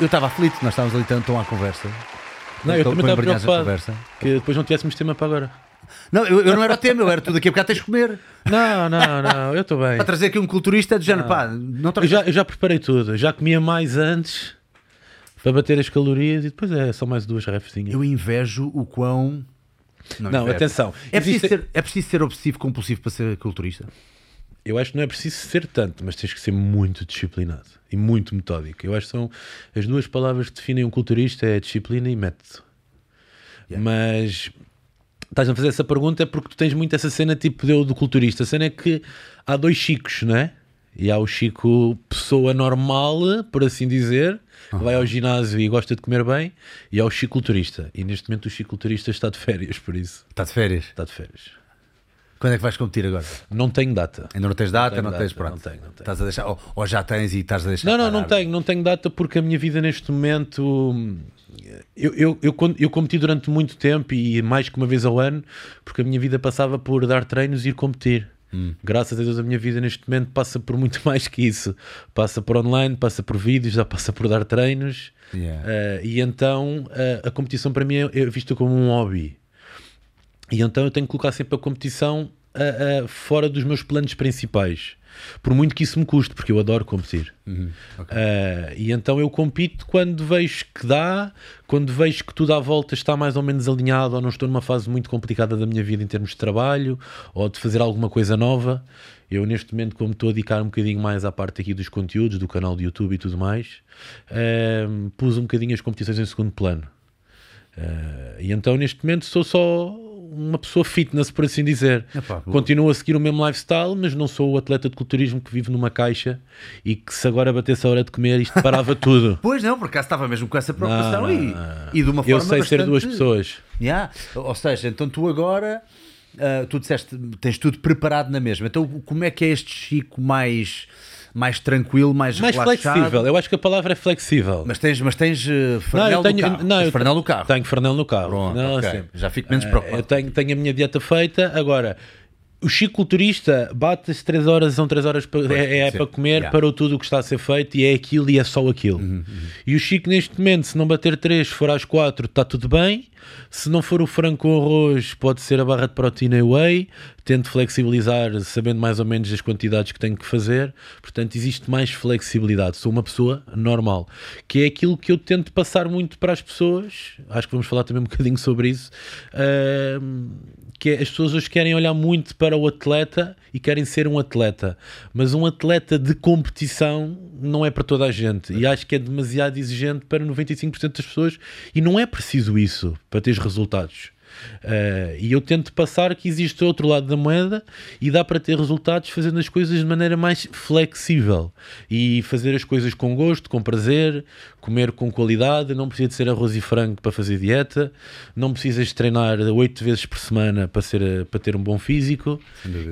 Eu 0.00 0.06
estava 0.06 0.26
aflito, 0.26 0.56
nós 0.62 0.72
estávamos 0.72 0.94
ali 0.94 1.04
tão, 1.04 1.20
tão 1.22 1.40
à 1.40 1.44
conversa. 1.44 1.88
Não, 2.64 2.74
eu 2.76 2.84
Tão- 2.84 2.92
também 2.94 3.06
tão 3.06 3.14
estava 3.14 3.22
preocupado 3.22 3.58
conversa. 3.64 3.94
que 4.20 4.34
depois 4.34 4.56
não 4.56 4.64
tivéssemos 4.64 4.94
tema 4.94 5.14
para 5.14 5.26
agora. 5.26 5.50
Não, 6.12 6.26
eu, 6.26 6.40
eu 6.44 6.54
não 6.54 6.62
era 6.62 6.74
o 6.74 6.76
tema, 6.76 7.02
eu 7.02 7.10
era 7.10 7.20
tudo 7.20 7.38
aqui 7.38 7.48
a 7.48 7.50
bocado 7.50 7.66
tens 7.68 7.76
de 7.78 7.84
comer. 7.84 8.18
Não, 8.48 8.88
não, 8.88 9.22
não, 9.22 9.54
eu 9.54 9.62
estou 9.62 9.78
bem. 9.78 9.96
Para 9.96 10.04
trazer 10.04 10.26
aqui 10.26 10.38
um 10.38 10.46
culturista 10.46 10.98
de 10.98 11.04
género, 11.06 11.26
pá, 11.26 11.48
não 11.48 11.92
Eu 11.96 12.06
já, 12.06 12.22
eu 12.22 12.32
já 12.32 12.44
preparei 12.44 12.78
tudo, 12.78 13.12
eu 13.12 13.16
já 13.16 13.32
comia 13.32 13.60
mais 13.60 13.96
antes 13.96 14.54
para 15.42 15.52
bater 15.52 15.78
as 15.78 15.88
calorias 15.88 16.44
e 16.44 16.48
depois 16.50 16.70
é 16.70 16.92
só 16.92 17.06
mais 17.06 17.24
duas 17.26 17.44
refezinhas. 17.46 17.92
Eu 17.94 18.04
invejo 18.04 18.70
o 18.74 18.84
quão. 18.84 19.44
Não, 20.18 20.28
invejo. 20.42 20.50
atenção. 20.56 20.94
É 21.10 21.18
preciso, 21.20 21.46
Existe- 21.46 21.48
ser, 21.48 21.68
é 21.72 21.82
preciso 21.82 22.08
ser 22.08 22.22
obsessivo 22.22 22.58
compulsivo 22.58 23.00
para 23.00 23.10
ser 23.10 23.36
culturista? 23.38 23.86
Eu 24.64 24.78
acho 24.78 24.92
que 24.92 24.96
não 24.96 25.04
é 25.04 25.06
preciso 25.06 25.36
ser 25.36 25.66
tanto, 25.66 26.04
mas 26.04 26.16
tens 26.16 26.32
que 26.34 26.40
ser 26.40 26.52
muito 26.52 27.04
disciplinado 27.06 27.68
e 27.90 27.96
muito 27.96 28.34
metódico. 28.34 28.84
Eu 28.84 28.94
acho 28.94 29.06
que 29.06 29.12
são 29.12 29.30
as 29.74 29.86
duas 29.86 30.06
palavras 30.06 30.50
que 30.50 30.56
definem 30.56 30.84
um 30.84 30.90
culturista 30.90 31.46
é 31.46 31.58
disciplina 31.58 32.10
e 32.10 32.16
método. 32.16 32.62
Mas 33.78 34.50
estás 35.30 35.48
a 35.48 35.54
fazer 35.54 35.68
essa 35.68 35.84
pergunta 35.84 36.26
porque 36.26 36.48
tu 36.48 36.56
tens 36.56 36.74
muito 36.74 36.94
essa 36.94 37.08
cena 37.08 37.36
tipo 37.36 37.66
de 37.66 37.84
do 37.84 37.94
culturista. 37.94 38.42
A 38.42 38.46
cena 38.46 38.64
é 38.64 38.70
que 38.70 39.00
há 39.46 39.56
dois 39.56 39.76
Chicos, 39.76 40.22
não 40.22 40.36
é? 40.36 40.52
E 40.96 41.10
há 41.10 41.18
o 41.18 41.26
Chico 41.26 41.96
pessoa 42.08 42.52
normal, 42.52 43.20
por 43.52 43.62
assim 43.62 43.86
dizer, 43.86 44.40
que 44.70 44.76
vai 44.76 44.96
ao 44.96 45.06
ginásio 45.06 45.60
e 45.60 45.68
gosta 45.68 45.94
de 45.94 46.02
comer 46.02 46.24
bem, 46.24 46.52
e 46.90 46.98
há 46.98 47.04
o 47.04 47.10
Chico 47.10 47.34
culturista. 47.34 47.90
E 47.94 48.02
neste 48.02 48.28
momento 48.28 48.46
o 48.46 48.50
Chico 48.50 48.70
culturista 48.70 49.10
está 49.10 49.30
de 49.30 49.38
férias, 49.38 49.78
por 49.78 49.94
isso. 49.94 50.26
Está 50.28 50.42
de 50.42 50.52
férias? 50.52 50.84
Está 50.86 51.04
de 51.04 51.12
férias. 51.12 51.59
Quando 52.40 52.54
é 52.54 52.56
que 52.56 52.62
vais 52.62 52.76
competir 52.76 53.04
agora? 53.06 53.24
Não 53.50 53.68
tenho 53.70 53.92
data. 53.94 54.28
Ainda 54.34 54.48
não 54.48 54.54
tens 54.54 54.72
data, 54.72 54.90
tenho 54.92 55.02
não, 55.02 55.10
data, 55.10 55.22
tens 55.22 55.32
pronto. 55.34 55.50
não 55.52 55.58
tenho, 55.58 55.76
não 55.76 55.82
tenho. 55.92 56.00
Estás 56.00 56.20
a 56.20 56.24
deixar, 56.24 56.46
ou, 56.46 56.58
ou 56.74 56.86
já 56.86 57.02
tens 57.02 57.34
e 57.34 57.40
estás 57.40 57.66
a 57.66 57.68
deixar. 57.68 57.88
Não, 57.90 57.98
não, 57.98 58.06
não 58.10 58.22
parar. 58.24 58.36
tenho, 58.36 58.50
não 58.50 58.62
tenho 58.62 58.82
data 58.82 59.10
porque 59.10 59.38
a 59.38 59.42
minha 59.42 59.58
vida 59.58 59.80
neste 59.80 60.10
momento. 60.10 60.62
hum, 60.90 61.18
Eu, 61.94 62.14
eu, 62.14 62.38
eu, 62.40 62.54
eu 62.78 62.88
competi 62.90 63.18
durante 63.18 63.50
muito 63.50 63.76
tempo 63.76 64.14
e 64.14 64.40
mais 64.40 64.70
que 64.70 64.76
uma 64.78 64.86
vez 64.86 65.04
ao 65.04 65.20
ano, 65.20 65.44
porque 65.84 66.00
a 66.00 66.04
minha 66.04 66.18
vida 66.18 66.38
passava 66.38 66.78
por 66.78 67.06
dar 67.06 67.24
treinos 67.26 67.66
e 67.66 67.68
ir 67.68 67.74
competir. 67.74 68.26
Graças 68.82 69.20
a 69.20 69.22
Deus 69.22 69.38
a 69.38 69.44
minha 69.44 69.58
vida 69.58 69.80
neste 69.80 70.08
momento 70.10 70.30
passa 70.32 70.58
por 70.58 70.76
muito 70.76 71.00
mais 71.06 71.28
que 71.28 71.42
isso. 71.46 71.76
Passa 72.14 72.40
por 72.42 72.56
online, 72.56 72.96
passa 72.96 73.22
por 73.22 73.36
vídeos, 73.36 73.74
já 73.74 73.84
passa 73.84 74.12
por 74.12 74.26
dar 74.26 74.44
treinos. 74.44 75.12
Yeah. 75.32 75.62
Eh, 75.64 76.00
e 76.02 76.20
então 76.20 76.84
eh, 76.90 77.20
a 77.24 77.30
competição 77.30 77.70
para 77.72 77.84
mim 77.84 77.96
é, 77.96 78.10
é 78.12 78.26
vista 78.26 78.56
como 78.56 78.74
um 78.74 78.88
hobby. 78.88 79.36
E 80.50 80.60
então 80.62 80.84
eu 80.84 80.90
tenho 80.90 81.06
que 81.06 81.10
colocar 81.10 81.32
sempre 81.32 81.54
a 81.54 81.58
competição 81.58 82.30
ah, 82.54 83.04
ah, 83.04 83.08
fora 83.08 83.48
dos 83.48 83.62
meus 83.62 83.82
planos 83.82 84.14
principais. 84.14 84.96
Por 85.42 85.54
muito 85.54 85.74
que 85.74 85.82
isso 85.82 85.98
me 85.98 86.04
custe, 86.04 86.34
porque 86.34 86.52
eu 86.52 86.58
adoro 86.58 86.84
competir. 86.84 87.32
Ah, 88.08 88.72
e 88.76 88.92
então 88.92 89.20
eu 89.20 89.30
compito 89.30 89.86
quando 89.86 90.24
vejo 90.24 90.64
que 90.74 90.86
dá, 90.86 91.32
quando 91.66 91.92
vejo 91.92 92.24
que 92.24 92.34
tudo 92.34 92.54
à 92.54 92.60
volta 92.60 92.94
está 92.94 93.16
mais 93.16 93.36
ou 93.36 93.42
menos 93.42 93.68
alinhado, 93.68 94.16
ou 94.16 94.20
não 94.20 94.28
estou 94.28 94.48
numa 94.48 94.62
fase 94.62 94.88
muito 94.90 95.08
complicada 95.08 95.56
da 95.56 95.66
minha 95.66 95.82
vida 95.82 96.02
em 96.02 96.06
termos 96.06 96.30
de 96.30 96.36
trabalho, 96.36 96.98
ou 97.34 97.48
de 97.48 97.58
fazer 97.58 97.80
alguma 97.80 98.08
coisa 98.08 98.36
nova. 98.36 98.84
Eu, 99.30 99.46
neste 99.46 99.72
momento, 99.72 99.94
como 99.94 100.10
estou 100.10 100.30
a 100.30 100.32
dedicar 100.32 100.60
um 100.60 100.66
bocadinho 100.66 100.98
mais 100.98 101.24
à 101.24 101.30
parte 101.30 101.60
aqui 101.60 101.72
dos 101.72 101.88
conteúdos, 101.88 102.38
do 102.38 102.48
canal 102.48 102.74
do 102.74 102.82
YouTube 102.82 103.14
e 103.14 103.18
tudo 103.18 103.38
mais, 103.38 103.76
ah, 104.28 104.88
pus 105.16 105.38
um 105.38 105.42
bocadinho 105.42 105.74
as 105.74 105.80
competições 105.80 106.18
em 106.18 106.26
segundo 106.26 106.50
plano. 106.50 106.82
Eh, 107.76 108.36
e 108.40 108.52
então 108.52 108.76
neste 108.76 109.04
momento 109.04 109.24
sou 109.24 109.44
só 109.44 109.96
uma 110.32 110.58
pessoa 110.58 110.84
fitness, 110.84 111.30
por 111.30 111.44
assim 111.44 111.64
dizer. 111.64 112.06
Epá. 112.14 112.40
Continuo 112.42 112.88
a 112.90 112.94
seguir 112.94 113.16
o 113.16 113.20
mesmo 113.20 113.46
lifestyle, 113.46 113.94
mas 113.96 114.14
não 114.14 114.28
sou 114.28 114.52
o 114.52 114.58
atleta 114.58 114.88
de 114.88 114.96
culturismo 114.96 115.40
que 115.40 115.52
vive 115.52 115.70
numa 115.70 115.90
caixa 115.90 116.40
e 116.84 116.94
que 116.96 117.12
se 117.12 117.26
agora 117.26 117.52
batesse 117.52 117.86
a 117.86 117.90
hora 117.90 118.04
de 118.04 118.10
comer 118.10 118.40
isto 118.40 118.62
parava 118.62 118.94
tudo. 118.96 119.38
Pois 119.42 119.62
não, 119.62 119.78
por 119.78 119.86
acaso 119.86 120.06
estava 120.06 120.28
mesmo 120.28 120.46
com 120.48 120.56
essa 120.58 120.72
preocupação 120.72 121.22
Não, 121.22 121.30
e, 121.32 121.36
não. 121.54 121.56
e 121.92 122.02
de 122.02 122.10
uma 122.10 122.22
forma 122.22 122.30
Eu 122.30 122.40
sei 122.40 122.48
ser 122.62 122.78
bastante- 122.78 122.84
duas 122.86 123.04
pessoas. 123.04 123.58
Yeah. 123.80 124.10
Ou 124.34 124.54
seja, 124.54 124.88
então 124.88 125.08
tu 125.08 125.26
agora, 125.28 125.82
ah, 126.38 126.66
tu 126.68 126.78
disseste, 126.78 127.16
tens 127.40 127.58
tudo 127.58 127.78
preparado 127.78 128.30
na 128.30 128.38
mesma. 128.40 128.66
Então 128.66 128.86
como 129.04 129.24
é 129.24 129.30
que 129.30 129.44
é 129.44 129.48
este 129.48 129.70
Chico 129.74 130.20
mais, 130.20 130.86
mais 131.34 131.60
tranquilo, 131.60 132.12
mais, 132.12 132.38
Mais 132.40 132.56
relaxado? 132.56 132.94
flexível, 132.94 133.26
eu 133.26 133.36
acho 133.36 133.48
que 133.48 133.54
a 133.54 133.58
palavra 133.58 133.92
é 133.92 133.96
flexível. 133.96 134.64
Mas 134.66 134.78
tens, 134.78 135.00
mas 135.00 135.14
tens 135.14 135.46
uh, 135.46 135.50
não, 135.50 135.80
farnel 135.80 136.10
eu 136.10 136.22
tenho, 136.22 136.36
do 136.36 136.42
carro. 136.42 136.64
não, 136.64 136.76
Tens 136.78 136.86
eu 136.86 136.92
farnel 136.92 137.14
do 137.14 137.22
carro. 137.22 137.46
Tenho 137.46 137.64
farnel 137.64 137.94
no 137.94 138.04
carro. 138.04 138.28
Pronto, 138.28 138.56
não, 138.56 138.76
ok. 138.76 138.88
assim, 138.88 139.02
Já 139.14 139.30
fico 139.30 139.48
menos 139.50 139.64
eh, 139.64 139.68
preocupado. 139.68 139.98
Eu 139.98 140.02
tenho, 140.02 140.30
tenho 140.30 140.52
a 140.52 140.56
minha 140.56 140.74
dieta 140.74 141.00
feita. 141.00 141.52
Agora, 141.54 141.96
o 142.62 142.68
Chico 142.68 142.94
Culturista 142.94 143.70
bate 143.74 144.10
as 144.10 144.22
3 144.22 144.46
horas, 144.46 144.74
são 144.74 144.86
3 144.86 145.06
horas 145.06 145.26
para, 145.26 145.54
é, 145.54 145.78
é 145.88 145.90
para 145.90 146.06
comer, 146.06 146.30
Yeah. 146.30 146.46
Uhum, 146.46 146.52
parou 146.52 146.72
tudo 146.72 146.94
o 146.94 146.98
que 146.98 147.04
está 147.04 147.18
a 147.18 147.22
ser 147.22 147.38
feito 147.38 147.76
e 147.76 147.84
é 147.84 147.92
aquilo 147.92 148.30
e 148.30 148.38
é 148.38 148.44
só 148.44 148.66
aquilo. 148.68 149.24
E 149.66 149.74
o 149.74 149.80
Chico, 149.80 150.08
neste 150.08 150.38
momento, 150.38 150.64
se 150.66 150.78
não 150.78 150.86
bater 150.86 151.16
3, 151.16 151.48
se 151.48 151.52
for 151.52 151.68
às 151.70 151.84
4, 151.84 152.26
está 152.26 152.44
tudo 152.44 152.68
bem. 152.68 153.08
Se 153.50 153.68
não 153.68 153.82
for 153.82 154.00
o 154.00 154.06
frango 154.06 154.38
com 154.38 154.56
arroz, 154.56 155.12
pode 155.14 155.40
ser 155.40 155.60
a 155.60 155.64
barra 155.64 155.86
de 155.86 155.94
proteína 155.94 156.38
e 156.38 156.42
whey. 156.42 156.88
Tento 157.24 157.50
flexibilizar, 157.50 158.38
sabendo 158.40 158.80
mais 158.80 158.98
ou 158.98 159.04
menos 159.04 159.32
as 159.32 159.40
quantidades 159.40 159.92
que 159.92 159.98
tenho 159.98 160.16
que 160.16 160.24
fazer. 160.24 160.72
Portanto, 161.02 161.36
existe 161.36 161.70
mais 161.70 161.90
flexibilidade. 161.90 162.76
Sou 162.76 162.90
uma 162.90 163.02
pessoa 163.02 163.42
normal, 163.54 164.08
que 164.48 164.62
é 164.62 164.66
aquilo 164.66 164.96
que 164.96 165.12
eu 165.12 165.18
tento 165.18 165.52
passar 165.52 165.88
muito 165.88 166.18
para 166.18 166.32
as 166.32 166.40
pessoas. 166.40 167.12
Acho 167.28 167.48
que 167.48 167.52
vamos 167.52 167.66
falar 167.66 167.84
também 167.84 168.00
um 168.00 168.06
bocadinho 168.06 168.38
sobre 168.38 168.70
isso. 168.70 168.90
Ahm, 169.34 170.30
que 170.80 170.88
é, 170.88 170.94
as 170.94 171.10
pessoas 171.10 171.34
hoje 171.34 171.48
querem 171.48 171.74
olhar 171.74 171.92
muito 171.92 172.34
para 172.34 172.56
o 172.56 172.66
atleta 172.66 173.36
e 173.52 173.60
querem 173.60 173.84
ser 173.84 174.08
um 174.08 174.18
atleta, 174.18 174.76
mas 175.12 175.34
um 175.34 175.44
atleta 175.44 175.98
de 175.98 176.14
competição 176.14 177.16
não 177.40 177.64
é 177.64 177.70
para 177.70 177.84
toda 177.84 178.06
a 178.06 178.10
gente. 178.10 178.52
E 178.52 178.66
acho 178.66 178.86
que 178.86 178.96
é 178.96 178.98
demasiado 178.98 179.58
exigente 179.58 180.06
para 180.06 180.24
95% 180.24 180.96
das 180.96 181.06
pessoas. 181.06 181.38
E 181.74 181.80
não 181.80 182.00
é 182.00 182.06
preciso 182.06 182.58
isso 182.58 182.96
para 183.10 183.20
ter 183.20 183.36
resultados. 183.36 184.10
Uh, 184.64 185.16
e 185.18 185.32
eu 185.32 185.40
tento 185.40 185.72
passar 185.72 186.14
que 186.14 186.28
existe 186.28 186.62
outro 186.64 186.86
lado 186.86 187.06
da 187.06 187.16
moeda 187.16 187.64
e 188.00 188.10
dá 188.10 188.24
para 188.24 188.38
ter 188.38 188.58
resultados 188.58 189.10
fazendo 189.10 189.38
as 189.38 189.48
coisas 189.48 189.78
de 189.78 189.84
maneira 189.84 190.16
mais 190.16 190.46
flexível 190.52 191.52
e 191.90 192.22
fazer 192.22 192.54
as 192.54 192.64
coisas 192.64 192.94
com 192.94 193.14
gosto, 193.14 193.48
com 193.48 193.62
prazer, 193.62 194.24
comer 194.60 194.92
com 194.92 195.10
qualidade. 195.10 195.74
Não 195.74 195.88
precisa 195.88 196.08
de 196.08 196.14
ser 196.14 196.28
arroz 196.28 196.54
e 196.54 196.60
frango 196.60 197.00
para 197.00 197.12
fazer 197.12 197.38
dieta, 197.38 197.92
não 198.36 198.52
precisas 198.52 198.88
de 198.88 198.94
treinar 198.94 199.40
oito 199.40 199.82
vezes 199.82 200.06
por 200.06 200.18
semana 200.18 200.68
para, 200.68 200.82
ser, 200.82 201.24
para 201.26 201.40
ter 201.40 201.56
um 201.56 201.62
bom 201.62 201.78
físico 201.78 202.40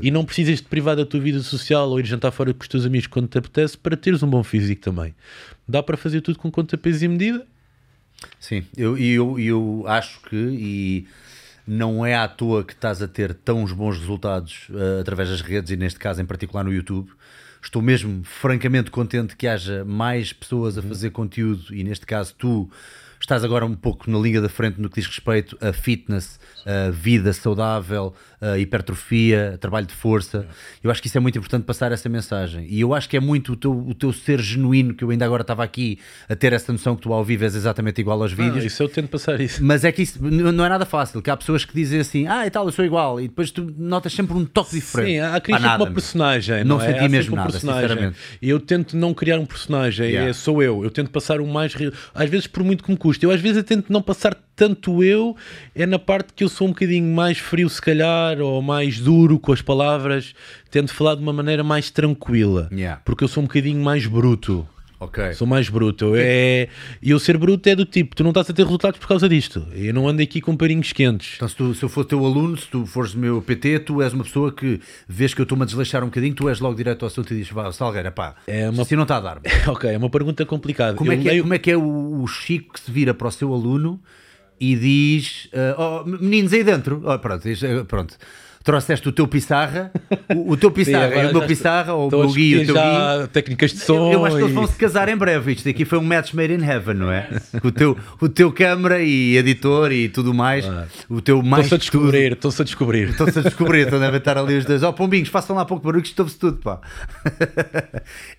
e 0.03 0.11
não 0.11 0.25
precisas 0.25 0.59
de 0.59 0.65
privar 0.65 0.97
da 0.97 1.05
tua 1.05 1.21
vida 1.21 1.41
social 1.41 1.89
ou 1.91 2.01
ir 2.01 2.07
jantar 2.07 2.31
fora 2.31 2.53
com 2.53 2.63
os 2.63 2.69
teus 2.69 2.87
amigos 2.87 3.07
quando 3.07 3.29
te 3.29 3.39
apetece 3.39 3.77
para 3.77 3.97
teres 3.97 4.23
um 4.23 4.29
bom 4.29 4.43
físico 4.43 4.83
também. 4.83 5.15
Dá 5.67 5.83
para 5.83 5.97
fazer 5.97 6.21
tudo 6.21 6.39
com 6.39 6.51
conta, 6.51 6.79
peso 6.79 7.05
e 7.05 7.09
medida. 7.09 7.47
Sim, 8.41 8.65
eu, 8.77 8.97
eu, 8.99 9.39
eu 9.39 9.85
acho 9.87 10.21
que 10.23 10.37
e 10.37 11.07
não 11.69 12.05
é 12.05 12.15
à 12.15 12.27
toa 12.27 12.65
que 12.65 12.73
estás 12.73 13.03
a 13.03 13.07
ter 13.07 13.35
tão 13.35 13.63
bons 13.67 13.99
resultados 13.99 14.69
eh, 14.73 15.01
através 15.03 15.29
das 15.29 15.43
redes 15.43 15.71
e 15.71 15.77
neste 15.77 15.99
caso 15.99 16.23
em 16.23 16.25
particular 16.25 16.65
no 16.65 16.73
YouTube. 16.73 17.11
Estou 17.63 17.83
mesmo 17.83 18.25
francamente 18.25 18.91
contente 18.91 19.37
que 19.37 19.47
haja 19.47 19.85
mais 19.85 20.33
pessoas 20.33 20.79
a 20.79 20.83
fazer 20.83 21.11
conteúdo 21.11 21.75
e 21.75 21.85
neste 21.85 22.07
caso 22.07 22.35
tu 22.39 22.71
estás 23.21 23.45
agora 23.45 23.67
um 23.67 23.75
pouco 23.75 24.11
na 24.11 24.19
linha 24.19 24.41
da 24.41 24.49
frente 24.49 24.81
no 24.81 24.89
que 24.89 24.99
diz 24.99 25.07
respeito 25.07 25.59
a 25.61 25.71
fitness, 25.71 26.41
a 26.65 26.91
vida 26.91 27.35
saudável, 27.35 28.15
a 28.41 28.59
hipertrofia, 28.59 29.57
trabalho 29.61 29.87
de 29.87 29.95
força. 29.95 30.47
Eu 30.83 30.91
acho 30.91 31.01
que 31.03 31.09
isso 31.09 31.17
é 31.19 31.21
muito 31.21 31.39
importante 31.39 31.65
passar 31.65 31.93
essa 31.93 32.09
mensagem. 32.09 32.67
E 32.69 32.81
eu 32.81 32.95
acho 32.95 33.09
que 33.09 33.17
é 33.17 33.21
muito 33.21 33.53
o 33.53 33.57
teu, 33.57 33.73
o 33.73 33.95
teu 33.95 34.13
ser 34.13 34.41
genuíno, 34.41 34.95
que 34.95 35.03
eu 35.05 35.11
ainda 35.11 35.25
agora 35.25 35.43
estava 35.43 35.65
aqui 35.65 35.99
a 36.29 36.37
ter 36.37 36.53
essa 36.53 36.73
noção 36.73 36.95
que 36.97 37.03
tu 37.03 37.13
ao 37.13 37.25
vivo 37.25 37.45
és 37.45 37.55
exatamente 37.55 38.01
igual 38.01 38.21
aos 38.23 38.33
vídeos. 38.33 38.63
Ah, 38.65 38.67
isso 38.67 38.83
eu 38.83 38.89
tento 38.89 39.09
passar 39.09 39.41
isso. 39.41 39.65
Mas 39.65 39.85
é 39.85 39.91
que 39.93 40.03
isso 40.03 40.23
não 40.23 40.65
é 40.65 40.69
nada 40.69 40.87
fácil, 40.87 41.21
que 41.21 41.31
há 41.31 41.37
pessoas 41.37 41.65
que 41.65 41.75
dizem 41.75 42.01
assim, 42.01 42.27
ah 42.27 42.47
e 42.47 42.51
tal, 42.51 42.65
eu 42.67 42.73
sou 42.73 42.85
igual, 42.85 43.21
e 43.21 43.29
depois 43.29 43.51
tu 43.51 43.73
notas 43.77 44.13
sempre 44.13 44.35
um 44.37 44.45
toque 44.45 44.73
diferente. 44.77 45.13
Sim, 45.13 45.21
há 45.21 45.41
criar 45.41 45.77
uma 45.77 45.91
personagem. 45.91 46.65
Não 46.65 46.79
Não, 46.79 46.85
é? 46.85 46.93
senti 46.93 47.05
Há 47.05 47.09
mesmo 47.09 47.37
nada, 47.37 47.59
sinceramente. 47.59 48.17
E 48.41 48.49
eu 48.49 48.61
tento 48.61 48.97
não 48.97 49.13
criar 49.15 49.39
um 49.39 49.47
personagem, 49.47 50.09
Yeah. 50.09 50.31
é, 50.31 50.33
sou 50.33 50.63
eu. 50.63 50.83
Eu 50.85 50.91
tento 50.91 51.11
passar 51.11 51.41
o 51.41 51.47
mais 51.47 51.75
real. 51.75 51.93
Às 52.15 52.31
vezes, 52.31 52.47
por 52.47 52.63
muito 52.63 52.83
que 52.85 52.91
me 52.91 52.97
custe, 52.97 53.25
eu 53.25 53.31
às 53.31 53.41
vezes 53.41 53.59
eu 53.59 53.65
tento 53.65 53.93
não 53.93 54.01
passar 54.01 54.37
tanto 54.59 55.03
eu, 55.05 55.37
é 55.75 55.87
na 55.87 55.99
parte 55.99 56.33
que 56.35 56.43
eu 56.45 56.49
sou 56.49 56.67
um 56.67 56.71
bocadinho 56.71 57.15
mais 57.15 57.39
frio, 57.39 57.69
se 57.69 57.81
calhar, 57.81 58.41
ou 58.41 58.61
mais 58.61 58.99
duro 58.99 59.39
com 59.39 59.53
as 59.53 59.63
palavras. 59.63 60.35
Tento 60.71 60.93
falar 60.93 61.15
de 61.15 61.23
uma 61.23 61.33
maneira 61.33 61.63
mais 61.65 61.91
tranquila, 61.91 62.69
Yeah. 62.73 63.01
porque 63.05 63.23
eu 63.25 63.29
sou 63.29 63.43
um 63.43 63.47
bocadinho 63.47 63.83
mais 63.83 64.05
bruto. 64.07 64.67
Ok. 65.01 65.33
Sou 65.35 65.47
mais 65.47 65.69
bruto. 65.69 66.15
É... 66.17 66.67
E 67.01 67.11
eu 67.11 67.21
ser 67.21 67.39
bruto 67.39 67.69
é 67.69 67.77
do 67.77 67.85
tipo, 67.85 68.17
tu 68.17 68.25
não 68.25 68.31
estás 68.33 68.51
a 68.51 68.53
ter 68.53 68.65
resultados 68.65 68.99
por 68.99 69.07
causa 69.07 69.29
disto. 69.29 69.65
Eu 69.73 69.95
não 69.95 70.09
ando 70.09 70.21
aqui 70.21 70.41
com 70.41 70.57
parinhos 70.57 70.93
quentes. 70.93 71.35
Então, 71.37 71.47
se, 71.47 71.55
tu- 71.55 71.73
se 71.73 71.85
eu 71.85 71.89
for 71.89 72.05
teu 72.05 72.27
aluno, 72.27 72.57
se 72.57 72.67
tu 72.67 72.85
fores 72.85 73.15
meu 73.15 73.41
PT, 73.41 73.79
tu 73.79 74.03
és 74.03 74.13
uma 74.13 74.25
pessoa 74.25 74.51
que 74.51 74.81
vês 75.09 75.33
que 75.33 75.41
eu 75.41 75.45
estou-me 75.45 75.63
a 75.63 75.67
desleixar 75.67 76.03
um 76.03 76.07
bocadinho, 76.07 76.35
tu 76.35 76.49
és 76.49 76.59
logo 76.59 76.75
direto 76.75 77.05
ao 77.05 77.07
assunto 77.07 77.33
e 77.33 77.37
dizes, 77.37 77.53
vá, 77.53 77.71
Salgueira, 77.71 78.11
pá, 78.11 78.35
É 78.45 78.69
uma- 78.69 78.83
assim 78.83 78.97
não 78.97 79.05
está 79.05 79.19
a 79.19 79.21
dar. 79.21 79.41
ok, 79.69 79.89
é 79.89 79.97
uma 79.97 80.11
pergunta 80.11 80.45
complicada. 80.45 80.97
Como, 80.97 81.13
é 81.13 81.15
Eu 81.15 81.21
que 81.23 81.29
é, 81.29 81.31
leio- 81.31 81.43
como 81.45 81.55
é 81.55 81.59
que 81.61 81.71
é 81.71 81.77
o, 81.77 82.21
o 82.21 82.27
Chico 82.27 82.73
que 82.75 82.81
se 82.81 82.91
vira 82.91 83.15
para 83.15 83.29
o 83.29 83.31
seu 83.31 83.55
aluno 83.55 84.01
e 84.61 84.77
diz: 84.77 85.49
ah, 85.53 86.03
oh, 86.03 86.05
meninos 86.05 86.53
aí 86.53 86.65
dentro, 86.65 87.03
oh, 87.05 87.19
pronto, 87.19 87.43
diz, 87.43 87.63
ah, 87.65 87.85
pronto. 87.85 88.17
Trouxeste 88.69 89.09
o 89.09 89.13
teu 89.13 89.27
Pissarra, 89.27 89.91
o, 90.37 90.53
o 90.53 90.57
teu 90.59 90.69
Pissarra 90.71 91.23
e 91.23 91.27
o 91.29 91.33
meu 91.33 91.47
Pissarra, 91.47 91.95
ou 91.95 92.13
o 92.13 92.15
a 92.15 92.27
meu 92.27 92.39
e 92.39 92.57
o 92.57 92.67
teu 92.67 92.75
já 92.75 93.17
guia. 93.17 93.27
técnicas 93.29 93.73
de 93.73 93.79
som. 93.79 94.13
Eu, 94.13 94.13
eu 94.13 94.25
acho 94.27 94.37
que 94.37 94.43
eles 94.43 94.55
vão 94.55 94.67
se 94.67 94.77
casar 94.77 95.09
em 95.09 95.17
breve. 95.17 95.53
Isto 95.53 95.71
aqui 95.71 95.87
foi 95.87 95.99
um 95.99 96.03
match 96.03 96.35
made 96.35 96.53
in 96.53 96.63
heaven, 96.63 96.95
não 96.95 97.11
é? 97.11 97.31
O 97.65 97.73
teu, 97.73 97.97
o 98.21 98.29
teu 98.29 98.53
câmara 98.53 99.01
e 99.01 99.39
editor 99.39 99.91
e 99.91 100.11
tudo 100.11 100.35
mais. 100.35 100.67
O 101.09 101.23
teu 101.23 101.43
mais. 101.43 101.65
Estão-se 101.65 101.75
a 101.75 101.79
descobrir, 101.79 102.33
estão-se 102.33 102.61
a 102.61 102.65
descobrir. 102.67 103.09
Estão-se 103.09 103.39
a 103.39 103.43
descobrir, 103.43 103.87
então 103.87 103.99
devem 103.99 104.19
estar 104.19 104.37
ali 104.37 104.59
os 104.59 104.67
dois. 104.67 104.83
Ó, 104.83 104.93
pombinhos, 104.93 105.31
façam 105.31 105.57
lá 105.57 105.65
pouco 105.65 105.83
barulho 105.83 106.03
que 106.03 106.09
isto 106.09 106.21
ouve-se 106.21 106.39
tudo, 106.39 106.59
pá. 106.59 106.81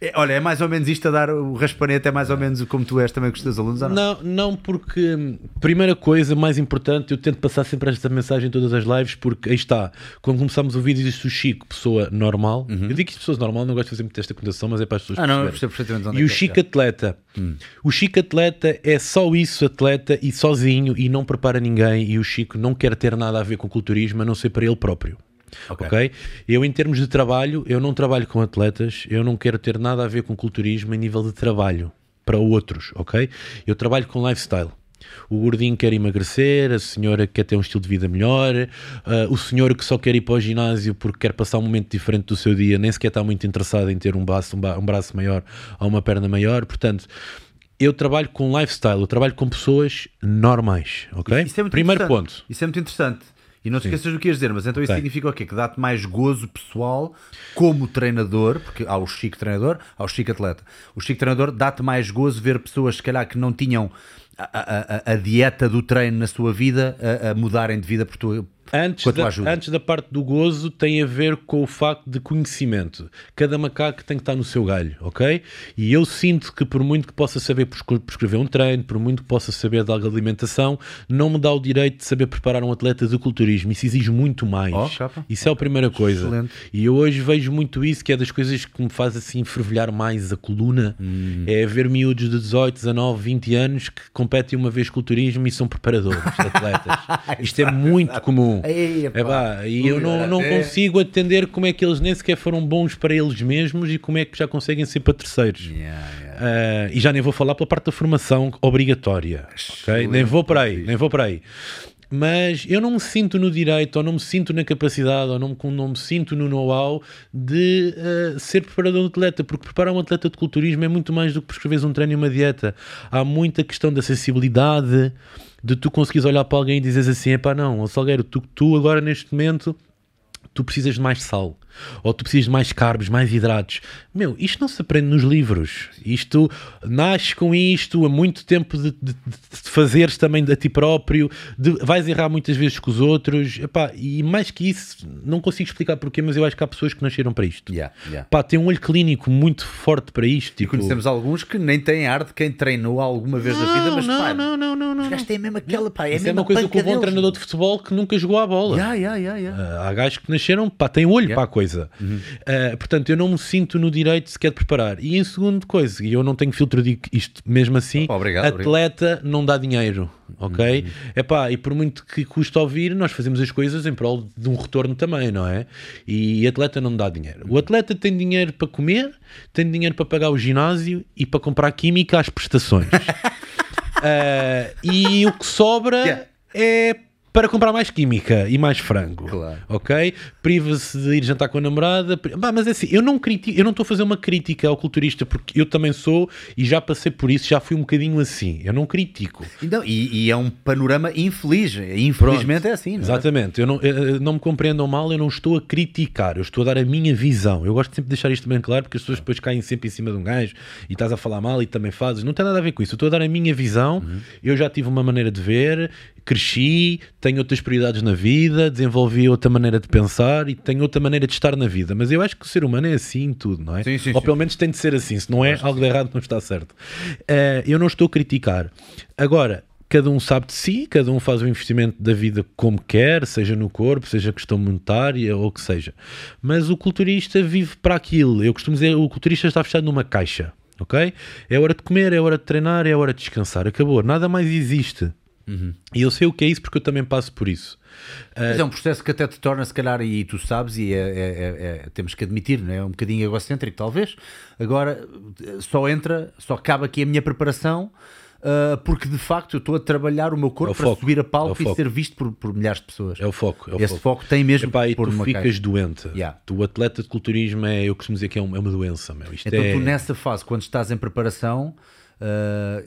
É, 0.02 0.12
Olha, 0.16 0.34
é 0.34 0.40
mais 0.40 0.62
ou 0.62 0.70
menos 0.70 0.88
isto 0.88 1.08
a 1.08 1.12
dar 1.12 1.30
o 1.30 1.54
raspanete, 1.56 2.08
é 2.08 2.12
mais 2.12 2.30
ou 2.30 2.38
menos 2.38 2.64
como 2.66 2.86
tu 2.86 3.00
és 3.00 3.12
também 3.12 3.32
com 3.32 3.38
os 3.38 3.44
teus 3.44 3.58
alunos, 3.58 3.82
ou 3.82 3.90
não? 3.90 3.96
Não, 3.96 4.24
não, 4.24 4.56
porque 4.56 5.16
hum, 5.16 5.38
primeira 5.60 5.96
coisa, 5.96 6.36
mais 6.36 6.58
importante, 6.58 7.12
eu 7.12 7.18
tento 7.18 7.38
passar 7.38 7.64
sempre 7.64 7.90
esta 7.90 8.08
mensagem 8.10 8.48
em 8.48 8.52
todas 8.52 8.74
as 8.74 8.84
lives, 8.84 9.16
porque 9.16 9.50
aí 9.50 9.56
está, 9.56 9.92
quando 10.22 10.38
começámos 10.38 10.76
o 10.76 10.82
vídeo 10.82 11.04
disse 11.04 11.26
o 11.26 11.30
Chico, 11.30 11.66
pessoa 11.66 12.10
normal, 12.12 12.68
eu 12.70 12.94
digo 12.94 13.10
que 13.10 13.18
pessoas 13.18 13.38
normal, 13.38 13.66
não 13.66 13.74
gosto 13.74 13.86
de 13.86 13.90
fazer 13.92 14.04
muito 14.04 14.20
esta 14.20 14.34
conotação, 14.34 14.70
mas 14.70 14.82
é 14.82 14.86
para 14.86 14.98
as 14.98 15.04
pessoas 15.04 15.20
Uhum. 15.20 15.24
Ah, 15.24 15.28
não, 15.28 15.44
eu 15.44 15.50
percebo 15.50 15.72
perfeitamente 15.72 16.08
onde 16.10 16.18
E 16.18 16.22
é 16.22 16.24
o 16.24 16.26
é, 16.26 16.30
Chico 16.30 16.56
já. 16.56 16.62
atleta. 16.62 17.18
O 17.84 17.92
Chico 17.92 18.20
atleta 18.20 18.80
é 18.84 19.00
só 19.00 19.34
isso, 19.34 19.66
atleta, 19.66 20.20
e 20.22 20.32
sozinho, 20.32 20.94
e 20.98 21.08
não 21.08 21.24
prepara 21.24 21.60
ninguém, 21.60 22.10
e 22.10 22.20
o 22.20 22.24
Chico 22.24 22.58
não 22.58 22.76
quer 22.76 22.96
ter 22.96 23.16
nada 23.16 23.40
a 23.40 23.44
ver 23.44 23.58
com 23.58 23.70
culturismo, 23.70 24.22
a 24.22 24.26
não 24.26 24.36
ser 24.36 24.50
para 24.50 24.66
ele 24.66 24.76
próprio. 24.76 25.18
Ok. 25.70 25.88
ok? 25.88 26.12
Eu, 26.48 26.64
em 26.64 26.72
termos 26.72 26.98
de 26.98 27.08
trabalho, 27.08 27.64
eu 27.68 27.80
não 27.80 27.94
trabalho 27.94 28.28
com 28.28 28.42
atletas, 28.42 29.06
eu 29.10 29.24
não 29.24 29.36
quero 29.36 29.58
ter 29.58 29.80
nada 29.80 30.04
a 30.04 30.08
ver 30.08 30.24
com 30.24 30.36
culturismo 30.36 30.94
em 30.94 30.98
nível 30.98 31.24
de 31.24 31.32
trabalho 31.32 31.92
para 32.26 32.38
outros, 32.38 32.92
ok? 32.96 33.30
Eu 33.66 33.76
trabalho 33.76 34.06
com 34.06 34.28
lifestyle. 34.28 34.70
O 35.30 35.40
gordinho 35.40 35.76
quer 35.78 35.94
emagrecer, 35.94 36.72
a 36.72 36.80
senhora 36.80 37.28
quer 37.28 37.44
ter 37.44 37.56
um 37.56 37.62
estilo 37.62 37.82
de 37.82 37.90
vida 37.90 38.08
melhor, 38.08 38.68
ah, 39.06 39.28
o 39.30 39.38
senhor 39.38 39.76
que 39.76 39.84
só 39.84 39.98
quer 39.98 40.16
ir 40.16 40.22
para 40.22 40.36
o 40.36 40.40
ginásio 40.40 40.94
porque 40.96 41.20
quer 41.20 41.34
passar 41.34 41.58
um 41.58 41.62
momento 41.64 41.92
diferente 41.92 42.26
do 42.26 42.36
seu 42.36 42.54
dia, 42.56 42.78
nem 42.78 42.92
sequer 42.92 43.08
está 43.10 43.24
muito 43.24 43.46
interessado 43.46 43.90
em 43.90 43.98
ter 43.98 44.16
um 44.16 44.24
braço, 44.26 44.56
um 44.56 44.60
um 44.80 44.86
braço 44.86 45.16
maior 45.16 45.44
ou 45.80 45.88
uma 45.88 46.02
perna 46.02 46.28
maior. 46.28 46.66
Portanto, 46.66 47.06
eu 47.80 47.94
trabalho 47.94 48.30
com 48.30 48.58
lifestyle, 48.60 49.00
eu 49.00 49.08
trabalho 49.08 49.34
com 49.34 49.48
pessoas 49.48 50.08
normais, 50.22 51.08
ok? 51.14 51.44
Isso 51.44 51.60
é 51.60 51.64
muito 51.64 51.72
Primeiro 51.72 52.04
interessante. 52.04 52.30
ponto. 52.40 52.46
Isso 52.50 52.64
é 52.64 52.68
muito 52.68 52.80
interessante. 52.80 53.26
E 53.64 53.70
não 53.70 53.80
te 53.80 53.88
esqueças 53.88 54.14
do 54.14 54.20
que 54.20 54.30
ias 54.30 54.38
dizer, 54.38 54.54
mas 54.54 54.66
então 54.66 54.82
isso 54.82 54.88
Tem. 54.88 54.98
significa 54.98 55.28
o 55.28 55.34
quê? 55.34 55.46
Que 55.46 55.54
dá-te 55.54 55.78
mais 55.80 56.06
gozo 56.06 56.48
pessoal 56.48 57.14
como 57.54 57.88
treinador, 57.88 58.60
porque 58.62 58.86
há 58.88 58.98
o 58.98 59.06
Chico 59.06 59.38
treinador, 59.38 59.80
há 59.98 60.04
o 60.04 60.08
Chico 60.08 60.32
atleta. 60.32 60.64
O 60.96 61.02
Chico 61.02 61.20
treinador 61.20 61.52
dá-te 61.52 61.84
mais 61.84 62.10
gozo 62.10 62.42
ver 62.42 62.60
pessoas, 62.60 62.96
se 62.96 63.04
calhar, 63.04 63.28
que 63.28 63.38
não 63.38 63.52
tinham 63.52 63.92
a, 64.40 64.60
a- 64.60 65.02
a- 65.14 65.16
dieta 65.16 65.68
do 65.68 65.82
treino 65.82 66.18
na 66.20 66.28
sua 66.28 66.54
vida 66.54 66.96
a, 67.24 67.32
a 67.32 67.36
mudarem 67.36 67.80
de 67.80 67.88
vida 67.88 68.06
por 68.06 68.16
tua, 68.18 68.46
Antes 68.74 69.04
com 69.04 69.10
a 69.10 69.14
tua 69.14 69.24
da, 69.24 69.28
ajuda. 69.28 69.52
antes 69.54 69.70
da 69.70 69.80
parte 69.80 70.08
do 70.12 70.24
gozo 70.24 70.70
tem 70.70 71.02
a 71.02 71.06
ver 71.06 71.36
com 71.38 71.64
o 71.64 71.68
facto 71.68 72.10
de 72.10 72.20
conhecimento. 72.20 73.10
Cada 73.36 73.58
macaco 73.58 74.04
tem 74.04 74.18
que 74.18 74.22
estar 74.22 74.36
no 74.36 74.44
seu 74.44 74.64
galho, 74.66 74.96
ok? 75.02 75.42
E 75.78 75.92
eu 75.94 76.06
sinto 76.06 76.54
que 76.54 76.64
por 76.66 76.84
muito 76.84 77.08
que 77.08 77.14
possa 77.14 77.40
saber 77.40 77.66
prescre- 77.66 78.00
prescrever 78.00 78.40
um 78.40 78.46
treino, 78.48 78.84
por 78.84 79.00
muito 79.00 79.24
que 79.24 79.28
possa 79.28 79.52
saber 79.52 79.84
de 79.84 79.92
alimentação, 79.92 80.78
não 81.08 81.30
me 81.30 81.40
dá 81.40 81.52
o 81.52 81.60
direito 81.60 81.98
de 81.98 82.06
saber 82.06 82.28
preparar 82.28 82.64
um 82.64 82.72
atleta 82.72 83.08
de 83.08 83.18
culturismo. 83.18 83.72
Isso 83.72 83.86
exige 83.86 84.12
muito 84.12 84.46
mais. 84.46 84.74
Oh. 84.74 84.90
Isso 85.30 85.48
é 85.48 85.52
a 85.52 85.56
primeira 85.56 85.90
coisa. 85.90 86.28
Excelente. 86.28 86.52
E 86.74 86.86
eu 86.86 86.96
hoje 86.96 87.22
vejo 87.22 87.52
muito 87.52 87.84
isso, 87.84 88.04
que 88.04 88.12
é 88.14 88.18
das 88.18 88.32
coisas 88.32 88.66
que 88.66 88.82
me 88.82 88.90
faz 88.90 89.16
assim 89.16 89.44
fervilhar 89.44 89.92
mais 89.92 90.32
a 90.32 90.38
coluna, 90.38 90.96
Hum. 91.00 91.44
é 91.48 91.66
ver 91.66 91.90
miúdos 91.90 92.30
de 92.30 92.38
18, 92.40 92.74
19, 92.76 93.22
20 93.22 93.56
anos 93.56 93.90
que 93.90 94.02
competem 94.14 94.58
uma 94.58 94.70
vez 94.70 94.90
culturismo 94.90 95.48
e 95.48 95.52
são 95.52 95.68
preparadores, 95.68 96.20
atletas. 96.38 96.98
Isto 97.40 97.62
é 97.62 97.72
muito 97.72 98.20
comum. 98.22 98.59
É 98.64 99.24
pá. 99.24 99.66
e 99.68 99.88
eu 99.88 100.00
não, 100.00 100.28
não 100.28 100.42
É. 100.42 100.58
consigo 100.58 101.00
atender 101.00 101.48
como 101.48 101.66
é 101.66 101.74
que 101.74 101.84
eles 101.86 102.00
nem 102.00 102.14
sequer 102.14 102.38
foram 102.38 102.66
bons 102.66 102.96
para 102.96 103.14
eles 103.14 103.42
mesmos 103.42 103.90
e 103.90 103.98
como 103.98 104.18
é 104.18 104.26
que 104.26 104.38
já 104.38 104.48
conseguem 104.48 104.86
ser 104.86 105.00
para 105.02 105.14
terceiros. 105.14 105.66
Yeah, 105.68 106.08
yeah. 106.22 106.40
Ah, 106.42 106.90
e 106.94 107.00
já 107.00 107.12
nem 107.12 107.22
vou 107.22 107.34
falar 107.34 107.56
pela 107.56 107.68
parte 107.68 107.86
da 107.86 107.92
formação 107.92 108.52
obrigatória, 108.62 109.48
ok? 109.84 110.08
Nem 110.08 110.24
vou 110.24 110.44
para 110.44 110.62
aí, 110.62 110.84
nem 110.84 110.96
vou 110.96 111.10
para 111.10 111.26
aí. 111.26 111.42
Mas 112.12 112.66
eu 112.68 112.82
não 112.82 112.90
me 112.92 113.00
sinto 113.00 113.38
no 113.38 113.52
direito, 113.52 113.98
ou 113.98 114.02
não 114.04 114.14
me 114.14 114.20
sinto 114.20 114.52
na 114.52 114.64
capacidade, 114.64 115.30
ou 115.30 115.38
não, 115.38 115.50
me- 115.50 115.72
não 115.76 115.90
me 115.90 115.96
sinto 115.98 116.36
no 116.36 116.50
know-how 116.50 117.04
de 117.32 117.94
ah, 118.36 118.40
ser 118.40 118.62
preparador 118.62 119.02
de 119.04 119.08
atleta, 119.10 119.44
porque 119.44 119.66
preparar 119.66 119.94
um 119.94 120.00
atleta 120.00 120.28
de 120.28 120.36
culturismo 120.36 120.84
é 120.84 120.88
muito 120.88 121.14
mais 121.14 121.34
do 121.36 121.42
que 121.42 121.48
prescreveres 121.50 121.84
um 121.84 121.94
treino 121.94 122.14
e 122.14 122.16
uma 122.16 122.30
dieta. 122.30 122.74
Há 123.12 123.24
muita 123.24 123.64
questão 123.64 123.94
da 123.94 124.02
sensibilidade, 124.02 125.12
de 125.64 125.76
tu 125.76 125.92
conseguires 125.92 126.26
olhar 126.26 126.44
para 126.46 126.58
alguém 126.58 126.78
e 126.78 126.82
dizeres 126.82 127.08
assim: 127.08 127.32
epá, 127.32 127.54
não, 127.54 127.80
ó 127.80 127.88
Salgueiro, 127.88 128.24
tu, 128.24 128.42
tu 128.54 128.76
agora 128.76 129.02
neste 129.02 129.32
momento 129.34 129.76
tu 130.54 130.64
precisas 130.64 130.96
de 130.96 131.02
mais 131.02 131.22
sal, 131.22 131.58
ou 132.04 132.14
tu 132.14 132.24
precisas 132.24 132.46
de 132.46 132.52
mais 132.52 132.74
carbos, 132.74 133.08
mais 133.08 133.32
hidratos. 133.34 133.80
Meu, 134.14 134.36
isto 134.38 134.60
não 134.60 134.68
se 134.68 134.82
aprende 134.82 135.08
nos 135.08 135.24
livros. 135.24 135.90
Isto 136.06 136.50
nasce 136.84 137.34
com 137.36 137.56
isto 137.56 138.06
há 138.06 138.10
muito 138.10 138.46
tempo 138.46 138.78
de, 138.78 138.92
de, 138.92 139.14
de 139.14 139.70
fazeres 139.70 140.18
também 140.18 140.44
a 140.52 140.56
ti 140.56 140.68
próprio, 140.68 141.30
de- 141.58 141.78
vais 141.86 142.08
errar 142.08 142.28
muitas 142.28 142.58
vezes 142.58 142.80
com 142.80 142.92
os 142.92 143.00
outros. 143.00 143.60
Epá, 143.60 143.92
e 143.96 144.22
mais 144.24 144.52
que 144.52 144.68
isso, 144.70 145.08
não 145.24 145.40
consigo 145.40 145.70
explicar 145.70 145.96
porquê, 145.98 146.22
mas 146.22 146.36
eu 146.36 146.44
acho 146.44 146.58
que 146.58 146.64
há 146.64 146.68
pessoas 146.68 146.94
que 146.94 147.02
nasceram 147.02 147.32
para 147.32 147.46
isto. 147.46 147.72
Yeah, 147.72 147.94
yeah. 148.08 148.28
Pá, 148.30 148.44
tem 148.44 148.60
um 148.60 148.66
olho 148.66 148.82
clínico 148.82 149.30
muito 149.30 149.66
forte 149.66 150.12
para 150.12 150.26
isto. 150.28 150.52
E 150.54 150.56
Tipo, 150.66 150.72
conhecemos 150.72 151.06
alguns 151.08 151.44
que 151.44 151.58
nem 151.58 151.80
têm 151.80 152.08
ar 152.08 152.24
de 152.26 152.34
quem 152.34 152.52
treinou 152.52 153.00
alguma 153.00 153.40
vez 153.40 153.58
na 153.58 153.66
vida, 153.66 153.92
mas 153.96 154.06
não, 154.08 154.20
pá, 154.20 154.34
não, 154.34 154.58
não, 154.58 154.76
não, 154.76 154.96
não. 154.96 155.04
os 155.04 155.10
gajos 155.10 155.26
têm 155.26 155.38
mesmo 155.38 155.58
aquela, 155.58 155.90
pá, 155.90 156.08
é 156.08 156.16
Isso 156.16 156.28
é 156.28 156.32
uma 156.34 156.44
coisa 156.44 156.62
que 156.68 156.68
o 156.68 156.70
panca 156.84 156.84
bom 156.96 157.00
treinador 157.00 157.32
de 157.32 157.40
futebol 157.40 157.80
que 157.80 157.94
nunca 157.94 158.18
jogou 158.18 158.40
a 158.40 158.48
bola. 158.48 158.76
Yeah, 158.76 158.94
yeah, 158.96 159.18
yeah, 159.18 159.40
yeah. 159.40 159.80
Uh, 159.80 159.82
há 159.88 159.94
gajos 159.94 160.18
que 160.18 160.30
nasceram, 160.40 160.70
pá, 160.70 160.88
têm 160.90 161.06
olho 161.06 161.26
Yeah. 161.28 161.36
para 161.36 161.44
a 161.44 161.48
coisa. 161.48 161.90
Uh, 162.02 162.78
portanto, 162.78 163.10
eu 163.10 163.18
não 163.18 163.28
me 163.30 163.38
sinto 163.38 163.78
no 163.78 163.92
direito 163.92 164.30
sequer 164.30 164.50
de 164.50 164.56
preparar. 164.56 164.98
E 165.04 165.18
em 165.18 165.24
segundo 165.24 165.68
coisa, 165.68 166.04
e 166.04 166.14
eu 166.14 166.24
não 166.24 166.34
tenho 166.34 166.52
filtro, 166.52 166.82
digo 166.82 167.02
isto 167.12 167.42
mesmo 167.46 167.78
assim, 167.78 168.06
Opa, 168.06 168.16
obrigado, 168.16 168.46
atleta 168.60 169.22
não 169.24 169.46
dá 169.46 169.58
dinheiro, 169.58 170.10
ok? 170.40 170.86
Epá, 171.16 171.52
e 171.52 171.58
por 171.58 171.74
muito 171.76 172.06
que 172.06 172.24
custa 172.26 172.60
ouvir, 172.60 172.96
nós 172.96 173.12
fazemos 173.12 173.40
as 173.42 173.52
coisas 173.52 173.86
em 173.86 173.94
prol 173.94 174.28
de 174.38 174.50
um 174.50 174.56
retorno 174.56 174.96
também, 174.96 175.32
não 175.32 175.46
é? 175.46 175.66
E 176.08 176.48
atleta 176.48 176.80
não 176.82 176.96
dá 176.96 177.10
dinheiro. 177.10 177.46
O 177.48 177.58
atleta 177.58 177.94
tem 177.94 178.16
dinheiro 178.18 178.54
para 178.54 178.68
comer, 178.68 179.12
tem 179.54 179.70
dinheiro 179.70 179.94
para 179.96 180.06
pagar 180.06 180.30
o 180.30 180.38
ginásio 180.38 181.04
e 181.16 181.26
para 181.26 181.40
comprar 181.40 181.72
química 181.74 182.20
às 182.20 182.30
prestações. 182.30 182.88
Uh, 182.88 184.74
e 184.84 185.26
o 185.26 185.34
que 185.34 185.46
sobra 185.46 185.98
Yeah. 186.00 186.26
é 186.54 186.96
para 187.32 187.48
comprar 187.48 187.72
mais 187.72 187.90
química 187.90 188.48
e 188.50 188.58
mais 188.58 188.80
frango. 188.80 189.26
Claro. 189.26 189.60
Ok? 189.70 190.14
Priva-se 190.42 190.98
de 190.98 191.16
ir 191.18 191.24
jantar 191.24 191.48
com 191.50 191.58
a 191.58 191.62
namorada. 191.62 192.20
Bah, 192.38 192.52
mas 192.52 192.66
é 192.68 192.72
assim, 192.72 192.88
eu 192.92 193.02
não, 193.02 193.20
critico, 193.20 193.58
eu 193.60 193.64
não 193.64 193.72
estou 193.72 193.84
a 193.84 193.86
fazer 193.86 194.04
uma 194.04 194.18
crítica 194.18 194.68
ao 194.68 194.76
culturista, 194.76 195.26
porque 195.26 195.60
eu 195.60 195.66
também 195.66 195.94
sou 195.94 196.30
e 196.58 196.66
já 196.66 196.82
passei 196.82 197.12
por 197.12 197.30
isso, 197.30 197.48
já 197.48 197.60
fui 197.60 197.76
um 197.78 197.82
bocadinho 197.82 198.20
assim. 198.20 198.62
Eu 198.64 198.74
não 198.74 198.86
critico. 198.86 199.46
E, 199.62 199.68
não, 199.68 199.84
e, 199.84 200.26
e 200.26 200.32
é 200.32 200.36
um 200.36 200.50
panorama 200.50 201.12
infeliz. 201.16 201.76
Infelizmente 201.76 202.68
é 202.68 202.72
assim, 202.72 202.92
não 202.94 203.00
é? 203.00 203.02
Exatamente. 203.04 203.62
Eu 203.62 203.68
não, 203.68 203.82
eu- 203.82 204.20
não 204.20 204.34
me 204.34 204.40
compreendam 204.40 204.88
mal, 204.88 205.12
eu 205.12 205.18
não 205.18 205.28
estou 205.28 205.58
a 205.58 205.62
criticar, 205.62 206.36
eu 206.38 206.42
estou 206.42 206.64
a 206.64 206.66
dar 206.66 206.78
a 206.78 206.86
minha 206.86 207.14
visão. 207.14 207.66
Eu 207.66 207.74
gosto 207.74 207.92
sempre 207.96 208.04
de 208.08 208.16
deixar 208.16 208.32
isto 208.32 208.48
bem 208.50 208.60
claro, 208.60 208.84
porque 208.84 208.98
as 208.98 209.04
pessoas 209.04 209.20
depois 209.20 209.40
caem 209.40 209.62
sempre 209.62 209.88
em 209.88 209.92
cima 209.92 210.12
de 210.12 210.18
um 210.18 210.24
gajo 210.24 210.54
e 210.90 210.94
estás 210.94 211.12
a 211.12 211.18
falar 211.18 211.42
mal 211.42 211.62
e 211.62 211.66
também 211.66 211.92
fazes. 211.92 212.24
Não 212.24 212.34
tem 212.34 212.46
nada 212.46 212.58
a 212.58 212.62
ver 212.62 212.72
com 212.72 212.82
isso. 212.84 212.94
Eu 212.94 212.96
estou 212.96 213.08
a 213.08 213.10
dar 213.12 213.22
a 213.22 213.28
minha 213.28 213.54
visão. 213.54 214.04
Eu 214.44 214.58
já 214.58 214.70
tive 214.70 214.88
uma 214.88 215.04
maneira 215.04 215.30
de 215.32 215.42
ver, 215.42 215.92
cresci, 216.26 217.00
tenho 217.22 217.40
outras 217.40 217.60
prioridades 217.60 218.02
na 218.02 218.14
vida, 218.14 218.72
desenvolvi 218.72 219.28
outra 219.28 219.50
maneira 219.50 219.80
de 219.80 219.88
pensar 219.88 220.48
e 220.48 220.56
tenho 220.56 220.82
outra 220.82 221.02
maneira 221.02 221.28
de 221.28 221.34
estar 221.34 221.56
na 221.56 221.68
vida. 221.68 221.94
Mas 221.94 222.12
eu 222.12 222.22
acho 222.22 222.38
que 222.38 222.46
o 222.46 222.48
ser 222.48 222.64
humano 222.64 222.88
é 222.88 222.94
assim 222.94 223.24
em 223.24 223.34
tudo, 223.34 223.64
não 223.64 223.76
é? 223.76 223.84
Sim, 223.84 223.98
sim, 223.98 224.12
Ou 224.14 224.22
sim. 224.22 224.26
pelo 224.26 224.38
menos 224.38 224.56
tem 224.56 224.70
de 224.70 224.78
ser 224.78 224.96
assim. 224.96 225.20
Se 225.20 225.30
não 225.30 225.44
é, 225.44 225.58
algo 225.62 225.80
de 225.80 225.86
errado 225.86 226.10
não 226.14 226.20
está 226.20 226.40
certo. 226.40 226.74
Eh, 227.28 227.64
eu 227.68 227.78
não 227.78 227.88
estou 227.88 228.08
a 228.08 228.10
criticar. 228.10 228.72
Agora, 229.18 229.64
cada 229.90 230.10
um 230.10 230.20
sabe 230.20 230.48
de 230.48 230.54
si, 230.54 230.88
cada 230.88 231.12
um 231.12 231.20
faz 231.20 231.42
o 231.42 231.48
investimento 231.48 232.02
da 232.02 232.14
vida 232.14 232.46
como 232.56 232.80
quer, 232.82 233.26
seja 233.26 233.56
no 233.56 233.70
corpo, 233.70 234.08
seja 234.08 234.32
questão 234.32 234.58
monetária 234.58 235.36
ou 235.36 235.48
o 235.48 235.52
que 235.52 235.60
seja. 235.60 235.94
Mas 236.42 236.70
o 236.70 236.78
culturista 236.78 237.42
vive 237.44 237.76
para 237.76 237.96
aquilo. 237.96 238.44
Eu 238.44 238.54
costumo 238.54 238.76
dizer, 238.76 238.96
o 238.96 239.10
culturista 239.10 239.48
está 239.48 239.64
fechado 239.64 239.84
numa 239.84 240.04
caixa. 240.04 240.54
Ok? 240.80 241.14
É 241.50 241.60
hora 241.60 241.74
de 241.74 241.84
comer, 241.84 242.14
é 242.14 242.22
hora 242.22 242.38
de 242.38 242.46
treinar, 242.46 242.88
é 242.88 242.96
hora 242.96 243.14
de 243.14 243.20
descansar. 243.20 243.68
Acabou. 243.68 244.02
Nada 244.02 244.30
mais 244.30 244.48
existe. 244.48 245.12
E 245.96 246.02
eu 246.02 246.12
sei 246.12 246.28
o 246.28 246.34
que 246.34 246.46
é 246.46 246.48
isso 246.48 246.62
porque 246.62 246.78
eu 246.78 246.82
também 246.82 247.04
passo 247.04 247.32
por 247.34 247.48
isso. 247.50 247.78
Mas 248.38 248.60
é 248.60 248.64
um 248.64 248.70
processo 248.70 249.04
que 249.04 249.12
até 249.12 249.28
te 249.28 249.40
torna, 249.40 249.66
se 249.66 249.74
calhar, 249.74 250.02
e 250.02 250.24
tu 250.24 250.38
sabes, 250.38 250.78
e 250.78 250.94
é, 250.94 250.98
é- 250.98 251.02
é- 251.02 251.84
é- 251.86 251.90
temos 251.94 252.14
que 252.16 252.24
admitir, 252.24 252.62
não 252.62 252.74
é? 252.74 252.78
É 252.78 252.84
um 252.84 252.90
bocadinho 252.92 253.24
egocêntrico, 253.24 253.76
talvez. 253.76 254.16
Agora, 254.60 255.08
só 255.60 255.88
entra, 255.90 256.32
só 256.38 256.56
cabe 256.58 256.86
aqui 256.86 257.02
a 257.02 257.06
minha 257.06 257.22
preparação, 257.22 257.92
ah, 258.44 258.78
porque 258.86 259.08
de 259.10 259.18
facto 259.18 259.56
eu 259.56 259.58
estou 259.58 259.76
a 259.76 259.80
trabalhar 259.80 260.34
o 260.34 260.38
meu 260.38 260.52
corpo 260.52 260.72
É 260.72 260.74
o 260.74 260.76
para 260.76 260.86
foco. 260.86 261.00
subir 261.02 261.18
a 261.18 261.22
É 261.22 261.24
palco 261.24 261.62
o 261.64 261.72
e 261.72 261.76
ser 261.76 261.90
visto 261.90 262.16
por, 262.16 262.32
por 262.32 262.54
milhares 262.54 262.80
de 262.80 262.86
pessoas. 262.88 263.20
É 263.20 263.26
o 263.28 263.32
foco. 263.32 263.70
É 263.72 263.74
o 263.74 263.78
Esse 263.78 263.88
foco. 264.00 264.02
foco 264.22 264.26
tem 264.30 264.44
mesmo 264.44 264.70
Epá, 264.70 264.88
e 264.88 264.96
por 264.96 265.10
tu 265.10 265.16
uma 265.16 265.26
ficas 265.26 265.44
caixa. 265.44 265.60
doente. 265.60 266.08
Yeah. 266.10 266.38
Tu, 266.46 266.56
o 266.56 266.64
atleta 266.64 267.02
de 267.02 267.10
culturismo 267.10 267.66
é, 267.66 267.84
eu 267.84 267.96
costumo 267.96 268.16
dizer 268.16 268.30
que 268.30 268.38
é, 268.40 268.42
é 268.42 268.46
uma 268.46 268.62
doença. 268.72 269.14
Meu. 269.14 269.34
Isto 269.34 269.48
Então 269.48 269.62
é... 269.62 269.74
tu 269.74 269.80
nessa 269.80 270.14
fase, 270.16 270.46
quando 270.46 270.62
estás 270.62 270.90
em 270.92 270.96
preparação, 270.98 271.76
ah, 272.22 272.82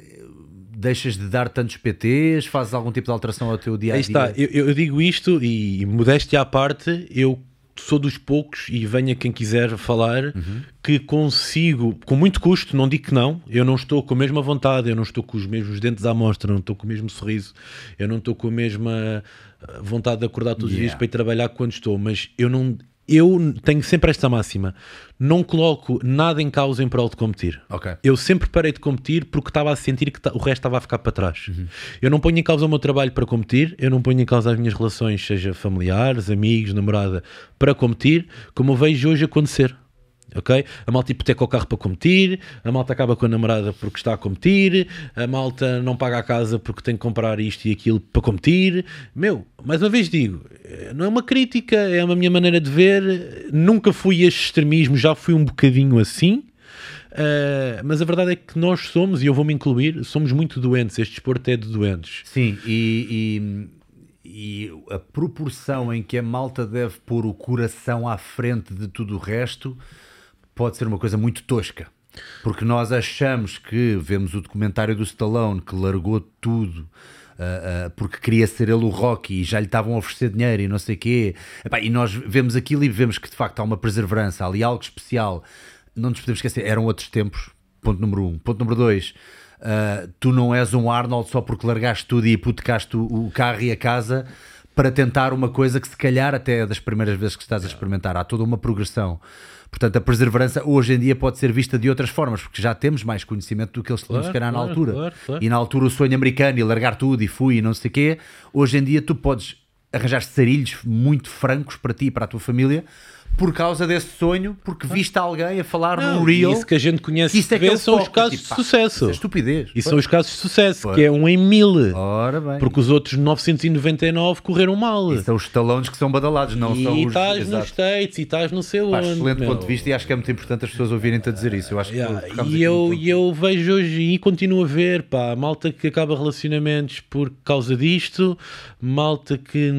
deixas 0.82 1.16
de 1.16 1.28
dar 1.28 1.48
tantos 1.48 1.76
PTs, 1.76 2.46
fazes 2.46 2.74
algum 2.74 2.90
tipo 2.92 3.06
de 3.06 3.12
alteração 3.12 3.48
ao 3.50 3.56
teu 3.58 3.76
dia 3.78 3.92
a 3.94 3.96
Aí 3.96 4.02
dia? 4.02 4.08
está, 4.26 4.30
eu, 4.40 4.48
eu 4.68 4.74
digo 4.74 5.00
isto 5.00 5.42
e 5.42 5.86
modéstia 5.86 6.40
à 6.40 6.44
parte, 6.44 7.06
eu 7.10 7.38
sou 7.74 7.98
dos 7.98 8.18
poucos 8.18 8.66
e 8.68 8.84
venha 8.86 9.14
quem 9.14 9.32
quiser 9.32 9.76
falar 9.78 10.24
Uhum. 10.24 10.60
que 10.82 10.98
consigo, 10.98 11.98
com 12.04 12.14
muito 12.14 12.38
custo, 12.40 12.76
não 12.76 12.86
digo 12.88 13.04
que 13.06 13.14
não, 13.14 13.40
eu 13.48 13.64
não 13.64 13.74
estou 13.76 14.02
com 14.02 14.12
a 14.14 14.16
mesma 14.16 14.42
vontade, 14.42 14.90
eu 14.90 14.94
não 14.96 15.02
estou 15.02 15.22
com 15.24 15.36
os 15.38 15.46
mesmos 15.46 15.80
dentes 15.80 16.04
à 16.04 16.12
mostra, 16.12 16.52
não 16.52 16.60
estou 16.60 16.76
com 16.76 16.84
o 16.84 16.88
mesmo 16.88 17.08
sorriso, 17.08 17.54
eu 17.98 18.06
não 18.06 18.18
estou 18.18 18.34
com 18.34 18.48
a 18.48 18.50
mesma 18.50 19.24
ah, 19.62 19.80
vontade 19.82 20.20
de 20.20 20.26
acordar 20.26 20.54
todos 20.54 20.70
os 20.70 20.76
dias 20.76 20.82
Yeah. 20.92 20.98
para 20.98 21.04
ir 21.06 21.08
trabalhar 21.08 21.48
quando 21.48 21.72
estou, 21.72 21.96
mas 21.96 22.28
eu 22.36 22.50
não 22.50 22.76
eu 23.08 23.54
tenho 23.62 23.82
sempre 23.82 24.10
esta 24.10 24.28
máxima, 24.28 24.74
não 25.18 25.42
coloco 25.42 25.98
nada 26.02 26.40
em 26.40 26.50
causa 26.50 26.82
em 26.82 26.88
prol 26.88 27.08
de 27.08 27.16
competir. 27.16 27.60
Ok. 27.68 27.96
Eu 28.02 28.16
sempre 28.16 28.48
parei 28.48 28.72
de 28.72 28.80
competir 28.80 29.24
porque 29.26 29.50
estava 29.50 29.72
a 29.72 29.76
sentir 29.76 30.10
que 30.10 30.20
o 30.28 30.38
resto 30.38 30.60
estava 30.60 30.78
a 30.78 30.80
ficar 30.80 30.98
para 30.98 31.12
trás. 31.12 31.50
Eu 32.00 32.10
não 32.10 32.20
ponho 32.20 32.38
em 32.38 32.42
causa 32.42 32.64
o 32.64 32.68
meu 32.68 32.78
trabalho 32.78 33.12
para 33.12 33.26
competir, 33.26 33.74
eu 33.78 33.90
não 33.90 34.00
ponho 34.00 34.20
em 34.20 34.24
causa 34.24 34.52
as 34.52 34.58
minhas 34.58 34.74
relações, 34.74 35.24
seja 35.24 35.52
familiares, 35.52 36.30
amigos, 36.30 36.72
namorada, 36.72 37.22
para 37.58 37.74
competir, 37.74 38.26
como 38.54 38.72
eu 38.72 38.76
vejo 38.76 39.10
hoje 39.10 39.24
acontecer. 39.24 39.76
Ok? 40.34 40.64
A 40.86 40.90
malta 40.90 41.12
hipoteca 41.12 41.44
o 41.44 41.48
carro 41.48 41.66
para 41.66 41.78
competir, 41.78 42.40
a 42.64 42.72
malta 42.72 42.92
acaba 42.92 43.14
com 43.14 43.26
a 43.26 43.28
namorada 43.28 43.72
porque 43.72 43.98
está 43.98 44.14
a 44.14 44.16
competir, 44.16 44.88
a 45.14 45.26
malta 45.26 45.82
não 45.82 45.96
paga 45.96 46.18
a 46.18 46.22
casa 46.22 46.58
porque 46.58 46.82
tem 46.82 46.94
que 46.94 47.00
comprar 47.00 47.38
isto 47.40 47.66
e 47.66 47.72
aquilo 47.72 48.00
para 48.00 48.22
competir. 48.22 48.84
Meu, 49.14 49.46
mais 49.64 49.82
uma 49.82 49.88
vez 49.90 50.08
digo, 50.08 50.44
eh, 50.64 50.92
não 50.94 51.04
é 51.04 51.08
uma 51.08 51.22
crítica, 51.22 51.76
é 51.76 52.02
uma 52.04 52.16
minha 52.16 52.30
maneira 52.30 52.60
de 52.60 52.70
ver. 52.70 53.48
Nunca 53.52 53.92
fui 53.92 54.24
a 54.24 54.28
estes 54.28 54.46
extremismos, 54.46 55.00
já 55.00 55.14
fui 55.14 55.34
um 55.34 55.44
bocadinho 55.44 55.98
assim. 55.98 56.44
Uh, 57.12 57.84
mas 57.84 58.00
a 58.00 58.06
verdade 58.06 58.32
é 58.32 58.36
que 58.36 58.58
nós 58.58 58.88
somos, 58.88 59.22
e 59.22 59.26
eu 59.26 59.34
vou-me 59.34 59.52
incluir, 59.52 60.02
somos 60.02 60.32
muito 60.32 60.58
doentes. 60.58 60.98
Este 60.98 61.12
desporto 61.12 61.50
é 61.50 61.56
de 61.58 61.68
doentes. 61.68 62.22
Sim, 62.24 62.56
e, 62.66 63.68
e- 63.68 63.82
e 64.24 64.72
a 64.90 64.98
proporção 64.98 65.92
em 65.92 66.02
que 66.02 66.16
a 66.16 66.22
malta 66.22 66.66
deve 66.66 66.94
pôr 67.04 67.26
o 67.26 67.34
coração 67.34 68.08
à 68.08 68.16
frente 68.16 68.72
de 68.72 68.88
tudo 68.88 69.16
o 69.16 69.18
resto 69.18 69.76
pode 70.54 70.76
ser 70.76 70.86
uma 70.86 70.98
coisa 70.98 71.16
muito 71.16 71.42
tosca. 71.44 71.88
Porque 72.42 72.64
nós 72.64 72.92
achamos 72.92 73.58
que 73.58 73.96
vemos 73.96 74.34
o 74.34 74.40
documentário 74.42 74.94
do 74.94 75.02
Stallone 75.02 75.60
que 75.62 75.74
largou 75.74 76.20
tudo 76.20 76.86
ah, 77.38 77.86
ah, 77.86 77.90
porque 77.96 78.18
queria 78.18 78.46
ser 78.46 78.68
ele 78.68 78.84
o 78.84 78.88
Rocky 78.88 79.40
e 79.40 79.44
já 79.44 79.58
lhe 79.58 79.66
estavam 79.66 79.94
a 79.94 79.98
oferecer 79.98 80.30
dinheiro 80.30 80.62
e 80.62 80.68
não 80.68 80.78
sei 80.78 80.96
quê. 80.96 81.34
Epá, 81.64 81.80
e 81.80 81.90
nós 81.90 82.12
vemos 82.12 82.54
aquilo 82.54 82.84
e 82.84 82.88
vemos 82.88 83.18
que 83.18 83.28
de 83.28 83.34
facto 83.36 83.58
há 83.60 83.62
uma 83.62 83.76
perseverança, 83.76 84.46
ali 84.46 84.62
algo 84.62 84.82
especial. 84.82 85.42
Não 85.94 86.10
nos 86.10 86.20
podemos 86.20 86.38
esquecer, 86.38 86.64
eram 86.64 86.84
outros 86.84 87.08
tempos. 87.08 87.50
Ponto 87.80 88.00
número 88.00 88.26
um. 88.26 88.38
Ponto 88.38 88.58
número 88.60 88.76
dois. 88.76 89.14
Uh, 89.58 90.12
tu 90.18 90.32
não 90.32 90.54
és 90.54 90.74
um 90.74 90.90
Arnold 90.90 91.30
só 91.30 91.40
porque 91.40 91.66
largaste 91.66 92.06
tudo 92.06 92.26
e 92.26 92.32
hipotecaste 92.32 92.96
o, 92.96 93.26
o 93.26 93.30
carro 93.30 93.60
e 93.60 93.70
a 93.70 93.76
casa 93.76 94.26
para 94.74 94.90
tentar 94.90 95.32
uma 95.32 95.48
coisa 95.48 95.80
que 95.80 95.86
se 95.86 95.96
calhar 95.96 96.34
até 96.34 96.60
é 96.60 96.66
das 96.66 96.80
primeiras 96.80 97.18
vezes 97.18 97.36
que 97.36 97.42
estás 97.42 97.64
a 97.64 97.66
experimentar. 97.66 98.16
Há 98.16 98.24
toda 98.24 98.42
uma 98.42 98.58
progressão. 98.58 99.20
Portanto, 99.72 99.96
a 99.96 100.00
perseverança 100.02 100.62
hoje 100.64 100.92
em 100.92 100.98
dia 100.98 101.16
pode 101.16 101.38
ser 101.38 101.50
vista 101.50 101.78
de 101.78 101.88
outras 101.88 102.10
formas, 102.10 102.42
porque 102.42 102.60
já 102.60 102.74
temos 102.74 103.02
mais 103.02 103.24
conhecimento 103.24 103.72
do 103.72 103.82
que 103.82 103.90
eles 103.90 104.02
tinham 104.02 104.20
Claro, 104.20 104.26
se 104.26 104.32
calhar 104.32 104.52
na 104.52 104.58
altura. 104.58 104.92
claro. 105.24 105.42
E 105.42 105.48
na 105.48 105.56
altura 105.56 105.86
o 105.86 105.90
sonho 105.90 106.14
americano 106.14 106.58
e 106.58 106.62
largar 106.62 106.94
tudo 106.94 107.22
e 107.22 107.26
fui 107.26 107.56
e 107.56 107.62
não 107.62 107.72
sei 107.72 107.88
o 107.88 107.92
quê. 107.92 108.18
Hoje 108.52 108.76
em 108.76 108.84
dia 108.84 109.00
tu 109.00 109.14
podes 109.14 109.56
arranjar 109.90 110.22
sarilhos 110.22 110.76
muito 110.84 111.28
francos 111.30 111.76
para 111.76 111.94
ti 111.94 112.06
e 112.06 112.10
para 112.10 112.26
a 112.26 112.28
tua 112.28 112.38
família 112.38 112.84
por 113.36 113.52
causa 113.52 113.86
desse 113.86 114.08
sonho, 114.18 114.56
porque 114.62 114.86
viste 114.86 115.18
alguém 115.18 115.58
a 115.60 115.64
falar 115.64 116.00
Não, 116.00 116.20
num 116.20 116.24
reel. 116.24 116.52
Isso 116.52 116.66
que 116.66 116.74
a 116.74 116.78
gente 116.78 117.00
conhece 117.00 117.32
que 117.32 117.38
isso 117.40 117.54
é 117.54 117.58
que 117.58 117.66
é 117.66 117.76
são 117.76 118.00
os 118.00 118.08
casos 118.08 118.40
tipo, 118.40 118.48
de 118.48 118.54
sucesso. 118.54 118.96
Isso 118.96 119.08
é 119.08 119.10
estupidez. 119.10 119.70
E 119.74 119.82
são 119.82 119.98
os 119.98 120.06
casos 120.06 120.30
de 120.32 120.38
sucesso, 120.38 120.92
que 120.94 121.02
é 121.02 121.10
um 121.10 121.28
em 121.28 121.36
mil. 121.36 121.72
Ora 121.96 122.40
bem. 122.40 122.58
Porque 122.58 122.78
os 122.78 122.90
outros 122.90 123.18
999 123.18 124.42
correram 124.42 124.76
mal. 124.76 125.12
E 125.12 125.18
são 125.22 125.34
os 125.34 125.42
estalones 125.44 125.88
que 125.88 125.96
são 125.96 126.10
badalados, 126.10 126.54
não 126.56 126.74
são 126.74 126.96
e 126.96 127.06
os. 127.06 127.12
estás 127.12 127.38
nos 127.40 127.48
Exato. 127.48 127.66
States 127.66 128.18
e 128.18 128.22
estás 128.22 128.52
não 128.52 128.62
sei 128.62 128.80
Pá, 128.80 128.98
onde. 128.98 129.08
excelente 129.12 129.38
meu. 129.40 129.48
ponto 129.48 129.60
de 129.62 129.66
vista 129.66 129.88
e 129.88 129.92
acho 129.92 130.06
que 130.06 130.12
é 130.12 130.16
muito 130.16 130.30
importante 130.30 130.64
as 130.64 130.70
pessoas 130.70 130.92
ouvirem-te 130.92 131.28
a 131.28 131.32
dizer 131.32 131.54
isso. 131.54 131.74
Eu 131.74 131.80
acho 131.80 131.90
que 131.90 131.96
Yeah, 131.96 132.20
tocámos 132.20 132.54
E 132.54 132.62
eu, 132.62 132.92
e 132.94 133.08
eu 133.08 133.32
vejo 133.32 133.72
hoje 133.72 134.00
e 134.00 134.18
continuo 134.18 134.64
a 134.64 134.66
ver, 134.66 135.02
pá, 135.04 135.34
malta 135.36 135.72
que 135.72 135.86
acaba 135.86 136.16
relacionamentos 136.16 137.00
por 137.00 137.30
causa 137.44 137.76
disto, 137.76 138.36
malta 138.80 139.36
que 139.38 139.70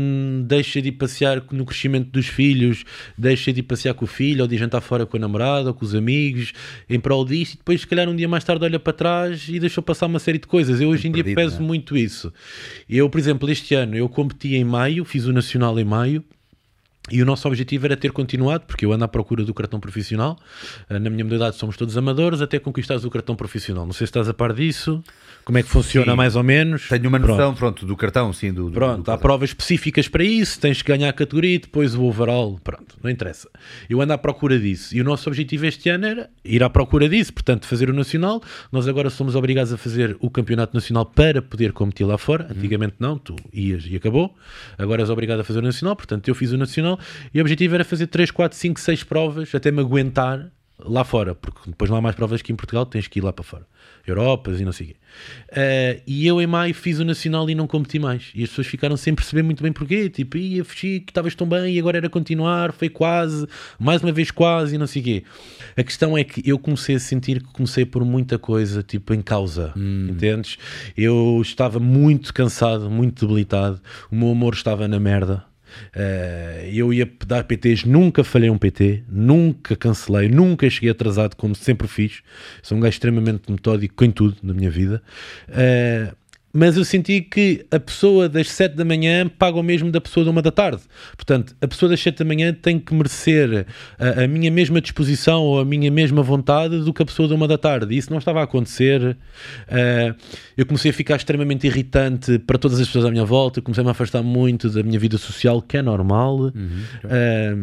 deixa 0.45 0.81
de 0.81 0.89
ir 0.89 0.93
passear 0.93 1.43
no 1.51 1.65
crescimento 1.65 2.09
dos 2.11 2.27
filhos, 2.27 2.83
deixa 3.17 3.42
de 3.51 3.59
ir 3.59 3.63
passear 3.63 3.93
com 3.93 4.05
o 4.05 4.07
filho, 4.07 4.43
ou 4.43 4.47
de 4.47 4.57
jantar 4.57 4.81
fora 4.81 5.05
com 5.05 5.17
a 5.17 5.19
namorada, 5.19 5.69
ou 5.69 5.73
com 5.73 5.83
os 5.83 5.95
amigos, 5.95 6.53
em 6.89 6.99
prol 6.99 7.25
disto, 7.25 7.55
e 7.55 7.57
depois, 7.57 7.81
se 7.81 7.87
calhar, 7.87 8.07
um 8.07 8.15
dia 8.15 8.27
mais 8.27 8.43
tarde 8.43 8.63
olha 8.63 8.79
para 8.79 8.93
trás 8.93 9.47
e 9.49 9.59
deixou 9.59 9.83
passar 9.83 10.05
uma 10.05 10.19
série 10.19 10.37
de 10.37 10.47
coisas. 10.47 10.79
Eu 10.79 10.89
hoje 10.89 11.07
em 11.07 11.11
dia 11.11 11.23
peso 11.23 11.59
né? 11.59 11.65
muito 11.65 11.97
isso. 11.97 12.31
Eu, 12.89 13.09
por 13.09 13.17
exemplo, 13.17 13.49
este 13.49 13.75
ano, 13.75 13.95
eu 13.95 14.07
competi 14.07 14.55
em 14.55 14.63
maio, 14.63 15.03
fiz 15.03 15.25
o 15.25 15.33
Nacional 15.33 15.77
em 15.79 15.83
maio, 15.83 16.23
e 17.11 17.21
o 17.21 17.25
nosso 17.25 17.45
objetivo 17.47 17.85
era 17.85 17.97
ter 17.97 18.13
continuado, 18.13 18.65
porque 18.65 18.85
eu 18.85 18.93
ando 18.93 19.03
à 19.03 19.07
procura 19.09 19.43
do 19.43 19.53
cartão 19.53 19.77
profissional. 19.77 20.39
Ah, 20.89 20.99
Na 20.99 21.09
minha 21.09 21.23
modalidade 21.25 21.57
somos 21.57 21.75
todos 21.75 21.97
amadores, 21.97 22.39
até 22.39 22.59
conquistares 22.59 23.03
o 23.03 23.09
cartão 23.09 23.35
profissional. 23.35 23.85
Não 23.85 23.91
sei 23.91 24.07
se 24.07 24.11
estás 24.11 24.29
a 24.29 24.33
par 24.33 24.53
disso, 24.53 25.03
como 25.45 25.57
é 25.57 25.63
que 25.63 25.69
funciona 25.69 26.11
Sim. 26.11 26.17
mais 26.17 26.35
ou 26.35 26.43
menos. 26.43 26.87
Tenho 26.87 27.09
uma 27.09 27.19
Pronto. 27.19 27.31
noção, 27.37 27.53
pronto, 27.53 27.85
do 27.85 27.95
cartão, 27.97 28.31
sim, 28.31 28.53
do. 28.53 28.65
do- 28.69 28.71
Pronto, 28.73 29.03
do 29.03 29.11
há 29.11 29.17
provas 29.17 29.49
específicas 29.49 30.07
para 30.07 30.23
isso, 30.23 30.59
tens 30.59 30.81
que 30.81 30.87
ganhar 30.91 31.09
a 31.09 31.13
categoria 31.13 31.55
e 31.55 31.59
depois 31.59 31.95
o 31.95 32.03
overall, 32.03 32.59
pronto, 32.63 32.95
não 33.03 33.09
interessa. 33.09 33.49
Eu 33.89 34.01
ando 34.01 34.13
à 34.13 34.17
procura 34.17 34.57
disso 34.59 34.95
e 34.95 35.01
o 35.01 35.03
nosso 35.03 35.29
objetivo 35.29 35.65
este 35.65 35.89
ano 35.89 36.05
era 36.05 36.29
ir 36.45 36.63
à 36.63 36.69
procura 36.69 37.09
disso, 37.09 37.33
portanto, 37.33 37.65
fazer 37.67 37.89
o 37.89 37.93
Nacional. 37.93 38.41
Nós 38.71 38.87
agora 38.87 39.09
somos 39.09 39.35
obrigados 39.35 39.73
a 39.73 39.77
fazer 39.77 40.15
o 40.19 40.29
Campeonato 40.29 40.73
Nacional 40.73 41.05
para 41.05 41.41
poder 41.41 41.73
competir 41.73 42.05
lá 42.05 42.17
fora. 42.17 42.47
Antigamente 42.49 42.95
não, 42.99 43.17
tu 43.17 43.35
ias 43.53 43.83
e 43.87 43.95
acabou. 43.95 44.33
Agora 44.77 45.01
és 45.01 45.09
obrigado 45.09 45.39
a 45.41 45.43
fazer 45.43 45.59
o 45.59 45.63
Nacional, 45.63 45.95
portanto, 45.95 46.27
eu 46.27 46.35
fiz 46.35 46.51
o 46.51 46.57
Nacional 46.57 46.97
e 47.33 47.39
o 47.39 47.41
objetivo 47.41 47.75
era 47.75 47.83
fazer 47.83 48.07
3, 48.07 48.31
4, 48.31 48.57
5, 48.57 48.79
6 48.79 49.03
provas 49.03 49.53
até 49.53 49.71
me 49.71 49.79
aguentar 49.81 50.47
lá 50.79 51.03
fora, 51.03 51.35
porque 51.35 51.59
depois 51.69 51.89
não 51.89 51.97
há 51.97 52.01
mais 52.01 52.15
provas 52.15 52.41
que 52.41 52.51
em 52.51 52.55
Portugal, 52.55 52.85
tens 52.85 53.07
que 53.07 53.19
ir 53.19 53.21
lá 53.21 53.31
para 53.31 53.43
fora. 53.43 53.65
Europas 54.05 54.59
e 54.59 54.65
não 54.65 54.71
sei 54.71 54.87
o 54.87 54.89
quê. 54.89 54.95
Eh, 55.51 56.01
e 56.05 56.27
eu 56.27 56.41
em 56.41 56.47
maio 56.47 56.73
fiz 56.73 56.99
o 56.99 57.05
Nacional 57.05 57.49
e 57.49 57.55
não 57.55 57.67
competi 57.67 57.99
mais. 57.99 58.31
E 58.35 58.43
as 58.43 58.49
pessoas 58.49 58.67
ficaram 58.67 58.97
sem 58.97 59.15
perceber 59.15 59.43
muito 59.43 59.63
bem 59.63 59.71
porquê. 59.71 60.09
Tipo, 60.09 60.37
ia, 60.37 60.63
Chico, 60.63 61.05
estavas 61.09 61.35
tão 61.35 61.47
bem 61.47 61.75
e 61.75 61.79
agora 61.79 61.97
era 61.97 62.09
continuar, 62.09 62.73
foi 62.73 62.89
quase, 62.89 63.47
mais 63.79 64.01
uma 64.03 64.11
vez 64.11 64.31
quase 64.31 64.75
e 64.75 64.77
não 64.77 64.87
sei 64.87 65.01
o 65.01 65.05
quê. 65.05 65.23
A 65.77 65.83
questão 65.83 66.17
é 66.17 66.23
que 66.23 66.47
eu 66.47 66.59
comecei 66.59 66.95
a 66.95 66.99
sentir 66.99 67.41
que 67.41 67.53
comecei 67.53 67.85
por 67.85 68.03
muita 68.03 68.37
coisa, 68.37 68.83
tipo, 68.83 69.13
em 69.13 69.21
causa, 69.21 69.73
entendes? 70.09 70.57
Eu 70.97 71.39
estava 71.41 71.79
muito 71.79 72.33
cansado, 72.33 72.89
muito 72.89 73.25
debilitado, 73.25 73.79
o 74.11 74.15
meu 74.15 74.31
amor 74.31 74.53
estava 74.53 74.87
na 74.87 74.99
merda. 74.99 75.52
Eh, 75.95 76.69
eu 76.73 76.93
ia 76.93 77.09
dar 77.25 77.43
PTs, 77.43 77.85
nunca 77.85 78.23
falhei 78.23 78.49
um 78.49 78.57
PT, 78.57 79.03
nunca 79.07 79.75
cancelei, 79.75 80.29
nunca 80.29 80.69
cheguei 80.69 80.89
atrasado, 80.89 81.35
como 81.35 81.55
sempre 81.55 81.87
fiz. 81.87 82.21
Sou 82.61 82.77
um 82.77 82.81
gajo 82.81 82.93
extremamente 82.93 83.51
metódico 83.51 84.03
em 84.03 84.11
tudo 84.11 84.37
na 84.43 84.53
minha 84.53 84.69
vida. 84.69 85.01
Eh, 85.49 86.13
mas 86.55 86.77
eu 86.77 86.85
senti 86.85 87.19
que 87.19 87.65
a 87.71 87.79
pessoa 87.79 88.29
das 88.29 88.47
7 88.51 88.75
da 88.75 88.85
manhã 88.85 89.27
paga 89.27 89.57
o 89.57 89.63
mesmo 89.63 89.91
da 89.91 89.99
pessoa 89.99 90.23
da 90.23 90.29
1 90.29 90.35
da 90.35 90.51
tarde. 90.51 90.83
Portanto, 91.15 91.55
a 91.59 91.67
pessoa 91.67 91.89
das 91.89 91.99
7 91.99 92.19
da 92.19 92.25
manhã 92.25 92.53
tem 92.53 92.79
que 92.79 92.93
merecer 92.93 93.65
a, 93.97 94.23
a 94.23 94.27
minha 94.27 94.51
mesma 94.51 94.79
disposição 94.79 95.41
ou 95.41 95.59
a 95.59 95.65
minha 95.65 95.89
mesma 95.89 96.21
vontade 96.21 96.77
do 96.79 96.93
que 96.93 97.01
a 97.01 97.05
pessoa 97.05 97.27
da 97.27 97.33
1 97.33 97.47
da 97.47 97.57
tarde. 97.57 97.95
E 97.95 97.97
isso 97.97 98.11
não 98.11 98.19
estava 98.19 98.39
a 98.39 98.43
acontecer. 98.43 99.17
Eh, 99.67 100.13
eu 100.55 100.65
comecei 100.67 100.91
a 100.91 100.93
ficar 100.93 101.15
extremamente 101.15 101.65
irritante 101.65 102.37
para 102.37 102.59
todas 102.59 102.79
as 102.79 102.85
pessoas 102.85 103.05
à 103.05 103.09
minha 103.09 103.25
volta, 103.25 103.59
comecei-me 103.59 103.89
a 103.89 103.91
afastar 103.91 104.21
muito 104.21 104.69
da 104.69 104.83
minha 104.83 104.99
vida 104.99 105.17
social, 105.17 105.59
que 105.59 105.77
é 105.77 105.81
normal. 105.81 106.51
Eh, 107.09 107.55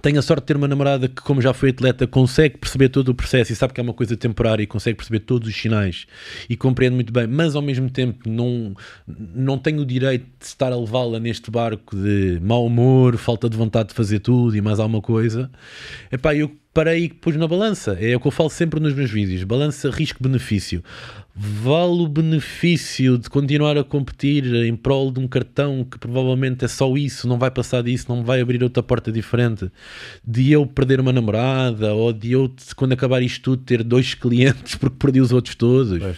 tenho 0.00 0.18
a 0.18 0.22
sorte 0.22 0.40
de 0.42 0.46
ter 0.46 0.56
uma 0.56 0.68
namorada 0.68 1.08
que, 1.08 1.22
como 1.22 1.40
já 1.40 1.52
foi 1.52 1.70
atleta, 1.70 2.06
consegue 2.06 2.58
perceber 2.58 2.88
todo 2.88 3.08
o 3.10 3.14
processo 3.14 3.52
e 3.52 3.56
sabe 3.56 3.72
que 3.72 3.80
é 3.80 3.82
uma 3.82 3.92
coisa 3.92 4.16
temporária 4.16 4.62
e 4.62 4.66
consegue 4.66 4.96
perceber 4.96 5.20
todos 5.20 5.48
os 5.48 5.56
sinais 5.56 6.06
e 6.48 6.56
compreende 6.56 6.94
muito 6.94 7.12
bem, 7.12 7.26
mas 7.26 7.54
ao 7.54 7.62
mesmo 7.62 7.90
tempo 7.90 8.28
não, 8.28 8.74
não 9.06 9.58
tenho 9.58 9.80
o 9.80 9.86
direito 9.86 10.26
de 10.38 10.46
estar 10.46 10.72
a 10.72 10.76
levá-la 10.76 11.18
neste 11.18 11.50
barco 11.50 11.96
de 11.96 12.38
mau 12.42 12.66
humor, 12.66 13.16
falta 13.16 13.48
de 13.48 13.56
vontade 13.56 13.90
de 13.90 13.94
fazer 13.94 14.20
tudo 14.20 14.56
e 14.56 14.60
mais 14.60 14.78
alguma 14.78 15.00
coisa. 15.00 15.50
Epá, 16.10 16.34
eu 16.34 16.50
parei 16.78 17.04
e 17.04 17.08
pus 17.08 17.34
na 17.34 17.48
balança. 17.48 17.98
É 18.00 18.14
o 18.14 18.20
que 18.20 18.26
eu 18.28 18.30
falo 18.30 18.50
sempre 18.50 18.78
nos 18.78 18.94
meus 18.94 19.10
vídeos: 19.10 19.42
balança 19.42 19.90
risco-benefício. 19.90 20.82
Vale 21.40 22.02
o 22.02 22.08
benefício 22.08 23.16
de 23.16 23.30
continuar 23.30 23.78
a 23.78 23.84
competir 23.84 24.44
em 24.64 24.74
prol 24.74 25.12
de 25.12 25.20
um 25.20 25.28
cartão 25.28 25.84
que 25.88 25.96
provavelmente 25.96 26.64
é 26.64 26.68
só 26.68 26.96
isso, 26.96 27.28
não 27.28 27.38
vai 27.38 27.48
passar 27.48 27.82
disso, 27.84 28.06
não 28.08 28.24
vai 28.24 28.40
abrir 28.40 28.60
outra 28.62 28.82
porta 28.82 29.12
diferente, 29.12 29.70
de 30.26 30.50
eu 30.50 30.66
perder 30.66 30.98
uma 30.98 31.12
namorada 31.12 31.94
ou 31.94 32.12
de 32.12 32.32
eu, 32.32 32.52
quando 32.74 32.92
acabar 32.94 33.22
isto 33.22 33.42
tudo, 33.42 33.62
ter 33.62 33.84
dois 33.84 34.14
clientes 34.18 34.74
porque 34.74 34.96
perdi 34.98 35.20
os 35.20 35.30
outros 35.30 35.54
todos. 35.54 35.98
Pois. 36.00 36.16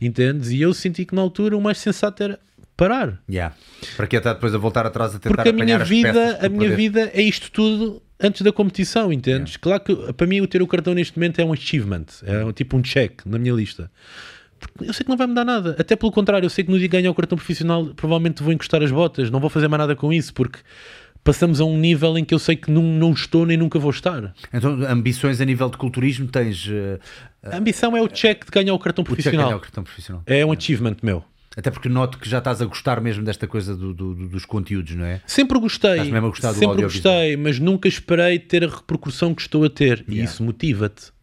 Entendes? 0.00 0.50
E 0.50 0.60
eu 0.60 0.74
senti 0.74 1.04
que 1.04 1.14
na 1.14 1.22
altura 1.22 1.56
o 1.56 1.60
mais 1.60 1.78
sensato 1.78 2.20
era 2.24 2.40
parar. 2.76 3.20
Yeah. 3.30 3.54
Para 3.96 4.06
que 4.08 4.16
estar 4.16 4.34
depois 4.34 4.52
a 4.52 4.58
voltar 4.58 4.84
atrás 4.84 5.14
a 5.14 5.18
tentar 5.20 5.36
Porque 5.44 5.48
a 5.48 5.52
minha 5.52 5.78
vida, 5.78 6.38
a 6.44 6.48
minha 6.48 6.74
vida 6.74 7.10
é 7.14 7.22
isto 7.22 7.52
tudo 7.52 8.02
antes 8.20 8.42
da 8.42 8.50
competição, 8.52 9.12
entendes? 9.12 9.56
Claro 9.56 9.80
que 9.84 9.94
para 10.12 10.26
mim 10.26 10.40
o 10.40 10.46
ter 10.48 10.60
o 10.60 10.66
cartão 10.66 10.92
neste 10.92 11.16
momento 11.16 11.38
é 11.40 11.44
um 11.44 11.52
achievement, 11.52 12.06
é 12.24 12.44
um- 12.44 12.52
tipo 12.52 12.76
um 12.76 12.82
check 12.82 13.20
na 13.24 13.38
minha 13.38 13.54
lista. 13.54 13.90
Porque 14.72 14.90
eu 14.90 14.94
sei 14.94 15.04
que 15.04 15.10
não 15.10 15.16
vai 15.16 15.26
mudar 15.26 15.44
nada. 15.44 15.76
Até 15.78 15.96
pelo 15.96 16.12
contrário, 16.12 16.46
eu 16.46 16.50
sei 16.50 16.64
que 16.64 16.70
no 16.70 16.78
dia 16.78 16.88
que 16.88 16.96
ganhar 16.96 17.10
o 17.10 17.14
cartão 17.14 17.36
profissional, 17.36 17.86
provavelmente 17.94 18.42
vou 18.42 18.52
encostar 18.52 18.82
as 18.82 18.90
botas, 18.90 19.30
não 19.30 19.40
vou 19.40 19.50
fazer 19.50 19.68
mais 19.68 19.78
nada 19.78 19.96
com 19.96 20.12
isso, 20.12 20.32
porque 20.34 20.58
passamos 21.26 21.60
a 21.60 21.64
um 21.64 21.76
nível 21.76 22.16
em 22.16 22.24
que 22.24 22.32
eu 22.32 22.38
sei 22.38 22.54
que 22.54 22.70
não, 22.70 22.82
não 22.82 23.12
estou 23.12 23.44
nem 23.44 23.56
nunca 23.56 23.78
vou 23.78 23.90
estar. 23.90 24.32
Então, 24.52 24.78
ambições 24.88 25.40
a 25.40 25.44
nível 25.44 25.68
de 25.68 25.76
culturismo 25.76 26.28
tens. 26.28 26.66
Uh, 26.66 27.00
a 27.42 27.56
ambição 27.56 27.96
é 27.96 28.00
o 28.00 28.08
check 28.08 28.44
de 28.44 28.50
ganhar 28.50 28.74
o 28.74 28.78
cartão 28.78 29.04
profissional. 29.04 29.56
O 29.56 29.60
cartão 29.60 29.82
profissional. 29.82 30.22
É 30.24 30.46
um 30.46 30.52
achievement 30.52 30.96
meu. 31.02 31.24
Até 31.56 31.70
porque 31.70 31.88
noto 31.88 32.18
que 32.18 32.28
já 32.28 32.38
estás 32.38 32.60
a 32.60 32.66
gostar 32.66 33.00
mesmo 33.00 33.24
desta 33.24 33.46
coisa 33.46 33.74
do, 33.74 33.94
do, 33.94 34.14
dos 34.14 34.44
conteúdos, 34.44 34.94
não 34.94 35.06
é? 35.06 35.22
Sempre 35.26 35.58
gostei. 35.58 35.92
Estás 35.92 36.10
mesmo 36.10 36.26
a 36.26 36.30
gostar 36.30 36.52
do 36.52 36.58
Sempre 36.58 36.82
gostei, 36.82 37.36
mas 37.36 37.58
nunca 37.58 37.88
esperei 37.88 38.38
ter 38.38 38.62
a 38.62 38.68
repercussão 38.68 39.34
que 39.34 39.40
estou 39.40 39.64
a 39.64 39.70
ter. 39.70 40.04
Yeah. 40.06 40.14
E 40.14 40.24
isso 40.24 40.42
motiva-te. 40.42 41.15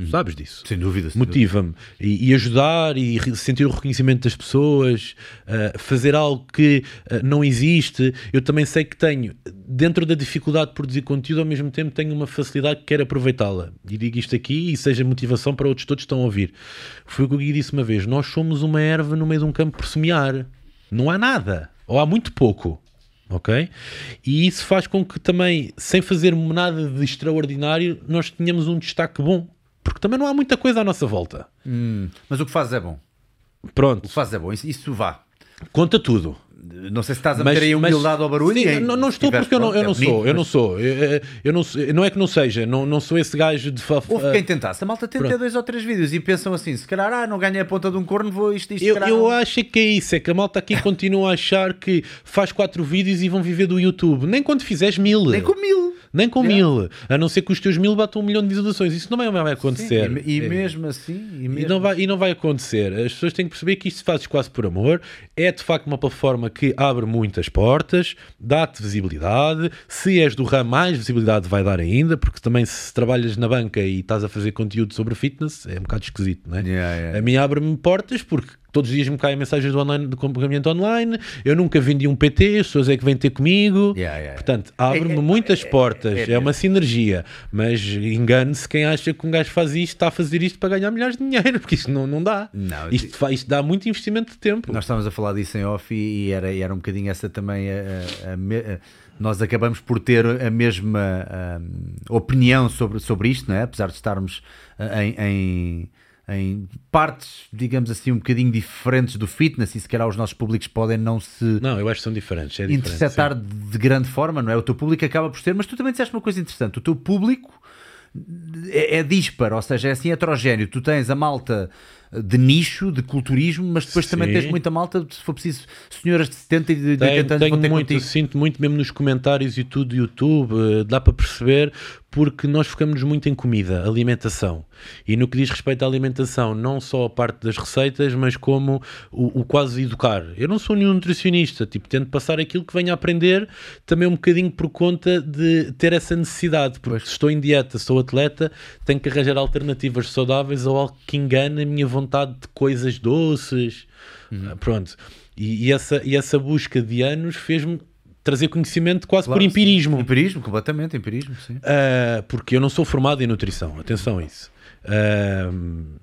Hum. 0.00 0.06
Sabes 0.06 0.34
disso? 0.34 0.62
Sem 0.66 0.78
dúvida. 0.78 1.10
Motiva-me. 1.14 1.74
E, 2.00 2.30
e, 2.30 2.34
ajudar 2.34 2.96
e 2.96 3.20
sentir 3.36 3.66
o 3.66 3.70
reconhecimento 3.70 4.22
das 4.22 4.34
pessoas, 4.34 5.14
uh, 5.46 5.78
fazer 5.78 6.14
algo 6.14 6.46
que 6.50 6.82
uh, 7.10 7.20
não 7.22 7.44
existe. 7.44 8.14
Eu 8.32 8.40
também 8.40 8.64
sei 8.64 8.82
que 8.84 8.96
tenho, 8.96 9.34
dentro 9.68 10.06
da 10.06 10.14
dificuldade 10.14 10.70
de 10.70 10.74
produzir 10.74 11.02
conteúdo, 11.02 11.40
ao 11.40 11.44
mesmo 11.44 11.70
tempo 11.70 11.90
tenho 11.90 12.14
uma 12.14 12.26
facilidade 12.26 12.80
que 12.80 12.86
quero 12.86 13.02
aproveitá-la. 13.02 13.72
E 13.88 13.98
digo 13.98 14.18
isto 14.18 14.34
aqui 14.34 14.72
e 14.72 14.76
seja 14.76 15.04
motivação 15.04 15.54
para 15.54 15.68
outros 15.68 15.84
todos 15.84 16.02
que 16.02 16.06
estão 16.06 16.20
a 16.20 16.24
ouvir. 16.24 16.54
Foi 17.04 17.26
o 17.26 17.28
que 17.28 17.34
o 17.34 17.38
Gui 17.38 17.52
disse 17.52 17.74
uma 17.74 17.84
vez: 17.84 18.06
nós 18.06 18.26
somos 18.26 18.62
uma 18.62 18.80
erva 18.80 19.14
no 19.14 19.26
meio 19.26 19.40
de 19.40 19.46
um 19.46 19.52
campo 19.52 19.76
por 19.76 19.86
semear. 19.86 20.46
Não 20.90 21.10
há 21.10 21.18
nada. 21.18 21.70
Ou 21.86 21.98
há 21.98 22.06
muito 22.06 22.32
pouco 22.32 22.80
ok? 23.28 23.68
E 24.26 24.44
isso 24.44 24.66
faz 24.66 24.88
com 24.88 25.04
que 25.04 25.20
também, 25.20 25.72
sem 25.76 26.02
fazer 26.02 26.34
nada 26.34 26.88
de 26.88 27.04
extraordinário, 27.04 28.00
nós 28.08 28.28
tenhamos 28.28 28.66
um 28.66 28.76
destaque 28.76 29.22
bom 29.22 29.46
porque 29.82 30.00
também 30.00 30.18
não 30.18 30.26
há 30.26 30.34
muita 30.34 30.56
coisa 30.56 30.80
à 30.80 30.84
nossa 30.84 31.06
volta. 31.06 31.46
Hum, 31.66 32.08
mas 32.28 32.40
o 32.40 32.46
que 32.46 32.52
fazes 32.52 32.72
é 32.72 32.80
bom. 32.80 32.98
Pronto. 33.74 34.04
O 34.04 34.08
que 34.08 34.14
fazes 34.14 34.34
é 34.34 34.38
bom, 34.38 34.52
isso, 34.52 34.66
isso 34.66 34.92
vá. 34.92 35.22
Conta 35.72 35.98
tudo. 35.98 36.36
Não 36.62 37.02
sei 37.02 37.14
se 37.14 37.20
estás 37.20 37.40
a 37.40 37.44
meter 37.44 37.62
aí 37.62 37.74
humildade 37.74 38.22
ao 38.22 38.28
barulho. 38.28 38.62
Sim, 38.62 38.80
não, 38.80 38.94
não 38.94 39.08
estou 39.08 39.30
porque 39.30 39.54
eu 39.54 39.58
não, 39.58 39.74
eu 39.74 39.82
não 39.82 39.94
sou. 39.94 40.26
Eu 40.26 40.34
não 40.34 40.44
sou. 40.44 40.78
Eu, 40.78 41.52
não, 41.52 41.62
não 41.94 42.04
é 42.04 42.10
que 42.10 42.18
não 42.18 42.26
seja. 42.26 42.66
Não, 42.66 42.84
não 42.84 43.00
sou 43.00 43.18
esse 43.18 43.34
gajo 43.34 43.70
de. 43.70 43.82
Houve 44.08 44.32
quem 44.32 44.42
tentasse. 44.42 44.84
A 44.84 44.86
malta 44.86 45.08
tenta 45.08 45.38
dois 45.38 45.54
ou 45.54 45.62
três 45.62 45.82
vídeos 45.82 46.12
e 46.12 46.20
pensam 46.20 46.52
assim: 46.52 46.76
se 46.76 46.86
calhar 46.86 47.10
ah, 47.12 47.26
não 47.26 47.38
ganhei 47.38 47.60
a 47.60 47.64
ponta 47.64 47.90
de 47.90 47.96
um 47.96 48.04
corno, 48.04 48.30
vou 48.30 48.52
isto, 48.52 48.74
isto. 48.74 48.84
Eu, 48.84 48.96
eu 48.96 49.30
acho 49.30 49.64
que 49.64 49.78
é 49.78 49.84
isso. 49.84 50.14
É 50.14 50.20
que 50.20 50.30
a 50.30 50.34
malta 50.34 50.58
aqui 50.58 50.76
continua 50.82 51.30
a 51.30 51.34
achar 51.34 51.72
que 51.72 52.04
faz 52.24 52.52
quatro 52.52 52.84
vídeos 52.84 53.22
e 53.22 53.28
vão 53.28 53.42
viver 53.42 53.66
do 53.66 53.80
YouTube. 53.80 54.26
Nem 54.26 54.42
quando 54.42 54.62
fizeres 54.62 54.98
mil. 54.98 55.24
Nem 55.26 55.40
com 55.40 55.58
mil. 55.58 55.94
Nem 56.12 56.28
com 56.28 56.44
yeah. 56.44 56.56
mil. 56.56 56.90
A 57.08 57.16
não 57.16 57.28
ser 57.28 57.42
que 57.42 57.52
os 57.52 57.60
teus 57.60 57.76
mil 57.76 57.94
batam 57.94 58.20
um 58.22 58.24
milhão 58.24 58.42
de 58.42 58.48
visualizações. 58.48 58.94
Isso 58.94 59.08
não 59.10 59.16
vai, 59.16 59.30
vai 59.30 59.52
acontecer. 59.52 60.10
Sim, 60.10 60.22
e, 60.24 60.38
e 60.38 60.44
é. 60.44 60.48
mesmo 60.48 60.86
assim. 60.86 61.28
E, 61.40 61.48
mesmo... 61.48 61.58
E, 61.58 61.66
não 61.66 61.80
vai, 61.80 62.00
e 62.00 62.06
não 62.06 62.18
vai 62.18 62.30
acontecer. 62.32 62.92
As 62.92 63.12
pessoas 63.12 63.32
têm 63.32 63.46
que 63.46 63.50
perceber 63.50 63.76
que 63.76 63.88
isto 63.88 63.98
se 63.98 64.04
faz 64.04 64.26
quase 64.26 64.50
por 64.50 64.66
amor. 64.66 65.00
É 65.36 65.52
de 65.52 65.62
facto 65.62 65.86
uma 65.86 65.98
plataforma 65.98 66.50
que 66.50 66.74
abre 66.76 67.06
muitas 67.06 67.48
portas, 67.48 68.16
dá-te 68.38 68.82
visibilidade. 68.82 69.70
Se 69.88 70.20
és 70.20 70.34
do 70.34 70.44
ramo, 70.44 70.70
mais 70.70 70.96
visibilidade 70.96 71.48
vai 71.48 71.64
dar 71.64 71.80
ainda, 71.80 72.16
porque 72.16 72.40
também 72.40 72.64
se 72.64 72.92
trabalhas 72.94 73.36
na 73.36 73.48
banca 73.48 73.80
e 73.80 74.00
estás 74.00 74.24
a 74.24 74.28
fazer 74.28 74.52
conteúdo 74.52 74.94
sobre 74.94 75.14
fitness, 75.14 75.66
é 75.66 75.78
um 75.78 75.82
bocado 75.82 76.04
esquisito, 76.04 76.48
não 76.48 76.58
é? 76.58 76.62
Yeah, 76.62 76.94
yeah. 76.94 77.18
A 77.18 77.22
mim 77.22 77.36
abre-me 77.36 77.76
portas 77.76 78.22
porque 78.22 78.52
todos 78.72 78.90
os 78.90 78.96
dias 78.96 79.08
me 79.08 79.18
caem 79.18 79.36
mensagens 79.36 79.72
do, 79.72 79.78
online, 79.78 80.06
do 80.06 80.14
acompanhamento 80.14 80.68
online, 80.70 81.18
eu 81.44 81.56
nunca 81.56 81.80
vendi 81.80 82.06
um 82.06 82.16
PT, 82.16 82.58
as 82.58 82.66
pessoas 82.66 82.88
é 82.88 82.96
que 82.96 83.04
vêm 83.04 83.16
ter 83.16 83.30
comigo. 83.30 83.94
Yeah, 83.96 84.18
yeah, 84.18 84.34
Portanto, 84.34 84.72
abre-me 84.76 85.14
é, 85.14 85.16
é, 85.16 85.20
muitas 85.20 85.64
é, 85.64 85.66
portas, 85.66 86.18
é, 86.18 86.30
é, 86.30 86.32
é 86.32 86.38
uma 86.38 86.52
sinergia, 86.52 87.24
mas 87.52 87.80
engane-se 87.82 88.68
quem 88.68 88.84
acha 88.84 89.12
que 89.12 89.26
um 89.26 89.30
gajo 89.30 89.50
faz 89.50 89.74
isto, 89.74 89.94
está 89.94 90.08
a 90.08 90.10
fazer 90.10 90.42
isto 90.42 90.58
para 90.58 90.78
ganhar 90.78 90.90
milhares 90.90 91.16
de 91.16 91.24
dinheiro, 91.24 91.60
porque 91.60 91.74
isto 91.74 91.90
não, 91.90 92.06
não 92.06 92.22
dá. 92.22 92.48
Não, 92.52 92.88
isto, 92.90 93.28
isto 93.30 93.48
dá 93.48 93.62
muito 93.62 93.88
investimento 93.88 94.32
de 94.32 94.38
tempo. 94.38 94.72
Nós 94.72 94.84
estávamos 94.84 95.06
a 95.06 95.10
falar 95.10 95.32
disso 95.32 95.56
em 95.58 95.64
off 95.64 95.94
e, 95.94 96.28
e 96.28 96.30
era, 96.32 96.52
e 96.52 96.62
era 96.62 96.72
um 96.72 96.78
bocadinho 96.78 97.10
essa 97.10 97.28
também 97.28 97.70
a, 97.70 97.74
a, 97.74 98.34
a, 98.34 98.78
nós 99.18 99.42
acabamos 99.42 99.80
por 99.80 100.00
ter 100.00 100.24
a 100.26 100.50
mesma 100.50 101.60
opinião 102.08 102.70
sobre, 102.70 102.98
sobre 103.00 103.28
isto, 103.28 103.50
não 103.50 103.56
é? 103.56 103.62
apesar 103.62 103.88
de 103.88 103.94
estarmos 103.94 104.42
em, 104.96 105.14
em 105.18 105.90
em 106.30 106.68
partes, 106.90 107.46
digamos 107.52 107.90
assim, 107.90 108.12
um 108.12 108.16
bocadinho 108.16 108.52
diferentes 108.52 109.16
do 109.16 109.26
fitness 109.26 109.74
e 109.74 109.80
se 109.80 109.88
calhar 109.88 110.06
os 110.06 110.16
nossos 110.16 110.34
públicos 110.34 110.68
podem 110.68 110.96
não 110.96 111.18
se 111.18 111.44
não, 111.60 111.78
eu 111.78 111.88
acho 111.88 112.00
que 112.00 112.04
são 112.04 112.12
diferentes, 112.12 112.60
é 112.60 112.64
interceptar 112.64 113.34
de 113.34 113.78
grande 113.78 114.08
forma, 114.08 114.40
não 114.40 114.52
é? 114.52 114.56
O 114.56 114.62
teu 114.62 114.74
público 114.74 115.04
acaba 115.04 115.28
por 115.28 115.40
ser, 115.40 115.54
mas 115.54 115.66
tu 115.66 115.76
também 115.76 115.92
disseste 115.92 116.14
uma 116.14 116.20
coisa 116.20 116.40
interessante, 116.40 116.78
o 116.78 116.80
teu 116.80 116.94
público 116.94 117.60
é, 118.68 118.98
é 118.98 119.02
disparo, 119.02 119.56
ou 119.56 119.62
seja, 119.62 119.88
é 119.88 119.92
assim 119.92 120.10
heterogéneo. 120.10 120.66
Tu 120.66 120.80
tens 120.80 121.10
a 121.10 121.14
malta 121.14 121.70
de 122.12 122.36
nicho, 122.36 122.90
de 122.90 123.02
culturismo, 123.02 123.64
mas 123.72 123.86
depois 123.86 124.06
Sim. 124.06 124.12
também 124.12 124.32
tens 124.32 124.46
muita 124.46 124.68
malta, 124.68 125.06
se 125.08 125.22
for 125.22 125.32
preciso, 125.32 125.64
senhoras 125.90 126.28
de 126.28 126.34
70 126.34 126.72
e 126.72 126.74
de 126.74 127.04
80 127.04 127.34
anos 127.34 127.38
tenho 127.38 127.56
muito, 127.70 127.70
contigo. 127.70 128.00
Sinto 128.00 128.36
muito 128.36 128.60
mesmo 128.60 128.76
nos 128.76 128.90
comentários 128.90 129.56
e 129.56 129.62
tudo 129.62 129.90
do 129.90 129.96
YouTube, 129.96 130.54
eh, 130.54 130.84
dá 130.84 131.00
para 131.00 131.12
perceber, 131.12 131.72
porque 132.10 132.48
nós 132.48 132.66
focamos 132.66 133.02
muito 133.04 133.28
em 133.28 133.34
comida, 133.34 133.86
alimentação. 133.86 134.64
E 135.06 135.16
no 135.16 135.28
que 135.28 135.38
diz 135.38 135.48
respeito 135.48 135.84
à 135.84 135.86
alimentação, 135.86 136.54
não 136.54 136.80
só 136.80 137.04
a 137.04 137.10
parte 137.10 137.44
das 137.44 137.56
receitas, 137.56 138.14
mas 138.14 138.36
como 138.36 138.82
o, 139.12 139.40
o 139.40 139.44
quase 139.44 139.82
educar. 139.82 140.24
Eu 140.36 140.48
não 140.48 140.58
sou 140.58 140.74
nenhum 140.74 140.94
nutricionista, 140.94 141.66
tipo, 141.66 141.88
tento 141.88 142.10
passar 142.10 142.40
aquilo 142.40 142.64
que 142.64 142.74
venho 142.74 142.90
a 142.90 142.94
aprender, 142.94 143.48
também 143.86 144.08
um 144.08 144.12
bocadinho 144.12 144.50
por 144.50 144.68
conta 144.70 145.20
de 145.20 145.70
ter 145.72 145.92
essa 145.92 146.16
necessidade, 146.16 146.80
porque 146.80 147.06
se 147.06 147.12
estou 147.12 147.30
em 147.30 147.38
dieta, 147.38 147.78
sou 147.78 148.00
atleta, 148.00 148.50
tenho 148.84 148.98
que 148.98 149.08
arranjar 149.08 149.38
alternativas 149.38 150.10
saudáveis 150.10 150.66
ou 150.66 150.76
algo 150.76 150.96
que 151.06 151.16
engane 151.16 151.62
a 151.62 151.66
minha 151.66 151.86
vontade 151.86 152.32
de 152.32 152.48
coisas 152.48 152.98
doces. 152.98 153.86
Uhum. 154.32 154.56
Pronto. 154.56 154.96
E, 155.36 155.68
e, 155.68 155.72
essa, 155.72 156.02
e 156.04 156.16
essa 156.16 156.38
busca 156.38 156.82
de 156.82 157.02
anos 157.02 157.36
fez-me 157.36 157.80
trazer 158.22 158.48
conhecimento 158.48 159.06
quase 159.08 159.26
claro, 159.26 159.40
por 159.40 159.44
empirismo. 159.44 159.96
Sim. 159.96 160.02
Empirismo, 160.02 160.42
completamente, 160.42 160.96
empirismo, 160.96 161.34
sim. 161.46 161.56
Uh, 161.56 162.22
porque 162.28 162.56
eu 162.56 162.60
não 162.60 162.68
sou 162.68 162.84
formado 162.84 163.22
em 163.22 163.26
nutrição, 163.26 163.78
atenção 163.78 164.18
a 164.18 164.24
isso. 164.24 164.50
Uh, 164.84 166.00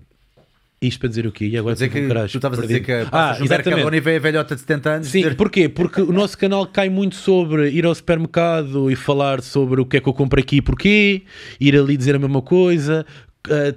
isto 0.80 1.00
para 1.00 1.10
dizer 1.10 1.26
o 1.26 1.32
quê? 1.32 1.46
E 1.46 1.58
agora 1.58 1.74
dizer 1.74 1.90
que 1.90 2.08
tu 2.08 2.38
estavas 2.38 2.60
a 2.60 2.62
dizer 2.62 2.82
que 2.82 2.92
ah, 3.12 3.36
exatamente. 3.42 3.96
e 3.96 4.00
veio 4.00 4.18
a 4.18 4.20
velhota 4.20 4.54
de 4.54 4.62
70 4.62 4.90
anos. 4.90 5.08
Sim, 5.08 5.22
dizer... 5.24 5.36
porquê? 5.36 5.68
Porque 5.68 6.02
o 6.02 6.14
nosso 6.14 6.38
canal 6.38 6.68
cai 6.68 6.88
muito 6.88 7.16
sobre 7.16 7.70
ir 7.72 7.84
ao 7.84 7.96
supermercado 7.96 8.92
e 8.92 8.96
falar 8.96 9.42
sobre 9.42 9.82
o 9.82 9.86
que 9.86 9.98
é 9.98 10.00
que 10.00 10.08
eu 10.08 10.14
compro 10.14 10.40
aqui 10.40 10.58
e 10.58 10.62
porquê, 10.62 11.24
ir 11.60 11.76
ali 11.76 11.98
dizer 11.98 12.16
a 12.16 12.20
mesma 12.20 12.44
coisa, 12.44 13.08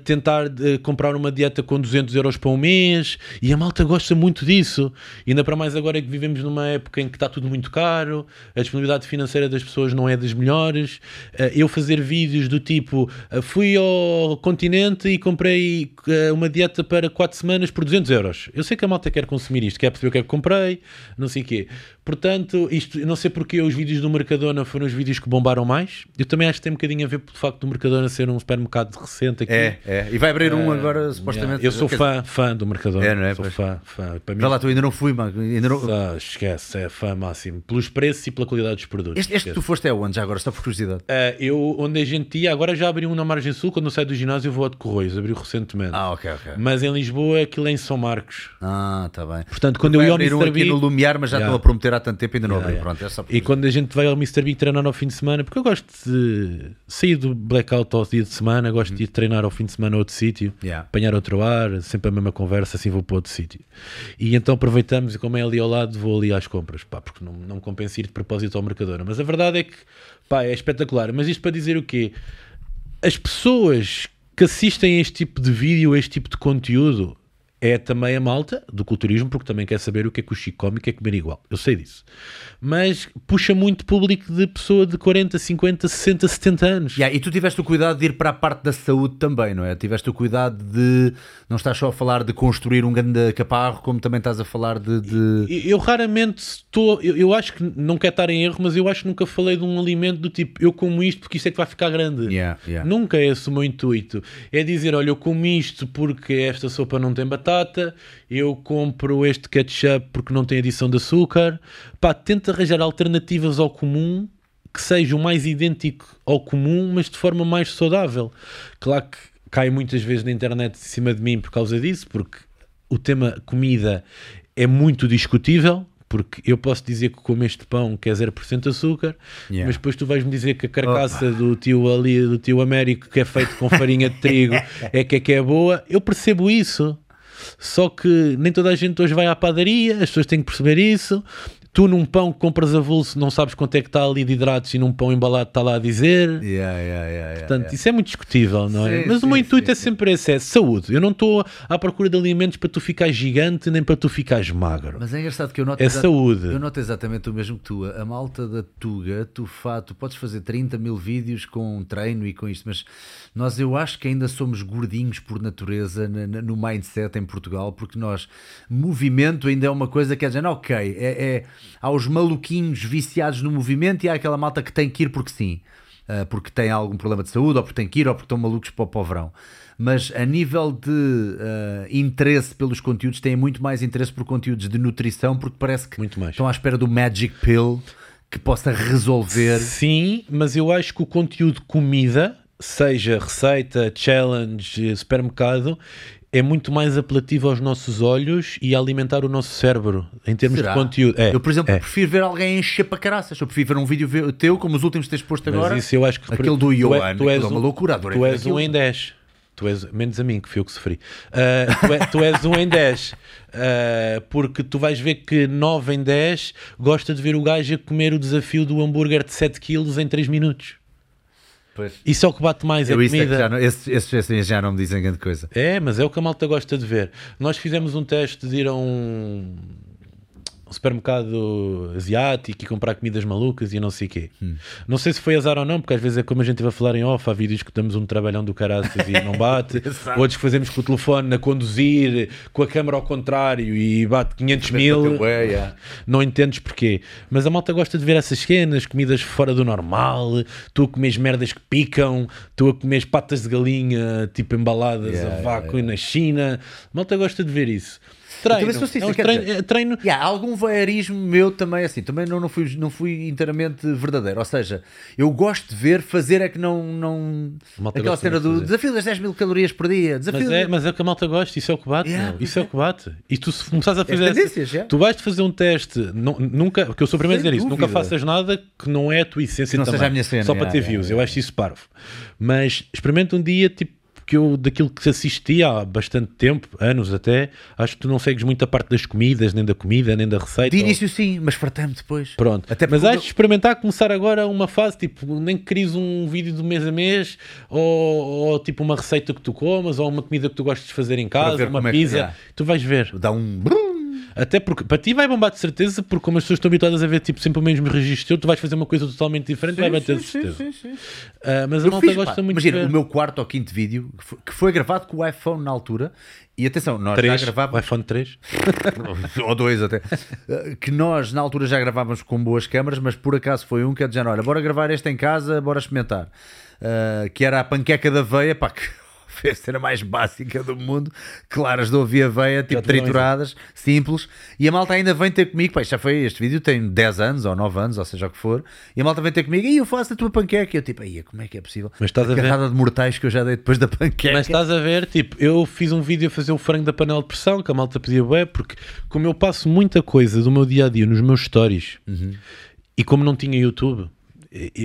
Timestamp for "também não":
89.16-89.64, 262.03-262.40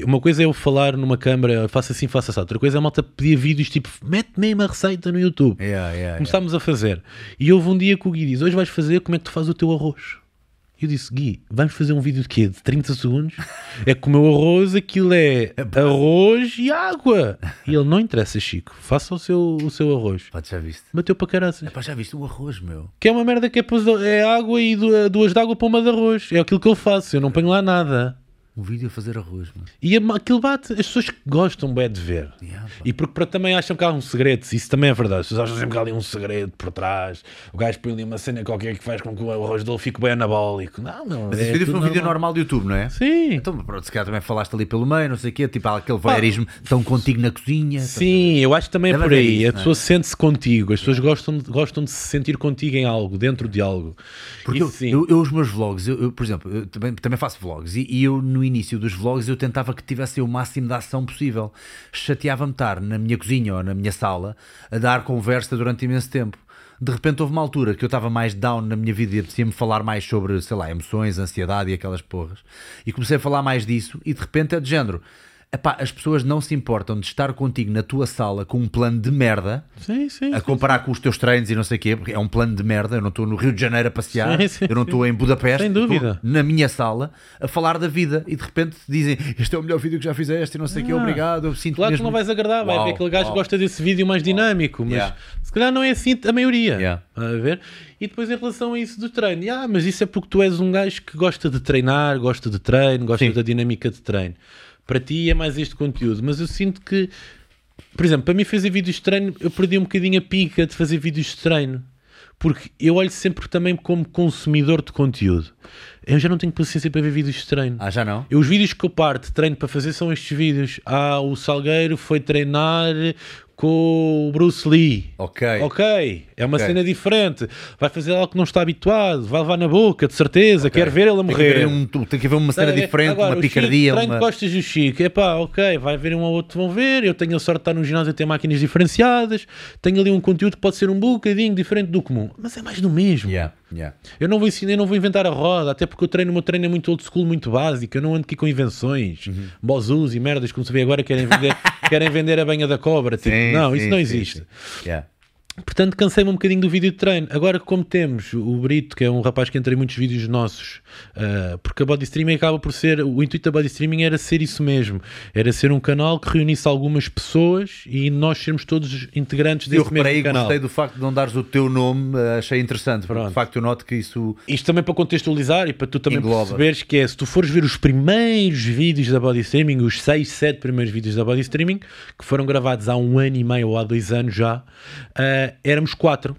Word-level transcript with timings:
uma 0.05 0.19
coisa 0.21 0.43
é 0.43 0.45
eu 0.45 0.53
falar 0.53 0.95
numa 0.95 1.17
câmara, 1.17 1.67
faça 1.67 1.91
assim, 1.91 2.07
faça 2.07 2.31
assim. 2.31 2.39
Outra 2.39 2.59
coisa 2.59 2.77
é 2.77 2.79
a 2.79 2.81
malta 2.81 3.01
pedir 3.01 3.35
vídeos 3.35 3.69
tipo, 3.69 3.89
mete 4.03 4.31
mesmo 4.37 4.61
a 4.61 4.67
receita 4.67 5.11
no 5.11 5.19
YouTube. 5.19 5.61
Yeah, 5.63 5.91
yeah, 5.93 6.17
Começámos 6.17 6.51
yeah. 6.53 6.57
a 6.63 6.65
fazer. 6.65 7.01
E 7.39 7.51
houve 7.51 7.69
um 7.69 7.77
dia 7.77 7.97
que 7.97 8.07
o 8.07 8.11
Gui 8.11 8.25
diz: 8.25 8.41
Hoje 8.41 8.55
vais 8.55 8.69
fazer 8.69 8.99
como 9.01 9.15
é 9.15 9.19
que 9.19 9.25
tu 9.25 9.31
fazes 9.31 9.49
o 9.49 9.53
teu 9.53 9.71
arroz. 9.71 10.17
E 10.79 10.83
eu 10.83 10.89
disse, 10.89 11.11
Gui, 11.13 11.41
vamos 11.49 11.73
fazer 11.73 11.93
um 11.93 12.01
vídeo 12.01 12.21
de 12.21 12.27
quê? 12.27 12.49
De 12.49 12.61
30 12.61 12.93
segundos? 12.95 13.33
É 13.85 13.95
que 13.95 14.07
o 14.09 14.11
meu 14.11 14.27
arroz, 14.27 14.75
aquilo 14.75 15.13
é 15.13 15.53
arroz 15.73 16.57
e 16.59 16.69
água. 16.69 17.39
E 17.65 17.73
ele, 17.73 17.85
não 17.85 17.97
interessa, 17.97 18.37
Chico, 18.41 18.75
faça 18.81 19.15
o 19.15 19.17
seu, 19.17 19.57
o 19.63 19.71
seu 19.71 19.95
arroz. 19.95 20.23
Pá, 20.29 20.41
já 20.43 20.59
viste? 20.59 20.83
Bateu 20.93 21.15
para 21.15 21.27
caraças. 21.27 21.65
Epá, 21.65 21.81
já 21.81 21.95
viste 21.95 22.13
o 22.15 22.25
arroz, 22.25 22.59
meu? 22.59 22.89
Que 22.99 23.07
é 23.07 23.11
uma 23.13 23.23
merda 23.23 23.49
que 23.49 23.57
é, 23.59 23.65
é 24.03 24.23
água 24.23 24.61
e 24.61 24.75
du- 24.75 25.09
duas 25.09 25.31
de 25.31 25.39
água 25.39 25.55
para 25.55 25.65
uma 25.65 25.81
de 25.81 25.87
arroz. 25.87 26.29
É 26.33 26.39
aquilo 26.39 26.59
que 26.59 26.67
eu 26.67 26.75
faço, 26.75 27.15
eu 27.15 27.21
não 27.21 27.31
ponho 27.31 27.47
lá 27.47 27.61
nada. 27.61 28.17
Um 28.57 28.61
vídeo 28.63 28.87
a 28.87 28.89
fazer 28.89 29.17
arroz. 29.17 29.49
E 29.81 29.97
aquilo 29.97 30.39
bate, 30.39 30.71
as 30.71 30.87
pessoas 30.87 31.07
gostam 31.27 31.73
bem 31.73 31.89
de 31.89 31.99
ver. 31.99 32.31
Yeah. 32.41 32.67
E 32.85 32.93
porque 32.93 33.11
para, 33.13 33.25
também 33.25 33.53
acham 33.53 33.75
que 33.75 33.83
há 33.83 33.91
um 33.91 33.99
segredo, 33.99 34.45
isso 34.53 34.69
também 34.69 34.89
é 34.89 34.93
verdade. 34.93 35.21
As 35.21 35.27
pessoas 35.27 35.49
acham 35.49 35.55
sempre 35.57 35.71
que 35.73 35.77
há 35.77 35.81
ali 35.81 35.91
um 35.91 36.01
segredo 36.01 36.53
por 36.57 36.71
trás. 36.71 37.21
O 37.51 37.57
gajo 37.57 37.77
põe 37.79 37.91
ali 37.91 38.03
uma 38.05 38.17
cena 38.17 38.45
qualquer 38.45 38.77
que 38.77 38.83
faz 38.83 39.01
com 39.01 39.13
que 39.13 39.21
o 39.21 39.29
arroz 39.29 39.61
dele 39.65 39.77
fique 39.77 39.99
bem 39.99 40.11
anabólico. 40.11 40.81
Não, 40.81 41.05
meu. 41.05 41.27
Mas 41.29 41.39
é 41.39 41.41
esse 41.43 41.51
vídeo 41.51 41.65
foi 41.67 41.75
um 41.75 41.81
vídeo 41.83 42.01
normal 42.01 42.31
do 42.31 42.39
YouTube, 42.39 42.65
não 42.65 42.75
é? 42.75 42.87
Sim. 42.87 43.33
Então, 43.33 43.57
pronto, 43.57 43.83
se 43.83 43.91
calhar 43.91 44.05
também 44.05 44.21
falaste 44.21 44.53
ali 44.53 44.65
pelo 44.65 44.85
meio, 44.85 45.09
não 45.09 45.17
sei 45.17 45.31
o 45.31 45.33
quê, 45.33 45.49
tipo 45.49 45.67
há 45.67 45.75
aquele 45.75 45.97
voyeurismo, 45.97 46.47
estão 46.63 46.81
contigo 46.81 47.19
na 47.19 47.31
cozinha. 47.31 47.81
Sim, 47.81 48.37
eu 48.37 48.53
acho 48.53 48.69
que 48.69 48.73
também 48.73 48.91
é 48.91 48.93
Deve 48.93 49.03
por 49.03 49.13
aí. 49.13 49.37
isso, 49.39 49.45
a 49.47 49.49
é? 49.49 49.51
pessoa 49.51 49.75
sente-se 49.75 50.15
contigo, 50.15 50.71
as 50.71 50.79
pessoas 50.79 50.99
gostam, 50.99 51.37
de- 51.37 51.51
gostam 51.51 51.83
de 51.83 51.91
se 51.91 52.07
sentir 52.07 52.37
contigo 52.37 52.77
em 52.77 52.85
algo, 52.85 53.17
dentro 53.17 53.49
de 53.49 53.59
algo. 53.59 53.97
Porque 54.45 54.59
Isso 54.59 54.67
eu, 54.67 54.71
sim. 54.71 54.89
eu, 54.91 55.05
eu, 55.09 55.19
os 55.19 55.29
meus 55.29 55.49
vlogs, 55.49 55.89
eu, 55.89 56.01
eu, 56.03 56.11
por 56.13 56.23
exemplo, 56.23 56.49
eu 56.55 56.65
também, 56.67 56.93
também 56.93 57.17
faço 57.17 57.37
vlogs 57.41 57.75
e, 57.75 57.85
e 57.89 58.03
eu 58.03 58.21
no 58.21 58.44
início 58.45 58.79
dos 58.79 58.93
vlogs 58.93 59.27
eu 59.27 59.35
tentava 59.35 59.73
que 59.73 59.83
tivesse 59.83 60.21
o 60.21 60.27
máximo 60.27 60.67
de 60.67 60.73
ação 60.73 61.05
possível. 61.05 61.51
Chateava-me 61.91 62.51
estar 62.51 62.79
na 62.79 62.97
minha 62.97 63.17
cozinha 63.17 63.55
ou 63.55 63.63
na 63.63 63.73
minha 63.73 63.91
sala 63.91 64.37
a 64.71 64.77
dar 64.77 65.03
conversa 65.03 65.57
durante 65.57 65.85
imenso 65.85 66.09
tempo. 66.09 66.37
De 66.79 66.91
repente 66.91 67.21
houve 67.21 67.31
uma 67.31 67.41
altura 67.41 67.73
que 67.73 67.83
eu 67.83 67.87
estava 67.87 68.09
mais 68.09 68.33
down 68.33 68.61
na 68.61 68.75
minha 68.75 68.93
vida 68.93 69.15
e 69.15 69.19
apetecia-me 69.19 69.51
falar 69.51 69.81
mais 69.81 70.03
sobre, 70.03 70.41
sei 70.41 70.57
lá, 70.57 70.69
emoções, 70.69 71.17
ansiedade 71.17 71.71
e 71.71 71.73
aquelas 71.73 72.01
porras. 72.01 72.39
E 72.85 72.91
comecei 72.91 73.17
a 73.17 73.19
falar 73.19 73.41
mais 73.41 73.65
disso 73.65 73.99
e 74.05 74.13
de 74.13 74.19
repente 74.19 74.55
é 74.55 74.59
de 74.59 74.69
género. 74.69 75.01
Epá, 75.55 75.77
as 75.79 75.89
pessoas 75.89 76.21
não 76.23 76.41
se 76.41 76.53
importam 76.53 76.99
de 76.99 77.05
estar 77.07 77.31
contigo 77.31 77.71
na 77.71 77.81
tua 77.81 78.05
sala 78.05 78.43
com 78.43 78.57
um 78.59 78.67
plano 78.67 78.99
de 78.99 79.09
merda 79.09 79.63
Sim, 79.77 80.09
sim. 80.09 80.33
a 80.33 80.41
comparar 80.41 80.79
com 80.79 80.91
os 80.91 80.99
teus 80.99 81.17
treinos 81.17 81.49
e 81.49 81.55
não 81.55 81.63
sei 81.63 81.77
o 81.77 81.79
quê, 81.79 81.95
porque 81.95 82.11
é 82.11 82.19
um 82.19 82.27
plano 82.27 82.53
de 82.55 82.61
merda. 82.63 82.97
Eu 82.97 83.01
não 83.01 83.07
estou 83.07 83.25
no 83.25 83.35
Rio 83.37 83.53
de 83.53 83.61
Janeiro 83.61 83.87
a 83.87 83.91
passear, 83.91 84.37
Sim, 84.41 84.47
sim, 84.49 84.65
eu 84.67 84.75
não 84.75 84.81
estou 84.83 85.05
em 85.05 85.13
Budapeste, 85.13 85.63
Sem 85.63 85.71
dúvida. 85.71 86.19
na 86.21 86.43
minha 86.43 86.67
sala 86.67 87.11
a 87.39 87.47
falar 87.47 87.77
da 87.77 87.87
vida 87.87 88.23
e 88.27 88.35
de 88.35 88.43
repente 88.43 88.75
dizem 88.89 89.17
este 89.39 89.55
é 89.55 89.57
o 89.57 89.63
melhor 89.63 89.79
vídeo 89.79 89.97
que 89.97 90.03
já 90.05 90.13
fizeste 90.13 90.57
e 90.57 90.59
não 90.59 90.67
sei 90.67 90.83
o 90.83 90.85
quê, 90.85 90.91
Ah. 90.91 90.97
obrigado. 90.97 91.47
Eu 91.47 91.55
sinto 91.55 91.75
Claro 91.77 91.91
que 91.91 91.93
mesmo... 91.93 92.03
não 92.05 92.11
vais 92.11 92.29
agradar, 92.29 92.65
vai 92.65 92.83
ver 92.83 92.89
aquele 92.91 93.09
gajo 93.09 93.23
uau. 93.25 93.33
que 93.33 93.39
gosta 93.39 93.57
desse 93.57 93.81
vídeo 93.81 94.05
mais 94.05 94.21
dinâmico, 94.21 94.83
mas 94.83 94.93
Yeah. 94.95 95.15
se 95.41 95.51
calhar 95.53 95.71
não 95.71 95.81
é 95.83 95.91
assim 95.91 96.19
a 96.27 96.31
maioria. 96.33 96.73
Yeah. 96.75 97.01
A 97.15 97.21
ver? 97.41 97.61
E 98.01 98.07
depois 98.07 98.29
em 98.29 98.35
relação 98.35 98.73
a 98.73 98.79
isso 98.79 98.99
do 98.99 99.09
treino, 99.09 99.41
ah, 99.53 99.67
mas 99.69 99.85
isso 99.85 100.03
é 100.03 100.05
porque 100.07 100.27
tu 100.29 100.41
és 100.41 100.59
um 100.59 100.69
gajo 100.71 101.01
que 101.01 101.15
gosta 101.17 101.49
de 101.49 101.61
treinar, 101.61 102.19
gosta 102.19 102.49
de 102.49 102.59
treino, 102.59 103.05
gosta 103.05 103.25
Sim. 103.25 103.31
da 103.31 103.41
dinâmica 103.41 103.89
de 103.89 104.01
treino. 104.01 104.35
Para 104.85 104.99
ti 104.99 105.29
é 105.29 105.33
mais 105.33 105.57
este 105.57 105.75
conteúdo, 105.75 106.21
mas 106.23 106.39
eu 106.39 106.47
sinto 106.47 106.81
que, 106.81 107.09
por 107.95 108.05
exemplo, 108.05 108.25
para 108.25 108.33
mim 108.33 108.43
fazer 108.43 108.69
vídeos 108.69 108.97
de 108.97 109.01
treino, 109.01 109.35
eu 109.39 109.49
perdi 109.49 109.77
um 109.77 109.83
bocadinho 109.83 110.19
a 110.19 110.21
pica 110.21 110.65
de 110.65 110.75
fazer 110.75 110.97
vídeos 110.97 111.27
de 111.27 111.37
treino. 111.37 111.83
Porque 112.37 112.69
eu 112.77 112.95
olho 112.95 113.09
sempre 113.09 113.47
também 113.47 113.75
como 113.75 114.05
consumidor 114.05 114.81
de 114.81 114.91
conteúdo. 114.91 115.53
Eu 116.05 116.19
já 116.19 116.27
não 116.27 116.37
tenho 116.37 116.51
paciência 116.51 116.91
para 116.91 117.01
ver 117.01 117.09
vídeos 117.09 117.37
de 117.37 117.47
treino. 117.47 117.77
Ah, 117.79 117.89
já 117.89 118.03
não? 118.03 118.25
Eu, 118.29 118.39
os 118.39 118.47
vídeos 118.47 118.73
que 118.73 118.85
eu 118.85 118.89
parto 118.89 119.27
de 119.27 119.31
treino 119.31 119.55
para 119.55 119.69
fazer 119.69 119.93
são 119.93 120.11
estes 120.11 120.37
vídeos. 120.37 120.79
Ah, 120.85 121.19
o 121.19 121.35
Salgueiro 121.35 121.95
foi 121.95 122.19
treinar 122.19 122.93
com 123.55 124.27
o 124.27 124.31
Bruce 124.33 124.67
Lee. 124.67 125.13
Ok. 125.17 125.47
Ok, 125.61 126.25
é 126.35 126.45
uma 126.45 126.57
Ok. 126.57 126.67
cena 126.67 126.83
diferente. 126.83 127.47
Vai 127.79 127.89
fazer 127.89 128.11
algo 128.13 128.27
que 128.27 128.35
não 128.37 128.43
está 128.43 128.61
habituado, 128.61 129.23
vai 129.25 129.41
levar 129.41 129.57
na 129.57 129.67
boca, 129.67 130.07
de 130.07 130.13
certeza. 130.13 130.69
Quer 130.69 130.89
ver 130.89 131.07
ele 131.07 131.11
a 131.11 131.13
Tem 131.15 131.25
que, 131.27 131.31
morrer. 131.31 131.51
haver 131.55 131.67
um, 131.67 131.85
tem 131.85 132.19
que 132.19 132.27
haver 132.27 132.35
uma 132.35 132.51
cena 132.51 132.71
ver? 132.71 132.81
diferente, 132.81 133.11
Agora, 133.11 133.35
uma 133.35 133.41
picardia. 133.41 133.93
Chico, 133.93 134.05
uma... 134.05 134.19
costas 134.19 134.51
do 134.51 134.61
Chico. 134.61 135.01
Epá, 135.03 135.35
ok, 135.35 135.77
vai 135.77 135.93
haver 135.93 136.13
um 136.15 136.21
ou 136.21 136.33
outro 136.33 136.59
vão 136.59 136.69
ver. 136.69 137.03
Eu 137.05 137.13
tenho 137.13 137.35
a 137.35 137.39
sorte 137.39 137.59
de 137.59 137.61
estar 137.61 137.73
no 137.73 137.83
ginásio 137.83 138.11
e 138.11 138.13
ter 138.13 138.25
máquinas 138.25 138.59
diferenciadas. 138.59 139.47
Tenho 139.81 140.01
ali 140.01 140.11
um 140.11 140.19
conteúdo 140.19 140.55
que 140.55 140.61
pode 140.61 140.75
ser 140.75 140.89
um 140.89 140.99
bocadinho 140.99 141.55
diferente 141.55 141.87
do 141.89 142.01
comum. 142.01 142.29
Mas 142.37 142.57
é 142.57 142.61
mais 142.61 142.81
do 142.81 142.89
mesmo. 142.89 143.29
Yeah, 143.31 143.53
yeah. 143.75 143.95
Eu 144.19 144.27
não 144.29 144.39
vou 144.39 144.47
ensinar, 144.47 144.71
eu 144.71 144.77
não 144.77 144.85
vou 144.87 144.95
inventar 144.97 145.25
a 145.25 145.29
roda, 145.29 145.71
até 145.71 145.85
porque 145.85 146.03
eu 146.03 146.07
treino, 146.07 146.31
o 146.31 146.33
meu 146.33 146.41
treino 146.41 146.65
é 146.65 146.67
muito 146.69 146.89
old 146.89 147.03
school, 147.03 147.25
muito 147.25 147.51
básico. 147.51 147.97
Eu 147.97 148.01
não 148.01 148.15
ando 148.15 148.21
aqui 148.25 148.35
com 148.35 148.47
invenções, 148.47 149.27
Uhum. 149.27 149.47
bozus 149.61 150.15
e 150.15 150.19
merdas, 150.19 150.51
como 150.51 150.65
se 150.65 150.71
vê 150.73 150.81
agora, 150.81 151.03
querem 151.03 151.25
vender, 151.27 151.55
querem 151.89 152.09
vender 152.09 152.39
a 152.39 152.45
banha 152.45 152.67
da 152.67 152.77
cobra. 152.77 153.17
Tipo, 153.17 153.29
Sim, 153.35 153.51
não, 153.51 153.71
sim, 153.71 153.77
isso 153.77 153.89
não 153.89 153.99
existe. 153.99 154.39
sim. 154.39 154.45
Yeah. 154.85 155.07
Portanto, 155.63 155.95
cansei-me 155.95 156.29
um 156.29 156.33
bocadinho 156.33 156.59
do 156.59 156.69
vídeo 156.69 156.91
de 156.91 156.97
treino. 156.97 157.27
Agora, 157.31 157.59
como 157.59 157.81
temos 157.83 158.33
o 158.33 158.57
Brito, 158.57 158.93
que 158.95 159.05
é 159.05 159.09
um 159.09 159.21
rapaz 159.21 159.49
que 159.49 159.57
entra 159.57 159.73
em 159.73 159.77
muitos 159.77 159.95
vídeos 159.95 160.27
nossos, 160.27 160.81
ah, 161.15 161.57
porque 161.63 161.83
a 161.83 161.85
body 161.85 162.03
streaming 162.03 162.33
acaba 162.35 162.59
por 162.59 162.73
ser. 162.73 163.01
O 163.01 163.23
intuito 163.23 163.49
da 163.49 163.51
body 163.51 163.67
streaming 163.67 164.03
era 164.03 164.17
ser 164.17 164.41
isso 164.41 164.61
mesmo: 164.61 165.01
era 165.33 165.53
ser 165.53 165.71
um 165.71 165.79
canal 165.79 166.19
que 166.19 166.29
reunisse 166.29 166.67
algumas 166.67 167.07
pessoas 167.07 167.83
e 167.85 168.09
nós 168.09 168.37
sermos 168.37 168.65
todos 168.65 169.07
integrantes 169.15 169.67
Eu 169.71 169.79
desse 169.83 169.93
mesmo 169.93 170.03
reparei 170.03 170.19
e 170.19 170.23
canal. 170.23 170.43
gostei 170.43 170.59
do 170.59 170.67
facto 170.69 170.95
de 170.95 171.01
não 171.01 171.13
dares 171.13 171.33
o 171.35 171.43
teu 171.43 171.69
nome, 171.69 172.17
eh, 172.19 172.39
achei 172.39 172.59
interessante, 172.59 173.07
Pronto. 173.07 173.29
de 173.29 173.33
facto 173.33 173.55
eu 173.55 173.61
noto 173.61 173.85
que 173.85 173.95
isso. 173.95 174.35
Isto 174.47 174.65
também 174.65 174.83
para 174.83 174.93
contextualizar 174.93 175.69
e 175.69 175.73
para 175.73 175.87
tu 175.87 175.99
também 175.99 176.19
Engloba. 176.19 176.39
perceberes 176.47 176.83
que 176.83 176.97
é, 176.97 177.07
se 177.07 177.15
tu 177.15 177.25
fores 177.25 177.49
ver 177.49 177.63
os 177.63 177.77
primeiros 177.77 178.61
vídeos 178.63 179.07
da 179.07 179.19
Body 179.21 179.39
Streaming, 179.39 179.77
os 179.77 180.01
6, 180.01 180.27
7 180.27 180.59
primeiros 180.59 180.93
vídeos 180.93 181.15
da 181.15 181.23
Body 181.23 181.39
Streaming, 181.41 181.79
que 182.17 182.25
foram 182.25 182.45
gravados 182.45 182.89
há 182.89 182.97
um 182.97 183.17
ano 183.19 183.37
e 183.37 183.43
meio 183.43 183.69
ou 183.69 183.77
há 183.77 183.83
dois 183.85 184.11
anos 184.11 184.35
já, 184.35 184.61
ah, 185.45 185.53
éramos 185.63 185.93
quatro. 185.93 186.35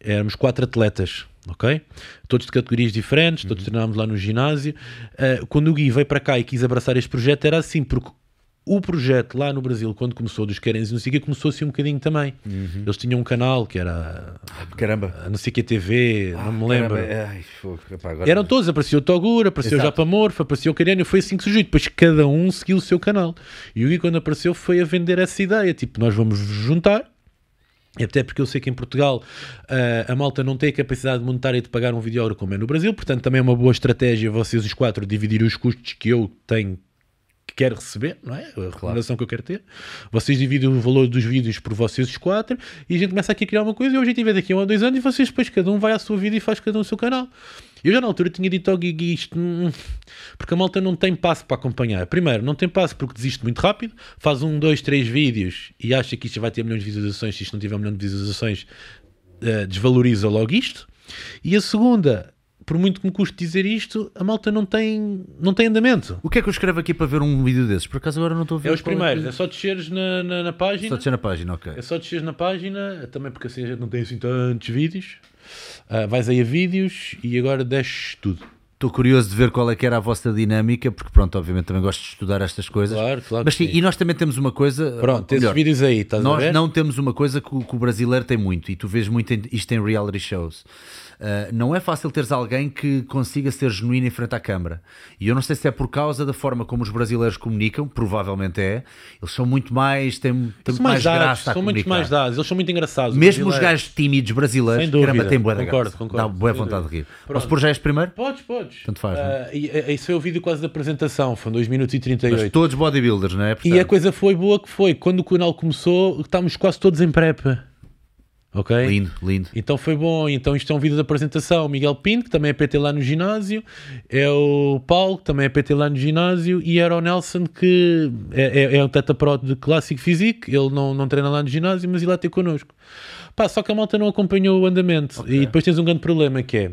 Éramos 0.00 0.34
quatro 0.34 0.64
atletas, 0.64 1.24
ok? 1.48 1.80
Todos 2.28 2.44
de 2.46 2.52
categorias 2.52 2.92
diferentes, 2.92 3.44
todos 3.44 3.64
treinámos 3.64 3.96
lá 3.96 4.06
no 4.06 4.16
ginásio. 4.16 4.74
Ah, 5.18 5.44
quando 5.48 5.68
o 5.68 5.74
Gui 5.74 5.90
veio 5.90 6.04
para 6.06 6.20
cá 6.20 6.38
e 6.38 6.44
quis 6.44 6.62
abraçar 6.62 6.96
este 6.96 7.08
projeto, 7.08 7.44
era 7.46 7.58
assim, 7.58 7.82
porque 7.82 8.10
o 8.66 8.80
projeto 8.80 9.36
lá 9.36 9.52
no 9.52 9.60
Brasil, 9.60 9.94
quando 9.94 10.14
começou 10.14 10.46
dos 10.46 10.58
Querens 10.58 10.88
e 10.88 10.92
não 10.92 10.98
sei 10.98 11.14
o 11.14 11.20
começou 11.20 11.50
assim 11.50 11.64
um 11.64 11.68
bocadinho 11.68 11.98
também. 12.00 12.32
Eles 12.46 12.96
tinham 12.96 13.20
um 13.20 13.24
canal 13.24 13.66
que 13.66 13.78
era 13.78 14.36
Caramba. 14.76 15.14
a 15.24 15.28
não 15.28 15.36
sei 15.36 15.50
o 15.50 15.54
que 15.54 15.62
TV, 15.62 16.32
não 16.34 16.50
me 16.52 16.66
lembro. 16.66 16.96
Ai, 16.96 17.44
epá, 17.90 18.10
agora- 18.12 18.30
Eram 18.30 18.42
todos, 18.44 18.66
apareceu 18.68 19.00
o 19.00 19.02
Toguro, 19.02 19.48
apareceu 19.50 19.76
o 19.76 19.80
Exato. 19.80 19.88
Japa 19.98 20.04
Morfa, 20.06 20.42
apareceu 20.44 20.72
o 20.72 20.74
Cariano, 20.74 21.04
foi 21.04 21.18
assim 21.20 21.36
que 21.36 21.44
surgiu. 21.44 21.62
Depois 21.62 21.88
cada 21.88 22.26
um 22.26 22.50
seguiu 22.50 22.78
o 22.78 22.80
seu 22.80 22.98
canal. 22.98 23.34
E 23.76 23.84
o 23.84 23.88
Gui, 23.88 23.98
quando 23.98 24.16
apareceu, 24.16 24.54
foi 24.54 24.80
a 24.80 24.84
vender 24.86 25.18
essa 25.18 25.42
ideia: 25.42 25.72
tipo, 25.74 26.00
nós 26.00 26.14
vamos 26.14 26.38
juntar. 26.38 27.10
Até 28.02 28.24
porque 28.24 28.40
eu 28.40 28.46
sei 28.46 28.60
que 28.60 28.68
em 28.68 28.72
Portugal 28.72 29.22
ah, 29.68 30.12
a 30.12 30.16
malta 30.16 30.42
não 30.42 30.56
tem 30.56 30.70
a 30.70 30.72
capacidade 30.72 31.22
monetária 31.22 31.62
de 31.62 31.68
pagar 31.68 31.94
um 31.94 32.00
videógrafo 32.00 32.38
como 32.38 32.54
é 32.54 32.58
no 32.58 32.66
Brasil, 32.66 32.92
portanto 32.92 33.22
também 33.22 33.38
é 33.38 33.42
uma 33.42 33.54
boa 33.54 33.72
estratégia 33.72 34.30
vocês 34.30 34.64
os 34.64 34.74
quatro 34.74 35.06
dividirem 35.06 35.46
os 35.46 35.56
custos 35.56 35.92
que 35.92 36.08
eu 36.08 36.30
tenho 36.46 36.78
que 37.46 37.54
quero 37.54 37.74
receber, 37.76 38.16
não 38.22 38.34
é? 38.34 38.52
A 38.56 38.76
remuneração 38.76 39.16
que 39.16 39.22
eu 39.22 39.26
quero 39.26 39.42
ter. 39.42 39.62
Vocês 40.10 40.38
dividem 40.38 40.68
o 40.68 40.80
valor 40.80 41.06
dos 41.06 41.22
vídeos 41.22 41.58
por 41.58 41.74
vocês 41.74 42.08
os 42.08 42.16
quatro 42.16 42.58
e 42.88 42.96
a 42.96 42.98
gente 42.98 43.10
começa 43.10 43.30
aqui 43.32 43.44
a 43.44 43.46
criar 43.46 43.62
uma 43.62 43.74
coisa 43.74 43.94
e 43.94 43.98
o 43.98 44.00
objetivo 44.00 44.30
é 44.30 44.32
daqui 44.32 44.52
a 44.52 44.56
um 44.56 44.60
ou 44.60 44.66
dois 44.66 44.82
anos 44.82 44.98
e 44.98 45.00
vocês 45.00 45.28
depois 45.28 45.48
cada 45.48 45.70
um 45.70 45.78
vai 45.78 45.92
à 45.92 45.98
sua 45.98 46.16
vida 46.16 46.34
e 46.36 46.40
faz 46.40 46.58
cada 46.58 46.76
um 46.78 46.80
o 46.80 46.84
seu 46.84 46.96
canal. 46.96 47.28
Eu 47.84 47.92
já 47.92 48.00
na 48.00 48.06
altura 48.06 48.30
tinha 48.30 48.48
dito 48.48 48.70
ao 48.70 48.78
Gui 48.78 49.12
isto, 49.12 49.36
porque 50.38 50.54
a 50.54 50.56
malta 50.56 50.80
não 50.80 50.96
tem 50.96 51.14
passo 51.14 51.44
para 51.44 51.56
acompanhar. 51.56 52.06
Primeiro, 52.06 52.42
não 52.42 52.54
tem 52.54 52.66
passo 52.66 52.96
porque 52.96 53.12
desiste 53.12 53.44
muito 53.44 53.60
rápido, 53.60 53.94
faz 54.18 54.42
um, 54.42 54.58
dois, 54.58 54.80
três 54.80 55.06
vídeos 55.06 55.72
e 55.78 55.92
acha 55.92 56.16
que 56.16 56.26
isto 56.26 56.40
vai 56.40 56.50
ter 56.50 56.64
milhões 56.64 56.80
de 56.80 56.86
visualizações, 56.86 57.36
se 57.36 57.42
isto 57.42 57.52
não 57.52 57.60
tiver 57.60 57.76
um 57.76 57.78
milhão 57.78 57.92
de 57.92 57.98
visualizações, 57.98 58.66
eh, 59.42 59.66
desvaloriza 59.66 60.28
logo 60.28 60.54
isto. 60.54 60.86
E 61.44 61.54
a 61.54 61.60
segunda, 61.60 62.32
por 62.64 62.78
muito 62.78 63.02
que 63.02 63.06
me 63.06 63.12
custe 63.12 63.36
dizer 63.36 63.66
isto, 63.66 64.10
a 64.14 64.24
malta 64.24 64.50
não 64.50 64.64
tem, 64.64 65.22
não 65.38 65.52
tem 65.52 65.66
andamento. 65.66 66.18
O 66.22 66.30
que 66.30 66.38
é 66.38 66.42
que 66.42 66.48
eu 66.48 66.52
escrevo 66.52 66.80
aqui 66.80 66.94
para 66.94 67.04
ver 67.04 67.20
um 67.20 67.44
vídeo 67.44 67.66
desses? 67.66 67.86
Por 67.86 67.98
acaso 67.98 68.18
agora 68.18 68.34
não 68.34 68.44
estou 68.44 68.56
a 68.56 68.60
ver. 68.62 68.70
É 68.70 68.72
os 68.72 68.80
qual 68.80 68.96
primeiros, 68.96 69.26
é 69.26 69.32
só 69.32 69.46
desceres 69.46 69.90
na, 69.90 70.22
na, 70.22 70.42
na 70.44 70.52
página. 70.54 70.88
Só 70.88 70.96
descer 70.96 71.10
na 71.10 71.18
página, 71.18 71.52
ok. 71.52 71.72
É 71.76 71.82
só 71.82 71.98
desceres 71.98 72.24
na 72.24 72.32
página, 72.32 73.06
também 73.12 73.30
porque 73.30 73.48
assim 73.48 73.64
a 73.64 73.66
gente 73.66 73.80
não 73.80 73.88
tem 73.88 74.00
assim 74.00 74.18
tantos 74.18 74.68
vídeos. 74.68 75.18
Ah, 75.88 76.06
vais 76.06 76.28
aí 76.28 76.40
a 76.40 76.44
vídeos 76.44 77.16
e 77.22 77.38
agora 77.38 77.64
desces 77.64 78.16
tudo. 78.20 78.44
Estou 78.74 78.90
curioso 78.90 79.30
de 79.30 79.36
ver 79.36 79.50
qual 79.50 79.70
é 79.70 79.76
que 79.76 79.86
era 79.86 79.96
a 79.96 80.00
vossa 80.00 80.30
dinâmica, 80.32 80.90
porque 80.92 81.10
pronto, 81.10 81.38
obviamente 81.38 81.66
também 81.66 81.80
gosto 81.80 82.02
de 82.02 82.08
estudar 82.08 82.42
estas 82.42 82.68
coisas. 82.68 82.98
Claro, 82.98 83.22
claro 83.22 83.44
Mas 83.44 83.54
sim, 83.54 83.66
sim. 83.66 83.78
e 83.78 83.80
nós 83.80 83.96
também 83.96 84.14
temos 84.14 84.36
uma 84.36 84.52
coisa. 84.52 84.98
Pronto, 85.00 85.32
esses 85.32 85.40
melhor, 85.42 85.54
vídeos 85.54 85.80
aí, 85.80 86.00
estás 86.00 86.22
a 86.22 86.28
Nós 86.28 86.42
ver? 86.42 86.52
não 86.52 86.68
temos 86.68 86.98
uma 86.98 87.14
coisa 87.14 87.40
que 87.40 87.54
o, 87.54 87.60
que 87.60 87.74
o 87.74 87.78
brasileiro 87.78 88.24
tem 88.26 88.36
muito, 88.36 88.70
e 88.70 88.76
tu 88.76 88.86
vês 88.86 89.08
muito 89.08 89.32
isto 89.52 89.72
em 89.72 89.82
reality 89.82 90.18
shows. 90.18 90.64
Uh, 91.20 91.54
não 91.54 91.74
é 91.74 91.80
fácil 91.80 92.10
teres 92.10 92.32
alguém 92.32 92.68
que 92.68 93.02
consiga 93.02 93.50
ser 93.50 93.70
genuíno 93.70 94.06
em 94.06 94.10
frente 94.10 94.34
à 94.34 94.40
câmara. 94.40 94.82
E 95.20 95.28
eu 95.28 95.34
não 95.34 95.42
sei 95.42 95.54
se 95.56 95.66
é 95.68 95.70
por 95.70 95.88
causa 95.88 96.24
da 96.26 96.32
forma 96.32 96.64
como 96.64 96.82
os 96.82 96.90
brasileiros 96.90 97.36
comunicam, 97.36 97.86
provavelmente 97.86 98.60
é. 98.60 98.82
Eles 99.22 99.32
são 99.34 99.46
muito 99.46 99.72
mais. 99.72 100.18
têm, 100.18 100.32
têm 100.64 100.74
muito 100.74 100.82
mais, 100.82 101.02
dados, 101.02 101.20
graça 101.20 101.52
são 101.52 101.62
muito 101.62 101.88
mais 101.88 102.08
dados, 102.08 102.36
eles 102.36 102.46
são 102.46 102.54
muito 102.54 102.70
engraçados. 102.70 103.16
Mesmo 103.16 103.48
os 103.48 103.58
gajos 103.58 103.88
tímidos 103.88 104.32
brasileiros, 104.32 104.88
dúvida, 104.88 105.12
caramba, 105.12 105.28
têm 105.28 105.38
boa 105.38 105.54
concordo, 105.54 105.72
graça. 105.90 105.96
concordo, 105.96 106.16
Dá 106.16 106.28
boa 106.28 106.52
vontade 106.52 106.82
de 106.82 106.88
dúvida. 106.88 106.96
rir. 106.96 107.06
Pronto. 107.26 107.34
Posso 107.34 107.48
pôr 107.48 107.58
já 107.60 107.70
este 107.70 107.80
primeiro? 107.82 108.10
Podes, 108.12 108.42
podes. 108.42 108.82
Tanto 108.84 109.00
faz, 109.00 109.18
não 109.18 109.24
é? 109.24 109.28
Ah, 109.42 109.50
e, 109.54 109.66
e- 109.66 109.92
Esse 109.94 110.06
foi 110.06 110.14
o 110.14 110.20
vídeo 110.20 110.40
quase 110.40 110.60
da 110.60 110.66
apresentação, 110.66 111.36
foi 111.36 111.52
2 111.52 111.68
minutos 111.68 111.94
e 111.94 111.98
38. 112.00 112.40
Mas 112.40 112.50
todos 112.50 112.74
bodybuilders, 112.74 113.34
não 113.34 113.44
é? 113.44 113.50
E 113.50 113.52
a 113.52 113.56
Portanto, 113.56 113.86
coisa 113.86 114.12
foi 114.12 114.34
boa 114.34 114.58
que 114.60 114.68
foi, 114.68 114.94
quando 114.94 115.20
o 115.20 115.24
canal 115.24 115.54
começou, 115.54 116.20
estávamos 116.20 116.56
quase 116.56 116.78
todos 116.78 117.00
em 117.00 117.10
prep. 117.10 117.40
Ok? 118.54 118.86
Lindo, 118.86 119.10
lindo. 119.20 119.48
Então 119.54 119.76
foi 119.76 119.96
bom. 119.96 120.28
Então 120.28 120.54
isto 120.54 120.72
é 120.72 120.76
um 120.76 120.78
vídeo 120.78 120.94
de 120.94 121.00
apresentação. 121.00 121.66
O 121.66 121.68
Miguel 121.68 121.94
Pinto, 121.96 122.24
que 122.24 122.30
também 122.30 122.50
é 122.50 122.52
PT 122.52 122.78
lá 122.78 122.92
no 122.92 123.00
ginásio. 123.00 123.64
É 124.08 124.30
o 124.30 124.80
Paulo, 124.86 125.18
que 125.18 125.24
também 125.24 125.46
é 125.46 125.48
PT 125.48 125.74
lá 125.74 125.90
no 125.90 125.96
ginásio. 125.96 126.62
E 126.62 126.78
era 126.78 126.96
o 126.96 127.00
Nelson, 127.00 127.46
que 127.46 128.12
é, 128.30 128.76
é, 128.76 128.76
é 128.76 128.84
um 128.84 128.88
teta 128.88 129.12
pro 129.12 129.36
de 129.36 129.56
Clássico 129.56 130.00
Physique. 130.00 130.54
Ele 130.54 130.70
não, 130.70 130.94
não 130.94 131.08
treina 131.08 131.28
lá 131.28 131.42
no 131.42 131.48
ginásio, 131.48 131.90
mas 131.90 132.02
ele 132.02 132.10
lá 132.12 132.16
ter 132.16 132.28
connosco. 132.28 132.72
Pá, 133.34 133.48
só 133.48 133.62
que 133.62 133.72
a 133.72 133.74
malta 133.74 133.98
não 133.98 134.06
acompanhou 134.06 134.62
o 134.62 134.66
andamento. 134.66 135.20
Ok. 135.20 135.34
E 135.34 135.40
depois 135.40 135.64
tens 135.64 135.76
um 135.76 135.84
grande 135.84 136.00
problema 136.00 136.40
que 136.42 136.56
é... 136.56 136.70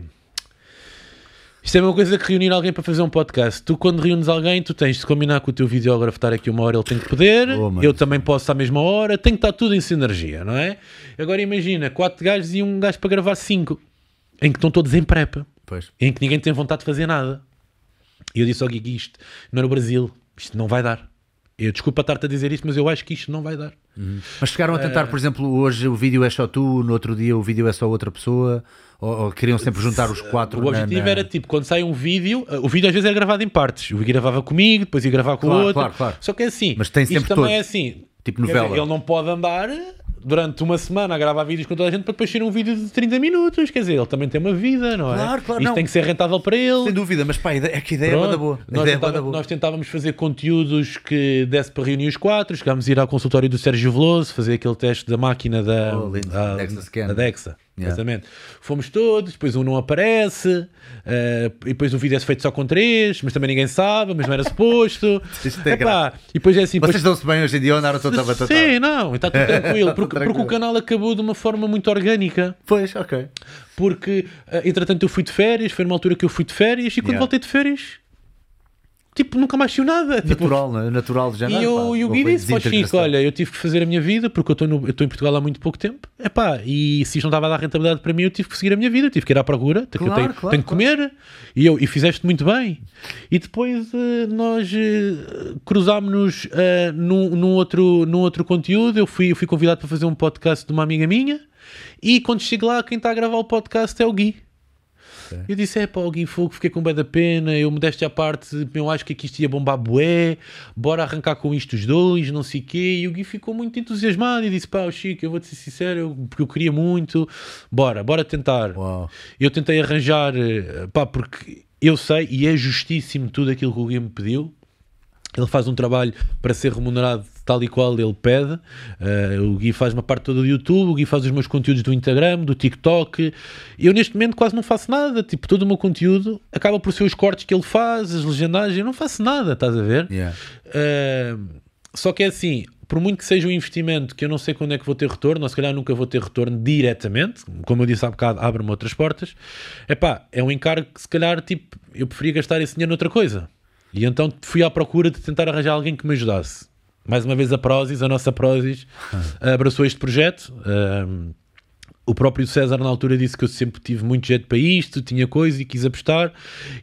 Isto 1.63 1.77
é 1.77 1.81
uma 1.81 1.93
coisa 1.93 2.17
que 2.17 2.27
reunir 2.27 2.51
alguém 2.51 2.73
para 2.73 2.81
fazer 2.81 3.01
um 3.03 3.09
podcast. 3.09 3.61
Tu, 3.61 3.77
quando 3.77 4.01
reúnes 4.01 4.27
alguém, 4.27 4.63
tu 4.63 4.73
tens 4.73 4.97
de 4.97 5.05
combinar 5.05 5.41
com 5.41 5.51
o 5.51 5.53
teu 5.53 5.67
videógrafo 5.67 6.17
estar 6.17 6.33
aqui 6.33 6.49
uma 6.49 6.63
hora, 6.63 6.77
ele 6.77 6.83
tem 6.83 6.97
que 6.97 7.07
poder. 7.07 7.49
Oh, 7.49 7.81
eu 7.83 7.93
também 7.93 8.19
posso 8.19 8.51
à 8.51 8.55
mesma 8.55 8.81
hora. 8.81 9.17
Tem 9.17 9.33
que 9.33 9.37
estar 9.37 9.53
tudo 9.53 9.75
em 9.75 9.81
sinergia, 9.81 10.43
não 10.43 10.57
é? 10.57 10.77
Agora 11.17 11.39
imagina, 11.41 11.89
quatro 11.89 12.25
gajos 12.25 12.55
e 12.55 12.63
um 12.63 12.79
gajo 12.79 12.97
para 12.97 13.09
gravar 13.09 13.35
cinco. 13.35 13.79
Em 14.41 14.51
que 14.51 14.57
estão 14.57 14.71
todos 14.71 14.93
em 14.95 15.03
prepa. 15.03 15.45
Pois. 15.65 15.91
Em 15.99 16.11
que 16.11 16.21
ninguém 16.21 16.39
tem 16.39 16.51
vontade 16.51 16.79
de 16.79 16.85
fazer 16.85 17.05
nada. 17.05 17.41
E 18.33 18.39
eu 18.39 18.45
disse 18.45 18.63
ao 18.63 18.69
Gui 18.69 18.81
isto 18.95 19.19
não 19.51 19.59
é 19.59 19.63
no 19.63 19.69
Brasil. 19.69 20.11
Isto 20.35 20.57
não 20.57 20.67
vai 20.67 20.81
dar. 20.81 21.07
Eu 21.59 21.71
desculpa 21.71 22.01
estar-te 22.01 22.25
a 22.25 22.29
dizer 22.29 22.51
isto, 22.51 22.65
mas 22.65 22.75
eu 22.75 22.89
acho 22.89 23.05
que 23.05 23.13
isto 23.13 23.31
não 23.31 23.43
vai 23.43 23.55
dar. 23.55 23.73
Mas 24.39 24.49
chegaram 24.49 24.73
a 24.73 24.79
tentar, 24.79 25.07
por 25.07 25.19
exemplo, 25.19 25.47
hoje 25.47 25.87
o 25.87 25.93
vídeo 25.93 26.23
é 26.23 26.29
só 26.29 26.47
tu, 26.47 26.81
no 26.81 26.93
outro 26.93 27.15
dia 27.15 27.37
o 27.37 27.41
vídeo 27.43 27.67
é 27.67 27.73
só 27.73 27.87
outra 27.87 28.09
pessoa, 28.09 28.63
ou, 29.01 29.23
ou 29.25 29.31
queriam 29.31 29.57
sempre 29.57 29.81
juntar 29.81 30.09
os 30.09 30.21
quatro 30.21 30.59
O 30.59 30.63
na- 30.63 30.69
objetivo 30.69 31.01
na- 31.03 31.09
era 31.09 31.23
tipo, 31.23 31.47
quando 31.47 31.63
sai 31.65 31.81
um 31.83 31.91
vídeo, 31.91 32.45
uh, 32.49 32.63
o 32.65 32.69
vídeo 32.69 32.87
às 32.87 32.93
vezes 32.93 33.05
era 33.05 33.13
gravado 33.13 33.43
em 33.43 33.49
partes. 33.49 33.91
O 33.91 33.97
Gui 33.97 34.05
gravava 34.05 34.41
comigo, 34.41 34.85
depois 34.85 35.03
ia 35.03 35.11
gravar 35.11 35.35
com 35.37 35.47
Claro, 35.47 35.55
o 35.63 35.65
outro. 35.65 35.73
claro, 35.81 35.93
claro. 35.97 36.15
Só 36.21 36.31
que 36.31 36.43
é 36.43 36.45
assim. 36.45 36.75
Mas 36.77 36.89
tem 36.89 37.03
isto 37.03 37.13
sempre 37.13 37.27
também 37.27 37.43
todos. 37.45 37.57
é 37.57 37.59
assim. 37.59 38.03
Tipo 38.23 38.41
dizer, 38.43 38.53
novela. 38.53 38.77
Ele 38.77 38.85
não 38.85 38.99
pode 38.99 39.27
andar 39.29 39.67
durante 40.23 40.61
uma 40.61 40.77
semana 40.77 41.15
a 41.15 41.17
gravar 41.17 41.43
vídeos 41.43 41.65
com 41.65 41.75
toda 41.75 41.89
a 41.89 41.91
gente 41.91 42.03
para 42.03 42.11
depois 42.11 42.29
ser 42.29 42.43
um 42.43 42.51
vídeo 42.51 42.75
de 42.75 42.89
30 42.91 43.17
minutos. 43.17 43.71
Quer 43.71 43.79
dizer, 43.79 43.95
ele 43.95 44.05
também 44.05 44.29
tem 44.29 44.39
uma 44.39 44.53
vida, 44.53 44.95
não 44.95 45.11
é? 45.11 45.15
Claro, 45.17 45.41
claro, 45.41 45.61
Isto 45.61 45.67
não. 45.69 45.73
tem 45.73 45.83
que 45.83 45.89
ser 45.89 46.03
rentável 46.03 46.39
para 46.39 46.55
ele. 46.55 46.83
Sem 46.83 46.93
dúvida, 46.93 47.25
mas 47.25 47.37
pá, 47.37 47.53
é 47.55 47.81
que 47.81 47.95
a 47.95 47.97
ideia 47.97 48.09
é 48.09 48.11
Pronto. 48.11 48.25
bada 48.25 48.37
boa. 48.37 48.59
Nós, 48.71 48.81
ideia 48.83 48.93
é 48.93 48.99
tentava- 48.99 49.21
boa. 49.23 49.31
nós 49.35 49.47
tentávamos 49.47 49.87
fazer 49.87 50.13
conteúdos 50.13 50.97
que 50.97 51.47
desse 51.49 51.71
para 51.71 51.83
reunir 51.85 52.07
os 52.07 52.17
quatro. 52.17 52.55
Chegámos 52.55 52.87
a 52.87 52.91
ir 52.91 52.99
ao 52.99 53.07
consultório 53.07 53.49
do 53.49 53.57
Sérgio 53.57 53.91
Veloso, 53.91 54.31
fazer 54.35 54.53
aquele 54.53 54.75
teste 54.75 55.09
da 55.09 55.17
máquina 55.17 55.63
da, 55.63 55.97
Oh, 55.97 56.09
da, 56.29 56.57
da 57.07 57.13
Dexa. 57.13 57.57
Yeah. 57.81 57.87
Exatamente. 57.93 58.27
Fomos 58.61 58.89
todos, 58.89 59.33
depois 59.33 59.55
um 59.55 59.63
não 59.63 59.75
aparece, 59.77 60.67
eh, 61.05 61.51
e 61.65 61.69
depois 61.69 61.93
o 61.93 61.97
vídeo 61.97 62.15
é 62.15 62.19
feito 62.19 62.41
só 62.41 62.51
com 62.51 62.65
três, 62.65 63.21
mas 63.21 63.33
também 63.33 63.47
ninguém 63.49 63.67
sabe, 63.67 64.13
mas 64.13 64.27
não 64.27 64.33
era 64.33 64.43
suposto. 64.43 65.21
Isto 65.43 65.67
é 65.67 65.73
Epá, 65.73 66.13
e 66.29 66.33
depois 66.33 66.55
é 66.57 66.61
assim. 66.63 66.77
depois- 66.79 66.93
Vocês 66.93 67.03
dão-se 67.03 67.25
bem 67.25 67.43
hoje 67.43 67.57
em 67.57 67.59
dia 67.61 67.73
ou 67.73 67.79
andaram 67.79 67.99
todos 67.99 68.17
a 68.19 68.23
batata? 68.23 68.47
Sim, 68.47 68.79
não, 68.79 69.15
está 69.15 69.29
tudo 69.31 69.45
tranquilo, 69.47 69.93
porque, 69.93 70.15
Tranquilo. 70.15 70.33
porque 70.35 70.41
o 70.41 70.45
canal 70.45 70.75
acabou 70.75 71.15
de 71.15 71.21
uma 71.21 71.33
forma 71.35 71.67
muito 71.67 71.89
orgânica. 71.89 72.55
Pois, 72.65 72.95
ok. 72.95 73.27
Porque, 73.75 74.25
eh, 74.47 74.61
entretanto, 74.65 75.03
eu 75.03 75.09
fui 75.09 75.23
de 75.23 75.31
férias, 75.31 75.71
foi 75.71 75.83
numa 75.85 75.95
altura 75.95 76.15
que 76.15 76.23
eu 76.25 76.29
fui 76.29 76.45
de 76.45 76.53
férias, 76.53 76.93
e 76.97 77.01
quando 77.01 77.07
Yeah. 77.13 77.19
voltei 77.19 77.39
de 77.39 77.47
férias, 77.47 77.81
tipo, 79.13 79.37
nunca 79.37 79.57
mais 79.57 79.73
saiu 79.73 79.85
nada. 79.85 80.21
Tipo, 80.21 80.43
Natural, 80.43 80.71
não 80.71 80.79
é? 80.81 80.89
natural 80.89 81.31
de 81.31 81.37
e 81.37 81.39
janeiro. 81.39 81.63
eu, 81.63 81.75
pá. 81.75 81.97
e 81.97 82.05
o 82.05 82.09
Gui 82.09 82.23
disse 82.23 82.59
Chico. 82.59 82.97
Olha, 82.97 83.21
eu 83.21 83.31
tive 83.31 83.51
que 83.51 83.57
fazer 83.57 83.83
a 83.83 83.85
minha 83.85 84.01
vida 84.01 84.29
porque 84.29 84.51
eu 84.51 84.53
estou 84.53 85.05
em 85.05 85.07
Portugal 85.07 85.35
há 85.35 85.41
muito 85.41 85.59
pouco 85.59 85.77
tempo. 85.77 86.07
Epá, 86.19 86.61
e 86.65 87.03
se 87.05 87.17
isto 87.17 87.25
não 87.25 87.29
estava 87.29 87.47
a 87.47 87.49
dar 87.49 87.59
rentabilidade 87.59 88.01
para 88.01 88.13
mim, 88.13 88.23
eu 88.23 88.29
tive 88.29 88.49
que 88.49 88.57
seguir 88.57 88.73
a 88.73 88.75
minha 88.75 88.89
vida, 88.89 89.07
eu 89.07 89.11
tive 89.11 89.25
que 89.25 89.33
ir 89.33 89.37
à 89.37 89.43
procura, 89.43 89.87
Claro, 89.91 90.15
tenho, 90.15 90.33
claro, 90.33 90.49
tenho 90.49 90.63
que 90.63 90.69
comer. 90.69 91.11
E, 91.55 91.65
eu, 91.65 91.77
e 91.79 91.87
fizeste 91.87 92.25
muito 92.25 92.45
bem. 92.45 92.81
E 93.29 93.37
depois 93.39 93.91
eh, 93.93 94.27
nós 94.27 94.71
eh, 94.73 95.55
cruzámos-nos 95.65 96.47
eh, 96.51 96.91
num, 96.93 97.29
num 97.29 97.49
outro, 97.49 98.05
num 98.05 98.19
outro 98.19 98.45
conteúdo. 98.45 98.97
Eu 98.97 99.07
fui, 99.07 99.31
eu 99.31 99.35
fui 99.35 99.47
convidado 99.47 99.79
para 99.79 99.87
fazer 99.87 100.05
um 100.05 100.15
podcast 100.15 100.65
de 100.65 100.71
uma 100.71 100.83
amiga 100.83 101.05
minha. 101.07 101.39
E 102.01 102.19
quando 102.21 102.41
chego 102.41 102.65
lá, 102.65 102.81
quem 102.83 102.97
está 102.97 103.11
a 103.11 103.13
gravar 103.13 103.37
o 103.37 103.43
podcast 103.43 104.01
é 104.01 104.05
o 104.05 104.13
Gui. 104.13 104.35
Eu 105.47 105.55
disse, 105.55 105.79
é 105.79 105.87
pá, 105.87 105.99
o 106.01 106.11
Gui 106.11 106.25
Fogo, 106.25 106.53
fiquei 106.53 106.69
com 106.69 106.81
bem 106.81 106.93
da 106.93 107.03
pena, 107.03 107.55
eu 107.55 107.69
modéstia 107.71 108.07
à 108.07 108.09
parte, 108.09 108.67
eu 108.73 108.89
acho 108.89 109.05
que 109.05 109.13
aqui 109.13 109.25
isto 109.25 109.39
ia 109.39 109.49
bombar 109.49 109.77
bué, 109.77 110.37
bora 110.75 111.03
arrancar 111.03 111.35
com 111.35 111.53
isto 111.53 111.73
os 111.73 111.85
dois, 111.85 112.29
não 112.31 112.43
sei 112.43 112.61
o 112.61 112.63
quê, 112.63 112.99
e 113.01 113.07
o 113.07 113.11
Gui 113.11 113.23
ficou 113.23 113.53
muito 113.53 113.79
entusiasmado 113.79 114.45
e 114.45 114.49
disse, 114.49 114.67
pá, 114.67 114.83
o 114.85 114.91
Chico, 114.91 115.23
eu 115.25 115.31
vou-te 115.31 115.47
ser 115.47 115.55
sincero, 115.55 115.99
eu- 115.99 116.15
porque 116.29 116.41
eu 116.41 116.47
queria 116.47 116.71
muito, 116.71 117.27
bora, 117.71 118.03
bora 118.03 118.23
tentar. 118.23 118.75
Uau. 118.77 119.09
Eu 119.39 119.49
tentei 119.51 119.79
arranjar, 119.81 120.33
eh, 120.35 120.87
pá, 120.91 121.05
porque 121.05 121.63
eu 121.81 121.97
sei, 121.97 122.27
e 122.29 122.45
é 122.47 122.55
justíssimo 122.55 123.29
tudo 123.29 123.51
aquilo 123.51 123.73
que 123.73 123.79
o 123.79 123.85
Gui 123.85 123.99
me 123.99 124.09
pediu, 124.09 124.53
ele 125.37 125.47
faz 125.47 125.67
um 125.67 125.73
trabalho 125.73 126.13
para 126.41 126.53
ser 126.53 126.73
remunerado 126.73 127.25
tal 127.51 127.61
e 127.61 127.67
qual 127.67 127.99
ele 127.99 128.13
pede. 128.13 128.57
Eh, 128.99 129.37
o 129.39 129.55
Gui 129.55 129.73
faz 129.73 129.93
uma 129.93 130.01
parte 130.01 130.23
toda 130.23 130.39
do 130.39 130.45
YouTube, 130.45 130.91
o 130.91 130.93
Gui 130.93 131.05
faz 131.05 131.25
os 131.25 131.31
meus 131.31 131.47
conteúdos 131.47 131.83
do 131.83 131.93
Instagram, 131.93 132.39
do 132.39 132.55
TikTok. 132.55 133.33
Eu 133.77 133.93
neste 133.93 134.13
momento 134.13 134.37
quase 134.37 134.55
não 134.55 134.63
faço 134.63 134.89
nada. 134.89 135.21
Tipo, 135.21 135.47
todo 135.47 135.63
o 135.63 135.65
meu 135.65 135.77
conteúdo 135.77 136.39
acaba 136.51 136.79
por 136.79 136.93
ser 136.93 137.03
os 137.03 137.13
cortes 137.13 137.43
que 137.43 137.53
ele 137.53 137.63
faz, 137.63 138.15
as 138.15 138.23
legendagens. 138.23 138.77
Eu 138.77 138.85
não 138.85 138.93
faço 138.93 139.21
nada, 139.21 139.51
estás 139.51 139.77
a 139.77 139.81
ver? 139.81 140.07
Yeah. 140.09 140.35
Uh, 140.67 141.61
só 141.93 142.13
que 142.13 142.23
é 142.23 142.27
assim, 142.27 142.63
por 142.87 143.01
muito 143.01 143.17
que 143.17 143.25
seja 143.25 143.47
um 143.47 143.51
investimento 143.51 144.15
que 144.15 144.23
eu 144.23 144.29
não 144.29 144.37
sei 144.37 144.53
quando 144.53 144.73
é 144.73 144.77
que 144.77 144.85
vou 144.85 144.95
ter 144.95 145.09
retorno, 145.09 145.43
ou 145.43 145.49
se 145.49 145.55
calhar 145.55 145.73
nunca 145.73 145.93
vou 145.93 146.07
ter 146.07 146.21
retorno 146.21 146.57
diretamente, 146.57 147.43
como 147.65 147.83
eu 147.83 147.85
disse 147.85 148.05
há 148.05 148.09
bocado, 148.09 148.39
abre-me 148.39 148.69
outras 148.69 148.93
portas. 148.93 149.35
Epá, 149.89 150.25
é 150.31 150.41
um 150.41 150.49
encargo 150.49 150.87
que 150.93 151.01
se 151.01 151.07
calhar 151.07 151.41
tipo, 151.41 151.77
eu 151.93 152.07
preferia 152.07 152.33
gastar 152.33 152.61
esse 152.61 152.75
dinheiro 152.75 152.89
noutra 152.89 153.09
coisa. 153.09 153.49
E 153.93 154.05
então 154.05 154.31
fui 154.41 154.63
à 154.63 154.69
procura 154.69 155.11
de 155.11 155.19
tentar 155.19 155.49
arranjar 155.49 155.73
alguém 155.73 155.97
que 155.97 156.07
me 156.07 156.13
ajudasse. 156.13 156.70
Mais 157.07 157.25
uma 157.25 157.35
vez 157.35 157.51
a 157.51 157.57
Prozis, 157.57 158.01
a 158.01 158.07
nossa 158.07 158.31
Prozis, 158.31 158.85
abraçou 159.41 159.85
este 159.85 159.99
projeto. 159.99 160.53
Um, 160.65 161.33
o 162.03 162.15
próprio 162.15 162.45
César 162.47 162.77
na 162.77 162.87
altura 162.89 163.15
disse 163.15 163.37
que 163.37 163.43
eu 163.43 163.47
sempre 163.47 163.79
tive 163.79 164.03
muito 164.03 164.25
jeito 164.27 164.47
para 164.47 164.57
isto, 164.57 165.01
tinha 165.03 165.27
coisa 165.27 165.61
e 165.61 165.65
quis 165.65 165.85
apostar, 165.85 166.33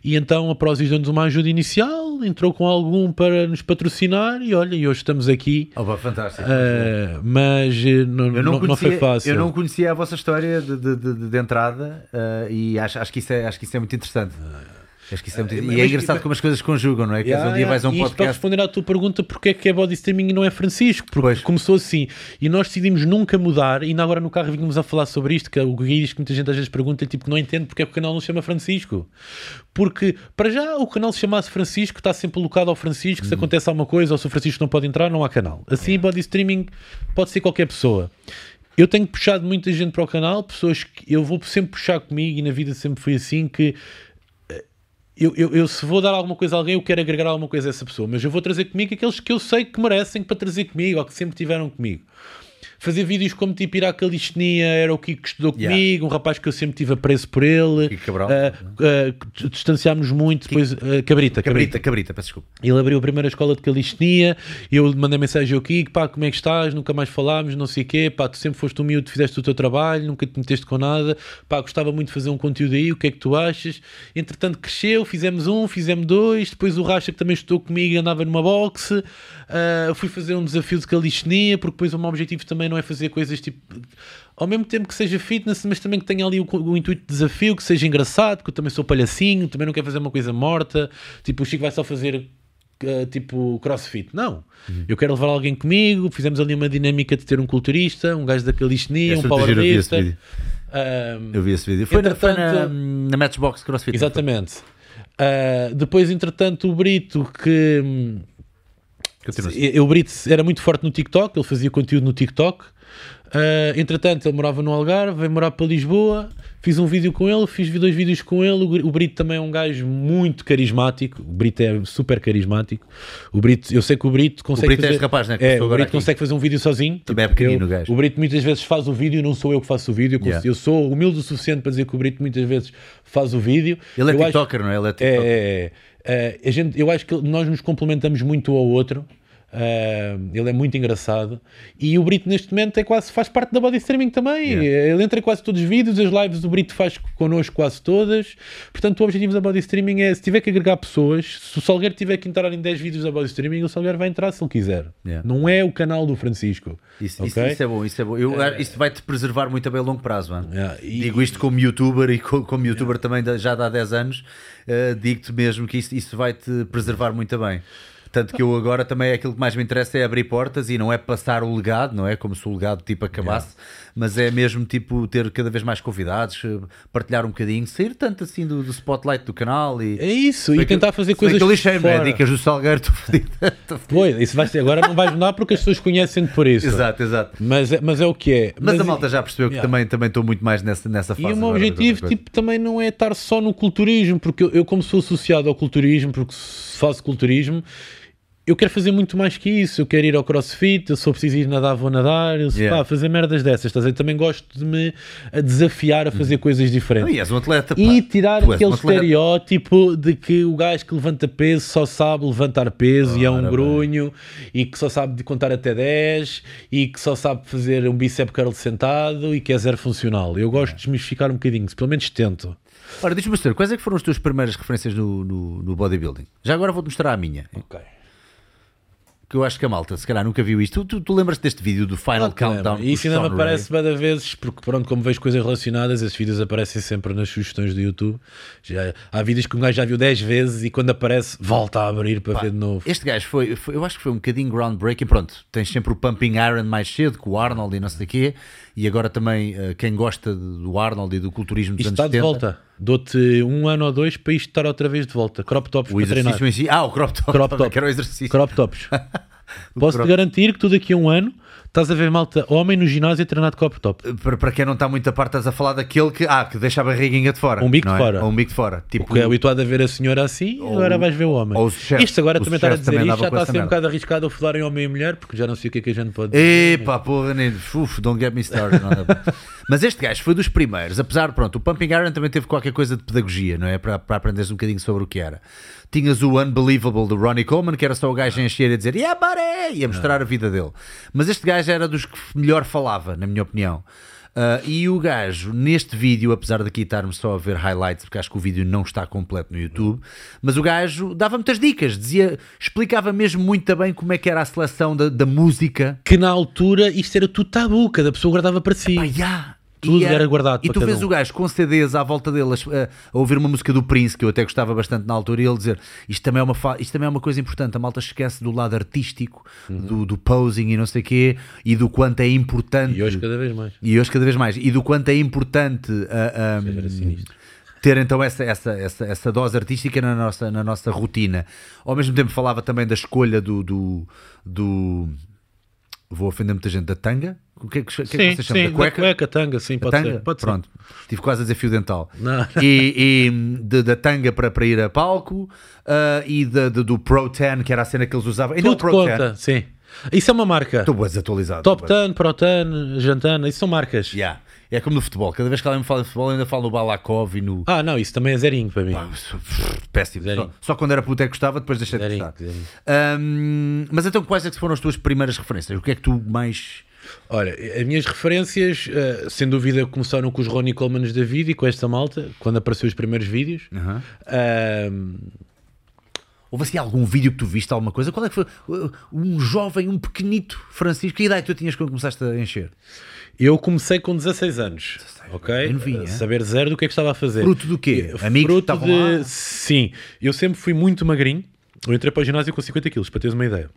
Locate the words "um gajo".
98.16-98.44, 119.41-119.87, 239.55-239.76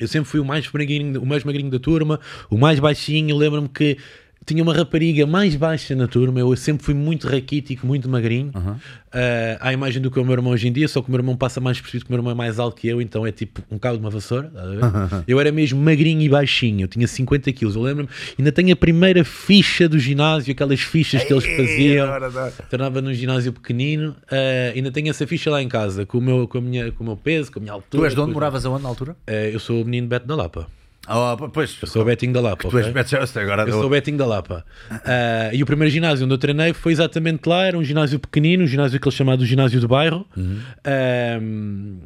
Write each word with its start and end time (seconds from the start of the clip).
Eu 0.00 0.08
sempre 0.08 0.28
fui 0.30 0.40
o 0.40 0.44
mais 0.44 0.70
magrinho, 0.70 1.20
o 1.22 1.26
mais 1.26 1.44
magrinho 1.44 1.70
da 1.70 1.78
turma, 1.78 2.18
o 2.50 2.56
mais 2.56 2.80
baixinho. 2.80 3.36
Lembro-me 3.36 3.68
que 3.68 3.98
tinha 4.44 4.62
uma 4.62 4.74
rapariga 4.74 5.26
mais 5.26 5.54
baixa 5.54 5.94
na 5.94 6.06
turma. 6.06 6.40
Eu 6.40 6.54
sempre 6.56 6.84
fui 6.84 6.94
muito 6.94 7.28
raquítico, 7.28 7.86
muito 7.86 8.08
magrinho. 8.08 8.50
Uh, 8.54 9.58
à 9.60 9.72
imagem 9.72 10.00
do 10.00 10.10
que 10.10 10.18
é 10.18 10.22
o 10.22 10.24
meu 10.24 10.32
irmão 10.32 10.52
hoje 10.52 10.68
em 10.68 10.72
dia, 10.72 10.88
só 10.88 11.02
que 11.02 11.08
o 11.08 11.10
meu 11.10 11.20
irmão 11.20 11.36
passa 11.36 11.60
mais 11.60 11.78
percebido 11.80 12.06
que 12.06 12.10
o 12.10 12.12
meu 12.12 12.20
irmão 12.20 12.32
é 12.32 12.34
mais 12.34 12.58
alto 12.58 12.80
que 12.80 12.88
eu, 12.88 13.00
então 13.00 13.26
é 13.26 13.32
tipo 13.32 13.62
um 13.70 13.78
cabo 13.78 13.98
de 13.98 14.04
uma 14.04 14.10
vassoura. 14.10 14.50
ver? 14.50 15.24
eu 15.28 15.38
era 15.38 15.52
mesmo 15.52 15.80
magrinho 15.80 16.22
e 16.22 16.28
baixinho, 16.28 16.84
eu 16.84 16.88
tinha 16.88 17.06
50 17.06 17.52
quilos. 17.52 17.76
Eu 17.76 17.82
lembro-me, 17.82 18.08
ainda 18.38 18.50
tenho 18.50 18.72
a 18.72 18.76
primeira 18.76 19.22
ficha 19.22 19.88
do 19.88 19.98
ginásio, 19.98 20.52
aquelas 20.52 20.80
fichas 20.80 21.22
que 21.22 21.32
eles 21.32 21.44
faziam. 21.44 22.08
Treinava 22.68 23.02
num 23.02 23.12
ginásio 23.12 23.52
pequenino. 23.52 24.16
Uh, 24.24 24.74
ainda 24.74 24.90
tenho 24.90 25.10
essa 25.10 25.26
ficha 25.26 25.50
lá 25.50 25.62
em 25.62 25.68
casa, 25.68 26.06
com 26.06 26.18
o 26.18 26.20
meu, 26.20 26.48
com 26.48 26.58
a 26.58 26.60
minha, 26.60 26.90
com 26.90 27.04
o 27.04 27.06
meu 27.06 27.16
peso, 27.16 27.52
com 27.52 27.58
a 27.58 27.62
minha 27.62 27.72
altura. 27.72 28.02
Tu 28.02 28.04
és 28.06 28.14
de 28.14 28.20
onde 28.20 28.32
moravas 28.32 28.64
aonde 28.64 28.82
na 28.82 28.88
altura? 28.88 29.12
Uh, 29.28 29.52
eu 29.52 29.60
sou 29.60 29.82
o 29.82 29.84
menino 29.84 30.08
Beto 30.08 30.26
da 30.26 30.34
Lapa. 30.34 30.66
Oh, 31.08 31.48
pois, 31.48 31.76
Eu 31.82 31.88
sou 31.88 32.02
o 32.02 32.04
Betinho 32.04 32.32
da 32.32 32.40
Lapa. 32.40 32.68
tu 32.68 32.78
és 32.78 32.86
ok? 32.86 32.92
Beto 32.94 33.10
Just, 33.10 33.36
agora 33.36 33.62
Eu 33.62 33.72
sou 33.72 33.86
o 33.86 33.88
Betinho 33.88 34.16
da 34.16 34.26
Lapa. 34.26 34.64
Ah, 34.90 35.50
e 35.52 35.62
o 35.62 35.66
primeiro 35.66 35.92
ginásio 35.92 36.24
onde 36.24 36.34
eu 36.34 36.38
treinei 36.38 36.72
foi 36.72 36.92
exatamente 36.92 37.48
lá. 37.48 37.64
Era 37.66 37.76
um 37.76 37.82
ginásio 37.84 38.18
pequenino, 38.20 38.64
um 38.64 38.66
ginásio 38.68 39.00
que 39.00 39.08
eles 39.08 39.16
chamado 39.16 39.44
ginásio 39.44 39.80
do 39.80 39.88
bairro. 39.88 40.24
Ahm, 40.84 42.00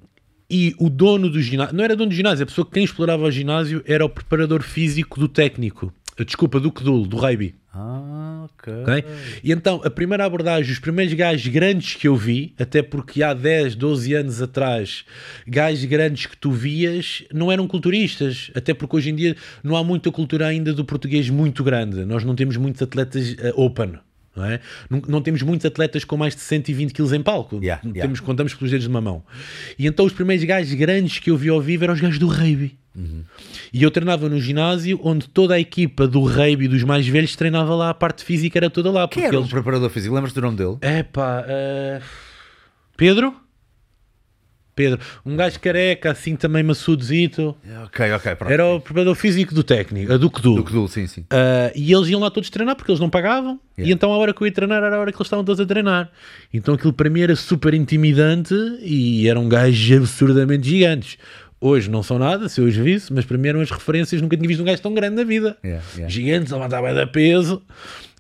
e 0.49 0.75
o 0.79 0.89
dono 0.89 1.29
do 1.29 1.43
ginásio, 1.43 1.75
não 1.77 1.83
era 1.85 1.97
dono 1.97 2.09
do 2.11 2.15
ginásio, 2.15 2.45
a 2.45 2.47
pessoa 2.47 2.65
que 2.65 2.73
quem 2.73 2.85
explorava 2.85 3.25
o 3.25 3.31
ginásio 3.31 3.83
era 3.85 4.05
o 4.05 4.09
preparador 4.09 4.63
físico 4.63 5.19
do 5.19 5.29
técnico. 5.29 5.93
Desculpa, 6.25 6.59
do 6.59 6.71
Cdul, 6.73 7.07
do 7.07 7.17
rugby. 7.17 7.55
Ah, 7.73 8.47
ok. 8.47 8.73
ok? 8.83 9.05
E 9.45 9.53
então, 9.53 9.83
a 9.85 9.91
primeira 9.91 10.25
abordagem, 10.25 10.73
os 10.73 10.79
primeiros 10.79 11.13
gajos 11.13 11.47
grandes 11.49 11.95
que 11.95 12.09
eu 12.09 12.17
vi, 12.17 12.55
até 12.59 12.83
porque 12.83 13.23
há 13.23 13.35
10, 13.35 13.75
12 13.75 14.15
anos 14.15 14.41
atrás, 14.41 15.05
gajos 15.47 15.85
grandes 15.85 16.25
que 16.25 16.37
tu 16.37 16.51
vias 16.51 17.23
não 17.33 17.53
eram 17.53 17.69
culturistas, 17.69 18.51
até 18.55 18.73
porque 18.73 18.97
hoje 18.97 19.11
em 19.11 19.15
dia 19.15 19.37
não 19.63 19.77
há 19.77 19.85
muita 19.85 20.11
cultura 20.11 20.47
ainda 20.47 20.73
do 20.73 20.85
português 20.87 21.29
muito 21.29 21.63
grande. 21.63 22.07
Nós 22.07 22.25
não 22.25 22.35
temos 22.35 22.57
muitos 22.57 22.81
atletas 22.81 23.37
eh, 23.39 23.53
open. 23.55 23.99
Não, 24.35 24.45
é? 24.45 24.61
não, 24.91 25.03
não 25.09 25.23
temos 25.23 25.43
muitos 25.43 25.65
atletas 25.65 26.05
com 26.05 26.17
mais 26.17 26.35
de 26.35 26.43
120 26.43 26.93
quilos 26.93 27.13
em 27.13 27.23
palco. 27.23 27.57
Yeah, 27.57 27.81
Temos, 27.81 27.97
yeah. 27.97 28.21
Contamos 28.23 28.55
pelos 28.55 28.71
dedos 28.71 28.85
de 28.85 28.91
uma 28.91 29.01
mão. 29.01 29.23
E 29.79 29.87
então 29.87 30.05
os 30.05 30.13
primeiros 30.13 30.45
gajos 30.45 30.73
grandes 30.75 31.19
que 31.19 31.31
eu 31.31 31.37
vi 31.37 31.49
ao 31.49 31.61
vivo 31.61 31.85
eram 31.85 31.95
os 31.95 32.01
gajos 32.01 32.19
do 32.19 32.29
rugby. 32.29 32.77
E 33.73 33.83
eu 33.83 33.91
treinava 33.91 34.29
no 34.29 34.41
ginásio 34.41 34.99
onde 35.03 35.29
toda 35.29 35.55
a 35.55 35.61
equipa 35.61 36.07
do 36.07 36.23
rugby 36.23 36.69
dos 36.69 36.83
mais 36.83 37.07
velhos 37.07 37.37
treinava 37.37 37.75
lá, 37.75 37.91
a 37.91 37.95
parte 37.95 38.25
física 38.25 38.59
era 38.59 38.71
toda 38.71 38.91
lá. 38.91 39.07
Quem 39.09 39.23
Porque 39.23 39.27
era 39.27 39.37
eles... 39.37 39.47
o 39.47 39.51
preparador 39.51 39.91
físico? 39.91 40.15
Lembras-te 40.15 40.37
do 40.37 40.43
nome 40.43 40.57
dele? 40.57 40.79
Epá, 40.81 41.45
eh, 41.47 42.01
Pedro? 42.97 43.35
Pedro, 44.77 45.01
um 45.25 45.35
gajo 45.35 45.59
careca, 45.59 46.11
assim 46.11 46.37
também 46.37 46.63
maçudozito. 46.63 47.57
Ok, 47.87 48.13
ok, 48.13 48.35
pronto. 48.37 48.53
Era 48.53 48.67
o 48.67 48.79
preparador 48.79 49.15
físico 49.15 49.55
do 49.55 49.65
técnico, 49.65 50.13
a 50.13 50.19
do 50.19 50.31
Cdu. 50.31 50.63
Do 50.63 50.87
sim, 50.87 51.07
sim. 51.07 51.25
Ah, 51.31 51.73
e 51.75 51.91
eles 51.91 52.09
iam 52.09 52.21
lá 52.21 52.31
todos 52.31 52.51
treinar 52.51 52.77
porque 52.77 52.91
eles 52.91 53.01
não 53.01 53.09
pagavam. 53.09 53.59
Yeah. 53.79 53.91
E 53.91 53.95
então 53.95 54.13
a 54.13 54.19
hora 54.19 54.35
que 54.35 54.43
eu 54.43 54.47
ia 54.47 54.53
treinar 54.53 54.83
era 54.83 54.95
a 54.95 55.01
hora 55.01 55.11
que 55.11 55.17
eles 55.17 55.27
estavam 55.27 55.47
todos 55.47 55.59
a 55.61 55.65
treinar. 55.65 56.11
Então 56.53 56.75
aquilo 56.75 56.93
para 56.93 57.09
mim 57.09 57.23
era 57.23 57.35
super 57.35 57.73
intimidante 57.73 58.55
e 58.83 59.27
eram 59.27 59.49
gajos 59.49 59.97
absurdamente 59.97 60.69
gigantes. 60.69 61.17
Hoje 61.61 61.91
não 61.91 62.03
são 62.03 62.19
nada, 62.19 62.49
se 62.49 62.61
eu 62.61 62.67
os 62.67 62.77
visse, 62.77 63.13
mas 63.13 63.25
para 63.25 63.39
mim 63.39 63.49
eram 63.49 63.61
as 63.61 63.71
referências. 63.71 64.21
Nunca 64.21 64.37
tinha 64.37 64.47
visto 64.47 64.61
um 64.61 64.65
gajo 64.65 64.83
tão 64.83 64.93
grande 64.93 65.17
na 65.17 65.25
vida. 65.25 65.57
Yeah, 65.65 65.85
yeah. 65.95 66.09
Gigantes, 66.09 66.53
a 66.53 66.59
mandar 66.59 66.83
da 66.93 67.07
peso. 67.07 67.63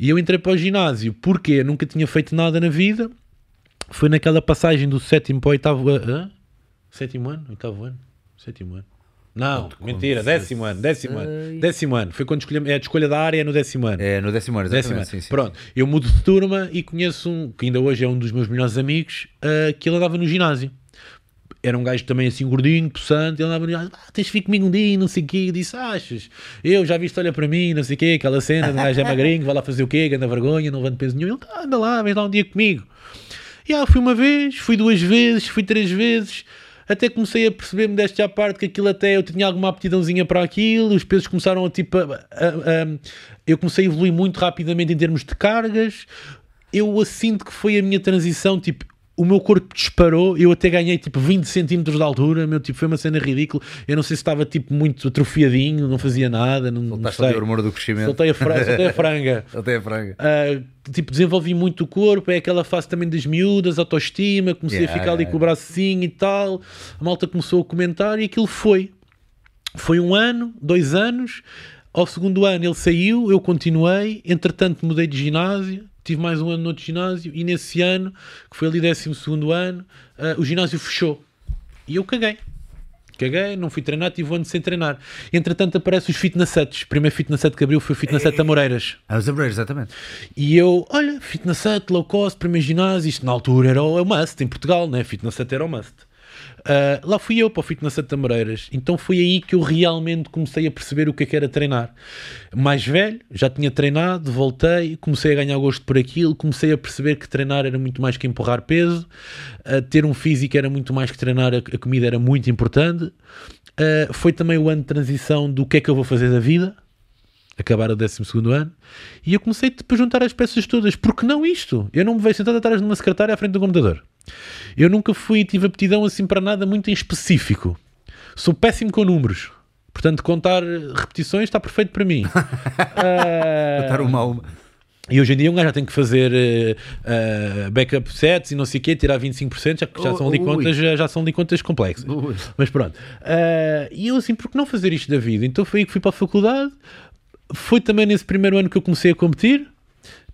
E 0.01 0.09
eu 0.09 0.19
entrei 0.19 0.39
para 0.39 0.53
o 0.53 0.57
ginásio 0.57 1.13
porque 1.15 1.63
nunca 1.63 1.85
tinha 1.85 2.07
feito 2.07 2.35
nada 2.35 2.59
na 2.59 2.69
vida. 2.69 3.11
Foi 3.91 4.09
naquela 4.09 4.41
passagem 4.41 4.89
do 4.89 4.99
sétimo 4.99 5.41
para 5.41 5.49
o 5.49 5.51
oitavo 5.53 5.89
ano. 5.89 6.31
Sétimo 6.91 7.29
ano? 7.29 7.45
Oitavo 7.51 7.85
ano? 7.85 7.99
Sétimo 8.39 8.77
ano. 8.77 8.85
Não, 9.37 9.69
mentira, 9.83 10.23
décimo 10.23 10.65
ano, 10.65 10.81
décimo 10.81 11.19
ano. 11.19 11.61
Décimo 11.61 11.95
ano. 11.95 12.11
Foi 12.11 12.25
quando 12.25 12.41
escolhemos, 12.41 12.71
é 12.71 12.73
a 12.73 12.79
escolha 12.79 13.07
da 13.07 13.21
área 13.21 13.39
é 13.39 13.45
no 13.45 13.53
décimo 13.53 13.87
ano. 13.87 14.03
É 14.03 14.19
no 14.19 14.33
décimo 14.33 14.59
ano, 14.59 14.71
Décimo 14.71 14.97
ano. 14.97 15.05
Sim, 15.05 15.21
sim. 15.21 15.29
Pronto, 15.29 15.59
eu 15.77 15.87
mudo 15.87 16.09
de 16.09 16.23
turma 16.23 16.71
e 16.73 16.83
conheço 16.83 17.29
um, 17.29 17.53
que 17.53 17.67
ainda 17.67 17.79
hoje 17.79 18.03
é 18.03 18.09
um 18.09 18.19
dos 18.19 18.33
meus 18.33 18.49
melhores 18.49 18.79
amigos, 18.79 19.29
ah, 19.43 19.75
que 19.79 19.91
ele 19.91 19.97
andava 19.97 20.17
no 20.17 20.27
ginásio. 20.27 20.71
Era 21.67 21.77
um 21.77 21.83
gajo 21.83 22.05
também 22.05 22.27
assim 22.29 22.47
gordinho, 22.47 22.89
possante, 22.91 23.43
ele 23.43 23.51
andava 23.51 23.67
ah, 23.87 23.91
tens 24.13 24.27
de 24.27 24.33
vir 24.33 24.43
comigo 24.43 24.67
um 24.67 24.71
dia, 24.71 24.97
não 24.99 25.09
sei 25.09 25.23
o 25.23 25.27
quê, 25.27 25.47
eu 25.49 25.53
disse, 25.53 25.77
achas? 25.77 26.31
Eu 26.63 26.85
já 26.87 26.97
viste, 26.97 27.19
olha 27.19 27.33
para 27.33 27.49
mim, 27.49 27.75
não 27.75 27.83
sei 27.83 27.95
o 27.95 27.99
quê, 27.99 28.15
aquela 28.19 28.41
cena, 28.41 28.69
um 28.71 28.75
gajo 28.77 29.01
é 29.01 29.05
magrinho, 29.05 29.45
vai 29.45 29.55
lá 29.55 29.63
fazer 29.63 29.83
o 29.83 29.89
quê, 29.89 30.09
ganda 30.09 30.27
vergonha, 30.29 30.71
não 30.71 30.81
levando 30.81 30.97
peso 30.99 31.17
nenhum, 31.17 31.31
ele, 31.35 31.39
ah, 31.55 31.63
anda 31.65 31.77
lá, 31.79 32.03
vem 32.03 32.15
lá 32.15 32.25
um 32.25 32.31
dia 32.31 32.45
comigo. 32.45 32.85
E 33.69 33.73
ah, 33.75 33.85
fui 33.87 34.01
uma 34.01 34.15
vez, 34.15 34.57
fui 34.59 34.77
duas 34.77 35.01
vezes, 35.03 35.49
fui 35.49 35.63
três 35.65 35.91
vezes, 35.91 36.45
até 36.89 37.09
comecei 37.09 37.47
a 37.47 37.51
perceber, 37.51 37.89
modéstia 37.89 38.25
à 38.25 38.29
parte, 38.29 38.61
que 38.61 38.67
aquilo 38.67 38.87
até 38.89 39.17
eu 39.17 39.23
tinha 39.25 39.45
alguma 39.45 39.69
aptidãozinha 39.69 40.25
para 40.25 40.43
aquilo, 40.45 40.95
os 40.95 41.03
pesos 41.03 41.27
começaram 41.27 41.65
a 41.65 41.71
tipo. 41.71 41.99
a- 41.99 42.05
a- 42.05 42.49
a- 42.85 42.99
eu 43.45 43.59
comecei 43.59 43.85
a 43.87 43.89
evoluir 43.89 44.13
muito 44.13 44.39
rapidamente 44.39 44.93
em 44.93 44.97
termos 44.97 45.25
de 45.25 45.35
cargas. 45.35 46.07
Eu 46.73 47.05
sinto 47.05 47.45
que 47.45 47.53
foi 47.53 47.77
a 47.79 47.83
minha 47.83 47.99
transição, 47.99 48.61
tipo. 48.61 48.85
O 49.17 49.25
meu 49.25 49.41
corpo 49.41 49.75
disparou, 49.75 50.37
eu 50.37 50.53
até 50.53 50.69
ganhei 50.69 50.99
tipo 50.99 51.19
20 51.19 51.45
centímetros 51.45 51.97
de 51.97 52.03
altura, 52.03 52.47
meu, 52.47 52.61
tipo, 52.61 52.79
foi 52.79 52.87
uma 52.87 52.99
cena 52.99 53.19
ridícula. 53.19 53.63
Eu 53.89 53.97
não 53.97 54.03
sei 54.03 54.15
se 54.15 54.21
estava 54.21 54.45
tipo 54.45 54.75
muito 54.75 55.09
atrofiadinho, 55.09 55.89
não 55.89 55.97
fazia 55.97 56.29
nada, 56.29 56.71
não, 56.71 56.83
não 56.83 56.89
Soltaste 56.97 57.17
sei. 57.17 57.27
ali 57.29 57.35
o 57.35 57.41
hormônio 57.41 57.65
do 57.65 57.73
crescimento. 57.73 58.05
Soltei 58.05 58.29
a, 58.29 58.35
fra- 58.35 58.63
soltei 58.67 58.87
a 58.89 58.93
franga. 58.93 59.45
Até 59.55 59.77
a 59.77 59.81
franga. 59.81 60.17
Uh, 60.21 60.93
tipo, 60.93 61.11
desenvolvi 61.11 61.55
muito 61.55 61.85
o 61.85 61.87
corpo, 61.87 62.31
é 62.31 62.37
aquela 62.37 62.63
fase 62.63 62.89
também 62.89 63.09
das 63.09 63.25
miúdas, 63.25 63.79
autoestima, 63.79 64.55
comecei 64.55 64.81
Yeah, 64.81 64.95
a 64.95 64.99
ficar 64.99 65.13
ali 65.13 65.23
yeah, 65.23 65.39
com 65.39 65.45
o 65.45 65.51
assim 65.51 66.03
e 66.03 66.09
tal, 66.09 66.61
a 67.01 67.05
malta 67.05 67.27
começou 67.27 67.63
a 67.63 67.65
comentar 67.65 68.19
e 68.21 68.25
aquilo 68.25 68.47
foi. 68.47 68.91
Foi 69.75 69.99
um 69.99 70.15
ano, 70.15 70.53
dois 70.61 70.95
anos, 70.95 71.43
ao 71.93 72.07
segundo 72.07 72.45
ano 72.45 72.65
ele 72.67 72.75
saiu, 72.75 73.31
eu 73.31 73.41
continuei, 73.41 74.21
entretanto 74.25 74.85
mudei 74.85 75.07
de 75.07 75.17
ginásio, 75.17 75.85
tive 76.07 76.23
mais 76.23 76.41
um 76.41 76.51
ano 76.51 76.63
no 76.63 76.69
outro 76.69 76.85
ginásio 76.85 77.33
e 77.35 77.43
nesse 77.43 77.83
ano, 77.83 78.13
que 78.51 78.57
foi 78.57 78.69
ali 78.69 78.81
décimo 78.81 79.15
segundo 79.15 79.53
ano, 79.53 79.85
uh, 80.19 80.41
o 80.41 80.45
ginásio 80.45 80.79
fechou. 80.79 81.23
E 81.87 81.97
eu 81.97 82.05
caguei. 82.05 82.39
Caguei, 83.19 83.57
não 83.57 83.71
fui 83.71 83.83
treinar, 83.83 84.11
tive 84.11 84.31
um 84.31 84.37
ano 84.37 84.45
sem 84.45 84.61
treinar. 84.61 84.99
Entretanto 85.33 85.79
aparecem 85.79 86.13
os 86.15 86.21
fitness 86.21 86.51
sets. 86.51 86.83
O 86.83 86.89
primeiro 86.89 87.15
fitness 87.17 87.41
set 87.41 87.57
que 87.57 87.65
abriu 87.65 87.81
foi 87.81 87.95
o 87.95 87.99
fitness 87.99 88.23
set 88.23 88.39
Amoreiras. 88.41 88.97
Ah, 89.09 89.17
os 89.17 89.29
Abreiros, 89.29 89.57
exatamente. 89.57 89.95
E 90.37 90.57
eu, 90.57 90.87
olha, 90.91 91.21
fitness 91.21 91.59
set, 91.59 91.91
low 91.91 92.05
cost, 92.05 92.39
primeiro 92.39 92.67
ginásio, 92.67 93.09
isto 93.09 93.25
na 93.25 93.33
altura 93.33 93.71
era 93.71 93.83
o, 93.83 93.99
é 93.99 94.03
o 94.03 94.05
must 94.05 94.43
em 94.45 94.47
Portugal, 94.47 94.89
né? 94.89 95.03
Fitness 95.03 95.35
set 95.35 95.53
era 95.55 95.65
o 95.65 95.69
must. 95.69 95.95
Ah, 96.69 97.01
lá 97.05 97.19
fui 97.19 97.39
eu 97.39 97.49
para 97.49 97.61
o 97.61 97.63
Fitness 97.63 97.95
de 97.95 98.15
Amoreiras. 98.15 98.69
Então 98.73 98.99
foi 98.99 99.19
aí 99.19 99.41
que 99.41 99.55
eu 99.55 99.61
realmente 99.61 100.29
comecei 100.29 100.67
a 100.67 100.71
perceber 100.71 101.09
o 101.09 101.15
que 101.15 101.23
é 101.23 101.27
que 101.27 101.37
era 101.37 101.49
treinar. 101.49 101.95
Mais 102.55 102.85
velho, 102.85 103.21
já 103.31 103.49
tinha 103.49 103.71
treinado, 103.71 104.33
voltei, 104.33 104.97
comecei 104.97 105.33
a 105.33 105.37
ganhar 105.37 105.57
gosto 105.59 105.85
por 105.85 105.97
aquilo, 105.97 106.35
comecei 106.35 106.73
a 106.73 106.79
perceber 106.79 107.17
que 107.17 107.29
treinar 107.29 107.65
era 107.65 107.79
muito 107.79 108.03
mais 108.03 108.17
que 108.17 108.27
empurrar 108.27 108.63
peso, 108.63 109.07
ah, 109.65 109.81
ter 109.81 110.05
um 110.05 110.13
físico 110.13 110.57
era 110.57 110.69
muito 110.69 110.93
mais 110.93 111.11
que 111.11 111.17
treinar, 111.17 111.55
a, 111.55 111.59
a 111.59 111.79
comida 111.79 112.07
era 112.07 112.19
muito 112.19 112.51
importante. 112.51 113.13
Ah, 113.79 114.13
foi 114.13 114.33
também 114.33 114.59
o 114.59 114.69
ano 114.69 114.83
de 114.83 114.89
transição 114.89 115.51
do 115.51 115.65
que 115.65 115.77
é 115.77 115.81
que 115.81 115.89
eu 115.89 115.95
vou 115.95 116.05
fazer 116.05 116.31
da 116.31 116.41
vida 116.41 116.75
acabar 117.59 117.91
o 117.91 117.97
12 117.97 118.23
ano, 118.53 118.71
e 119.25 119.33
eu 119.33 119.41
comecei 119.41 119.75
a 119.89 119.97
juntar 119.97 120.23
as 120.23 120.33
peças 120.33 120.67
todas. 120.67 120.95
Porque 120.95 121.25
não 121.25 121.45
isto? 121.47 121.89
Eu 121.91 122.05
não 122.05 122.17
me 122.17 122.21
vejo 122.21 122.37
sentado 122.37 122.59
atrás 122.59 122.81
de 122.81 122.87
uma 122.87 122.95
secretária 122.95 123.33
à 123.33 123.37
frente 123.37 123.53
do 123.53 123.61
computador. 123.61 124.05
Eu 124.77 124.89
nunca 124.91 125.15
fui, 125.15 125.45
tive 125.45 125.67
aptidão 125.67 126.05
assim 126.05 126.27
para 126.27 126.41
nada 126.41 126.67
muito 126.67 126.89
em 126.91 126.93
específico. 126.93 127.79
Sou 128.35 128.53
péssimo 128.53 128.91
com 128.93 129.05
números. 129.05 129.51
Portanto, 129.93 130.23
contar 130.23 130.63
repetições 130.63 131.45
está 131.45 131.59
perfeito 131.59 131.91
para 131.91 132.05
mim. 132.05 132.25
Ah, 132.99 133.81
Estar 133.83 134.01
uma 134.01 134.19
a 134.19 134.25
uma. 134.27 134.43
e 135.11 135.21
hoje 135.21 135.33
em 135.33 135.37
dia 135.37 135.51
um 135.51 135.55
gajo 135.55 135.69
já 135.69 135.73
tem 135.73 135.85
que 135.85 135.93
fazer 135.93 136.33
eh, 136.35 136.77
eh, 137.05 137.71
backup 137.71 138.13
sets 138.13 138.51
e 138.51 138.55
não 138.55 138.65
sei 138.67 138.81
o 138.81 138.83
quê, 138.83 138.97
tirar 138.97 139.19
25%, 139.21 139.81
já, 139.81 139.89
já, 140.03 140.17
são 140.17 140.29
ali 140.29 140.39
contas, 140.39 140.77
já, 140.77 140.97
já 140.97 141.09
são 141.09 141.23
ali 141.23 141.33
contas 141.33 141.63
complexas. 141.63 142.05
Ui. 142.09 142.35
Mas 142.57 142.69
pronto. 142.71 142.99
Ah, 143.23 143.89
e 143.91 144.09
eu 144.09 144.17
assim, 144.17 144.35
por 144.35 144.51
que 144.51 144.57
não 144.57 144.67
fazer 144.67 144.93
isto 144.93 145.11
da 145.11 145.19
vida? 145.19 145.47
Então 145.47 145.65
foi 145.65 145.81
aí 145.81 145.87
que 145.87 145.93
fui 145.93 146.01
para 146.01 146.11
a 146.11 146.13
faculdade. 146.13 146.73
Foi 147.55 147.81
também 147.81 148.05
nesse 148.07 148.25
primeiro 148.25 148.59
ano 148.59 148.69
que 148.69 148.77
eu 148.77 148.83
comecei 148.83 149.13
a 149.13 149.15
competir. 149.15 149.67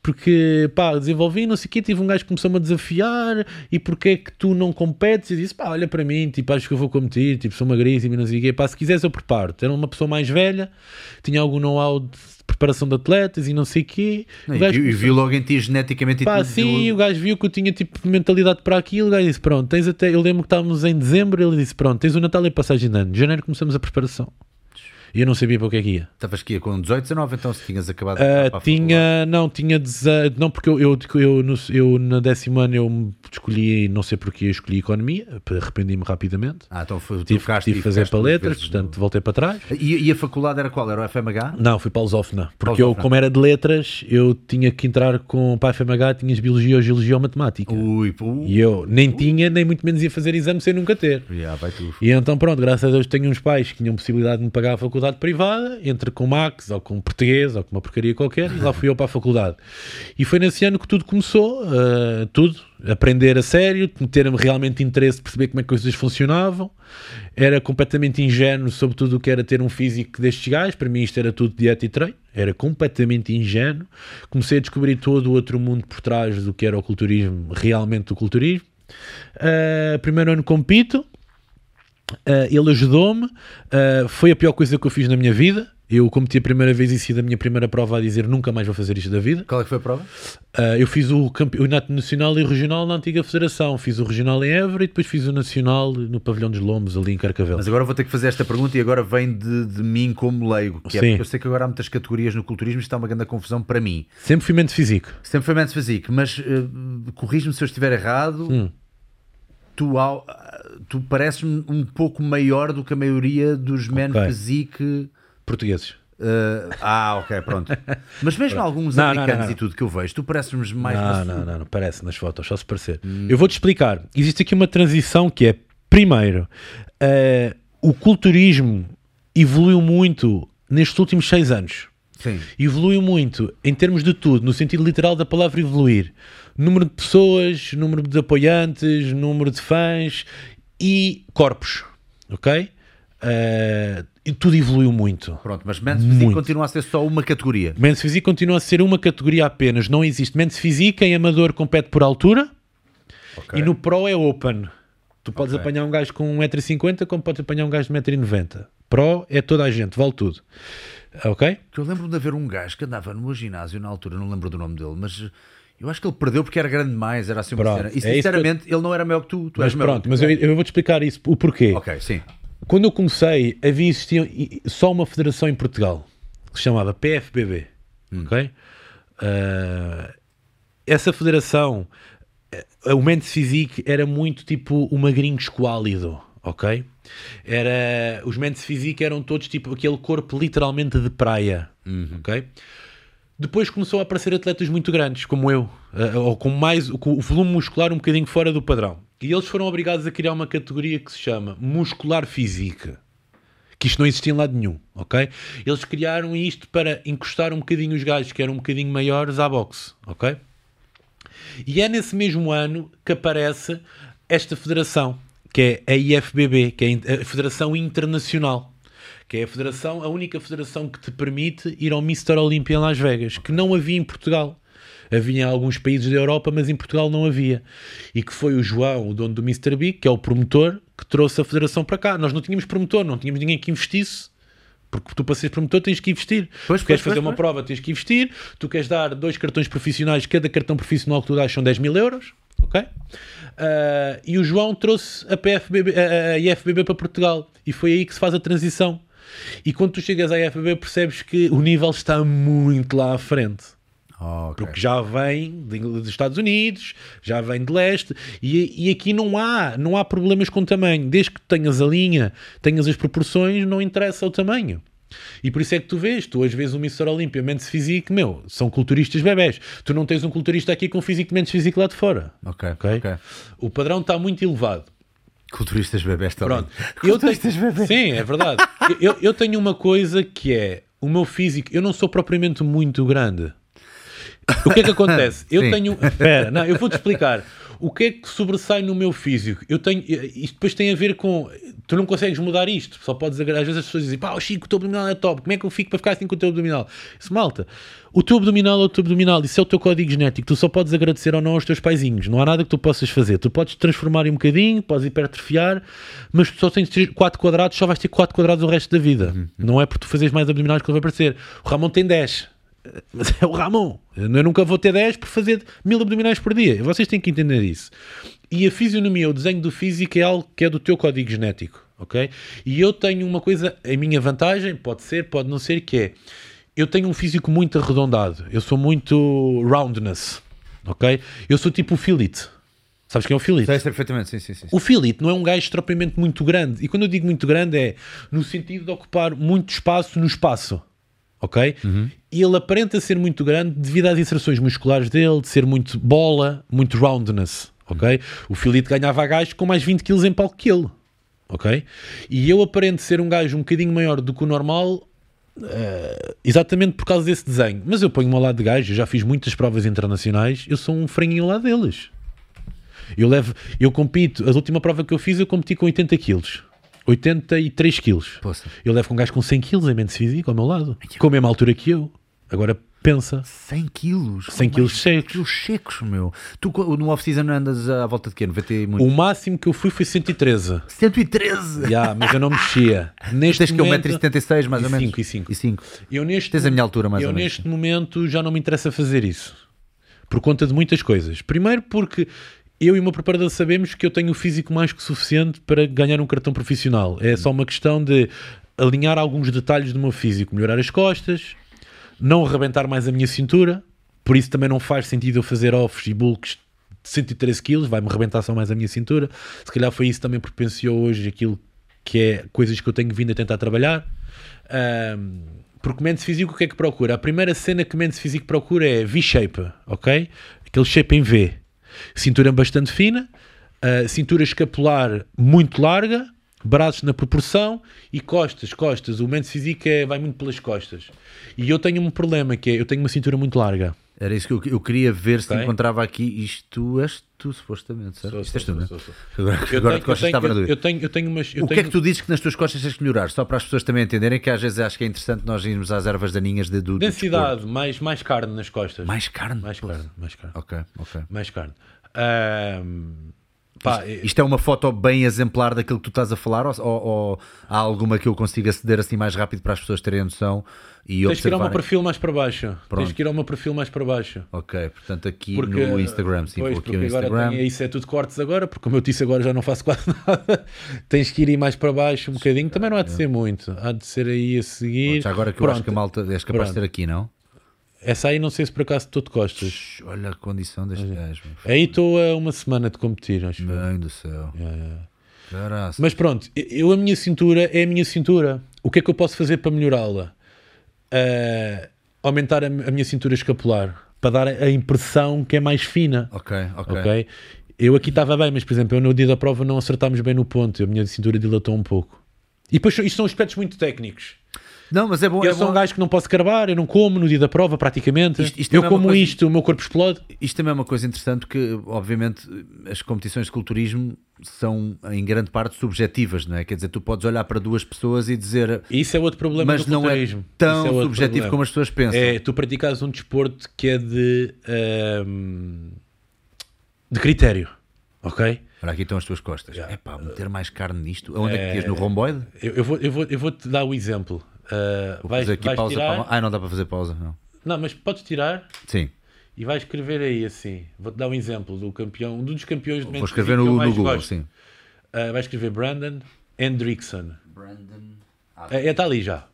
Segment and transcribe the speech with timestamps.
[0.02, 3.78] Porque, pá, desenvolvi, não sei o quê, tive um gajo que começou-me a desafiar e
[3.78, 5.30] porque é que tu não competes?
[5.30, 8.14] E disse, pá, olha para mim, tipo, acho que eu vou competir, tipo, sou magríssimo
[8.14, 10.70] e não sei o quê, pá, se quiseres eu preparo Era uma pessoa mais velha,
[11.22, 14.26] tinha algum know-how de preparação de atletas e não sei o quê.
[14.48, 16.96] Não, O e, gajo e começou- viu logo em ti geneticamente e Pá, sim, o
[16.96, 20.12] gajo viu que eu tinha tipo mentalidade para aquilo, o gajo disse: Pronto, tens até.
[20.12, 22.90] Eu lembro que estávamos em dezembro, ele disse: Pronto, tens o Natal e a passagem
[22.90, 23.12] de ano.
[23.12, 24.32] Em janeiro começamos a preparação.
[25.14, 26.08] E eu não sabia para o que é que ia.
[26.14, 30.32] Estavas aqui com 18, 19, então se tinhas acabado de Uh, tinha, não, tinha, deza-
[30.38, 34.46] não, porque eu, eu, eu, no, eu na décimo ano eu escolhi, não sei porque
[34.46, 36.60] eu escolhi economia, arrependi-me rapidamente.
[36.70, 39.60] Ah, então foi, Tive, ficaste tive que fazer letras, portanto voltei para trás.
[39.78, 40.90] E, e a faculdade era qual?
[40.90, 41.56] Era o FMH?
[41.58, 45.18] Não, fui para a Lusófona, porque eu, como era de letras, eu tinha que entrar
[45.20, 47.72] com para a FMH, tinhas biologia ou geologia ou matemática.
[47.74, 48.42] Ui, pô.
[48.46, 51.22] E eu nem tinha, nem muito menos ia fazer exame sem nunca ter.
[51.76, 51.94] Tu.
[52.00, 54.74] E então, pronto, graças a Deus tenho uns pais que tinham possibilidade de me pagar
[54.74, 58.60] a faculdade privada, entre com Max ou com português ou com uma porcaria qualquer, e
[58.60, 59.56] lá fui eu para a faculdade.
[60.18, 65.20] E foi nesse ano que tudo começou, uh, tudo, aprender a sério, ter-me realmente interesse
[65.20, 66.70] perceber como é que coisas funcionavam.
[67.34, 71.02] Era completamente ingênuo sobre tudo o que era ter um físico destes gajos, para mim
[71.02, 73.86] isto era tudo dieta e treino, era completamente ingênuo.
[74.28, 78.12] Comecei a descobrir todo o outro mundo por trás do que era o culturismo, realmente
[78.12, 78.66] o culturismo.
[79.36, 81.04] Uh, primeiro ano compito,
[82.26, 85.68] Uh, ele ajudou-me, uh, foi a pior coisa que eu fiz na minha vida.
[85.90, 88.66] Eu cometi a primeira vez e sido a minha primeira prova a dizer nunca mais
[88.66, 89.44] vou fazer isto da vida.
[89.46, 90.02] Qual é que foi a prova?
[90.58, 93.76] Uh, eu fiz o campeonato nacional e o regional na antiga federação.
[93.76, 97.12] Fiz o regional em Évora e depois fiz o nacional no pavilhão dos Lombos, ali
[97.12, 97.58] em Carcavel.
[97.58, 100.50] Mas agora vou ter que fazer esta pergunta e agora vem de, de mim como
[100.50, 100.80] leigo.
[100.88, 101.08] Que é Sim.
[101.08, 103.62] porque eu sei que agora há muitas categorias no culturismo e está uma grande confusão
[103.62, 104.06] para mim.
[104.22, 105.10] Sempre fui mente físico.
[105.22, 108.48] Sempre foi Men's Physique, mas uh, corrijo-me se eu estiver errado.
[108.50, 108.70] Hum.
[109.76, 110.26] Tu, ao-
[110.88, 114.26] tu pareces-me um pouco maior do que a maioria dos Men Ok.
[114.26, 115.10] Physique.
[115.46, 115.90] Portugueses.
[116.18, 117.72] uh, ah, ok, pronto.
[118.22, 119.52] Mas mesmo alguns Não, não, não, americanos não.
[119.52, 120.96] e tudo que eu vejo, tu pareces-me mais.
[120.98, 123.00] Não, não, não, não parece nas fotos, só se parecer.
[123.04, 123.26] Hum.
[123.28, 124.02] Eu vou-te explicar.
[124.14, 125.56] Existe aqui uma transição que é,
[125.90, 126.48] primeiro,
[127.00, 128.86] eh, o culturismo
[129.34, 131.88] evoluiu muito nestes últimos seis anos.
[132.18, 132.38] Sim.
[132.56, 136.12] Evoluiu muito em termos de tudo, no sentido literal da palavra evoluir.
[136.56, 140.24] Número de pessoas, número de apoiantes, número de fãs
[140.82, 141.84] e corpos,
[142.28, 142.68] ok?
[144.24, 145.32] E tudo evoluiu muito.
[145.42, 146.34] Pronto, mas Men's Physique Muito.
[146.36, 147.74] continua a ser só uma categoria.
[147.78, 149.88] Men's Physique continua a ser uma categoria apenas.
[149.88, 152.48] Não existe Men's Physique em amador compete por altura
[153.36, 153.58] Ok.
[153.58, 154.68] e no Pro é Open.
[155.24, 155.60] Tu podes Ok.
[155.62, 158.66] apanhar um gajo com 1,50m como podes apanhar um gajo de 1,90m.
[158.88, 160.40] Pro é toda a gente, vale tudo.
[161.24, 161.58] Ok?
[161.76, 164.48] Eu lembro-me de haver um gajo que andava no meu ginásio na altura, não lembro
[164.50, 165.30] do nome dele, mas
[165.82, 167.90] eu acho que ele perdeu porque era grande demais, era assim uma Pronto, cena.
[167.92, 170.08] E é sinceramente, ele não era maior que tu, tu Mas és maior pronto, que
[170.08, 171.72] mas eu, eu vou-te explicar isso, o porquê.
[171.72, 172.22] Ok, sim.
[172.66, 174.28] Quando eu comecei, havia existia
[174.66, 176.06] só uma federação em Portugal
[176.52, 177.66] que se chamava PFBB.
[178.24, 178.50] Ok?
[179.18, 180.14] Ah,
[180.86, 181.86] essa federação,
[182.50, 186.20] eh, o Men's Physique era muito tipo o magrinho esquálido.
[186.42, 186.84] Ok?
[187.44, 191.68] Era, os Men's Physique eram todos tipo aquele corpo literalmente de praia.
[192.18, 192.44] Ok?
[193.42, 197.20] Depois começou a aparecer atletas muito grandes, como eu, eh, ou com mais com o
[197.20, 199.00] volume muscular um bocadinho fora do padrão.
[199.20, 203.00] E eles foram obrigados a criar uma categoria que se chama muscular física.
[203.80, 205.28] Que isto não existia em lado nenhum, ok?
[205.66, 209.48] Eles criaram isto para encostar um bocadinho os gajos que eram um bocadinho maiores à
[209.48, 210.36] boxe, ok?
[211.66, 213.80] E é nesse mesmo ano que aparece
[214.28, 215.18] esta federação,
[215.52, 218.71] que é a IFBB, que é a Federação Internacional,
[219.32, 222.36] que é a federação, a única federação que te permite ir ao Mr.
[222.36, 224.60] Olympia em Las Vegas, que não havia em Portugal.
[225.10, 227.62] Havia em alguns países da Europa, mas em Portugal não havia.
[228.14, 229.74] E que foi o João, o dono do Mr.
[229.74, 232.18] Big, que é o promotor, que trouxe a federação para cá.
[232.18, 234.28] Nós não tínhamos promotor, não tínhamos ninguém que investisse.
[234.90, 236.50] Porque tu para seres promotor tens que investir.
[236.50, 237.36] Pois, tu pois, queres fazer pois, uma pois.
[237.36, 238.30] prova, tens que investir.
[238.58, 241.96] Tu queres dar dois cartões profissionais, cada cartão profissional que tu dás são 10 mil
[241.96, 242.34] euros.
[242.60, 242.84] Ok?
[243.56, 247.50] Ah, e o João trouxe a, PFBB, a, a IFBB para Portugal.
[247.66, 249.00] E foi aí que se faz a transição.
[249.64, 253.64] E quando tu chegas à IFBB percebes que o nível está muito lá à frente.
[254.20, 254.64] Ok.
[254.64, 259.36] Porque já vem de- dos Estados Unidos, já vem de leste, e, e aqui não
[259.36, 261.08] há, não há problemas com tamanho.
[261.08, 264.80] Desde que tenhas a linha, tenhas as proporções, não interessa o tamanho.
[265.42, 267.02] E por isso é que tu vês, tu às vezes o Mr.
[267.08, 269.60] Olímpia, Mendes Physique, meu, são culturistas bebés.
[269.84, 272.32] Tu não tens um culturista aqui com físico de Mendes Physique lá de fora.
[272.46, 272.90] Ok, Ok?
[272.98, 273.14] ok.
[273.58, 274.84] O padrão está muito elevado.
[275.52, 276.58] Culturistas bebés também.
[276.58, 276.70] Pronto.
[276.78, 277.12] Eu tenho...
[277.12, 277.86] Culturistas bebés.
[277.86, 278.64] Sim, é verdade.
[279.00, 281.68] eu, eu tenho uma coisa que é o meu físico.
[281.72, 283.52] Eu não sou propriamente muito grande.
[284.66, 285.46] O que é que acontece?
[285.50, 285.70] Eu Sim.
[285.70, 285.98] tenho.
[286.02, 287.44] Espera, não, eu vou-te explicar.
[287.78, 289.64] O que é que sobressai no meu físico?
[289.68, 290.04] Eu tenho.
[290.06, 291.50] Isto depois tem a ver com.
[291.86, 292.96] Tu não consegues mudar isto.
[293.02, 293.40] Só podes.
[293.40, 295.42] Às vezes as pessoas dizem, pá, o Chico, o teu abdominal é top.
[295.42, 296.86] Como é que eu fico para ficar assim com o teu abdominal?
[297.18, 297.66] Isso, malta.
[298.12, 299.42] O teu abdominal é o teu abdominal.
[299.44, 300.46] Isso é o teu código genético.
[300.46, 302.28] Tu só podes agradecer ou não aos teus paizinhos.
[302.28, 303.38] Não há nada que tu possas fazer.
[303.38, 305.82] Tu podes transformar um bocadinho, podes hipertrofiar,
[306.32, 309.34] mas tu só tens 4 quadrados, só vais ter 4 quadrados o resto da vida.
[309.58, 311.36] Não é porque tu fazes mais abdominais que ele vai aparecer.
[311.64, 312.51] O Ramon tem 10.
[313.12, 313.98] Mas é o Ramon.
[314.16, 316.82] Eu nunca vou ter 10 por fazer mil abdominais por dia.
[316.82, 317.90] Vocês têm que entender isso.
[318.50, 321.82] E a fisionomia, o desenho do físico é algo que é do teu código genético.
[321.98, 322.28] ok?
[322.66, 326.12] E eu tenho uma coisa, a minha vantagem, pode ser, pode não ser, que é,
[326.76, 330.42] eu tenho um físico muito arredondado, eu sou muito roundness,
[330.86, 331.20] ok?
[331.48, 332.38] Eu sou tipo o Philip.
[333.06, 333.66] Sabes quem é o Philip?
[333.66, 334.66] Sei, sei perfeitamente, sim, sim, sim.
[334.72, 336.82] O Philip não é um gajo propriamente muito grande.
[336.82, 337.94] E quando eu digo muito grande é
[338.30, 340.82] no sentido de ocupar muito espaço no espaço.
[341.42, 341.74] Ok?
[342.30, 346.64] E ele aparenta ser muito grande devido às inserções musculares dele, de ser muito bola,
[346.70, 347.72] muito roundness.
[347.86, 348.20] Ok?
[348.48, 350.86] O Philip ganhava a gajo com mais 20 kg em palco que ele.
[351.48, 351.84] Ok?
[352.30, 355.06] E eu aparento ser um gajo um bocadinho maior do que o normal
[355.62, 357.82] eh, exatamente por causa desse desenho.
[357.84, 360.94] Mas eu ponho-me ao lado de gajo, eu já fiz muitas provas internacionais, eu sou
[360.94, 362.08] um franguinho ao lado deles.
[363.16, 366.62] Eu levo, eu compito, a última prova que eu fiz, eu competi com 80 quilos.
[367.06, 368.38] 83 quilos.
[368.40, 368.68] Poça.
[368.84, 370.96] Eu levo com um gajo com 100 quilos em mente físico ao meu lado.
[371.18, 372.10] Com a mesma altura que eu.
[372.50, 373.42] Agora pensa.
[373.44, 374.46] 100 quilos.
[374.50, 375.32] 100 Oh, quilos mas secos.
[375.32, 376.32] quilos secos, meu.
[376.60, 378.46] Tu no off-season andas à volta de quê?
[378.46, 379.04] 90 e muito?
[379.04, 380.82] O máximo que eu fui foi 113.
[380.86, 381.88] 113!
[381.90, 383.12] Já, mas eu não mexia.
[383.32, 385.06] Neste Tens que é momento, 1,76m mais e ou menos?
[385.06, 385.50] cinco, e cinco.
[385.50, 385.82] E 5.
[386.10, 387.52] Eu neste, Tens a minha altura, mais eu ou menos.
[387.54, 389.56] neste momento já não me interessa fazer isso.
[390.30, 391.42] Por conta de muitas coisas.
[391.42, 392.28] Primeiro porque
[392.88, 395.86] eu e o meu preparador sabemos que eu tenho o físico mais que suficiente para
[395.86, 397.16] ganhar um cartão profissional.
[397.20, 398.28] É só uma questão de
[398.76, 400.54] alinhar alguns detalhes do meu físico.
[400.54, 401.54] Melhorar as costas,
[402.20, 403.82] não arrebentar mais a minha cintura.
[404.24, 406.58] Por isso também não faz sentido eu fazer offs e bulks
[407.02, 409.28] de 113 kg, vai-me arrebentar só mais a minha cintura.
[409.64, 411.58] Se calhar foi isso também propenciou hoje aquilo
[412.04, 414.06] que é coisas que eu tenho vindo a tentar trabalhar.
[414.70, 415.40] Ahm,
[415.80, 417.14] porque Mendes Físico o que é que procura?
[417.14, 420.28] A primeira cena que Mendes Físico procura é V-shape, ok?
[420.64, 421.61] Aquele shape em V.
[422.14, 423.28] Cintura bastante fina,
[423.80, 426.26] ah, cintura escapular muito larga,
[426.64, 427.82] braços na proporção
[428.12, 429.20] e costas, costas.
[429.20, 431.10] O Mendes Físico é, vai muito pelas costas.
[431.56, 433.94] E eu tenho um problema que é, eu tenho uma cintura muito larga.
[434.24, 435.64] Era isso que eu, eu queria ver se Ok.
[435.64, 436.22] encontrava aqui.
[436.44, 438.34] Isto és tu, supostamente, certo?
[438.34, 438.86] Sou, Isto és tu, não é?
[439.36, 440.72] Agora, Eu agora tenho- de costas estava na dúvida.
[440.72, 441.52] eu tenho, eu tenho umas...
[441.54, 443.30] Eu O que tenho, é que tu dizes que nas tuas costas tens que melhorar?
[443.30, 445.90] Só para as pessoas também entenderem que às vezes acho que é interessante nós irmos
[445.90, 449.04] às ervas daninhas de, do, do Densidade, mais, mais carne nas costas.
[449.06, 449.60] Mais carne?
[449.60, 450.52] mais carne, mais carne.
[450.56, 451.20] Ok, ok.
[451.28, 451.72] Mais carne.
[452.14, 453.32] Ahm,
[453.82, 457.02] pá, Isto é uma foto bem exemplar daquilo que tu estás a falar ou, ou-
[457.02, 460.24] ou há alguma que eu consiga aceder assim mais rápido para as pessoas terem a
[460.24, 460.64] noção
[461.06, 462.76] e tens que ir ao meu perfil mais para baixo.
[462.88, 463.04] Pronto.
[463.04, 464.42] Tens que ir ao meu perfil mais para baixo.
[464.52, 467.50] Ok, portanto aqui Porque, no Instagram, sim, pois, porque no agora Instagram.
[467.50, 470.02] tem- isso é tudo cortes agora, porque como eu disse agora já não faço quase
[470.26, 470.64] nada.
[471.08, 472.70] Tens que ir aí mais para baixo um bocadinho.
[472.70, 473.74] Também não há de ser muito.
[473.80, 475.22] Há de ser aí a seguir.
[475.22, 475.84] Já agora que eu acho Pronto.
[475.84, 476.74] que a malta és capaz de Pronto.
[476.74, 477.28] ter aqui, não?
[478.04, 479.70] Essa aí não sei se por acaso de costas.
[479.70, 481.42] Shhh, Olha a condição gajo.
[481.44, 481.72] meu.
[481.72, 483.64] Aí estou a uma semana de competir, acho.
[483.64, 484.52] Bem do céu.
[485.50, 485.96] Caraca.
[485.98, 488.62] Mas pronto, eu a minha cintura é a minha cintura.
[488.82, 490.32] O que é que eu posso fazer para melhorá-la?
[491.10, 491.88] Ah,
[492.22, 496.28] aumentar a, a minha cintura escapular para dar a impressão que é mais fina.
[496.32, 496.98] Ok, ok.
[496.98, 497.26] Ok?
[497.78, 500.34] Eu aqui estava bem, mas por exemplo, eu no dia da prova não acertámos bem
[500.34, 500.82] no ponto.
[500.82, 502.22] A minha cintura dilatou um pouco.
[502.70, 504.36] E depois isto são aspectos muito técnicos.
[504.92, 505.42] Não, mas é bom.
[505.44, 505.74] Eu é sou um bom.
[505.74, 508.42] gajo que não posso carbar, eu não como no dia da prova praticamente.
[508.42, 510.20] Isto- isto eu é como coisa- isto, o meu corpo explode.
[510.40, 512.46] Isto também é uma coisa interessante porque, obviamente,
[512.90, 516.64] as competições de culturismo são em grande parte subjetivas, não é?
[516.64, 519.84] Quer dizer, tu podes olhar para duas pessoas e dizer, isso é outro problema mas
[519.84, 520.26] do não é
[520.58, 521.50] tão é subjetivo problema.
[521.50, 522.20] como as pessoas pensam.
[522.20, 525.90] É, tu praticas um desporto que é de, ahm,
[527.10, 527.68] de critério,
[528.22, 528.60] ok?
[528.80, 529.78] Para aqui estão as tuas costas.
[529.78, 531.32] É pá, meter mais carne nisto.
[531.38, 531.84] Onde é, que É, tias?
[531.86, 532.42] No romboide?
[532.60, 534.42] Eu, eu vou, eu, vou, eu vou te dar o exemplo.
[534.72, 535.94] Ah, Vou vais, fazer aqui vais pausa.
[535.94, 536.36] tirar, Para...
[536.36, 537.36] Ah, não dá para fazer pausa, não.
[537.64, 539.08] não, mas podes tirar Sim,
[539.56, 540.86] e vais escrever aí assim.
[540.98, 543.90] Vou-te dar um exemplo do campeão, um dos campeões de vou escrever no, no mais
[543.94, 544.28] Google, gosto.
[544.28, 544.46] sim.
[545.12, 546.20] Ah, vais escrever Brandon
[546.58, 547.32] Hendrickson.
[548.70, 549.44] É, está ali já.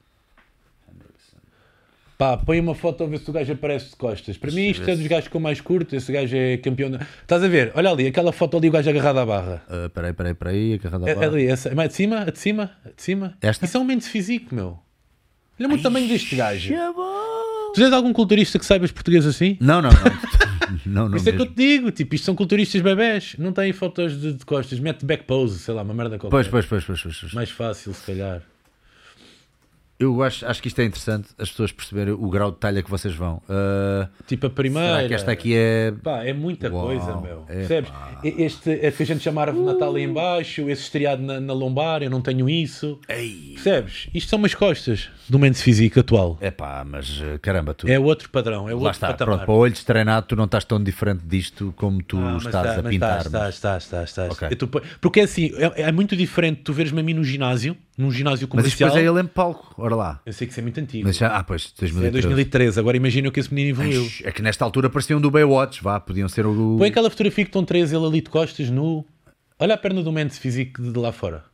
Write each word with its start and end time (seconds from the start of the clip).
Pá, 2.17 2.37
põe 2.37 2.59
uma 2.59 2.75
foto 2.75 3.05
a 3.05 3.07
ver 3.07 3.21
se 3.21 3.31
o 3.31 3.33
gajo 3.33 3.53
aparece 3.53 3.91
de 3.91 3.97
costas. 3.97 4.37
Para 4.37 4.51
mim, 4.51 4.71
isto 4.71 4.89
é 4.91 4.97
dos 4.97 5.07
gajos 5.07 5.29
com 5.29 5.39
mais 5.39 5.61
curto. 5.61 5.95
Esse 5.95 6.11
gajo 6.13 6.37
é 6.37 6.57
campeão. 6.57 6.91
Da... 6.91 6.99
Estás 7.23 7.45
a 7.45 7.49
ver? 7.49 7.71
Olha 7.77 7.91
ali, 7.91 8.09
aquela 8.09 8.33
foto 8.33 8.57
ali, 8.57 8.69
o 8.69 8.73
gajo 8.73 8.91
agarrado 8.91 9.19
à 9.21 9.25
barra. 9.27 9.63
Ah, 9.69 9.89
Peraí, 9.89 10.13
peraí, 10.13 10.35
peraí. 10.35 10.75
agarrada 10.75 11.07
à 11.07 11.11
É, 11.11 11.15
barra. 11.15 11.27
ali, 11.29 11.47
essa, 11.47 11.73
mas 11.77 11.89
de 11.91 11.95
cima, 11.95 12.23
a 12.23 12.31
de 12.33 12.39
cima, 12.41 12.73
a 12.85 12.89
de 12.89 13.01
cima. 13.03 13.35
Esta? 13.41 13.65
Isso 13.67 13.77
é 13.77 13.81
um 13.81 13.85
mente 13.85 14.09
físico, 14.09 14.53
meu. 14.53 14.81
Olha 15.59 15.69
muito 15.69 15.81
o 15.81 15.83
tamanho 15.83 16.09
deste 16.09 16.37
gajo. 16.37 16.75
Vou. 16.95 17.73
Tu 17.73 17.81
tens 17.81 17.93
algum 17.93 18.13
culturista 18.13 18.59
que 18.59 18.65
saibas 18.65 18.91
português 18.91 19.27
assim? 19.27 19.57
Não, 19.61 19.83
não, 19.83 19.91
não. 19.91 19.99
não, 20.87 21.09
não 21.09 21.17
Isso 21.17 21.29
é 21.29 21.33
que 21.33 21.43
eu 21.43 21.47
te 21.47 21.55
digo, 21.55 21.91
tipo, 21.91 22.15
isto 22.15 22.25
são 22.25 22.35
culturistas 22.35 22.81
bebés, 22.81 23.35
não 23.39 23.53
têm 23.53 23.73
fotos 23.73 24.21
de, 24.21 24.33
de 24.35 24.45
costas, 24.45 24.79
mete 24.79 25.05
back 25.05 25.25
pose, 25.25 25.59
sei 25.59 25.75
lá, 25.75 25.83
uma 25.83 25.95
merda 25.95 26.19
qualquer. 26.19 26.31
Pois, 26.31 26.49
pois, 26.49 26.67
pois, 26.67 26.85
pois, 26.85 27.03
pois, 27.03 27.17
pois. 27.21 27.33
Mais 27.33 27.51
fácil, 27.51 27.93
se 27.93 28.07
calhar. 28.07 28.43
Eu 30.01 30.23
acho, 30.23 30.47
acho 30.47 30.63
que 30.63 30.69
isto 30.69 30.81
é 30.81 30.85
interessante, 30.85 31.29
as 31.37 31.51
pessoas 31.51 31.73
perceberem 31.73 32.15
o 32.15 32.31
grau 32.31 32.53
de 32.53 32.59
talha 32.59 32.85
que 32.85 32.89
vocês 32.91 33.13
vão. 33.17 33.43
Ah, 33.49 34.09
Tipo 34.29 34.47
a 34.47 34.51
primeira. 34.51 34.95
será 34.97 35.09
que 35.09 35.15
esta 35.15 35.33
aqui 35.33 35.55
é. 35.57 35.93
Pá, 36.05 36.23
é 36.25 36.33
muita 36.33 36.71
Uau, 36.71 36.87
coisa, 36.87 37.17
meu. 37.21 37.45
é 37.49 37.55
Percebes? 37.55 37.91
E- 38.23 38.43
Este 38.45 38.71
é 38.81 38.93
que 38.93 39.03
a 39.03 39.07
gente 39.07 39.21
chama 39.25 39.41
árvore 39.43 39.65
de 39.67 39.73
Natal 39.73 39.93
aí 39.97 40.05
em 40.05 40.13
baixo, 40.13 40.69
esse 40.71 40.83
estriado 40.83 41.21
na, 41.23 41.41
na 41.41 41.53
lombar, 41.53 42.05
eu 42.05 42.11
não 42.11 42.21
tenho 42.21 42.49
isso. 42.49 43.01
Ei. 43.09 43.51
Percebes? 43.55 44.09
Isto 44.15 44.31
são 44.31 44.39
umas 44.39 44.55
costas 44.55 45.11
do 45.29 45.37
mente 45.37 45.61
físico 45.61 45.99
atual. 45.99 46.39
É 46.41 46.53
pá, 46.53 46.85
mas 46.89 47.21
ah, 47.21 47.37
caramba, 47.41 47.75
tu. 47.75 47.89
É 47.89 47.99
outro 47.99 48.31
padrão, 48.31 48.69
é 48.69 48.73
Lá 48.75 48.79
outro 48.79 48.91
está, 48.93 49.09
patamar. 49.09 49.35
pronto, 49.39 49.47
para 49.47 49.55
olhos 49.55 49.83
treinado, 49.83 50.27
tu 50.29 50.37
não 50.37 50.45
estás 50.45 50.65
tão 50.65 50.81
diferente 50.81 51.25
disto 51.27 51.75
como 51.77 52.01
tu 52.05 52.19
Ah, 52.19 52.35
mas 52.35 52.47
estás 52.47 52.67
tá, 52.67 52.73
a 52.79 52.83
mas 52.83 52.91
pintar. 52.93 53.27
Estás, 53.27 53.55
estás, 53.57 53.83
estás, 53.83 54.09
estás. 54.11 54.31
Ok. 54.33 54.49
Eu 54.49 54.57
tô- 54.57 54.69
Porque 55.01 55.19
é 55.19 55.25
assim, 55.25 55.51
é, 55.57 55.83
é 55.83 55.91
muito 55.93 56.15
diferente 56.17 56.61
tu 56.63 56.73
veres-me 56.73 57.01
a 57.01 57.03
mim 57.03 57.15
no 57.15 57.25
ginásio, 57.25 57.77
num 57.99 58.11
ginásio 58.13 58.47
Mas 58.47 58.63
comercial. 58.63 58.91
depois 58.91 59.05
é 59.05 59.09
ele 59.11 59.21
em 59.21 59.27
palco, 59.27 59.75
ora 59.77 59.95
lá. 59.97 60.21
Eu 60.25 60.33
sei 60.33 60.47
que 60.47 60.53
isso 60.53 60.61
é 60.61 60.63
muito 60.63 60.79
antigo. 60.79 61.05
Mas 61.07 61.17
já, 61.17 61.37
ah, 61.37 61.43
pois, 61.43 61.75
é 61.77 61.81
2013. 61.81 62.13
2013, 62.13 62.79
agora 62.81 62.97
imagina 62.97 63.29
o 63.29 63.33
que 63.33 63.41
esse 63.41 63.53
menino 63.53 63.71
evoluiu. 63.77 64.09
É 64.23 64.31
que 64.31 64.41
nesta 64.41 64.65
altura 64.65 64.89
pareciam 64.89 65.21
do 65.21 65.31
Baywatch, 65.31 65.83
vá, 65.83 65.99
podiam 65.99 66.29
ser 66.29 66.47
o. 66.47 66.77
Põe 66.79 66.89
aquela 66.89 67.11
fotografia 67.11 67.45
que 67.45 67.49
estão 67.49 67.65
três 67.65 67.93
ele 67.93 68.07
ali 68.07 68.21
de 68.21 68.31
costas, 68.31 68.71
nu. 68.71 69.05
Olha 69.59 69.75
a 69.75 69.77
perna 69.77 70.03
do 70.03 70.13
mente 70.13 70.39
físico 70.39 70.81
de 70.81 70.99
lá 70.99 71.11
fora. 71.11 71.45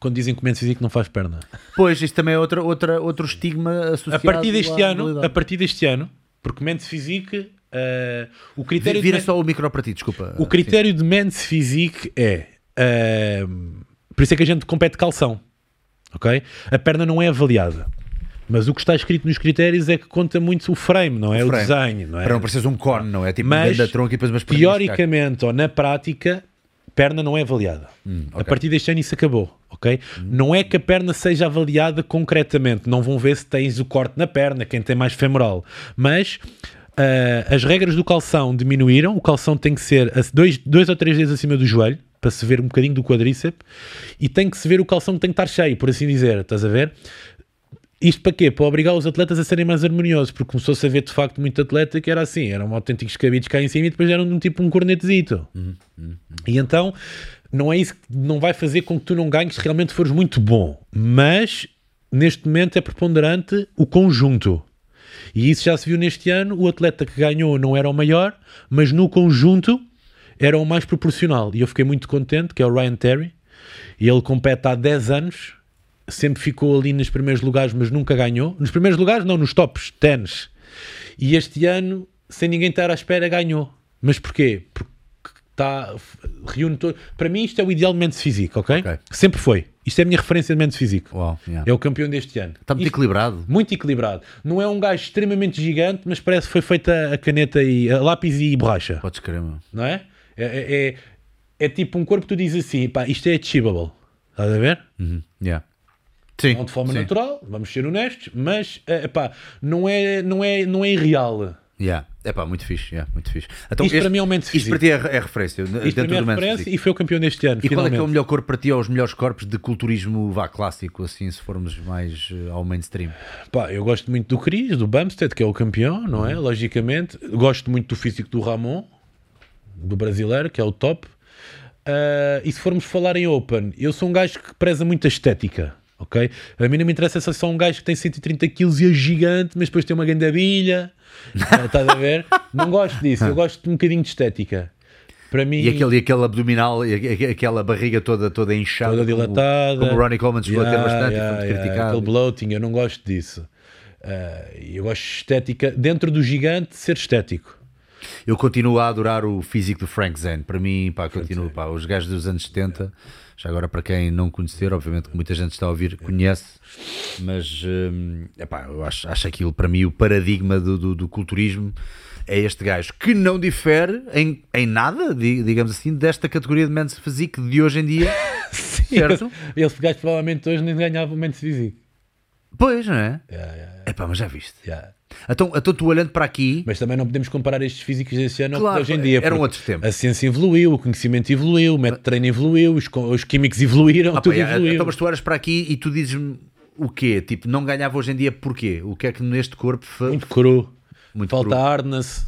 Quando 0.00 0.16
dizem 0.16 0.34
que 0.34 0.40
o 0.40 0.44
mente 0.44 0.58
físico 0.58 0.82
não 0.82 0.90
faz 0.90 1.06
perna. 1.06 1.38
Pois, 1.76 2.02
isto 2.02 2.14
também 2.16 2.34
é 2.34 2.38
outra, 2.38 2.60
outra, 2.60 3.00
outro 3.00 3.24
estigma 3.24 3.70
A 3.70 3.88
associado 3.94 4.22
partir 4.24 4.50
deste 4.50 4.82
ano, 4.82 5.22
a 5.24 5.28
partir 5.28 5.56
deste 5.56 5.86
ano, 5.86 6.10
porque 6.42 6.64
mente 6.64 6.82
físico, 6.82 7.36
eh, 7.70 8.26
o 8.56 8.64
critério 8.64 9.00
de 9.00 9.04
Vira 9.06 9.18
men- 9.18 9.24
só 9.24 9.38
o 9.38 9.44
micro 9.44 9.70
para 9.70 9.80
ti, 9.80 9.94
desculpa. 9.94 10.34
O 10.40 10.46
critério 10.46 10.92
de 10.92 11.04
men's 11.04 11.44
physique 11.44 12.12
é. 12.16 12.46
ah, 12.76 13.46
por 14.14 14.22
isso 14.22 14.34
é 14.34 14.36
que 14.36 14.42
a 14.42 14.46
gente 14.46 14.66
compete 14.66 14.96
calção. 14.96 15.40
Ok? 16.14 16.42
A 16.70 16.78
perna 16.78 17.06
não 17.06 17.22
é 17.22 17.28
avaliada. 17.28 17.86
Mas 18.48 18.68
o 18.68 18.74
que 18.74 18.80
está 18.80 18.94
escrito 18.94 19.26
nos 19.26 19.38
critérios 19.38 19.88
é 19.88 19.96
que 19.96 20.06
conta 20.06 20.38
muito 20.38 20.70
o 20.70 20.74
frame, 20.74 21.18
não 21.18 21.32
é? 21.32 21.42
O, 21.42 21.46
frame. 21.46 21.66
desenho, 21.66 22.08
não 22.08 22.20
é? 22.20 22.24
Para 22.24 22.34
não 22.34 22.40
pareces 22.40 22.64
um 22.66 22.76
cone, 22.76 23.08
não 23.10 23.24
é? 23.24 23.32
Tipo 23.32 23.48
Mas, 23.48 23.76
grande 23.76 23.92
tronco 23.92 24.08
e 24.08 24.16
depois 24.16 24.30
umas 24.30 24.44
Teoricamente 24.44 25.44
ou 25.46 25.52
na 25.54 25.68
prática, 25.70 26.44
perna 26.94 27.22
não 27.22 27.38
é 27.38 27.40
avaliada. 27.42 27.86
A 27.86 28.08
Hum, 28.08 28.26
ok. 28.32 28.44
partir 28.44 28.68
deste 28.68 28.90
ano 28.90 29.00
isso 29.00 29.14
acabou, 29.14 29.56
ok? 29.70 29.98
Não 30.24 30.54
é 30.54 30.62
que 30.62 30.76
a 30.76 30.80
perna 30.80 31.14
seja 31.14 31.46
avaliada 31.46 32.02
concretamente, 32.02 32.90
não 32.90 33.00
vão 33.00 33.18
ver 33.18 33.36
se 33.36 33.46
tens 33.46 33.78
o 33.78 33.84
corte 33.86 34.14
na 34.18 34.26
perna, 34.26 34.66
quem 34.66 34.82
tem 34.82 34.94
mais 34.96 35.14
femoral, 35.14 35.64
mas 35.96 36.38
ah, 36.96 37.54
as 37.54 37.64
regras 37.64 37.94
do 37.94 38.04
calção 38.04 38.54
diminuíram, 38.54 39.16
o 39.16 39.20
calção 39.22 39.56
tem 39.56 39.74
que 39.74 39.80
ser 39.80 40.12
a 40.18 40.22
dois, 40.34 40.58
dois 40.58 40.90
ou 40.90 40.96
três 40.96 41.16
dedos 41.16 41.32
acima 41.32 41.56
do 41.56 41.64
joelho, 41.64 41.98
para 42.22 42.30
se 42.30 42.46
ver 42.46 42.60
um 42.60 42.68
bocadinho 42.68 42.94
do 42.94 43.02
quadríceps, 43.02 43.58
e 44.18 44.28
tem 44.28 44.48
que 44.48 44.56
se 44.56 44.68
ver 44.68 44.80
o 44.80 44.86
calção 44.86 45.14
que 45.14 45.20
tem 45.20 45.30
que 45.30 45.32
estar 45.32 45.48
cheio, 45.48 45.76
por 45.76 45.90
assim 45.90 46.06
dizer, 46.06 46.38
estás 46.38 46.64
a 46.64 46.68
ver? 46.68 46.92
Isto 48.00 48.20
para 48.22 48.32
quê? 48.32 48.50
Para 48.50 48.64
obrigar 48.64 48.94
os 48.94 49.06
atletas 49.06 49.38
a 49.38 49.44
serem 49.44 49.64
mais 49.64 49.84
harmoniosos, 49.84 50.30
porque 50.30 50.52
começou-se 50.52 50.86
a 50.86 50.88
ver 50.88 51.02
de 51.02 51.12
facto 51.12 51.40
muito 51.40 51.60
atleta 51.60 52.00
que 52.00 52.10
era 52.10 52.20
assim, 52.20 52.48
eram 52.48 52.72
autênticos 52.74 53.16
cabidos 53.16 53.48
cá 53.48 53.60
em 53.60 53.68
cima 53.68 53.86
e 53.86 53.90
depois 53.90 54.08
eram 54.08 54.26
de 54.26 54.32
um 54.32 54.38
tipo 54.38 54.62
um 54.62 54.70
cornetezito. 54.70 55.46
E 56.46 56.58
então 56.58 56.94
não 57.52 57.72
é 57.72 57.76
isso 57.76 57.94
que 57.94 58.00
não 58.08 58.40
vai 58.40 58.54
fazer 58.54 58.82
com 58.82 58.98
que 58.98 59.04
tu 59.04 59.14
não 59.14 59.28
ganhes 59.28 59.56
se 59.56 59.60
realmente 59.60 59.92
fores 59.92 60.10
muito 60.10 60.40
bom, 60.40 60.80
mas 60.92 61.66
neste 62.10 62.46
momento 62.46 62.76
é 62.76 62.80
preponderante 62.80 63.68
o 63.76 63.84
conjunto. 63.84 64.62
E 65.34 65.50
isso 65.50 65.64
já 65.64 65.76
se 65.76 65.88
viu 65.88 65.98
neste 65.98 66.30
ano, 66.30 66.56
o 66.56 66.68
atleta 66.68 67.04
que 67.04 67.20
ganhou 67.20 67.58
não 67.58 67.76
era 67.76 67.88
o 67.88 67.92
maior, 67.92 68.36
mas 68.70 68.90
no 68.90 69.08
conjunto 69.08 69.80
era 70.46 70.58
o 70.58 70.64
mais 70.64 70.84
proporcional. 70.84 71.50
E 71.54 71.60
eu 71.60 71.66
fiquei 71.66 71.84
muito 71.84 72.06
contente, 72.08 72.54
que 72.54 72.62
é 72.62 72.66
o 72.66 72.72
Ryan 72.72 72.96
Terry, 72.96 73.32
e 73.98 74.08
ele 74.08 74.22
compete 74.22 74.66
há 74.66 74.74
10 74.74 75.10
anos, 75.10 75.54
sempre 76.08 76.42
ficou 76.42 76.78
ali 76.78 76.92
nos 76.92 77.08
primeiros 77.10 77.42
lugares, 77.42 77.72
mas 77.72 77.90
nunca 77.90 78.14
ganhou. 78.14 78.56
Nos 78.58 78.70
primeiros 78.70 78.98
lugares, 78.98 79.24
não, 79.24 79.36
nos 79.36 79.54
tops 79.54 79.92
10. 80.00 80.50
E 81.18 81.36
este 81.36 81.64
ano, 81.66 82.06
sem 82.28 82.48
ninguém 82.48 82.70
estar 82.70 82.90
à 82.90 82.94
espera, 82.94 83.28
ganhou. 83.28 83.72
Mas 84.00 84.18
porquê? 84.18 84.62
Porque 84.74 84.90
está, 85.52 85.94
reúne 86.48 86.76
todo. 86.76 86.96
Para 87.16 87.28
mim, 87.28 87.44
isto 87.44 87.60
é 87.60 87.64
o 87.64 87.70
ideal 87.70 87.92
de 87.92 87.98
mente 87.98 88.16
físico, 88.16 88.58
ok? 88.60 88.78
Ok. 88.80 88.98
Sempre 89.10 89.38
foi. 89.38 89.66
Isto 89.84 89.98
é 89.98 90.02
a 90.02 90.04
minha 90.06 90.18
referência 90.18 90.54
de 90.54 90.58
mente 90.58 90.76
físico. 90.78 91.38
Yeah. 91.46 91.70
É 91.70 91.72
o 91.72 91.78
campeão 91.78 92.08
deste 92.08 92.38
ano. 92.38 92.54
Está 92.60 92.72
muito 92.74 92.86
Isto- 92.86 92.94
equilibrado. 92.94 93.44
muito 93.48 93.74
equilibrado. 93.74 94.22
Não 94.44 94.60
é 94.62 94.66
um 94.68 94.78
gajo 94.80 95.02
extremamente 95.02 95.60
gigante, 95.60 96.02
mas 96.04 96.20
parece 96.20 96.46
que 96.46 96.52
foi 96.52 96.62
feita 96.62 97.12
a 97.12 97.18
caneta 97.18 97.62
e 97.62 97.90
a 97.90 98.00
lápis 98.00 98.40
e 98.40 98.56
borracha, 98.56 98.98
Podes 99.02 99.18
crer, 99.20 99.42
não 99.72 99.84
é? 99.84 100.02
É, 100.36 100.44
é, 100.44 100.88
é- 100.88 100.94
é 101.58 101.68
tipo 101.68 101.98
um 101.98 102.04
corpo 102.04 102.22
que 102.26 102.34
tu 102.34 102.36
dizes 102.36 102.64
assim, 102.66 102.88
pá, 102.88 103.06
isto 103.06 103.28
é 103.28 103.34
achievable. 103.36 103.92
Estás 104.30 104.52
a 104.52 104.58
ver? 104.58 104.80
Uhum, 104.98 105.22
yeah. 105.42 105.64
Sim. 106.40 106.54
Não 106.54 106.64
de 106.64 106.72
forma 106.72 106.92
sim. 106.92 106.98
natural, 107.00 107.40
vamos 107.48 107.72
ser 107.72 107.86
honestos, 107.86 108.30
mas 108.34 108.82
pá, 109.12 109.30
não 109.60 109.88
é, 109.88 110.22
não 110.22 110.42
é, 110.42 110.66
não 110.66 110.84
é 110.84 110.90
irreal. 110.92 111.54
Yeah. 111.80 112.06
É 112.24 112.32
pá, 112.32 112.46
muito 112.46 112.64
fixe. 112.64 112.94
Yeah, 112.94 113.10
muito 113.12 113.30
fixe. 113.30 113.48
Então, 113.70 113.84
Isto 113.86 113.98
para 113.98 114.08
mim 114.08 114.18
é 114.18 114.22
um 114.22 114.26
momento 114.26 114.48
Isto 114.54 114.68
para 114.70 114.78
ti 114.78 114.90
é, 114.90 114.94
é 114.94 115.20
referência. 115.20 115.62
Isto 115.62 115.72
dentro 115.80 115.94
para 115.94 116.08
mim 116.08 116.16
é 116.16 116.34
referência 116.34 116.70
e 116.70 116.78
foi 116.78 116.92
o 116.92 116.94
campeão 116.94 117.18
deste 117.20 117.46
ano. 117.46 117.60
E 117.62 117.68
qual 117.68 117.86
é 117.86 117.90
que 117.90 117.96
é 117.96 117.98
o 117.98 118.06
finalmente. 118.06 118.10
melhor 118.10 118.24
corpo 118.24 118.46
para 118.46 118.56
ti 118.56 118.70
ou 118.72 118.80
os 118.80 118.88
melhores 118.88 119.12
corpos 119.14 119.44
de 119.46 119.58
culturismo 119.58 120.30
vá 120.32 120.48
clássico, 120.48 121.02
assim, 121.04 121.28
se 121.30 121.40
formos 121.40 121.76
mais 121.78 122.28
eh, 122.32 122.50
ao 122.50 122.64
mainstream? 122.64 123.12
Pá, 123.50 123.72
eu 123.72 123.84
gosto 123.84 124.10
muito 124.10 124.28
do 124.28 124.38
Cris, 124.38 124.76
do 124.76 124.86
Bumstead, 124.86 125.34
que 125.34 125.42
é 125.42 125.46
o 125.46 125.52
campeão, 125.52 126.00
não 126.06 126.20
Uhum. 126.20 126.26
é? 126.28 126.34
Logicamente. 126.36 127.18
Gosto 127.32 127.70
muito 127.70 127.88
do 127.88 127.96
físico 127.96 128.28
do 128.28 128.40
Ramon, 128.40 128.84
do 129.82 129.96
brasileiro, 129.96 130.48
que 130.50 130.60
é 130.60 130.64
o 130.64 130.72
top. 130.72 131.06
Ah, 131.84 132.40
e 132.44 132.52
se 132.52 132.60
formos 132.60 132.84
falar 132.84 133.16
em 133.16 133.26
Open, 133.26 133.72
eu 133.76 133.92
sou 133.92 134.08
um 134.08 134.12
gajo 134.12 134.38
que 134.38 134.54
preza 134.54 134.84
muito 134.84 135.06
a 135.06 135.08
estética. 135.08 135.74
Ok? 135.98 136.30
A 136.58 136.68
mim 136.68 136.78
não 136.78 136.84
me 136.86 136.92
interessa 136.92 137.20
se 137.20 137.30
é 137.30 137.32
só 137.32 137.48
um 137.48 137.56
gajo 137.56 137.78
que 137.78 137.84
tem 137.84 137.94
130 137.94 138.48
kg 138.48 138.62
e 138.82 138.90
é 138.90 138.92
gigante, 138.92 139.56
mas 139.56 139.68
depois 139.68 139.84
tem 139.84 139.94
uma 139.94 140.04
grande 140.04 140.30
bilha. 140.32 140.92
Estás 141.64 141.88
a 141.88 141.94
ver? 141.94 142.26
Não 142.52 142.70
gosto 142.70 143.00
disso. 143.00 143.24
Eu 143.24 143.34
gosto 143.36 143.62
de 143.62 143.68
um 143.68 143.72
bocadinho 143.72 144.02
de 144.02 144.08
estética. 144.08 144.72
Para 145.30 145.44
mim, 145.44 145.60
E 145.62 145.68
aquele, 145.68 145.98
aquele 145.98 146.24
abdominal, 146.24 146.84
e 146.84 147.24
aquela 147.24 147.62
barriga 147.64 148.00
toda, 148.00 148.30
toda 148.30 148.52
inchada. 148.54 148.96
toda 148.96 149.04
como- 149.10 149.22
dilatada. 149.24 149.78
Como, 149.78 149.92
o 149.92 149.96
Ronnie 149.96 150.18
Coleman 150.18 150.42
chegou 150.42 150.60
a 150.62 150.64
ter 150.64 150.70
Yeah, 150.72 150.90
bastante 150.90 151.14
yeah, 151.14 151.24
e 151.24 151.28
foi 151.28 151.36
muito 151.38 151.46
yeah, 151.50 151.62
criticado. 151.62 151.88
Aquele 151.88 152.04
bloating, 152.04 152.52
eu 152.52 152.60
não 152.60 152.72
gosto 152.72 153.02
disso. 153.06 153.48
Ah, 154.02 154.44
eu 154.60 154.82
gosto 154.84 155.02
de 155.02 155.08
estética, 155.08 155.70
dentro 155.70 156.10
do 156.10 156.22
gigante, 156.22 156.76
ser 156.76 156.96
estético. 156.96 157.58
Eu 158.26 158.36
continuo 158.36 158.78
a 158.78 158.88
adorar 158.88 159.24
o 159.24 159.40
físico 159.42 159.80
do 159.80 159.86
Frank 159.86 160.18
Zen. 160.18 160.42
Para 160.42 160.58
mim, 160.58 160.92
pá, 160.94 161.08
continuo, 161.08 161.50
pá, 161.50 161.66
os 161.66 161.84
gajos 161.86 162.08
dos 162.08 162.26
anos 162.26 162.44
70, 162.44 162.92
já 163.36 163.48
agora 163.48 163.68
para 163.68 163.82
quem 163.82 164.10
não 164.10 164.30
conhecer, 164.30 164.72
obviamente 164.72 165.08
que 165.08 165.14
muita 165.16 165.34
gente 165.34 165.52
está 165.52 165.66
a 165.66 165.70
ouvir, 165.70 165.96
conhece, 165.96 166.44
mas 167.20 167.62
hum, 167.64 168.26
epá, 168.38 168.66
eu 168.68 168.84
acho, 168.84 169.08
acho 169.08 169.26
aquilo, 169.28 169.52
para 169.52 169.68
mim, 169.68 169.84
o 169.84 169.90
paradigma 169.92 170.58
do, 170.60 170.76
do, 170.78 170.94
do 170.94 171.08
culturismo 171.08 171.72
é 172.26 172.38
este 172.38 172.62
gajo 172.64 172.92
que 173.00 173.14
não 173.14 173.38
difere 173.38 174.02
em, 174.14 174.42
em 174.54 174.66
nada, 174.66 175.12
di- 175.14 175.42
digamos 175.42 175.72
assim, 175.72 175.94
desta 175.94 176.28
categoria 176.28 176.66
de 176.66 176.72
men's 176.72 176.96
physique 176.98 177.40
de 177.40 177.60
hoje 177.60 177.80
em 177.80 177.84
dia, 177.84 178.10
certo? 178.52 179.30
Esse 179.56 179.80
gajo 179.80 179.98
provavelmente 179.98 180.48
hoje 180.48 180.62
nem 180.62 180.76
ganhava 180.76 181.12
o 181.12 181.16
mente 181.16 181.36
físico. 181.36 181.76
Pois, 182.56 182.86
não 182.86 182.94
é? 182.94 183.20
Yeah, 183.30 183.52
yeah, 183.54 183.82
Epá, 183.86 184.06
mas 184.06 184.18
já 184.18 184.26
viste. 184.28 184.54
yeah. 184.66 184.90
Então, 185.28 185.52
então 185.54 185.74
tu 185.74 185.86
olhando 185.86 186.10
para 186.10 186.24
aqui, 186.24 186.62
Mas 186.66 186.78
também 186.78 186.96
não 186.96 187.06
podemos 187.06 187.28
comparar 187.28 187.62
estes 187.62 187.82
físicos 187.82 188.16
desse 188.16 188.42
ano 188.42 188.58
Claro, 188.58 188.80
hoje 188.80 188.92
em 188.92 189.00
dia. 189.00 189.20
eram 189.22 189.38
outros 189.40 189.60
tempos. 189.62 189.88
A 189.88 189.92
ciência 189.92 190.26
evoluiu, 190.26 190.72
o 190.74 190.78
conhecimento 190.78 191.30
evoluiu, 191.32 191.74
o 191.74 191.78
método 191.78 191.98
de 192.00 192.04
treino 192.04 192.26
evoluiu, 192.26 192.74
os, 192.74 192.88
os 192.92 193.24
químicos 193.24 193.60
evoluíram, 193.60 194.16
Ah, 194.16 194.20
tudo 194.20 194.34
pá, 194.34 194.40
é, 194.40 194.42
evoluiu. 194.50 194.74
Então, 194.74 194.86
mas 194.86 194.96
tu 194.96 195.04
olhas 195.04 195.20
para 195.20 195.34
aqui 195.34 195.66
e 195.68 195.76
tu 195.76 195.90
dizes-me 195.90 196.38
o 196.76 196.88
quê? 196.88 197.20
Tipo, 197.20 197.48
não 197.48 197.64
ganhava 197.64 197.96
hoje 197.98 198.12
em 198.12 198.16
dia 198.16 198.32
porquê? 198.32 198.80
O 198.84 198.96
que 198.96 199.06
é 199.06 199.12
que 199.12 199.22
neste 199.22 199.54
corpo 199.56 199.86
Muito 200.00 200.26
cru. 200.26 200.68
Muito 201.14 201.30
Falta 201.30 201.50
cru. 201.50 201.58
harness. 201.58 202.26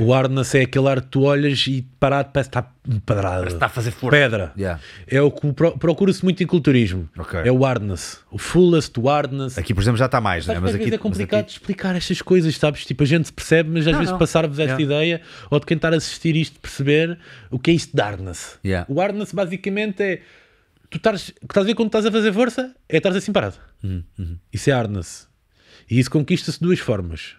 O 0.00 0.12
harness 0.12 0.54
é 0.56 0.62
aquele 0.62 0.88
ar 0.88 1.00
que 1.00 1.06
tu 1.06 1.22
olhas 1.22 1.64
e 1.68 1.82
parado 2.00 2.30
parece 2.32 2.50
que 2.50 2.58
está 2.58 2.70
pedrado. 3.06 3.46
Está 3.46 3.66
a 3.66 3.68
fazer 3.68 3.92
força. 3.92 4.16
Pedra. 4.16 4.52
Yeah. 4.56 4.80
É 5.06 5.22
o 5.22 5.30
que 5.30 5.52
pro- 5.52 5.78
procura-se 5.78 6.24
muito 6.24 6.42
em 6.42 6.46
culturismo. 6.46 7.08
Ok. 7.16 7.38
É 7.44 7.52
o 7.52 7.58
hardness. 7.62 8.20
O 8.30 8.38
fullest, 8.38 8.98
o 8.98 9.02
hardness. 9.06 9.56
Aqui, 9.56 9.72
por 9.72 9.80
exemplo, 9.82 9.98
já 9.98 10.06
está 10.06 10.20
mais, 10.20 10.46
né? 10.46 10.54
Que 10.54 10.60
mas 10.60 10.74
aqui 10.74 10.92
é 10.92 10.98
complicado 10.98 11.40
aqui- 11.42 11.52
explicar 11.52 11.94
estas 11.94 12.20
coisas, 12.20 12.56
sabes? 12.56 12.84
Tipo, 12.84 13.04
a 13.04 13.06
gente 13.06 13.26
se 13.26 13.32
percebe, 13.32 13.70
mas 13.70 13.86
às 13.86 13.92
Não, 13.92 14.00
vezes 14.00 14.16
passar-vos 14.18 14.58
esta 14.58 14.80
Yeah. 14.80 14.84
ideia, 14.84 15.20
ou 15.48 15.60
de 15.60 15.66
quem 15.66 15.76
estar 15.76 15.92
a 15.92 15.96
assistir 15.96 16.34
isto, 16.34 16.58
perceber 16.58 17.16
o 17.50 17.58
que 17.58 17.70
é 17.70 17.74
isto 17.74 17.94
de 17.96 18.02
hardness. 18.02 18.58
Yeah. 18.64 18.84
O 18.92 18.98
hardness 19.00 19.32
basicamente 19.32 20.02
é 20.02 20.22
tu 20.90 20.96
estás, 20.96 21.32
estás 21.40 21.64
a 21.64 21.68
ver 21.68 21.74
quando 21.76 21.86
estás 21.88 22.04
a 22.04 22.10
fazer 22.10 22.32
força, 22.32 22.74
é 22.88 22.96
estar 22.96 23.10
assim 23.16 23.30
parado. 23.32 23.56
Uhum, 23.84 24.02
Isso 24.52 24.68
é 24.70 24.72
hardness. 24.72 25.28
E 25.88 26.00
isso 26.00 26.10
conquista-se 26.10 26.58
de 26.58 26.64
duas 26.66 26.80
formas: 26.80 27.36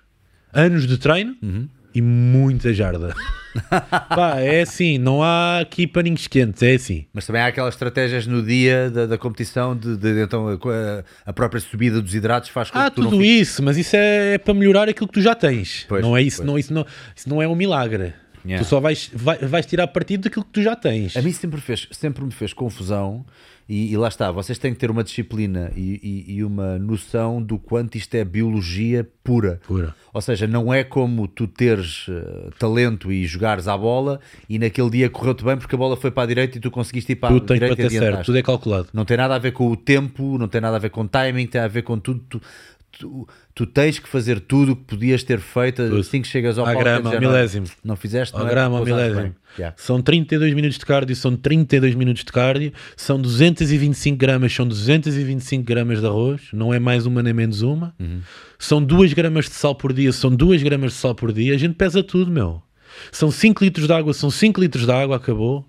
anos 0.54 0.88
de 0.88 0.98
treino 0.98 1.36
Uhum. 1.42 1.68
E 1.94 2.02
muita 2.02 2.74
jarda. 2.74 3.14
Pá, 4.10 4.40
é 4.40 4.62
assim, 4.62 4.98
não 4.98 5.22
há 5.22 5.60
aqui 5.60 5.86
paninhos 5.86 6.26
quentes, 6.28 6.64
é 6.64 6.74
assim. 6.74 7.06
Mas 7.14 7.26
também 7.28 7.42
há 7.42 7.48
aquelas 7.48 7.76
estratégias 7.76 8.26
no 8.26 8.42
dia 8.42 8.90
da, 8.90 9.06
da 9.06 9.18
competição 9.18 9.76
de, 9.78 9.96
de- 9.96 10.14
de- 10.16 10.22
então 10.24 10.48
a, 10.48 11.04
a 11.30 11.34
própria 11.34 11.62
subida 11.62 12.02
dos 12.02 12.16
hidratos 12.16 12.50
faz 12.50 12.72
com 12.72 12.80
Ah, 12.80 12.90
que 12.90 12.96
tu 12.96 13.04
tudo 13.04 13.24
isso, 13.24 13.62
mas 13.62 13.78
isso 13.78 13.96
é, 13.96 14.34
é 14.34 14.38
para 14.38 14.54
melhorar 14.54 14.90
aquilo 14.90 15.08
que 15.08 15.14
tu 15.14 15.22
já 15.22 15.36
tens. 15.36 15.86
Pois, 15.88 16.02
não 16.02 16.18
é 16.18 16.22
isso, 16.24 16.38
pois. 16.38 16.48
não, 16.48 16.58
isso, 16.58 16.74
não, 16.74 16.86
isso 17.16 17.30
não 17.30 17.42
é 17.42 17.48
um 17.48 17.56
milagre. 17.56 18.14
Yeah. 18.46 18.66
Tu 18.66 18.70
só 18.70 18.80
vais, 18.80 19.10
vai- 19.14 19.38
vais 19.38 19.66
tirar 19.66 19.88
partido 19.88 20.24
daquilo 20.24 20.44
que 20.44 20.52
tu 20.52 20.62
já 20.62 20.76
tens. 20.76 21.16
A 21.16 21.22
mim 21.22 21.32
sempre, 21.32 21.62
fez, 21.62 21.88
sempre 21.92 22.26
me 22.26 22.32
fez 22.32 22.52
confusão 22.54 23.26
e, 23.68 23.92
e 23.92 23.98
lá 23.98 24.08
está, 24.08 24.32
vocês 24.32 24.58
têm 24.58 24.74
que 24.74 24.80
ter 24.80 24.92
uma 24.92 25.04
disciplina 25.04 25.72
e, 25.76 26.00
e- 26.28 26.34
e 26.36 26.44
uma 26.44 26.78
noção 26.78 27.42
do 27.42 27.58
quanto 27.58 27.96
isto 27.98 28.14
é 28.16 28.24
biologia 28.24 29.08
pura. 29.24 29.60
Pura. 29.66 29.96
Ou 30.14 30.22
seja, 30.22 30.46
não 30.46 30.74
é 30.74 30.84
como 30.84 31.28
tu 31.28 31.48
teres 31.48 32.06
eh, 32.10 32.50
talento 32.60 33.12
e 33.12 33.26
jogares 33.26 33.68
à 33.68 33.78
bola 33.78 34.20
e 34.50 34.60
naquele 34.60 34.90
dia 34.90 35.10
correu-te 35.10 35.44
bem 35.44 35.58
porque 35.58 35.74
a 35.76 35.78
bola 35.78 35.96
foi 35.96 36.12
para 36.12 36.24
a 36.24 36.26
direita 36.26 36.58
e 36.58 36.62
tu 36.62 36.70
conseguiste 36.70 37.14
ir 37.14 37.16
para 37.16 37.30
Tudo 37.30 37.44
a 37.46 37.48
tem 37.48 37.58
para 37.60 37.68
direita 37.70 37.82
e 37.96 38.00
ter 38.00 38.06
certo, 38.06 38.26
tudo 38.26 38.38
é 38.38 38.44
calculado. 38.44 38.88
Não 38.94 39.06
tem 39.06 39.16
nada 39.18 39.36
a 39.36 39.40
ver 39.40 39.54
com 39.54 39.72
o 39.72 39.78
tempo, 39.78 40.38
não 40.38 40.48
tem 40.48 40.60
nada 40.62 40.76
a 40.76 40.80
ver 40.80 40.90
com 40.90 41.08
timing, 41.08 41.48
tem 41.48 41.62
a 41.62 41.68
ver 41.68 41.84
com 41.84 41.98
tudo. 41.98 42.22
Tu, 42.30 42.42
tu, 42.98 43.28
tu 43.54 43.66
tens 43.66 44.00
que 44.00 44.08
fazer 44.08 44.40
tudo 44.40 44.74
o 44.74 44.76
que 44.76 44.84
podias 44.84 45.24
ter 45.24 45.40
feito 45.40 45.82
assim 45.96 46.22
que 46.22 46.28
chegas 46.28 46.58
ao 46.58 46.66
À 46.66 46.68
palco. 46.70 46.82
grama, 46.84 47.10
dizer, 47.10 47.20
milésimo. 47.20 47.68
Não 47.84 47.96
fizeste, 47.96 48.38
não 48.38 48.48
é? 48.48 48.50
grama, 48.50 48.78
ao 48.78 48.86
Pousaste 48.86 49.10
milésimo. 49.10 49.36
Yeah. 49.58 49.76
São 49.78 50.02
32 50.02 50.54
minutos 50.54 50.78
de 50.78 50.86
cardio, 50.86 51.16
são 51.16 51.36
32 51.36 51.96
minutos 51.96 52.24
de 52.24 52.32
cardio, 52.32 52.74
são 52.96 53.20
225 53.20 54.18
gramas, 54.18 54.54
são 54.54 54.68
225 54.68 55.64
gramas 55.64 56.00
de 56.00 56.06
arroz, 56.08 56.42
não 56.54 56.74
é 56.74 56.80
mais 56.80 57.06
uma 57.06 57.22
nem 57.22 57.34
menos 57.34 57.62
uma. 57.62 57.94
Uhum. 58.00 58.22
São 58.58 58.82
2 58.84 59.14
gramas 59.14 59.46
de 59.46 59.56
sal 59.56 59.76
por 59.76 59.94
dia, 59.94 60.12
são 60.12 60.36
2 60.36 60.64
gramas 60.64 60.94
de 60.94 60.98
sal 60.98 61.14
por 61.14 61.32
dia. 61.32 61.54
A 61.54 61.58
gente 61.58 61.76
pesa 61.76 62.02
tudo, 62.02 62.32
meu. 62.32 62.62
São 63.12 63.30
5 63.32 63.64
litros 63.64 63.88
de 63.88 63.94
água, 63.94 64.14
são 64.14 64.30
5 64.30 64.60
litros 64.62 64.86
de 64.86 64.92
água, 64.92 65.18
acabou. 65.18 65.68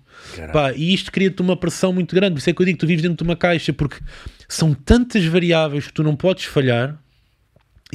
Pá, 0.51 0.71
e 0.73 0.93
isto 0.93 1.11
cria-te 1.11 1.41
uma 1.41 1.57
pressão 1.57 1.91
muito 1.91 2.15
grande. 2.15 2.33
Por 2.33 2.39
isso 2.39 2.49
é 2.49 2.53
que 2.53 2.61
eu 2.61 2.65
digo: 2.65 2.79
tu 2.79 2.87
vives 2.87 3.01
dentro 3.03 3.17
de 3.17 3.23
uma 3.23 3.35
caixa, 3.35 3.73
porque 3.73 3.97
são 4.47 4.73
tantas 4.73 5.25
variáveis 5.25 5.87
que 5.87 5.93
tu 5.93 6.03
não 6.03 6.15
podes 6.15 6.45
falhar. 6.45 6.97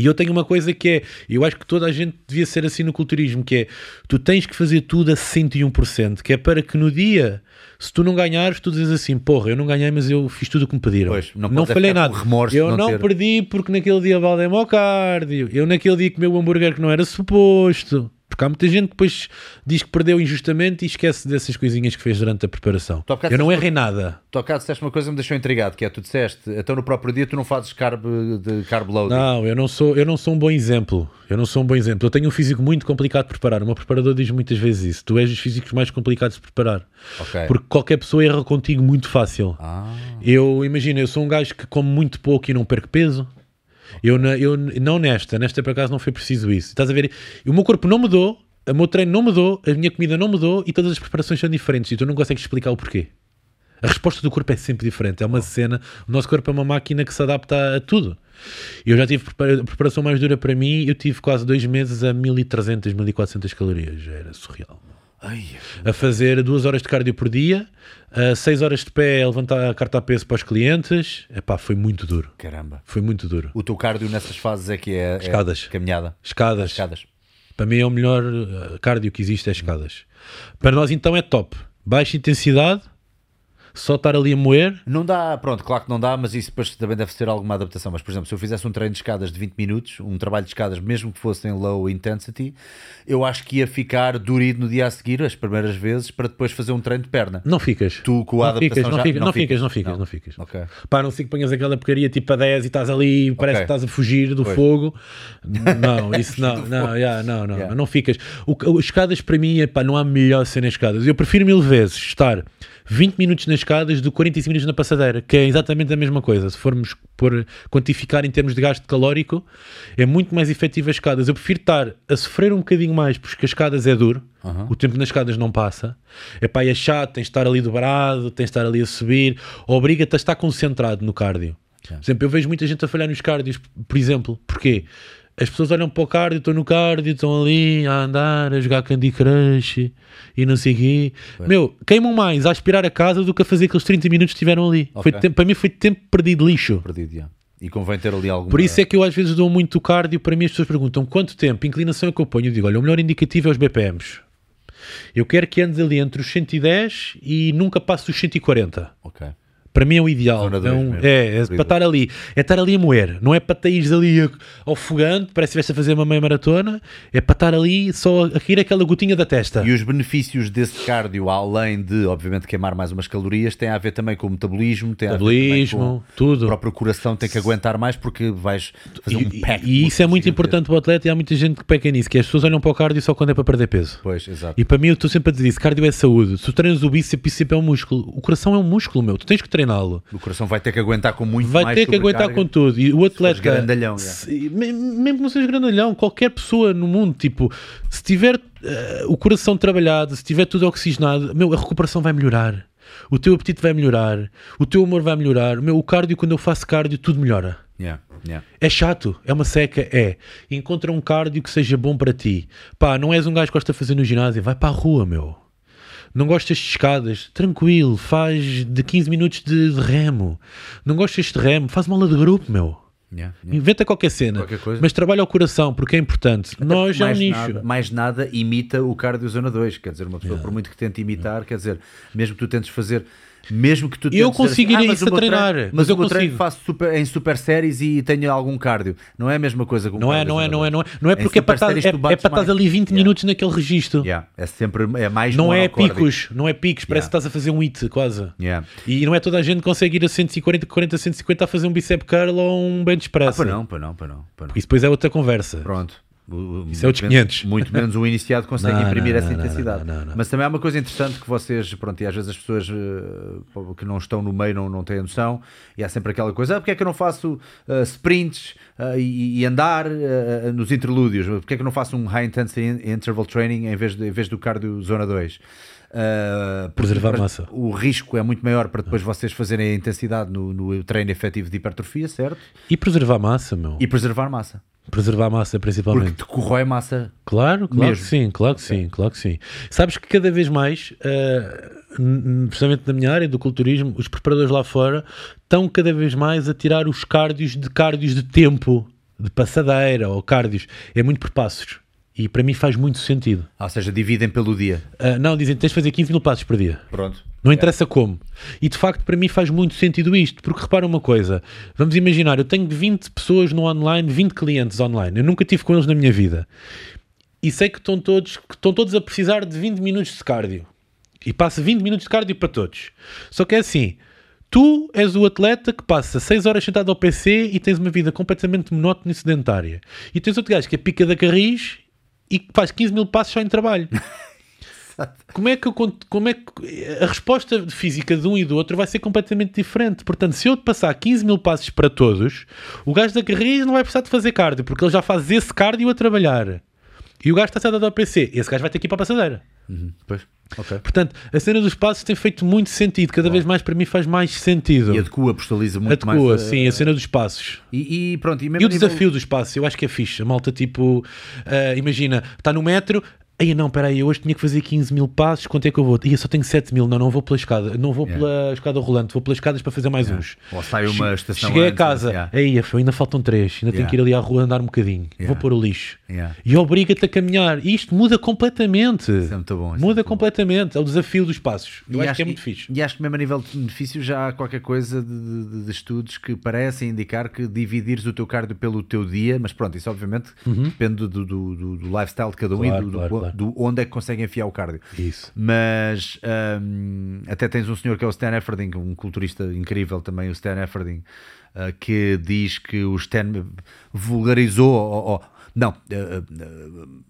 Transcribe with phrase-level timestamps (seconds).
[0.01, 2.65] E eu tenho uma coisa que é, eu acho que toda a gente devia ser
[2.65, 3.67] assim no culturismo, que é,
[4.09, 7.43] tu tens que fazer tudo a 101%, que é para que no dia,
[7.79, 10.63] se tu não ganhares, tu dizes assim, porra, eu não ganhei, mas eu fiz tudo
[10.63, 11.13] o que me pediram.
[11.13, 12.17] Pois, não não falhei nada.
[12.17, 16.27] remorso eu não ter- perdi porque naquele dia valdei o cardio, eu naquele dia comi
[16.27, 18.11] o hambúrguer que não era suposto.
[18.41, 19.29] Porque há muita gente que depois
[19.67, 23.05] diz que perdeu injustamente e esquece dessas coisinhas que fez durante a preparação.
[23.31, 24.19] Eu não errei nada.
[24.31, 26.83] Tu bocado disseste uma coisa que me deixou intrigado, que é, tu disseste, então no
[26.83, 28.03] próprio dia tu não fazes carb,
[28.41, 29.15] de carb loading.
[29.15, 31.11] Não, eu não sou, eu não sou um bom exemplo.
[31.29, 32.07] Eu não sou um bom exemplo.
[32.07, 33.63] Eu tenho um físico muito complicado de preparar.
[33.63, 35.05] O meu preparador diz muitas vezes isso.
[35.05, 36.87] Tu és dos físicos mais complicados de preparar.
[37.21, 37.47] Ok.
[37.47, 39.55] Porque qualquer pessoa erra contigo muito fácil.
[39.61, 43.29] Ah, Eu imagino, eu sou um gajo que come muito pouco e não perco peso.
[44.03, 46.69] Eu, eu não nesta, nesta por acaso não foi preciso isso.
[46.69, 47.11] Estás a ver?
[47.47, 48.39] O meu corpo não mudou,
[48.69, 51.49] o meu treino não mudou, a minha comida não mudou e todas as preparações são
[51.49, 53.09] diferentes e tu não consegues explicar o porquê.
[53.83, 55.23] A resposta do corpo é sempre diferente.
[55.23, 55.81] É uma cena.
[56.07, 58.15] O nosso corpo é uma máquina que se adapta a tudo.
[58.85, 60.85] Eu já tive prepara- preparação mais dura para mim.
[60.87, 64.07] Eu tive quase dois meses a 1300, 1400 calorias.
[64.07, 64.83] Era surreal.
[65.23, 65.45] Ai,
[65.85, 67.67] A fazer duas horas de cardio por dia,
[68.11, 71.27] a seis horas de pé a levantar a carta a peso para os clientes.
[71.35, 72.31] Epá, foi muito duro.
[72.39, 72.83] caramba.
[72.85, 73.51] Foi muito duro.
[73.55, 75.67] O teu cardio nessas fases é que é, é Escadas.
[75.67, 76.17] caminhada.
[76.23, 76.71] Escadas.
[76.71, 77.07] Escadas.
[77.57, 80.05] Para mim é o melhor uh, cardio que existe, é escadas.
[80.59, 81.57] Para nós então é top.
[81.85, 82.83] Baixa intensidade,
[83.75, 84.81] só estar ali a moer.
[84.87, 87.91] Não dá, pronto, claro que não dá, mas isso depois também deve ser alguma adaptação.
[87.93, 90.45] Mas, por exemplo, se eu fizesse um treino de escadas de 20 minutos, um trabalho
[90.45, 92.55] de escadas, mesmo que fosse em low intensity,
[93.07, 96.53] eu acho que ia ficar durido no dia a seguir, as primeiras vezes, para depois
[96.53, 97.43] fazer um treino de perna.
[97.45, 98.01] Não ficas.
[98.05, 99.61] Tu, com a não ficas, adaptação não, já- ficas, não não ficas, ficas.
[99.63, 99.99] não ficas, Não.
[99.99, 100.39] não ficas.
[100.39, 100.61] Ok.
[100.89, 103.67] Pá, não sei que ponhas aquela porcaria tipo a 10 e estás ali, parece Ok.
[103.67, 104.55] que estás a fugir do Pois.
[104.57, 104.95] fogo.
[105.81, 107.75] Não, isso não, não, yeah, não, não, Yeah.
[107.75, 108.17] não ficas.
[108.47, 111.07] O, o- escadas para mim, epá, não há melhor cena em escadas.
[111.07, 112.45] Eu prefiro mil vezes estar
[112.91, 116.21] 20 minutos nas escadas do que 45 minutos na passadeira, que é exatamente a mesma
[116.21, 116.51] coisa.
[116.51, 119.47] Se formos por quantificar em termos de gasto calórico,
[119.97, 121.29] é muito mais efetivo as escadas.
[121.29, 124.21] Eu prefiro estar a sofrer um bocadinho mais, porque as escadas é duro,
[124.69, 125.97] o tempo nas escadas não passa.
[126.43, 129.39] Epá, e é chato, tens de estar ali dobrado, tens de estar ali a subir,
[129.69, 131.57] obriga-te a estar concentrado no cardio.
[131.87, 134.39] Por exemplo, eu vejo muita gente a falhar nos cardios, por exemplo.
[134.47, 134.85] Porquê?
[135.37, 138.83] As pessoas olham para o cardio, estão no cardio, estão ali a andar, a jogar
[138.83, 139.91] Candy Crush
[140.37, 141.13] e não sei o quê.
[141.47, 144.37] Meu, queimam mais a aspirar a casa do que a fazer aqueles 30 minutos que
[144.37, 144.91] estiveram ali.
[144.95, 145.11] Ok.
[145.11, 146.81] Foi tempo, para mim foi tempo perdido lixo.
[146.83, 147.29] Perdido, já.
[147.61, 148.51] E convém ter ali alguma...
[148.51, 150.21] Por isso é que eu às vezes dou muito cardio.
[150.21, 152.47] Para mim as pessoas perguntam quanto tempo, inclinação é que eu ponho.
[152.47, 154.21] Eu digo, olha, o melhor indicativo é os BPMs.
[155.15, 158.91] Eu quero que andes ali entre os 110 e nunca passe os 140.
[159.03, 159.27] Ok.
[159.73, 160.47] Para mim é o ideal.
[160.49, 161.07] É, dois um- mesmo.
[161.07, 161.47] é, é Corrida.
[161.55, 162.11] para estar ali.
[162.35, 163.19] É estar ali a moer.
[163.23, 164.29] Não é para te ires ali
[164.67, 166.81] ao fogante, parece que estiveste a fazer uma meia maratona.
[167.13, 169.63] É para estar ali só a cair aquela gotinha da testa.
[169.65, 173.93] E os benefícios desse cardio, além de, obviamente, queimar mais umas calorias, tem a ver
[173.93, 176.47] também com o metabolismo, tem a ver Metabolismo, com o tudo.
[176.47, 178.73] próprio coração tem que aguentar mais porque vais
[179.05, 179.65] fazer um E, pack.
[179.65, 182.11] e isso é muito importante para o atleta e há muita gente que peca nisso,
[182.11, 184.01] que as pessoas olham para o cardio só quando é para perder peso.
[184.03, 184.55] Pois, exato.
[184.61, 186.39] E para mim, eu estou sempre a dizer isso: cardio é saúde.
[186.39, 188.03] Se tu treinas o bíceps, o bíceps é um músculo.
[188.17, 189.17] O coração é um músculo, meu.
[189.17, 190.03] Tu tens que treiná-lo.
[190.13, 192.79] O coração vai ter que aguentar com muito Vai mais ter que aguentar com tudo.
[192.81, 193.41] E o atleta.
[193.41, 197.51] grandalhão, se- me- mesmo que não seja grandalhão, qualquer pessoa no mundo, tipo,
[197.89, 202.67] se tiver eh, o coração trabalhado, se tiver tudo oxigenado, meu, a recuperação vai melhorar.
[203.11, 204.31] O teu apetite vai melhorar.
[204.59, 205.61] O teu humor vai melhorar.
[205.63, 207.57] Meu, o cardio, quando eu faço cardio, tudo melhora.
[207.81, 208.45] Yeah, yeah.
[208.61, 210.17] É chato, é uma seca, é.
[210.51, 212.49] Encontra um cardio que seja bom para ti.
[212.79, 215.07] Pá, não és um gajo que gosta de fazer no ginásio, vai para a rua,
[215.07, 215.37] meu.
[216.15, 220.41] Não gostas de escadas, tranquilo, faz de 15 minutos de, de remo.
[220.85, 222.77] Não gostas de remo, faz uma aula de grupo, meu.
[223.13, 223.59] Yeah, yeah.
[223.59, 226.57] Inventa qualquer cena, Qualquer mas trabalha o coração, porque é importante.
[226.61, 227.39] Nós é um nicho.
[227.39, 229.79] Nada, mais nada imita o cardio zona 2.
[229.79, 231.81] Quer dizer, uma pessoa, por muito que tente imitar, quer dizer,
[232.15, 233.05] mesmo que tu tentes fazer,
[233.51, 236.37] mesmo que tu Eu conseguiria mas isso a treinar, treino- mas mas eu consigo.
[236.37, 238.97] faço super, em super séries e tenho algum cardio.
[239.19, 240.73] Não é a mesma coisa com Não é, não é, não é, 2.
[240.73, 240.85] não é.
[241.01, 242.97] Não é porque é para estar é, é para ali 20 Yeah.
[243.05, 244.03] minutos naquele registro.
[244.37, 247.51] É sempre é mais Não é picos, não é picos, parece que estás a fazer
[247.51, 248.29] um hit quase.
[248.87, 251.67] E não é toda a gente que consegue ir a 140, 40, 150 a fazer
[251.67, 253.37] um bicep curl ou um bench press.
[253.37, 254.25] Para não, para não, para não.
[254.37, 254.55] Para não.
[254.57, 255.59] Isso depois é outra conversa.
[255.59, 255.95] Pronto.
[256.31, 257.45] O- Isso é outros muito menos- 500.
[257.45, 259.85] Muito menos o iniciado consegue Não, imprimir não, essa não, intensidade.
[260.15, 263.73] Mas também há uma coisa interessante que vocês, pronto, e às vezes as pessoas eh,
[263.77, 265.41] que não estão no meio não, não têm noção,
[265.77, 268.97] e há sempre aquela coisa, ah, porque é que eu não faço ah, sprints ah,
[268.97, 271.27] e, e andar ah, nos interlúdios?
[271.27, 274.07] Porque é que eu não faço um high intensity in- interval training em vez, de,
[274.07, 275.41] em vez do cardio zona 2?
[275.93, 277.49] Ah, porque Preservar massa.
[277.51, 281.51] O risco é muito maior para depois vocês fazerem a intensidade no, no treino efetivo
[281.51, 282.39] de hipertrofia, certo?
[282.69, 283.77] E preservar massa, meu.
[283.81, 284.63] E preservar massa.
[284.91, 286.13] Preservar a massa, principalmente.
[286.13, 287.13] Porque te corrói massa.
[287.25, 288.05] Claro, claro Mesmo.
[288.05, 289.39] que sim, claro que sim, claro que sim.
[289.71, 290.93] Sabes que cada vez mais,
[292.49, 295.05] precisamente na minha área do culturismo, os preparadores lá fora
[295.43, 298.89] estão cada vez mais a tirar os cardios de cardios de tempo,
[299.19, 300.67] de passadeira ou cardios.
[300.95, 301.79] É muito por passos.
[302.17, 303.47] E para mim faz muito sentido.
[303.59, 304.83] Ou seja, dividem pelo dia.
[304.99, 306.81] Ah, não, dizem que tens de fazer 15 mil passos por dia.
[306.91, 307.25] Pronto.
[307.43, 308.21] Não interessa como.
[308.61, 311.43] E de facto, para mim faz muito sentido isto, porque repara uma coisa:
[311.75, 315.73] vamos imaginar, eu tenho 20 pessoas no online, 20 clientes online, eu nunca tive com
[315.73, 316.47] eles na minha vida.
[317.43, 320.67] E sei que estão todos, que estão todos a precisar de 20 minutos de cardio.
[321.25, 322.91] E passo 20 minutos de cardio para todos.
[323.31, 323.97] Só que é assim.
[324.51, 328.11] Tu és o atleta que passa 6 horas sentado ao PC e tens uma vida
[328.11, 329.81] completamente monótona e sedentária.
[330.13, 331.79] E tens outro gajo que é pica da carris
[332.29, 333.89] e que faz 15 mil passos só em trabalho.
[335.33, 336.43] Como é que eu como é que
[337.01, 340.05] a resposta física de um e do outro vai ser completamente diferente?
[340.05, 342.47] Portanto, se eu passar 15 mil passos para todos,
[342.85, 345.53] o gajo da carris não vai precisar de fazer cardio, porque ele já faz esse
[345.55, 346.61] cardio a trabalhar.
[347.25, 348.99] E o gajo está sentado ao PC, esse gajo vai ter que ir para a
[348.99, 349.43] passadeira.
[349.69, 349.93] Uhum.
[350.07, 350.23] Pois.
[350.59, 350.79] Ok.
[350.79, 354.05] Portanto, a cena dos passos tem feito muito sentido, cada vez mais para mim faz
[354.05, 354.93] mais sentido.
[354.95, 356.41] E adequa, postaliza muito Adequa, mais.
[356.41, 357.61] sim, a cena dos passos.
[357.73, 360.23] E, e pronto, e E o nível- desafio dos passos, eu acho que é fixe.
[360.23, 361.05] A malta, tipo,
[361.47, 363.01] ah, imagina, está no metro.
[363.41, 365.85] Aí não, peraí, eu hoje tinha que fazer 15 mil passos, quanto é que eu
[365.85, 365.99] vou?
[366.05, 368.19] Ia só tenho 7 mil, não, não vou pela escada, não vou Yeah.
[368.27, 370.37] pela escada rolante, vou pelas escadas para fazer mais uns.
[370.53, 372.31] Ou sai uma estação Cheguei a antes, casa, yeah.
[372.33, 373.89] aí ainda faltam 3, ainda tenho Yeah.
[373.91, 375.41] que ir ali à rua andar um bocadinho, vou Yeah.
[375.41, 375.99] pôr o lixo.
[376.09, 376.37] Yeah.
[376.45, 377.65] E obriga-te a caminhar.
[377.65, 379.11] E isto muda completamente.
[379.11, 380.09] Isso é muito bom, é muda bom.
[380.09, 380.77] completamente.
[380.77, 381.83] É o desafio dos passos.
[381.91, 382.67] Eu E acho que é muito fixe.
[382.71, 385.71] E acho que mesmo a nível de benefício já há qualquer coisa de, de- de
[385.71, 389.89] estudos que parecem indicar que dividires o teu cardio pelo teu dia, mas pronto, isso
[389.89, 392.65] obviamente depende do, do, do- do lifestyle de cada um Uhum.
[392.71, 393.37] Claro, e do, do- claro, claro.
[393.37, 394.81] do onde é que conseguem enfiar o cardio.
[394.99, 395.33] Isso.
[395.35, 396.19] Mas
[396.61, 400.33] hum, até tens um senhor que é o Stan Efferding, um culturista incrível também, o
[400.33, 401.03] Stan Efferding,
[401.55, 403.33] uh, que diz que o Stan
[403.93, 405.23] vulgarizou, ou- ou-
[405.55, 405.75] não, uh,
[406.85, 407.05] uh,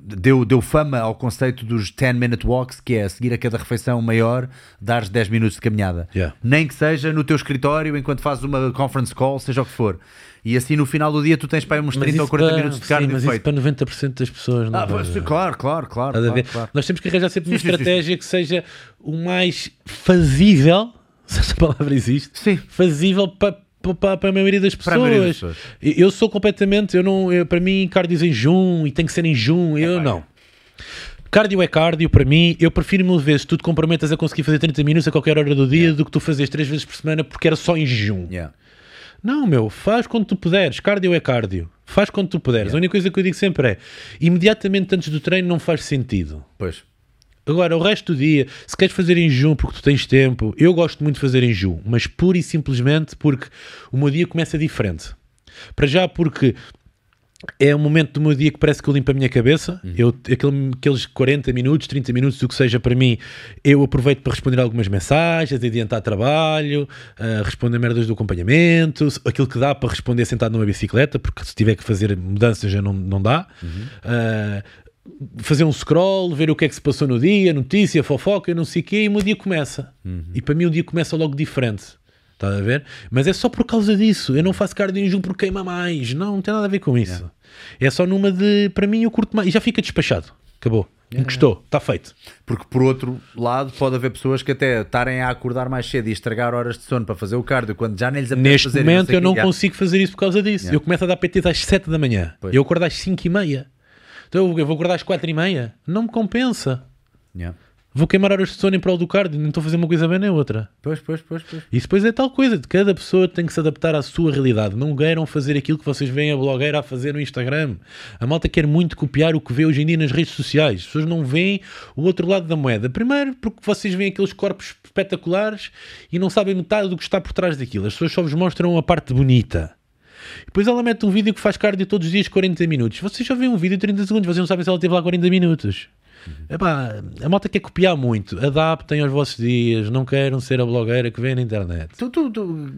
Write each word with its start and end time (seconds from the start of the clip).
deu, 0.00 0.44
deu 0.44 0.60
fama 0.60 0.98
ao 0.98 1.14
conceito 1.14 1.64
dos 1.64 1.90
10 1.90 2.16
minute 2.16 2.46
walks, 2.46 2.80
que 2.80 2.94
é 2.94 3.08
seguir 3.08 3.32
a 3.32 3.38
cada 3.38 3.58
refeição 3.58 4.00
maior, 4.00 4.48
dares 4.80 5.08
10 5.08 5.28
minutos 5.28 5.56
de 5.56 5.60
caminhada. 5.60 6.08
Yeah. 6.14 6.34
Nem 6.42 6.66
que 6.66 6.74
seja 6.74 7.12
no 7.12 7.24
teu 7.24 7.36
escritório, 7.36 7.96
enquanto 7.96 8.20
fazes 8.20 8.44
uma 8.44 8.70
conference 8.72 9.14
call, 9.14 9.38
seja 9.38 9.62
o 9.62 9.64
que 9.64 9.72
for. 9.72 9.98
E 10.44 10.56
assim 10.56 10.74
no 10.74 10.84
final 10.84 11.12
do 11.12 11.22
dia 11.22 11.36
tu 11.36 11.46
tens 11.46 11.64
para 11.64 11.80
uns 11.80 11.96
30 11.96 12.18
ou 12.18 12.24
isso 12.24 12.30
40 12.30 12.48
para- 12.50 12.56
minutos 12.58 12.80
de 12.80 12.84
sim, 12.86 12.88
cardio 12.92 13.08
mas 13.12 13.22
isso 13.22 13.30
feito. 13.30 13.42
para 13.42 13.52
90% 13.52 14.14
das 14.18 14.30
pessoas 14.30 14.70
não 14.70 14.80
Ah, 14.80 14.84
dar. 14.86 15.04
claro, 15.22 15.22
claro, 15.22 15.86
claro. 15.88 15.88
Claro, 16.20 16.44
claro. 16.50 16.70
Nós 16.74 16.84
temos 16.84 17.00
que 17.00 17.08
arranjar 17.08 17.28
sempre 17.28 17.50
uma 17.50 17.58
Sim, 17.58 17.62
sim, 17.62 17.68
sim, 17.68 17.74
estratégia 17.80 18.18
que 18.18 18.24
seja 18.24 18.64
o 18.98 19.12
mais 19.16 19.70
fazível, 19.84 20.92
se 21.26 21.38
essa 21.38 21.54
palavra 21.54 21.94
existe, 21.94 22.38
Sim. 22.38 22.56
fazível 22.68 23.28
para, 23.28 23.56
para, 23.82 24.16
para 24.16 24.30
a 24.30 24.32
maioria 24.32 24.60
das 24.60 24.76
a 24.86 24.98
maioria 24.98 25.20
das 25.20 25.36
pessoas. 25.36 25.56
pessoas. 25.56 25.98
Eu 25.98 26.10
sou 26.10 26.30
completamente, 26.30 26.96
eu 26.96 27.02
não, 27.02 27.32
eu, 27.32 27.44
para 27.44 27.60
mim, 27.60 27.88
cardio 27.88 28.24
em 28.24 28.32
junho 28.32 28.86
e 28.86 28.90
tem 28.90 29.04
que 29.04 29.12
ser 29.12 29.24
em 29.24 29.34
junho, 29.34 29.78
eu 29.78 30.00
não. 30.00 30.24
Cardio 31.30 31.62
é 31.62 31.66
cardio, 31.66 32.10
para 32.10 32.26
mim, 32.26 32.56
eu 32.60 32.70
prefiro 32.70 33.04
mil 33.06 33.18
vezes 33.18 33.46
tu 33.46 33.56
te 33.56 33.62
comprometas 33.62 34.12
a 34.12 34.18
conseguir 34.18 34.42
fazer 34.42 34.58
30 34.58 34.84
minutos 34.84 35.08
a 35.08 35.10
qualquer 35.10 35.38
hora 35.38 35.54
do 35.54 35.66
dia 35.66 35.92
do 35.94 36.04
que 36.04 36.10
tu 36.10 36.20
fazes 36.20 36.46
três 36.50 36.68
vezes 36.68 36.84
por 36.84 36.94
semana 36.94 37.24
porque 37.24 37.46
era 37.46 37.56
só 37.56 37.74
em 37.74 37.86
jejum. 37.86 38.28
Yeah. 38.30 38.52
Não, 39.22 39.46
meu, 39.46 39.70
faz 39.70 40.06
quando 40.06 40.26
tu 40.26 40.36
puderes. 40.36 40.78
Cardio 40.78 41.14
é 41.14 41.20
cardio. 41.20 41.70
Faz 41.86 42.10
quando 42.10 42.28
tu 42.28 42.38
puderes. 42.38 42.74
A 42.74 42.76
única 42.76 42.90
coisa 42.90 43.10
que 43.10 43.18
eu 43.18 43.22
digo 43.22 43.34
sempre 43.34 43.68
é: 43.68 43.78
imediatamente 44.20 44.94
antes 44.94 45.08
do 45.08 45.20
treino 45.20 45.48
não 45.48 45.58
faz 45.58 45.84
sentido. 45.84 46.44
Pois. 46.58 46.84
Agora, 47.44 47.76
o 47.76 47.82
resto 47.82 48.12
do 48.14 48.18
dia, 48.18 48.46
se 48.66 48.76
queres 48.76 48.94
fazer 48.94 49.16
em 49.18 49.28
jejum 49.28 49.54
porque 49.56 49.78
tu 49.78 49.82
tens 49.82 50.06
tempo, 50.06 50.54
eu 50.56 50.72
gosto 50.72 51.02
muito 51.02 51.16
de 51.16 51.20
fazer 51.20 51.42
em 51.42 51.48
jejum, 51.52 51.80
mas 51.84 52.06
pura 52.06 52.38
e 52.38 52.42
simplesmente 52.42 53.16
porque 53.16 53.46
o 53.90 53.96
meu 53.96 54.10
dia 54.10 54.26
começa 54.26 54.56
diferente. 54.56 55.10
Para 55.74 55.86
já, 55.86 56.06
porque 56.06 56.54
é 57.58 57.74
um 57.74 57.78
momento 57.80 58.12
do 58.12 58.20
meu 58.20 58.34
dia 58.36 58.52
que 58.52 58.58
parece 58.58 58.80
que 58.80 58.88
eu 58.88 58.94
limpo 58.94 59.10
a 59.10 59.14
minha 59.14 59.28
cabeça. 59.28 59.80
Eu, 59.96 60.10
aquele- 60.30 60.70
aqueles 60.76 61.06
40 61.06 61.52
minutos, 61.52 61.88
30 61.88 62.12
minutos, 62.12 62.40
o 62.40 62.46
que 62.46 62.54
seja 62.54 62.78
para 62.78 62.94
mim, 62.94 63.18
eu 63.64 63.82
aproveito 63.82 64.20
para 64.22 64.30
responder 64.32 64.60
algumas 64.60 64.86
mensagens, 64.86 65.60
adiantar 65.62 66.00
trabalho, 66.02 66.88
ah, 67.18 67.42
responder 67.44 67.80
merdas 67.80 68.06
do 68.06 68.12
acompanhamento, 68.12 69.08
aquilo 69.26 69.48
que 69.48 69.58
dá 69.58 69.74
para 69.74 69.88
responder 69.90 70.24
sentado 70.24 70.52
numa 70.52 70.64
bicicleta, 70.64 71.18
porque 71.18 71.44
se 71.44 71.52
tiver 71.52 71.74
que 71.74 71.82
fazer 71.82 72.16
mudanças 72.16 72.70
já 72.70 72.80
não, 72.80 72.92
não 72.92 73.20
dá. 73.20 73.48
Ah, 74.04 74.62
fazer 75.38 75.64
um 75.64 75.72
scroll, 75.72 76.34
ver 76.34 76.50
o 76.50 76.56
que 76.56 76.64
é 76.64 76.68
que 76.68 76.74
se 76.74 76.80
passou 76.80 77.06
no 77.08 77.18
dia, 77.18 77.52
notícia, 77.52 78.02
fofoca, 78.02 78.54
não 78.54 78.64
sei 78.64 78.82
o 78.82 78.84
quê, 78.84 79.02
e 79.04 79.08
o 79.08 79.12
meu 79.12 79.22
dia 79.22 79.36
começa. 79.36 79.92
E 80.34 80.40
para 80.40 80.54
mim 80.54 80.66
o 80.66 80.70
dia 80.70 80.84
começa 80.84 81.16
logo 81.16 81.34
diferente. 81.34 81.84
Estás 82.34 82.54
a 82.56 82.60
ver? 82.60 82.84
Mas 83.10 83.26
é 83.28 83.32
só 83.32 83.48
por 83.48 83.64
causa 83.64 83.96
disso. 83.96 84.36
Eu 84.36 84.42
não 84.42 84.52
faço 84.52 84.74
cardio 84.74 85.00
em 85.00 85.04
jejum 85.04 85.20
porque 85.20 85.46
queima 85.46 85.62
mais. 85.62 86.12
Não, 86.12 86.32
não 86.34 86.42
tem 86.42 86.52
nada 86.52 86.66
a 86.66 86.68
ver 86.68 86.80
com 86.80 86.98
isso. 86.98 87.30
É 87.78 87.88
só 87.88 88.04
numa 88.04 88.32
de. 88.32 88.68
Para 88.74 88.84
mim, 88.86 89.02
eu 89.04 89.10
curto 89.12 89.36
mais. 89.36 89.46
E 89.46 89.52
já 89.52 89.60
fica 89.60 89.80
despachado. 89.80 90.32
Acabou. 90.58 90.88
Gostou. 91.24 91.60
Está 91.64 91.78
feito. 91.78 92.14
Porque 92.46 92.64
por 92.68 92.82
outro 92.82 93.20
lado, 93.36 93.70
pode 93.78 93.94
haver 93.94 94.10
pessoas 94.10 94.42
que 94.42 94.50
até 94.50 94.80
estarem 94.80 95.20
a 95.20 95.28
acordar 95.28 95.68
mais 95.68 95.86
cedo 95.86 96.08
e 96.08 96.12
estragar 96.12 96.54
horas 96.54 96.78
de 96.78 96.84
sono 96.84 97.04
para 97.04 97.14
fazer 97.14 97.36
o 97.36 97.42
cardio 97.42 97.74
quando 97.74 97.98
já 97.98 98.10
nem 98.10 98.22
lhes 98.22 98.32
apetece 98.32 98.50
Neste 98.50 98.68
fazer 98.68 98.80
e 98.80 98.84
momento, 98.84 99.10
eu 99.12 99.20
não 99.20 99.32
Yeah. 99.32 99.46
consigo 99.46 99.74
fazer 99.74 100.00
isso 100.00 100.12
por 100.12 100.18
causa 100.18 100.42
disso. 100.42 100.64
Yeah. 100.64 100.76
Eu 100.76 100.80
começo 100.80 101.04
a 101.04 101.06
dar 101.06 101.16
PTs 101.18 101.44
às 101.46 101.58
7 101.64 101.90
da 101.90 101.98
manhã. 101.98 102.34
Pois. 102.40 102.54
Eu 102.54 102.62
acordo 102.62 102.84
às 102.84 102.94
5 102.94 103.26
e 103.26 103.28
meia. 103.28 103.66
Então 104.32 104.58
eu 104.58 104.64
vou 104.64 104.72
acordar 104.74 104.94
às 104.94 105.02
4 105.02 105.28
e 105.28 105.34
meia. 105.34 105.74
Não 105.86 106.04
me 106.04 106.08
compensa. 106.08 106.86
Yeah. 107.36 107.54
Vou 107.92 108.06
queimar 108.06 108.32
horas 108.32 108.48
de 108.48 108.54
sono 108.54 108.74
em 108.74 108.80
prol 108.80 108.96
do 108.96 109.06
cardio. 109.06 109.38
Não 109.38 109.48
estou 109.48 109.60
a 109.60 109.64
fazer 109.64 109.76
uma 109.76 109.86
coisa 109.86 110.08
bem 110.08 110.18
nem 110.18 110.30
outra. 110.30 110.70
Pois, 110.80 111.00
pois, 111.00 111.20
pois, 111.20 111.42
pois. 111.42 111.62
Isso 111.70 111.86
depois 111.86 112.02
é 112.02 112.12
tal 112.12 112.30
coisa, 112.30 112.56
de 112.56 112.66
cada 112.66 112.94
pessoa 112.94 113.28
tem 113.28 113.44
que 113.44 113.52
se 113.52 113.60
adaptar 113.60 113.94
à 113.94 114.00
sua 114.00 114.32
realidade. 114.32 114.74
Não 114.74 114.96
queiram 114.96 115.26
fazer 115.26 115.54
aquilo 115.54 115.76
que 115.76 115.84
vocês 115.84 116.08
veem 116.08 116.32
a 116.32 116.36
blogueira 116.38 116.78
a 116.78 116.82
fazer 116.82 117.12
no 117.12 117.20
Instagram. 117.20 117.76
A 118.18 118.26
malta 118.26 118.48
quer 118.48 118.66
muito 118.66 118.96
copiar 118.96 119.34
o 119.34 119.40
que 119.42 119.52
vê 119.52 119.66
hoje 119.66 119.82
em 119.82 119.84
dia 119.84 119.98
nas 119.98 120.10
redes 120.10 120.32
sociais. 120.32 120.80
As 120.80 120.86
pessoas 120.86 121.04
não 121.04 121.22
veem 121.22 121.60
o 121.94 122.00
outro 122.00 122.26
lado 122.26 122.46
da 122.46 122.56
moeda. 122.56 122.88
Primeiro, 122.88 123.34
porque 123.34 123.58
vocês 123.60 123.92
veem 123.92 124.10
aqueles 124.10 124.32
corpos 124.32 124.74
espetaculares 124.82 125.70
e 126.10 126.18
não 126.18 126.30
sabem 126.30 126.54
metade 126.54 126.88
do 126.88 126.96
que 126.96 127.02
está 127.02 127.20
por 127.20 127.34
trás 127.34 127.58
daquilo. 127.58 127.86
As 127.86 127.92
pessoas 127.92 128.12
só 128.12 128.22
vos 128.22 128.32
mostram 128.32 128.78
a 128.78 128.82
parte 128.82 129.12
bonita. 129.12 129.74
Depois 130.46 130.66
ela 130.66 130.82
mete 130.82 131.04
um 131.06 131.10
vídeo 131.10 131.32
que 131.32 131.40
faz 131.40 131.56
cardio 131.56 131.86
todos 131.86 132.06
os 132.06 132.12
dias 132.12 132.28
40 132.28 132.66
minutos. 132.66 133.00
Vocês 133.00 133.26
só 133.26 133.34
veem 133.34 133.50
um 133.50 133.56
vídeo 133.56 133.76
de 133.76 133.80
30 133.80 134.06
segundos, 134.06 134.26
vocês 134.26 134.38
não 134.38 134.46
sabem 134.46 134.64
se 134.64 134.70
ela 134.70 134.78
teve 134.78 134.92
lá 134.94 135.02
40 135.02 135.28
minutos. 135.28 135.88
Epá, 136.48 137.02
a 137.22 137.28
malta 137.28 137.48
quer 137.48 137.60
copiar 137.60 137.96
muito. 137.96 138.38
Adaptem 138.44 139.00
aos 139.00 139.10
vossos 139.10 139.36
dias. 139.36 139.90
Não 139.90 140.04
queiram 140.04 140.40
ser 140.40 140.60
a 140.60 140.64
blogueira 140.64 141.10
que 141.10 141.20
vê 141.20 141.34
na 141.34 141.42
internet. 141.42 141.90
Tu, 141.96 142.10
tu, 142.10 142.30
tu 142.30 142.72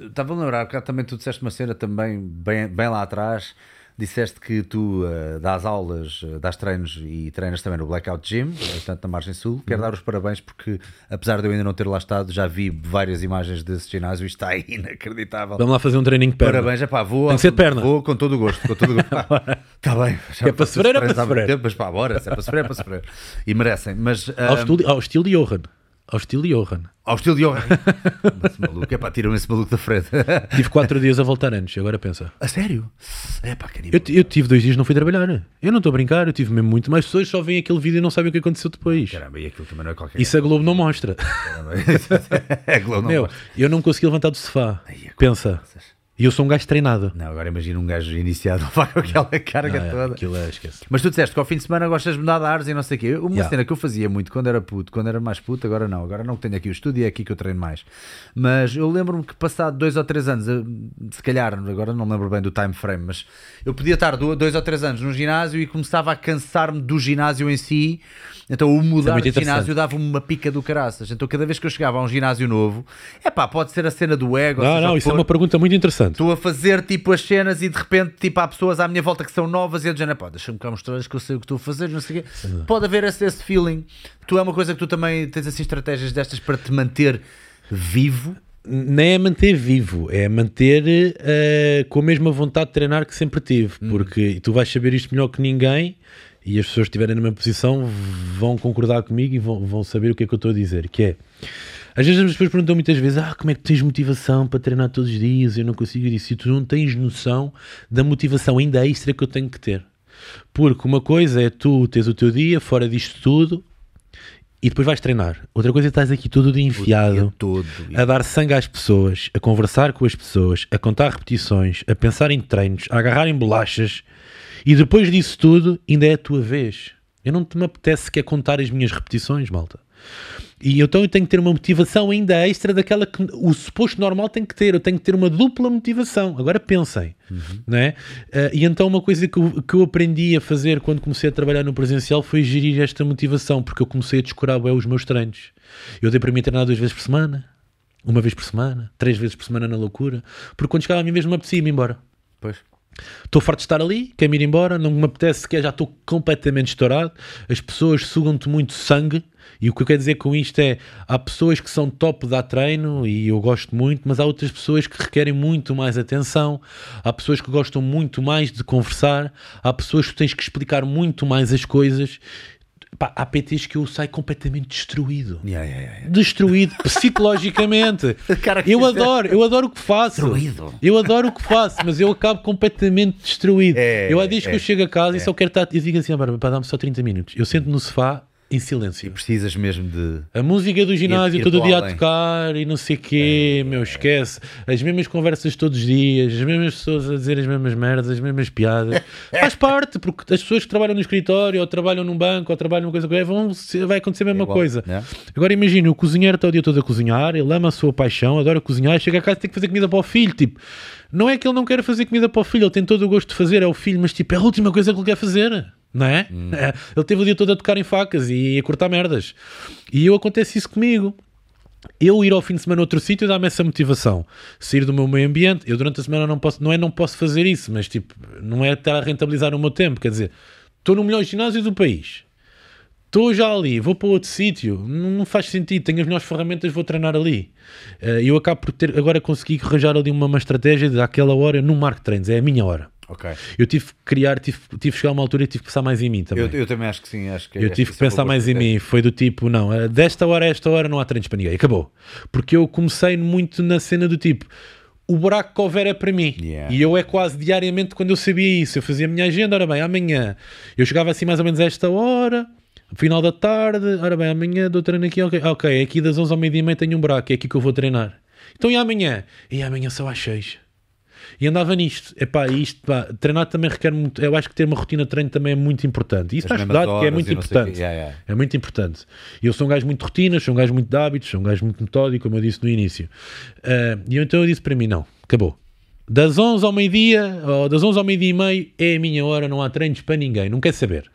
estava 0.00 0.34
a 0.34 0.36
lembrar 0.36 0.66
que 0.66 0.80
também 0.82 1.04
tu 1.04 1.16
disseste 1.16 1.42
uma 1.42 1.50
cena 1.50 1.74
também 1.74 2.20
bem, 2.20 2.68
bem 2.68 2.88
lá 2.88 3.02
atrás. 3.02 3.54
Disseste 3.96 4.40
que 4.40 4.64
tu 4.64 5.04
uh, 5.04 5.38
dás 5.38 5.64
aulas, 5.64 6.20
uh, 6.22 6.40
dás 6.40 6.56
treinos 6.56 7.00
e 7.04 7.30
treinas 7.30 7.62
também 7.62 7.78
no 7.78 7.86
Blackout 7.86 8.28
Gym, 8.28 8.50
portanto 8.50 9.04
na 9.04 9.08
Margem 9.08 9.32
Sul. 9.32 9.62
Quero 9.64 9.80
dar 9.80 9.94
os 9.94 10.00
parabéns 10.00 10.40
porque, 10.40 10.80
apesar 11.08 11.40
de 11.40 11.46
eu 11.46 11.52
ainda 11.52 11.62
não 11.62 11.72
ter 11.72 11.86
lá 11.86 11.98
estado, 11.98 12.32
já 12.32 12.48
vi 12.48 12.70
várias 12.70 13.22
imagens 13.22 13.62
desse 13.62 13.88
ginásio 13.88 14.24
e 14.24 14.26
está 14.26 14.56
inacreditável. 14.58 15.56
Vamos 15.56 15.72
lá 15.72 15.78
fazer 15.78 15.96
um 15.96 16.02
treininho 16.02 16.32
de 16.32 16.36
perna. 16.36 16.54
Parabéns, 16.54 16.82
é 16.82 16.88
pá, 16.88 17.04
vou, 17.04 17.28
Tem 17.28 17.36
que 17.36 17.42
ser 17.42 17.52
perna. 17.52 17.80
vou 17.80 18.02
com 18.02 18.16
todo 18.16 18.34
o 18.34 18.38
gosto, 18.38 18.66
com 18.66 18.74
todo 18.74 18.90
o 18.90 18.94
gosto. 18.94 19.10
Está 19.76 19.94
bem. 19.94 20.18
já 20.32 20.48
É 20.48 20.52
para 20.52 20.66
sofrer, 20.66 20.96
é 20.96 21.00
para 21.00 21.14
sofrer. 21.14 21.60
Mas 21.62 21.74
pá, 21.74 21.90
bora, 21.92 22.18
se 22.18 22.28
é 22.28 22.32
para 22.32 22.42
sofrer, 22.42 22.60
é 22.60 22.64
para 22.64 22.74
sofrer. 22.74 23.02
E 23.46 23.54
merecem, 23.54 23.94
mas 23.94 24.28
Ao, 24.30 24.56
ah, 24.56 24.58
estilo, 24.58 24.90
ao 24.90 24.98
estilo 24.98 25.24
de 25.24 25.30
Johan. 25.32 25.60
Ao 26.06 26.18
estilo 26.18 26.46
Johan. 26.46 26.82
Ao 27.04 27.16
estilo 27.16 27.36
Johan. 27.36 27.60
maluco, 28.58 28.94
é 28.94 28.98
pá, 28.98 29.10
tira-me 29.10 29.34
esse 29.36 29.48
maluco 29.48 29.70
da 29.70 29.76
frente. 29.76 30.08
Tive 30.54 30.68
quatro 30.68 31.00
dias 31.00 31.18
a 31.18 31.22
voltar 31.22 31.52
antes, 31.52 31.76
agora 31.78 31.98
pensa. 31.98 32.32
a 32.40 32.48
sério? 32.48 32.90
É 33.42 33.54
pá, 33.54 33.68
que 33.68 33.80
Eu, 33.88 34.16
eu 34.16 34.24
tive 34.24 34.48
dois 34.48 34.62
dias, 34.62 34.76
não 34.76 34.84
fui 34.84 34.94
trabalhar. 34.94 35.44
Eu 35.62 35.70
não 35.72 35.78
estou 35.78 35.90
a 35.90 35.92
brincar, 35.92 36.26
eu 36.26 36.32
tive 36.32 36.52
mesmo 36.52 36.68
muito 36.70 36.90
mais 36.90 37.04
pessoas, 37.04 37.28
só 37.28 37.42
veem 37.42 37.58
aquele 37.58 37.78
vídeo 37.78 37.98
e 37.98 38.00
não 38.00 38.10
sabem 38.10 38.28
o 38.28 38.32
que 38.32 38.38
aconteceu 38.38 38.70
depois. 38.70 39.10
Caramba, 39.10 39.38
e 39.40 39.46
aquilo 39.46 39.66
também 39.66 39.84
não 39.84 39.92
é 39.92 39.94
qualquer 39.94 40.20
Isso 40.20 40.36
a 40.36 40.40
Globo 40.40 40.64
não 40.64 40.74
mostra. 40.74 41.14
Caramba. 41.14 41.72
é 42.66 42.80
Globo, 42.80 43.02
não 43.02 43.08
Meu, 43.08 43.22
gosto. 43.22 43.36
eu 43.56 43.68
não 43.68 43.82
consegui 43.82 44.06
levantar 44.06 44.30
do 44.30 44.36
sofá. 44.36 44.80
Ai, 44.86 44.98
é 45.06 45.10
Pensa. 45.18 45.60
E 46.16 46.24
eu 46.26 46.30
sou 46.30 46.44
um 46.44 46.48
gajo 46.48 46.64
treinado. 46.64 47.10
Não, 47.12 47.26
agora 47.26 47.48
imagina 47.48 47.76
um 47.76 47.84
gajo 47.86 48.16
iniciado 48.16 48.64
vá 48.72 48.86
com 48.86 49.00
aquela 49.00 49.24
carga 49.40 49.82
Ah, 49.82 49.86
é, 49.86 49.90
toda. 49.90 50.14
aquilo 50.14 50.36
é, 50.36 50.48
esquece. 50.48 50.84
Mas 50.88 51.02
tu 51.02 51.10
disseste 51.10 51.34
que 51.34 51.40
ao 51.40 51.44
fim 51.44 51.56
de 51.56 51.64
semana 51.64 51.88
gostas 51.88 52.14
de 52.14 52.20
mudar 52.20 52.38
de 52.38 52.44
ares 52.44 52.68
e 52.68 52.74
não 52.74 52.84
sei 52.84 52.96
o 52.96 53.00
quê. 53.00 53.16
Uma 53.16 53.30
Yeah. 53.30 53.50
cena 53.50 53.64
que 53.64 53.72
eu 53.72 53.76
fazia 53.76 54.08
muito 54.08 54.30
quando 54.30 54.46
era 54.46 54.60
puto, 54.60 54.92
quando 54.92 55.08
era 55.08 55.18
mais 55.18 55.40
puto, 55.40 55.66
agora 55.66 55.88
não. 55.88 56.04
Agora 56.04 56.22
não 56.22 56.36
que 56.36 56.42
tenho 56.42 56.54
aqui 56.54 56.68
o 56.68 56.72
estúdio 56.72 57.00
e 57.00 57.04
é 57.04 57.08
aqui 57.08 57.24
que 57.24 57.32
eu 57.32 57.36
treino 57.36 57.58
mais. 57.58 57.84
Mas 58.32 58.76
eu 58.76 58.88
lembro-me 58.88 59.24
que 59.24 59.34
passado 59.34 59.76
dois 59.76 59.96
ou 59.96 60.04
três 60.04 60.28
anos, 60.28 60.46
se 61.10 61.20
calhar, 61.20 61.52
agora 61.52 61.92
não 61.92 62.06
me 62.06 62.12
lembro 62.12 62.30
bem 62.30 62.40
do 62.40 62.52
time 62.52 62.72
frame, 62.72 63.02
mas 63.06 63.26
eu 63.66 63.74
podia 63.74 63.94
estar 63.94 64.16
do- 64.16 64.36
dois 64.36 64.54
ou 64.54 64.62
três 64.62 64.84
anos 64.84 65.00
no 65.00 65.12
ginásio 65.12 65.60
e 65.60 65.66
começava 65.66 66.12
a 66.12 66.16
cansar-me 66.16 66.80
do 66.80 66.96
ginásio 66.96 67.50
em 67.50 67.56
si. 67.56 68.00
Então 68.48 68.72
o 68.72 68.82
mudar 68.84 69.14
muito 69.14 69.28
de 69.32 69.40
ginásio 69.40 69.74
dava-me 69.74 70.06
uma 70.08 70.20
pica 70.20 70.48
do 70.52 70.62
caraças. 70.62 71.10
Então 71.10 71.26
cada 71.26 71.44
vez 71.44 71.58
que 71.58 71.66
eu 71.66 71.70
chegava 71.70 71.98
a 71.98 72.02
um 72.02 72.08
ginásio 72.08 72.46
novo, 72.46 72.86
é 73.24 73.30
pá, 73.30 73.48
pode 73.48 73.72
ser 73.72 73.84
a 73.84 73.90
cena 73.90 74.16
do 74.16 74.38
ego. 74.38 74.62
Não, 74.62 74.80
não, 74.80 74.96
isso 74.96 75.10
é 75.10 75.12
uma 75.12 75.24
pergunta 75.24 75.58
muito 75.58 75.74
interessante. 75.74 76.03
Estou 76.12 76.32
a 76.32 76.36
fazer 76.36 76.82
tipo 76.82 77.12
as 77.12 77.20
cenas 77.20 77.62
e 77.62 77.68
de 77.68 77.76
repente 77.76 78.14
tipo, 78.20 78.40
há 78.40 78.48
pessoas 78.48 78.80
à 78.80 78.88
minha 78.88 79.02
volta 79.02 79.24
que 79.24 79.32
são 79.32 79.46
novas 79.46 79.84
e 79.84 79.88
eu 79.88 79.92
dizendo, 79.92 80.14
pá, 80.16 80.28
deixa-me 80.28 80.58
cá 80.58 80.70
mostrar 80.70 81.02
que 81.02 81.16
eu 81.16 81.20
sei 81.20 81.36
o 81.36 81.40
que 81.40 81.44
estou 81.44 81.56
a 81.56 81.60
fazer, 81.60 81.88
não 81.88 82.00
sei 82.00 82.18
o 82.18 82.22
quê. 82.22 82.28
Pode 82.66 82.84
haver 82.84 83.04
esse, 83.04 83.24
esse 83.24 83.42
feeling. 83.42 83.84
Tu 84.26 84.38
é 84.38 84.42
uma 84.42 84.54
coisa 84.54 84.72
que 84.72 84.78
tu 84.78 84.86
também 84.86 85.28
tens 85.28 85.46
assim 85.46 85.62
estratégias 85.62 86.12
destas 86.12 86.38
para 86.38 86.56
te 86.56 86.72
manter 86.72 87.20
vivo. 87.70 88.36
Nem 88.66 89.14
é 89.14 89.18
manter 89.18 89.54
vivo, 89.54 90.10
é 90.10 90.26
manter 90.26 90.84
eh, 91.18 91.84
com 91.90 92.00
a 92.00 92.02
mesma 92.02 92.32
vontade 92.32 92.68
de 92.68 92.72
treinar 92.72 93.04
que 93.04 93.14
sempre 93.14 93.40
tive. 93.40 93.74
Porque 93.90 94.40
tu 94.40 94.54
vais 94.54 94.70
saber 94.70 94.94
isto 94.94 95.14
melhor 95.14 95.28
que 95.28 95.42
ninguém 95.42 95.96
e 96.46 96.58
as 96.58 96.66
pessoas 96.66 96.86
que 96.86 96.90
estiverem 96.90 97.14
na 97.14 97.22
mesma 97.22 97.36
posição 97.36 97.88
vão 98.38 98.58
concordar 98.58 99.02
comigo 99.02 99.34
e 99.34 99.38
vão, 99.38 99.64
vão 99.64 99.82
saber 99.82 100.10
o 100.10 100.14
que 100.14 100.24
é 100.24 100.26
que 100.26 100.34
eu 100.34 100.36
estou 100.36 100.50
a 100.50 100.54
dizer. 100.54 100.88
Que 100.88 101.02
é, 101.02 101.16
às 101.96 102.06
vezes 102.06 102.20
as 102.20 102.32
pessoas 102.32 102.50
perguntam 102.50 102.74
muitas 102.74 102.98
vezes, 102.98 103.18
ah, 103.18 103.34
como 103.38 103.50
é 103.50 103.54
que 103.54 103.60
tens 103.60 103.80
motivação 103.80 104.46
para 104.46 104.58
treinar 104.58 104.88
todos 104.90 105.10
os 105.10 105.18
dias? 105.18 105.56
Eu 105.56 105.64
não 105.64 105.74
consigo 105.74 106.06
isso. 106.06 106.32
E 106.32 106.36
tu 106.36 106.48
não 106.48 106.64
tens 106.64 106.94
noção 106.94 107.52
da 107.90 108.02
motivação 108.02 108.58
ainda 108.58 108.86
extra 108.86 109.12
que 109.12 109.22
eu 109.22 109.28
tenho 109.28 109.48
que 109.48 109.60
ter. 109.60 109.84
Porque 110.52 110.86
uma 110.86 111.00
coisa 111.00 111.42
é 111.42 111.50
tu 111.50 111.86
teres 111.88 112.08
o 112.08 112.14
teu 112.14 112.30
dia 112.30 112.60
fora 112.60 112.88
disto 112.88 113.20
tudo 113.22 113.64
e 114.62 114.70
depois 114.70 114.86
vais 114.86 114.98
treinar. 114.98 115.46
Outra 115.52 115.72
coisa 115.72 115.88
é 115.88 115.90
estás 115.90 116.10
aqui 116.10 116.28
todo 116.28 116.50
dia 116.50 116.64
enfiado 116.64 117.14
dia 117.14 117.32
todo. 117.38 117.66
a 117.94 118.04
dar 118.04 118.24
sangue 118.24 118.54
às 118.54 118.66
pessoas, 118.66 119.28
a 119.34 119.38
conversar 119.38 119.92
com 119.92 120.04
as 120.06 120.14
pessoas, 120.14 120.66
a 120.70 120.78
contar 120.78 121.10
repetições, 121.10 121.84
a 121.86 121.94
pensar 121.94 122.30
em 122.30 122.40
treinos, 122.40 122.86
a 122.90 122.98
agarrar 122.98 123.28
em 123.28 123.34
bolachas 123.34 124.02
e 124.64 124.74
depois 124.74 125.12
disso 125.12 125.36
tudo 125.38 125.78
ainda 125.88 126.06
é 126.06 126.14
a 126.14 126.18
tua 126.18 126.40
vez. 126.40 126.92
Eu 127.22 127.32
não 127.32 127.44
te 127.44 127.58
me 127.58 127.64
apetece 127.64 128.04
sequer 128.04 128.22
contar 128.22 128.60
as 128.60 128.70
minhas 128.70 128.90
repetições, 128.90 129.50
malta. 129.50 129.78
E 130.64 130.80
então 130.80 131.02
eu 131.02 131.08
tenho 131.08 131.26
que 131.26 131.30
ter 131.30 131.38
uma 131.38 131.52
motivação 131.52 132.10
ainda 132.10 132.48
extra 132.48 132.72
daquela 132.72 133.04
que 133.04 133.22
o 133.34 133.52
suposto 133.52 134.00
normal 134.00 134.30
tem 134.30 134.46
que 134.46 134.54
ter. 134.54 134.72
Eu 134.72 134.80
tenho 134.80 134.98
que 134.98 135.04
ter 135.04 135.14
uma 135.14 135.28
dupla 135.28 135.68
motivação. 135.68 136.36
Agora 136.38 136.58
pensem, 136.58 137.14
não 137.66 137.76
é? 137.76 137.94
Ah, 138.32 138.50
e 138.50 138.64
então 138.64 138.86
uma 138.86 139.02
coisa 139.02 139.28
que 139.28 139.38
eu, 139.38 139.62
que 139.62 139.74
eu 139.74 139.82
aprendi 139.82 140.34
a 140.34 140.40
fazer 140.40 140.80
quando 140.80 141.02
comecei 141.02 141.28
a 141.28 141.32
trabalhar 141.32 141.62
no 141.62 141.74
presencial 141.74 142.22
foi 142.22 142.42
gerir 142.42 142.80
esta 142.80 143.04
motivação, 143.04 143.62
porque 143.62 143.82
eu 143.82 143.86
comecei 143.86 144.20
a 144.20 144.22
descurar 144.22 144.58
bem 144.58 144.72
os 144.72 144.86
meus 144.86 145.04
treinos. 145.04 145.52
Eu 146.00 146.10
dei 146.10 146.18
para 146.18 146.32
mim 146.32 146.40
treinar 146.40 146.64
duas 146.64 146.78
vezes 146.78 146.94
por 146.94 147.02
semana, 147.02 147.44
uma 148.02 148.22
vez 148.22 148.32
por 148.32 148.44
semana, 148.44 148.90
três 148.96 149.18
vezes 149.18 149.36
por 149.36 149.44
semana 149.44 149.68
na 149.68 149.76
loucura, 149.76 150.24
porque 150.56 150.70
quando 150.70 150.82
chegava 150.82 151.02
a 151.02 151.04
mim 151.04 151.12
mesmo 151.12 151.28
me 151.28 151.36
apetecia-me 151.36 151.68
embora. 151.68 151.98
Pois. 152.40 152.56
Estou 153.24 153.42
farto 153.42 153.58
de 153.58 153.64
estar 153.64 153.82
ali, 153.82 154.14
quero 154.16 154.34
ir 154.34 154.42
embora, 154.42 154.78
não 154.78 154.90
me 154.90 155.04
apetece 155.04 155.40
sequer, 155.40 155.62
já 155.62 155.70
estou 155.70 155.94
completamente 156.06 156.68
estourado. 156.68 157.12
As 157.48 157.60
pessoas 157.60 158.06
sugam-te 158.06 158.48
muito 158.48 158.72
sangue. 158.72 159.24
E 159.60 159.70
o 159.70 159.74
que 159.74 159.82
eu 159.82 159.86
quero 159.86 159.98
dizer 159.98 160.16
com 160.16 160.34
isto 160.34 160.58
é: 160.58 160.78
há 161.06 161.18
pessoas 161.18 161.60
que 161.60 161.70
são 161.70 161.88
top 161.88 162.26
da 162.26 162.42
treino 162.42 163.06
e 163.06 163.28
eu 163.28 163.40
gosto 163.40 163.74
muito, 163.74 164.02
mas 164.04 164.20
há 164.20 164.24
outras 164.24 164.50
pessoas 164.50 164.86
que 164.86 165.02
requerem 165.02 165.32
muito 165.32 165.74
mais 165.74 165.96
atenção. 165.96 166.60
Há 167.02 167.12
pessoas 167.12 167.40
que 167.40 167.50
gostam 167.50 167.80
muito 167.80 168.20
mais 168.22 168.50
de 168.50 168.62
conversar. 168.62 169.32
Há 169.62 169.72
pessoas 169.72 170.08
que 170.08 170.14
tens 170.14 170.34
que 170.34 170.42
explicar 170.42 170.84
muito 170.84 171.26
mais 171.26 171.52
as 171.52 171.64
coisas. 171.64 172.18
Pá, 172.98 173.12
há 173.16 173.26
PTs 173.26 173.66
que 173.66 173.76
eu 173.76 173.86
saio 173.88 174.08
completamente 174.08 174.68
destruído 174.68 175.40
Yeah, 175.44 175.66
yeah, 175.66 175.92
yeah, 175.92 176.10
destruído 176.10 176.76
psicologicamente. 176.82 178.16
Eu 178.66 178.84
é- 178.84 178.88
adoro, 178.88 179.28
eu 179.28 179.42
adoro 179.42 179.66
o 179.66 179.70
que 179.70 179.80
faço. 179.80 180.22
Destruído. 180.22 180.72
Eu 180.80 180.96
adoro 180.96 181.28
o 181.28 181.32
que 181.32 181.42
faço, 181.42 181.78
mas 181.84 181.98
eu 181.98 182.10
acabo 182.10 182.40
completamente 182.42 183.18
destruído. 183.18 183.76
É, 183.78 184.12
eu 184.12 184.20
há 184.20 184.26
dias 184.26 184.46
é, 184.46 184.50
que 184.50 184.56
eu 184.56 184.60
chego 184.60 184.82
a 184.84 184.88
casa 184.88 185.16
e 185.16 185.20
só 185.20 185.32
quero 185.32 185.48
estar. 185.48 185.68
Eu 185.72 185.80
digo 185.80 185.98
assim, 185.98 186.12
ah, 186.12 186.16
Bárbara, 186.16 186.38
pá, 186.38 186.50
dá-me 186.50 186.64
só 186.64 186.76
30 186.76 187.02
minutos. 187.02 187.34
Eu 187.36 187.44
sento 187.44 187.68
no 187.68 187.80
sofá 187.80 188.22
em 188.54 188.58
silêncio. 188.58 189.10
Precisas 189.10 189.54
mesmo 189.56 189.88
de. 189.88 190.20
A 190.32 190.42
música 190.42 190.84
do 190.86 190.96
ginásio 190.96 191.40
Ir- 191.40 191.42
todo 191.42 191.60
dia 191.62 191.76
a 191.76 191.78
além. 191.80 191.92
tocar 191.94 192.56
e 192.56 192.64
não 192.64 192.76
sei 192.76 192.96
o 192.96 192.98
quê, 192.98 193.64
meu, 193.66 193.82
esquece. 193.82 194.40
As 194.66 194.82
mesmas 194.82 195.06
conversas 195.06 195.56
todos 195.56 195.78
os 195.78 195.84
dias, 195.84 196.32
as 196.32 196.40
mesmas 196.40 196.74
pessoas 196.74 197.10
a 197.10 197.14
dizer 197.14 197.38
as 197.38 197.46
mesmas 197.46 197.74
merdas, 197.74 198.08
as 198.10 198.20
mesmas 198.20 198.48
piadas. 198.50 199.02
Faz 199.30 199.54
parte, 199.54 199.98
porque 199.98 200.32
as 200.32 200.42
pessoas 200.42 200.62
que 200.64 200.68
trabalham 200.70 200.94
no 200.94 201.00
escritório, 201.00 201.60
ou 201.60 201.66
trabalham 201.66 202.04
num 202.04 202.16
banco, 202.16 202.52
ou 202.52 202.56
trabalham 202.56 202.82
numa 202.84 202.92
coisa 202.92 203.06
qualquer, 203.08 203.24
vão, 203.24 203.50
vai 203.86 203.98
acontecer 203.98 204.24
a 204.24 204.26
mesma 204.26 204.42
Igual, 204.44 204.56
coisa. 204.58 204.82
né? 204.86 205.02
Agora 205.36 205.52
imagina, 205.52 205.90
o 205.90 205.94
cozinheiro 205.94 206.36
está 206.36 206.48
o 206.48 206.52
dia 206.52 206.62
todo 206.62 206.78
a 206.78 206.82
cozinhar, 206.82 207.34
ele 207.36 207.52
ama 207.52 207.68
a 207.68 207.70
sua 207.72 207.92
paixão, 207.92 208.38
adora 208.38 208.60
cozinhar, 208.60 208.98
chega 209.00 209.18
a 209.18 209.22
casa 209.22 209.38
e 209.38 209.40
tem 209.42 209.48
que 209.48 209.54
fazer 209.54 209.68
comida 209.68 209.88
para 209.88 209.98
o 209.98 210.02
filho, 210.02 210.32
tipo, 210.34 210.60
não 211.12 211.28
é 211.28 211.36
que 211.38 211.46
ele 211.46 211.54
não 211.54 211.64
quer 211.64 211.82
fazer 211.82 212.06
comida 212.06 212.28
para 212.28 212.40
o 212.40 212.44
filho, 212.44 212.64
ele 212.64 212.70
tem 212.70 212.84
todo 212.84 213.02
o 213.04 213.08
gosto 213.08 213.28
de 213.28 213.34
fazer, 213.34 213.62
é 213.62 213.66
o 213.66 213.74
filho, 213.74 214.00
mas 214.00 214.12
tipo, 214.12 214.34
é 214.34 214.38
a 214.38 214.40
última 214.40 214.72
coisa 214.72 214.92
que 214.92 214.98
ele 214.98 215.06
quer 215.06 215.16
fazer, 215.16 215.64
não 215.94 216.06
é? 216.06 216.26
É, 216.52 216.74
Ele 216.96 217.04
teve 217.04 217.22
o 217.22 217.24
dia 217.24 217.36
todo 217.36 217.52
a 217.52 217.56
tocar 217.56 217.78
em 217.78 217.84
facas 217.84 218.28
e 218.28 218.58
a 218.58 218.62
cortar 218.62 218.88
merdas. 218.88 219.34
E 219.92 220.04
eu 220.04 220.14
acontece 220.14 220.58
isso 220.58 220.68
comigo. 220.68 221.16
Eu 222.00 222.24
ir 222.24 222.32
ao 222.32 222.42
fim 222.42 222.54
de 222.54 222.62
semana 222.62 222.80
a 222.80 222.82
outro 222.82 222.98
sítio 222.98 223.28
dá-me 223.28 223.46
essa 223.46 223.62
motivação. 223.62 224.26
Sair 224.58 224.84
do 224.84 224.92
meu 224.92 225.06
meio 225.06 225.28
ambiente, 225.28 225.70
eu 225.70 225.76
durante 225.76 226.00
a 226.00 226.02
semana 226.02 226.26
não 226.26 226.38
posso, 226.38 226.62
não 226.62 226.72
é 226.72 226.78
não 226.78 226.90
posso 226.90 227.16
fazer 227.16 227.46
isso, 227.46 227.70
mas 227.70 227.86
tipo, 227.86 228.14
não 228.42 228.64
é 228.64 228.72
estar 228.72 228.96
a 228.96 229.00
rentabilizar 229.00 229.54
o 229.54 229.58
meu 229.58 229.70
tempo, 229.70 230.00
quer 230.00 230.10
dizer, 230.10 230.30
estou 230.78 230.96
no 230.96 231.04
melhor 231.04 231.22
ginásio 231.22 231.62
do 231.62 231.72
país. 231.72 232.24
Estou 233.06 233.32
já 233.32 233.48
ali, 233.48 233.78
vou 233.78 233.94
para 233.94 234.08
outro 234.08 234.28
sítio, 234.28 234.76
não, 234.88 235.10
não 235.10 235.24
faz 235.24 235.46
sentido, 235.46 235.84
tenho 235.84 236.00
as 236.00 236.06
melhores 236.06 236.26
ferramentas, 236.26 236.72
vou 236.72 236.82
treinar 236.82 237.14
ali. 237.14 237.52
Eh, 238.00 238.22
eu 238.24 238.36
acabo 238.36 238.62
por 238.62 238.72
ter, 238.72 238.98
agora 238.98 239.20
consegui 239.20 239.60
arranjar 239.62 239.96
ali 239.96 240.10
uma, 240.10 240.26
uma 240.26 240.38
estratégia 240.38 240.90
de 240.90 241.00
àquela 241.00 241.32
hora, 241.32 241.62
no 241.62 241.76
marco 241.76 242.00
treinos, 242.00 242.28
é 242.28 242.38
a 242.38 242.42
minha 242.42 242.64
hora. 242.64 242.90
Eu 243.58 243.66
tive 243.66 243.86
que 243.86 243.92
criar, 244.04 244.38
tive, 244.38 244.58
tive 244.78 244.92
que 244.92 244.98
chegar 244.98 245.10
a 245.10 245.12
uma 245.12 245.22
altura 245.22 245.44
e 245.44 245.46
tive 245.46 245.62
que 245.62 245.68
pensar 245.68 245.82
mais 245.82 246.00
em 246.00 246.08
mim 246.08 246.24
também. 246.24 246.44
Eu, 246.44 246.50
eu 246.50 246.66
também 246.66 246.88
acho 246.88 247.02
que 247.02 247.08
sim. 247.08 247.28
Acho 247.28 247.50
que 247.50 247.58
Eu 247.58 247.70
tive 247.70 247.92
que 247.92 247.96
é 247.96 248.00
pensar 248.00 248.24
mais 248.24 248.48
em 248.48 248.54
mim. 248.54 248.78
Foi 248.78 249.02
do 249.02 249.10
tipo, 249.10 249.48
não, 249.48 249.72
eh, 249.72 249.88
desta 249.88 250.26
hora 250.26 250.46
a 250.46 250.48
esta 250.48 250.70
hora 250.70 250.88
não 250.88 250.98
há 250.98 251.04
treinos 251.04 251.28
para 251.28 251.36
ninguém. 251.36 251.54
Acabou. 251.54 251.92
Porque 252.32 252.56
eu 252.56 252.66
comecei 252.66 253.16
muito 253.16 253.62
na 253.62 253.78
cena 253.78 254.08
do 254.08 254.16
tipo, 254.16 254.46
o 255.06 255.16
buraco 255.16 255.54
que 255.54 255.60
houver 255.60 255.86
é 255.86 255.94
para 255.94 256.12
mim. 256.12 256.34
Yeah. 256.40 256.74
E 256.74 256.80
eu 256.80 256.96
é 256.96 257.02
quase 257.02 257.36
diariamente 257.36 257.94
quando 257.94 258.10
eu 258.10 258.16
sabia 258.16 258.62
isso. 258.62 258.78
Eu 258.78 258.82
fazia 258.82 259.06
a 259.06 259.08
minha 259.08 259.26
agenda, 259.26 259.54
ora 259.54 259.66
bem, 259.66 259.80
amanhã. 259.80 260.36
Eu 260.76 260.86
chegava 260.86 261.10
assim 261.10 261.24
mais 261.24 261.38
ou 261.38 261.44
menos 261.44 261.60
a 261.60 261.64
esta 261.64 261.90
hora, 261.90 262.46
final 262.94 263.20
da 263.20 263.32
tarde, 263.32 263.86
ora 264.00 264.16
bem, 264.16 264.28
amanhã 264.28 264.70
dou 264.70 264.82
treino 264.82 265.04
aqui, 265.04 265.22
ok. 265.22 265.40
Ok, 265.44 265.82
aqui 265.82 266.00
das 266.00 266.16
11 266.16 266.32
ao 266.32 266.38
meio-dia 266.38 266.60
e 266.60 266.62
meia 266.62 266.76
tenho 266.76 266.96
um 266.96 267.00
buraco, 267.00 267.32
é 267.32 267.34
aqui 267.34 267.48
que 267.48 267.54
eu 267.54 267.60
vou 267.60 267.72
treinar. 267.72 268.18
Então 268.56 268.70
e 268.70 268.76
amanhã? 268.76 269.24
E 269.50 269.62
amanhã 269.62 269.90
só 269.90 270.08
às 270.08 270.18
6. 270.18 270.63
E 271.40 271.46
andava 271.46 271.74
nisto. 271.74 272.14
Epá, 272.16 272.46
isto, 272.46 272.80
pá, 272.82 273.08
treinar 273.18 273.46
também 273.46 273.70
requer 273.70 273.92
muito. 273.92 274.22
Eu 274.22 274.36
acho 274.36 274.48
que 274.48 274.54
ter 274.54 274.64
uma 274.64 274.76
rotina 274.76 275.04
de 275.04 275.10
treino 275.10 275.30
também 275.30 275.52
é 275.52 275.56
muito 275.56 275.86
importante. 275.86 276.34
E 276.34 276.38
isso 276.38 276.46
As 276.46 276.60
está 276.60 276.62
estudado 276.62 277.00
que 277.00 277.06
é 277.06 277.10
muito 277.10 277.32
importante. 277.32 277.78
Yeah, 277.78 277.94
yeah. 277.94 278.16
É 278.26 278.34
muito 278.34 278.56
importante. 278.56 279.04
Eu 279.42 279.52
sou 279.52 279.66
um 279.66 279.70
gajo 279.70 279.86
muito 279.86 279.98
de 279.98 280.04
rotinas, 280.04 280.42
sou 280.42 280.54
um 280.54 280.56
gajo 280.56 280.72
muito 280.72 280.88
de 280.88 280.96
hábitos, 280.96 281.28
sou 281.28 281.40
um 281.40 281.42
gajo 281.42 281.64
muito 281.64 281.82
metódico, 281.82 282.24
como 282.24 282.36
eu 282.36 282.40
disse 282.40 282.62
no 282.62 282.68
início. 282.68 283.08
Ah, 283.62 283.98
e 284.08 284.18
então 284.18 284.40
eu 284.40 284.46
disse 284.46 284.60
para 284.60 284.74
mim: 284.74 284.86
não, 284.86 285.04
acabou. 285.22 285.58
Das 286.08 286.38
11 286.38 286.64
ao 286.64 286.72
meio-dia, 286.72 287.40
ou 287.46 287.68
das 287.68 287.82
11 287.82 287.98
ao 287.98 288.04
meio-dia 288.04 288.28
e 288.28 288.32
meio, 288.32 288.68
é 288.78 288.96
a 288.96 289.00
minha 289.00 289.24
hora, 289.24 289.48
não 289.48 289.62
há 289.62 289.70
treinos 289.70 290.02
para 290.02 290.16
ninguém, 290.16 290.50
não 290.50 290.60
quer 290.60 290.74
saber. 290.74 291.10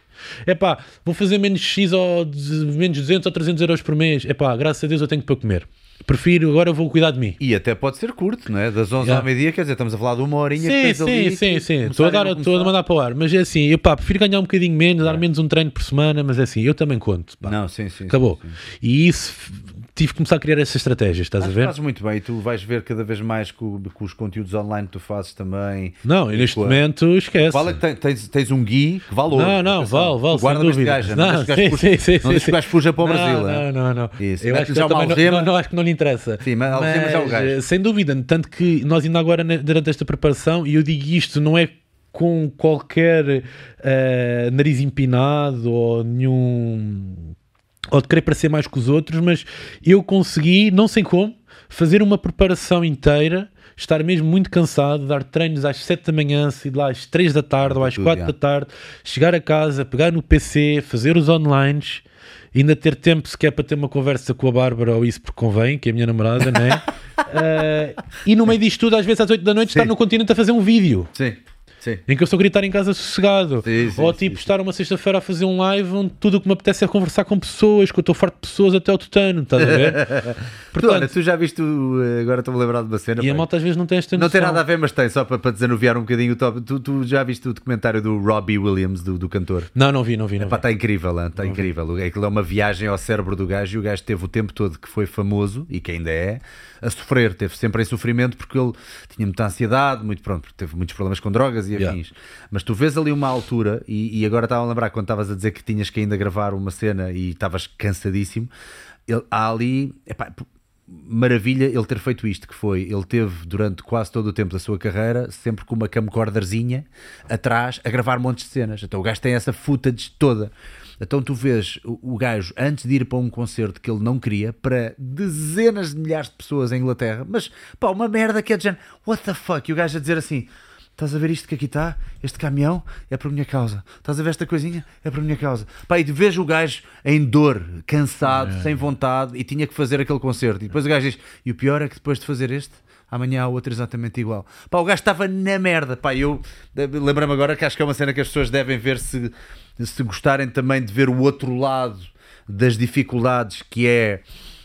É 0.46 0.56
pá, 0.56 0.84
vou 1.06 1.14
fazer 1.14 1.38
menos 1.38 1.62
X 1.62 1.94
ou 1.94 2.26
menos 2.26 2.98
200 2.98 3.26
ou 3.26 3.32
300 3.32 3.62
euros 3.62 3.82
por 3.82 3.96
mês. 3.96 4.26
É 4.26 4.34
pá, 4.34 4.56
graças 4.56 4.84
a 4.84 4.88
Deus 4.88 5.02
eu 5.02 5.08
tenho 5.08 5.22
para 5.22 5.36
comer. 5.36 5.68
Prefiro, 6.06 6.50
agora 6.50 6.72
vou 6.72 6.90
cuidar 6.90 7.12
de 7.12 7.20
mim. 7.20 7.36
E 7.40 7.54
até 7.54 7.76
pode 7.76 7.98
ser 7.98 8.14
curto, 8.14 8.52
não 8.52 8.60
é? 8.60 8.72
Das 8.72 8.92
11 8.92 9.06
Yeah. 9.10 9.18
ao 9.18 9.24
meio-dia, 9.24 9.52
quer 9.52 9.62
dizer, 9.62 9.74
estamos 9.74 9.94
a 9.94 9.98
falar 9.98 10.16
de 10.16 10.22
uma 10.22 10.38
horinha 10.38 10.70
Sim, 10.70 10.94
sim, 10.94 11.04
ali. 11.04 11.36
sim, 11.36 11.60
sim. 11.60 11.86
Estou 11.86 12.06
a, 12.06 12.10
dar, 12.10 12.26
estou 12.28 12.58
a 12.60 12.64
mandar 12.64 12.84
para 12.84 12.94
o 12.96 13.00
ar. 13.00 13.14
Mas 13.16 13.34
é 13.34 13.38
assim, 13.40 13.68
eu 13.68 13.78
pá, 13.78 13.96
prefiro 13.96 14.20
ganhar 14.20 14.40
um 14.40 14.44
bocadinho 14.44 14.76
menos, 14.76 15.04
dar 15.04 15.18
menos 15.18 15.38
um 15.40 15.48
treino 15.48 15.72
por 15.72 15.84
semana, 15.84 16.24
mas 16.24 16.40
é 16.40 16.44
assim, 16.44 16.62
eu 16.62 16.74
também 16.74 16.98
conto. 17.00 17.38
pá. 17.38 17.50
Não, 17.50 17.68
sim, 17.68 17.90
sim. 17.90 18.06
Acabou. 18.06 18.40
sim, 18.42 18.48
sim. 18.50 18.78
E 18.82 19.08
isso 19.08 19.34
tive 19.96 20.14
que 20.14 20.18
começar 20.18 20.36
a 20.38 20.40
criar 20.40 20.58
essas 20.60 20.76
estratégias, 20.78 21.26
estás 21.26 21.44
Acho 21.44 21.52
a 21.52 21.54
que 21.54 21.60
ver? 21.60 21.66
fazes 21.66 21.80
muito 21.80 22.04
bem 22.04 22.18
e 22.18 22.22
tu 22.22 22.40
vais 22.40 22.64
ver 22.64 22.84
cada 22.84 23.04
vez 23.04 23.20
mais 23.22 23.52
com, 23.52 23.82
com 23.94 24.06
os 24.06 24.14
conteúdos 24.14 24.54
online 24.54 24.88
que 24.88 24.94
tu 24.94 25.00
fazes 25.00 25.34
também. 25.34 25.94
Não, 26.04 26.32
e 26.32 26.38
neste 26.38 26.56
com 26.56 26.62
momento 26.62 27.18
esquece. 27.18 27.52
Fala 27.52 27.74
que 27.74 27.80
tem- 27.82 27.96
tens, 27.96 28.28
tens 28.28 28.52
um 28.52 28.64
gui 28.64 29.02
que 29.08 29.14
vale 29.14 29.34
ouro. 29.34 29.46
Não, 29.46 29.64
não, 29.64 29.86
vale, 29.86 30.20
vale, 30.20 30.38
Guarda 30.40 30.64
dúvida. 30.64 30.86
gajo, 30.86 31.16
não 31.16 31.34
não 31.34 31.46
sim. 31.46 32.52
gajo 32.52 32.68
fuja 32.68 32.94
para 32.94 33.04
o 33.04 33.08
Não, 33.08 33.14
Brasil. 33.16 33.40
Não, 33.42 33.50
é? 33.50 33.72
não, 33.72 33.94
não. 33.94 34.10
Isso. 34.20 34.48
Eu 34.48 34.56
acho 34.56 34.74
que 34.74 34.80
também 34.80 35.08
não, 35.08 35.32
não, 35.40 35.46
não, 35.46 35.56
acho 35.56 35.70
que 35.70 35.76
não 35.76 35.84
lhe 35.84 35.92
interessa. 35.92 36.38
Sim, 36.44 36.56
mas 36.56 36.72
algema 36.74 37.10
já 37.10 37.20
o 37.22 37.28
gajo. 37.28 37.62
Sem 37.62 37.80
dúvida, 37.82 38.16
tanto 38.26 38.50
que 38.50 38.84
nós 38.86 39.04
ainda 39.04 39.20
agora, 39.20 39.44
durante 39.44 39.90
esta 39.90 40.06
preparação, 40.06 40.66
e 40.66 40.76
eu 40.76 40.84
digo 40.84 41.06
isto, 41.08 41.42
não 41.42 41.58
é 41.58 41.70
com 42.12 42.50
qualquer 42.58 43.44
eh, 43.84 44.50
nariz 44.52 44.80
empinado 44.80 45.72
ou 45.72 46.04
nenhum. 46.04 47.16
Ou 47.92 48.02
de 48.02 48.08
querer 48.08 48.22
parecer 48.22 48.50
mais 48.50 48.68
que 48.68 48.78
os 48.78 48.90
outros, 48.90 49.20
mas 49.22 49.46
eu 49.86 50.04
consegui, 50.04 50.72
não 50.72 50.88
sei 50.88 51.04
como, 51.04 51.36
fazer 51.68 52.02
uma 52.02 52.18
preparação 52.18 52.84
inteira. 52.84 53.50
Estar 53.78 54.04
mesmo 54.04 54.28
muito 54.28 54.50
cansado, 54.50 55.08
dar 55.08 55.24
treinos 55.24 55.64
às 55.64 55.78
7 55.78 56.08
da 56.08 56.12
manhã, 56.12 56.52
sair 56.52 56.76
lá 56.76 56.92
às 56.92 57.06
3 57.06 57.32
da 57.32 57.42
tarde 57.42 57.78
ou 57.78 57.86
às 57.86 57.94
Tudo, 57.94 58.04
4 58.04 58.20
já. 58.20 58.28
da 58.28 58.34
tarde, 58.34 58.68
chegar 59.06 59.34
a 59.34 59.40
casa, 59.40 59.86
pegar 59.86 60.12
no 60.12 60.22
PC, 60.22 60.84
fazer 60.86 61.16
os 61.16 61.30
online, 61.30 61.82
ainda 62.54 62.76
ter 62.76 62.94
tempo 62.94 63.26
sequer 63.30 63.52
para 63.52 63.64
ter 63.64 63.76
uma 63.76 63.88
conversa 63.88 64.34
com 64.34 64.50
a 64.50 64.52
Bárbara 64.52 64.94
ou 64.98 65.06
isso 65.06 65.22
porque 65.22 65.36
convém, 65.40 65.78
que 65.80 65.88
é 65.88 65.92
a 65.92 65.96
minha 65.96 66.06
namorada, 66.08 66.52
não 66.52 66.62
é? 66.62 66.82
Eh, 67.32 67.96
e 68.26 68.36
no 68.36 68.46
meio 68.46 68.60
disto 68.60 68.80
tudo, 68.80 68.96
às 68.96 69.06
vezes 69.06 69.22
às 69.22 69.30
8 69.30 69.44
da 69.44 69.54
noite, 69.54 69.70
estar 69.70 69.84
Sim. 69.84 69.90
no 69.90 69.96
continente 69.96 70.32
a 70.32 70.36
fazer 70.36 70.52
um 70.52 70.62
vídeo. 70.62 71.08
Sim, 71.14 71.36
sim. 71.80 71.98
Em 72.08 72.16
que 72.16 72.24
eu 72.24 72.26
estou 72.26 72.38
a 72.38 72.40
gritar 72.40 72.64
em 72.64 72.72
casa 72.72 72.94
sossegado. 72.94 73.62
Sim, 73.64 73.90
sim, 73.92 74.02
Ou 74.02 74.14
tipo, 74.14 74.38
estar 74.38 74.60
uma 74.62 74.72
sexta-feira 74.74 75.18
a 75.20 75.22
fazer 75.22 75.46
um 75.46 75.58
live 75.58 75.90
onde 75.94 76.12
tudo 76.20 76.38
o 76.38 76.42
que 76.42 76.48
me 76.48 76.54
apetece 76.54 76.84
é 76.84 76.88
conversar 76.88 77.26
com 77.26 77.40
pessoas, 77.40 77.92
que 77.92 78.00
eu 78.00 78.02
estou 78.02 78.14
farto 78.16 78.36
de 78.42 78.50
pessoas 78.50 78.74
até 78.76 78.92
ao 78.92 78.98
tutano, 78.98 79.42
estás 79.44 79.62
a 79.64 79.66
ver? 79.66 79.94
Tu, 80.72 80.86
olha, 80.86 80.92
Portanto, 81.00 81.14
tu 81.14 81.22
já 81.24 81.36
viste, 81.36 81.62
o- 81.62 82.00
eh, 82.04 82.22
agora 82.22 82.42
estou-me 82.42 82.60
a 82.60 82.62
lembrar 82.64 82.82
de 82.84 82.88
uma 82.90 82.98
cena. 83.00 83.24
e 83.24 83.30
a 83.30 83.34
pá. 83.34 83.38
malta 83.40 83.58
às 83.58 83.64
vezes 83.64 83.76
não 83.76 83.88
tem 83.88 83.98
esta 83.98 84.16
Não 84.16 84.22
noção. 84.28 84.32
tem 84.40 84.42
nada 84.42 84.60
a 84.60 84.64
ver, 84.64 84.78
mas 84.78 84.92
tem, 84.92 85.10
só 85.10 85.26
para, 85.26 85.40
para 85.40 85.50
desanuviar 85.52 85.98
um 85.98 86.02
bocadinho 86.02 86.34
o 86.34 86.36
top. 86.36 86.62
Tu, 86.62 86.80
tu 86.80 87.04
já 87.04 87.24
viste 87.24 87.50
o 87.50 87.54
documentário 87.54 88.02
do 88.02 88.20
Robbie 88.20 88.60
Williams, 88.60 89.02
do, 89.02 89.18
do 89.18 89.28
cantor? 89.28 89.64
Não, 89.74 89.92
não 89.92 90.04
vi, 90.04 90.16
não 90.16 90.28
vi, 90.28 90.38
não 90.38 90.48
Pá, 90.48 90.58
vi. 90.58 90.60
está 90.60 90.72
incrível, 90.72 91.26
está 91.28 91.44
incrível. 91.46 91.96
Aquilo 91.96 92.24
é 92.26 92.28
uma 92.28 92.44
viagem 92.44 92.88
ao 92.88 92.98
cérebro 93.00 93.36
do 93.36 93.48
gajo 93.48 93.78
e 93.78 93.80
o 93.80 93.82
gajo 93.82 94.04
teve 94.04 94.24
o 94.24 94.28
tempo 94.28 94.54
todo 94.54 94.78
que 94.78 94.88
foi 94.88 95.08
famoso 95.08 95.66
e 95.70 95.80
que 95.80 95.92
ainda 95.92 96.12
é 96.12 96.40
a 96.82 96.90
sofrer, 96.90 97.34
teve 97.34 97.56
sempre 97.58 97.82
em 97.82 97.86
sofrimento 97.86 98.38
porque 98.38 98.58
ele 98.58 98.74
tinha 99.16 99.26
muita 99.26 99.46
ansiedade, 99.46 100.04
muito 100.04 100.22
pronto, 100.22 100.54
teve 100.56 100.76
muitos 100.76 100.96
problemas 100.96 101.20
com 101.20 101.32
drogas 101.32 101.68
e 101.68 101.74
Yeah. 101.74 101.92
afins. 101.92 102.12
Mas 102.52 102.64
tu 102.64 102.74
vês 102.74 102.98
ali 102.98 103.12
uma 103.12 103.28
altura, 103.28 103.84
e, 103.88 104.20
e 104.20 104.26
agora 104.26 104.46
estava 104.46 104.64
a 104.64 104.68
lembrar 104.68 104.90
quando 104.90 105.06
estavas 105.06 105.32
a 105.32 105.36
dizer 105.36 105.52
que 105.52 105.64
tinhas 105.64 105.90
que 105.90 106.00
ainda 106.00 106.18
gravar 106.18 106.54
uma 106.54 106.72
cena 106.72 107.12
e 107.12 107.30
estavas 107.32 107.68
cansadíssimo. 107.68 108.50
Ele, 109.08 109.24
há 109.32 109.50
ali, 109.50 109.94
epá, 110.06 110.32
maravilha 111.08 111.66
ele 111.66 111.86
ter 111.86 112.00
feito 112.00 112.28
isto, 112.28 112.48
que 112.48 112.54
foi, 112.56 112.82
ele 112.82 113.04
teve 113.04 113.46
durante 113.46 113.84
quase 113.84 114.12
todo 114.12 114.28
o 114.28 114.34
tempo 114.34 114.54
da 114.54 114.60
sua 114.60 114.78
carreira, 114.78 115.30
sempre 115.32 115.64
com 115.64 115.76
uma 115.76 115.88
camcorderzinha 115.88 116.86
atrás, 117.30 117.80
a 117.84 117.90
gravar 117.90 118.20
montes 118.20 118.46
de 118.46 118.52
cenas. 118.52 118.82
Então 118.82 119.00
o 119.00 119.04
gajo 119.04 119.22
tem 119.22 119.34
essa 119.34 119.54
footage 119.54 120.12
toda. 120.18 120.52
Então 121.00 121.22
tu 121.22 121.34
vês 121.34 121.80
o, 121.84 122.14
o 122.14 122.18
gajo, 122.18 122.54
antes 122.58 122.86
de 122.86 122.96
ir 122.96 123.06
para 123.06 123.18
um 123.18 123.30
concerto 123.30 123.80
que 123.80 123.90
ele 123.90 124.04
não 124.04 124.20
queria, 124.20 124.52
para 124.54 124.94
dezenas 124.98 125.94
de 125.94 126.00
milhares 126.00 126.30
de 126.30 126.36
pessoas 126.36 126.72
em 126.72 126.78
Inglaterra, 126.78 127.26
mas 127.28 127.52
pá, 127.80 127.90
uma 127.90 128.08
merda 128.08 128.42
que 128.42 128.54
é 128.54 128.58
de 128.58 128.64
género, 128.64 128.82
what 129.08 129.24
the 129.24 129.34
fuck? 129.34 129.70
E 129.70 129.74
o 129.74 129.76
gajo 129.76 129.98
a 129.98 130.02
dizer 130.02 130.18
assim, 130.18 130.48
Estás 131.00 131.16
a 131.16 131.18
ver 131.18 131.30
isto 131.30 131.48
que 131.48 131.56
aqui 131.56 131.64
está? 131.64 131.96
Este 132.22 132.38
caminhão 132.38 132.84
é 133.10 133.16
por 133.16 133.32
minha 133.32 133.46
causa. 133.46 133.86
Estás 133.96 134.20
a 134.20 134.24
ver 134.24 134.32
esta 134.32 134.46
coisinha? 134.46 134.86
É 135.02 135.10
por 135.10 135.24
minha 135.24 135.38
causa. 135.38 135.66
Pá, 135.88 135.98
e 135.98 136.04
vejo 136.04 136.42
o 136.42 136.46
gajo 136.46 136.84
em 137.06 137.24
dor, 137.24 137.64
cansado, 137.88 138.62
sem 138.62 138.76
vontade 138.76 139.38
e 139.38 139.46
tinha 139.46 139.66
que 139.66 139.74
fazer 139.74 140.02
aquele 140.02 140.20
concerto. 140.20 140.66
E 140.66 140.68
depois 140.68 140.86
o 140.86 140.90
gajo 140.90 141.10
diz: 141.10 141.18
E 141.46 141.52
o 141.52 141.56
pior 141.56 141.82
é 141.82 141.88
que 141.88 141.96
depois 141.96 142.20
de 142.20 142.26
fazer 142.26 142.52
este, 142.52 142.74
amanhã 143.10 143.44
há 143.44 143.48
outro 143.48 143.72
exatamente 143.72 144.20
igual. 144.20 144.46
Pá, 144.70 144.78
o 144.80 144.84
gajo 144.84 145.00
estava 145.00 145.26
na 145.26 145.58
merda. 145.58 145.96
Pá, 145.96 146.14
eu 146.14 146.42
lembrei-me 146.76 147.32
agora 147.32 147.56
que 147.56 147.64
acho 147.64 147.78
que 147.78 147.82
é 147.82 147.86
uma 147.86 147.94
cena 147.94 148.14
que 148.14 148.20
as 148.20 148.28
pessoas 148.28 148.50
devem 148.50 148.78
ver 148.78 149.00
se, 149.00 149.32
se 149.86 150.04
gostarem 150.04 150.48
também 150.48 150.84
de 150.84 150.92
ver 150.94 151.10
o 151.10 151.18
outro 151.20 151.56
lado 151.58 152.00
das 152.48 152.78
dificuldades 152.78 153.64
que 153.70 153.88
é 153.88 154.22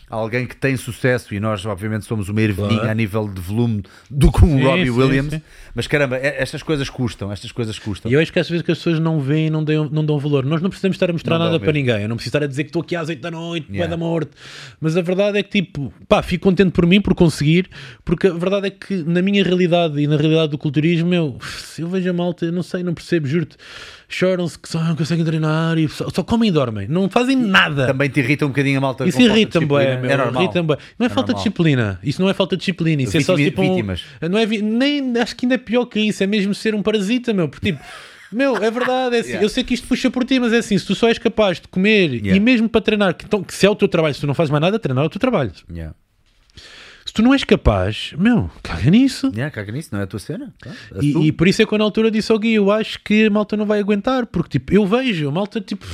alguém 0.09 0.45
que 0.45 0.55
tem 0.55 0.77
sucesso 0.77 1.33
e 1.33 1.39
nós 1.39 1.65
obviamente 1.65 2.05
somos 2.05 2.29
uma 2.29 2.41
ervilhinha 2.41 2.75
Claro. 2.77 2.91
a 2.91 2.93
nível 2.93 3.27
de 3.27 3.41
volume 3.41 3.83
do 4.09 4.31
que 4.31 4.43
um 4.45 4.57
Sim, 4.57 4.63
Robbie 4.63 4.83
sim, 4.85 4.89
Williams 4.91 5.33
sim. 5.33 5.41
Mas 5.75 5.85
caramba, 5.87 6.15
é- 6.17 6.41
estas 6.41 6.63
coisas 6.63 6.89
custam 6.89 7.31
estas 7.31 7.51
coisas 7.51 7.77
custam 7.77 8.09
E 8.09 8.15
eu 8.15 8.19
acho 8.19 8.31
que 8.33 8.39
às 8.39 8.49
vezes 8.49 8.63
que 8.65 8.71
as 8.71 8.77
pessoas 8.77 8.99
não 8.99 9.19
veem 9.19 9.47
e 9.47 9.49
não 9.49 9.63
dão, 9.63 9.89
não 9.91 10.03
dão 10.05 10.17
valor. 10.17 10.45
Nós 10.45 10.61
não 10.61 10.69
precisamos 10.69 10.95
estar 10.95 11.09
a 11.09 11.13
mostrar 11.13 11.37
Não 11.37 11.45
nada 11.45 11.59
para 11.59 11.71
ninguém. 11.73 12.01
Eu 12.01 12.09
não 12.09 12.15
preciso 12.15 12.29
estar 12.35 12.43
a 12.43 12.47
dizer 12.47 12.63
que 12.63 12.69
estou 12.69 12.81
aqui 12.81 12.95
às 12.95 13.09
8 13.09 13.21
da 13.21 13.29
noite, 13.29 13.67
Yeah. 13.69 13.89
da 13.89 13.97
morte. 13.97 14.31
Mas 14.79 14.95
a 14.97 15.01
verdade 15.01 15.37
é 15.37 15.43
que, 15.43 15.61
tipo, 15.61 15.93
pá, 16.07 16.23
fico 16.23 16.43
contente 16.45 16.71
por 16.71 16.85
mim, 16.87 17.01
por 17.01 17.13
conseguir, 17.13 17.69
porque 18.03 18.27
a 18.27 18.33
verdade 18.33 18.67
é 18.67 18.69
que 18.69 18.95
na 19.03 19.21
minha 19.21 19.43
realidade 19.43 19.99
e 19.99 20.07
na 20.07 20.15
realidade 20.17 20.51
do 20.51 20.57
culturismo, 20.57 21.13
eu, 21.13 21.37
se 21.41 21.81
eu 21.81 21.87
vejo 21.89 22.09
a 22.09 22.13
malta, 22.13 22.45
eu 22.45 22.51
não 22.53 22.63
sei, 22.63 22.81
não 22.81 22.93
percebo, 22.93 23.27
juro-te. 23.27 23.57
Choram-se 24.07 24.57
que 24.59 24.69
só 24.69 24.79
não 24.83 24.95
conseguem 24.95 25.25
treinar 25.25 25.77
e 25.79 25.89
só, 25.89 26.07
só 26.13 26.23
comem 26.23 26.49
e 26.49 26.51
dormem. 26.51 26.87
Não 26.87 27.09
fazem 27.09 27.35
nada. 27.35 27.87
também 27.87 28.07
te 28.07 28.19
irrita 28.19 28.45
um 28.45 28.49
bocadinho 28.49 28.77
a 28.77 28.81
malta 28.81 29.03
Isso 29.05 29.17
de 29.17 29.23
disciplina, 29.27 29.65
bué, 29.67 29.97
meu, 29.99 30.11
é 30.11 30.17
normal 30.17 30.43
irrita-me 30.43 30.67
bué. 30.67 30.77
Não 30.99 31.05
é, 31.05 31.07
É 31.07 31.09
falta 31.09 31.33
de 31.33 31.33
normal. 31.33 31.43
disciplina. 31.43 31.99
Isso 32.03 32.21
não 32.21 32.29
é 32.29 32.33
falta 32.35 32.55
de 32.55 32.59
disciplina. 32.59 33.01
Isso 33.01 33.17
é 33.17 33.21
só 33.21 33.35
Vítima- 33.35 33.49
tipo. 33.49 33.61
um- 33.63 33.75
vítimas. 33.75 34.03
não 34.29 34.37
é 34.37 34.45
nem, 34.45 35.17
acho 35.19 35.35
que 35.35 35.45
ainda 35.47 35.55
é 35.55 35.57
pior 35.65 35.85
que 35.85 35.99
isso. 35.99 36.23
É 36.23 36.27
mesmo 36.27 36.53
ser 36.55 36.73
um 36.75 36.81
parasita, 36.81 37.33
meu. 37.33 37.49
Porque 37.49 37.71
tipo. 37.71 37.83
Meu, 38.31 38.57
é 38.57 38.71
verdade, 38.71 39.15
é 39.15 39.19
assim, 39.19 39.29
Yeah. 39.29 39.45
eu 39.45 39.49
sei 39.49 39.63
que 39.63 39.73
isto 39.73 39.87
puxa 39.87 40.09
por 40.09 40.25
ti, 40.25 40.39
mas 40.39 40.51
é 40.51 40.57
assim, 40.57 40.77
se 40.77 40.85
tu 40.85 40.95
só 40.95 41.07
és 41.07 41.17
capaz 41.17 41.59
de 41.61 41.67
comer 41.67 42.09
Yeah. 42.15 42.35
e 42.35 42.39
mesmo 42.39 42.67
para 42.67 42.81
treinar, 42.81 43.13
que, 43.13 43.23
então, 43.23 43.41
que 43.43 43.53
se 43.53 43.65
é 43.65 43.69
o 43.69 43.75
teu 43.75 43.87
trabalho, 43.87 44.13
se 44.15 44.19
tu 44.19 44.27
não 44.27 44.33
fazes 44.33 44.49
mais 44.51 44.61
nada, 44.61 44.79
treinar 44.79 45.03
é 45.03 45.07
o 45.07 45.09
teu 45.09 45.19
trabalho. 45.19 45.51
Yeah. 45.71 45.93
Se 47.05 47.13
tu 47.13 47.21
não 47.21 47.33
és 47.33 47.43
capaz, 47.43 48.13
meu, 48.17 48.49
caga 48.63 48.89
nisso. 48.89 49.31
Caga 49.53 49.71
nisso, 49.71 49.89
não 49.91 49.99
é 49.99 50.03
a 50.03 50.07
tua 50.07 50.19
cena 50.19 50.53
Tá? 50.59 50.71
E, 51.01 51.09
Assume. 51.11 51.27
e 51.27 51.31
por 51.31 51.47
isso 51.47 51.61
é 51.61 51.65
que 51.65 51.73
eu 51.73 51.77
na 51.77 51.83
altura 51.83 52.09
disse 52.09 52.31
ao 52.31 52.39
Gui, 52.39 52.55
eu 52.55 52.71
acho 52.71 52.99
que 53.05 53.27
a 53.27 53.29
malta 53.29 53.55
não 53.55 53.65
vai 53.65 53.79
aguentar, 53.79 54.25
porque 54.25 54.57
tipo, 54.59 54.73
eu 54.73 54.85
vejo, 54.87 55.29
a 55.29 55.31
malta 55.31 55.61
tipo. 55.61 55.85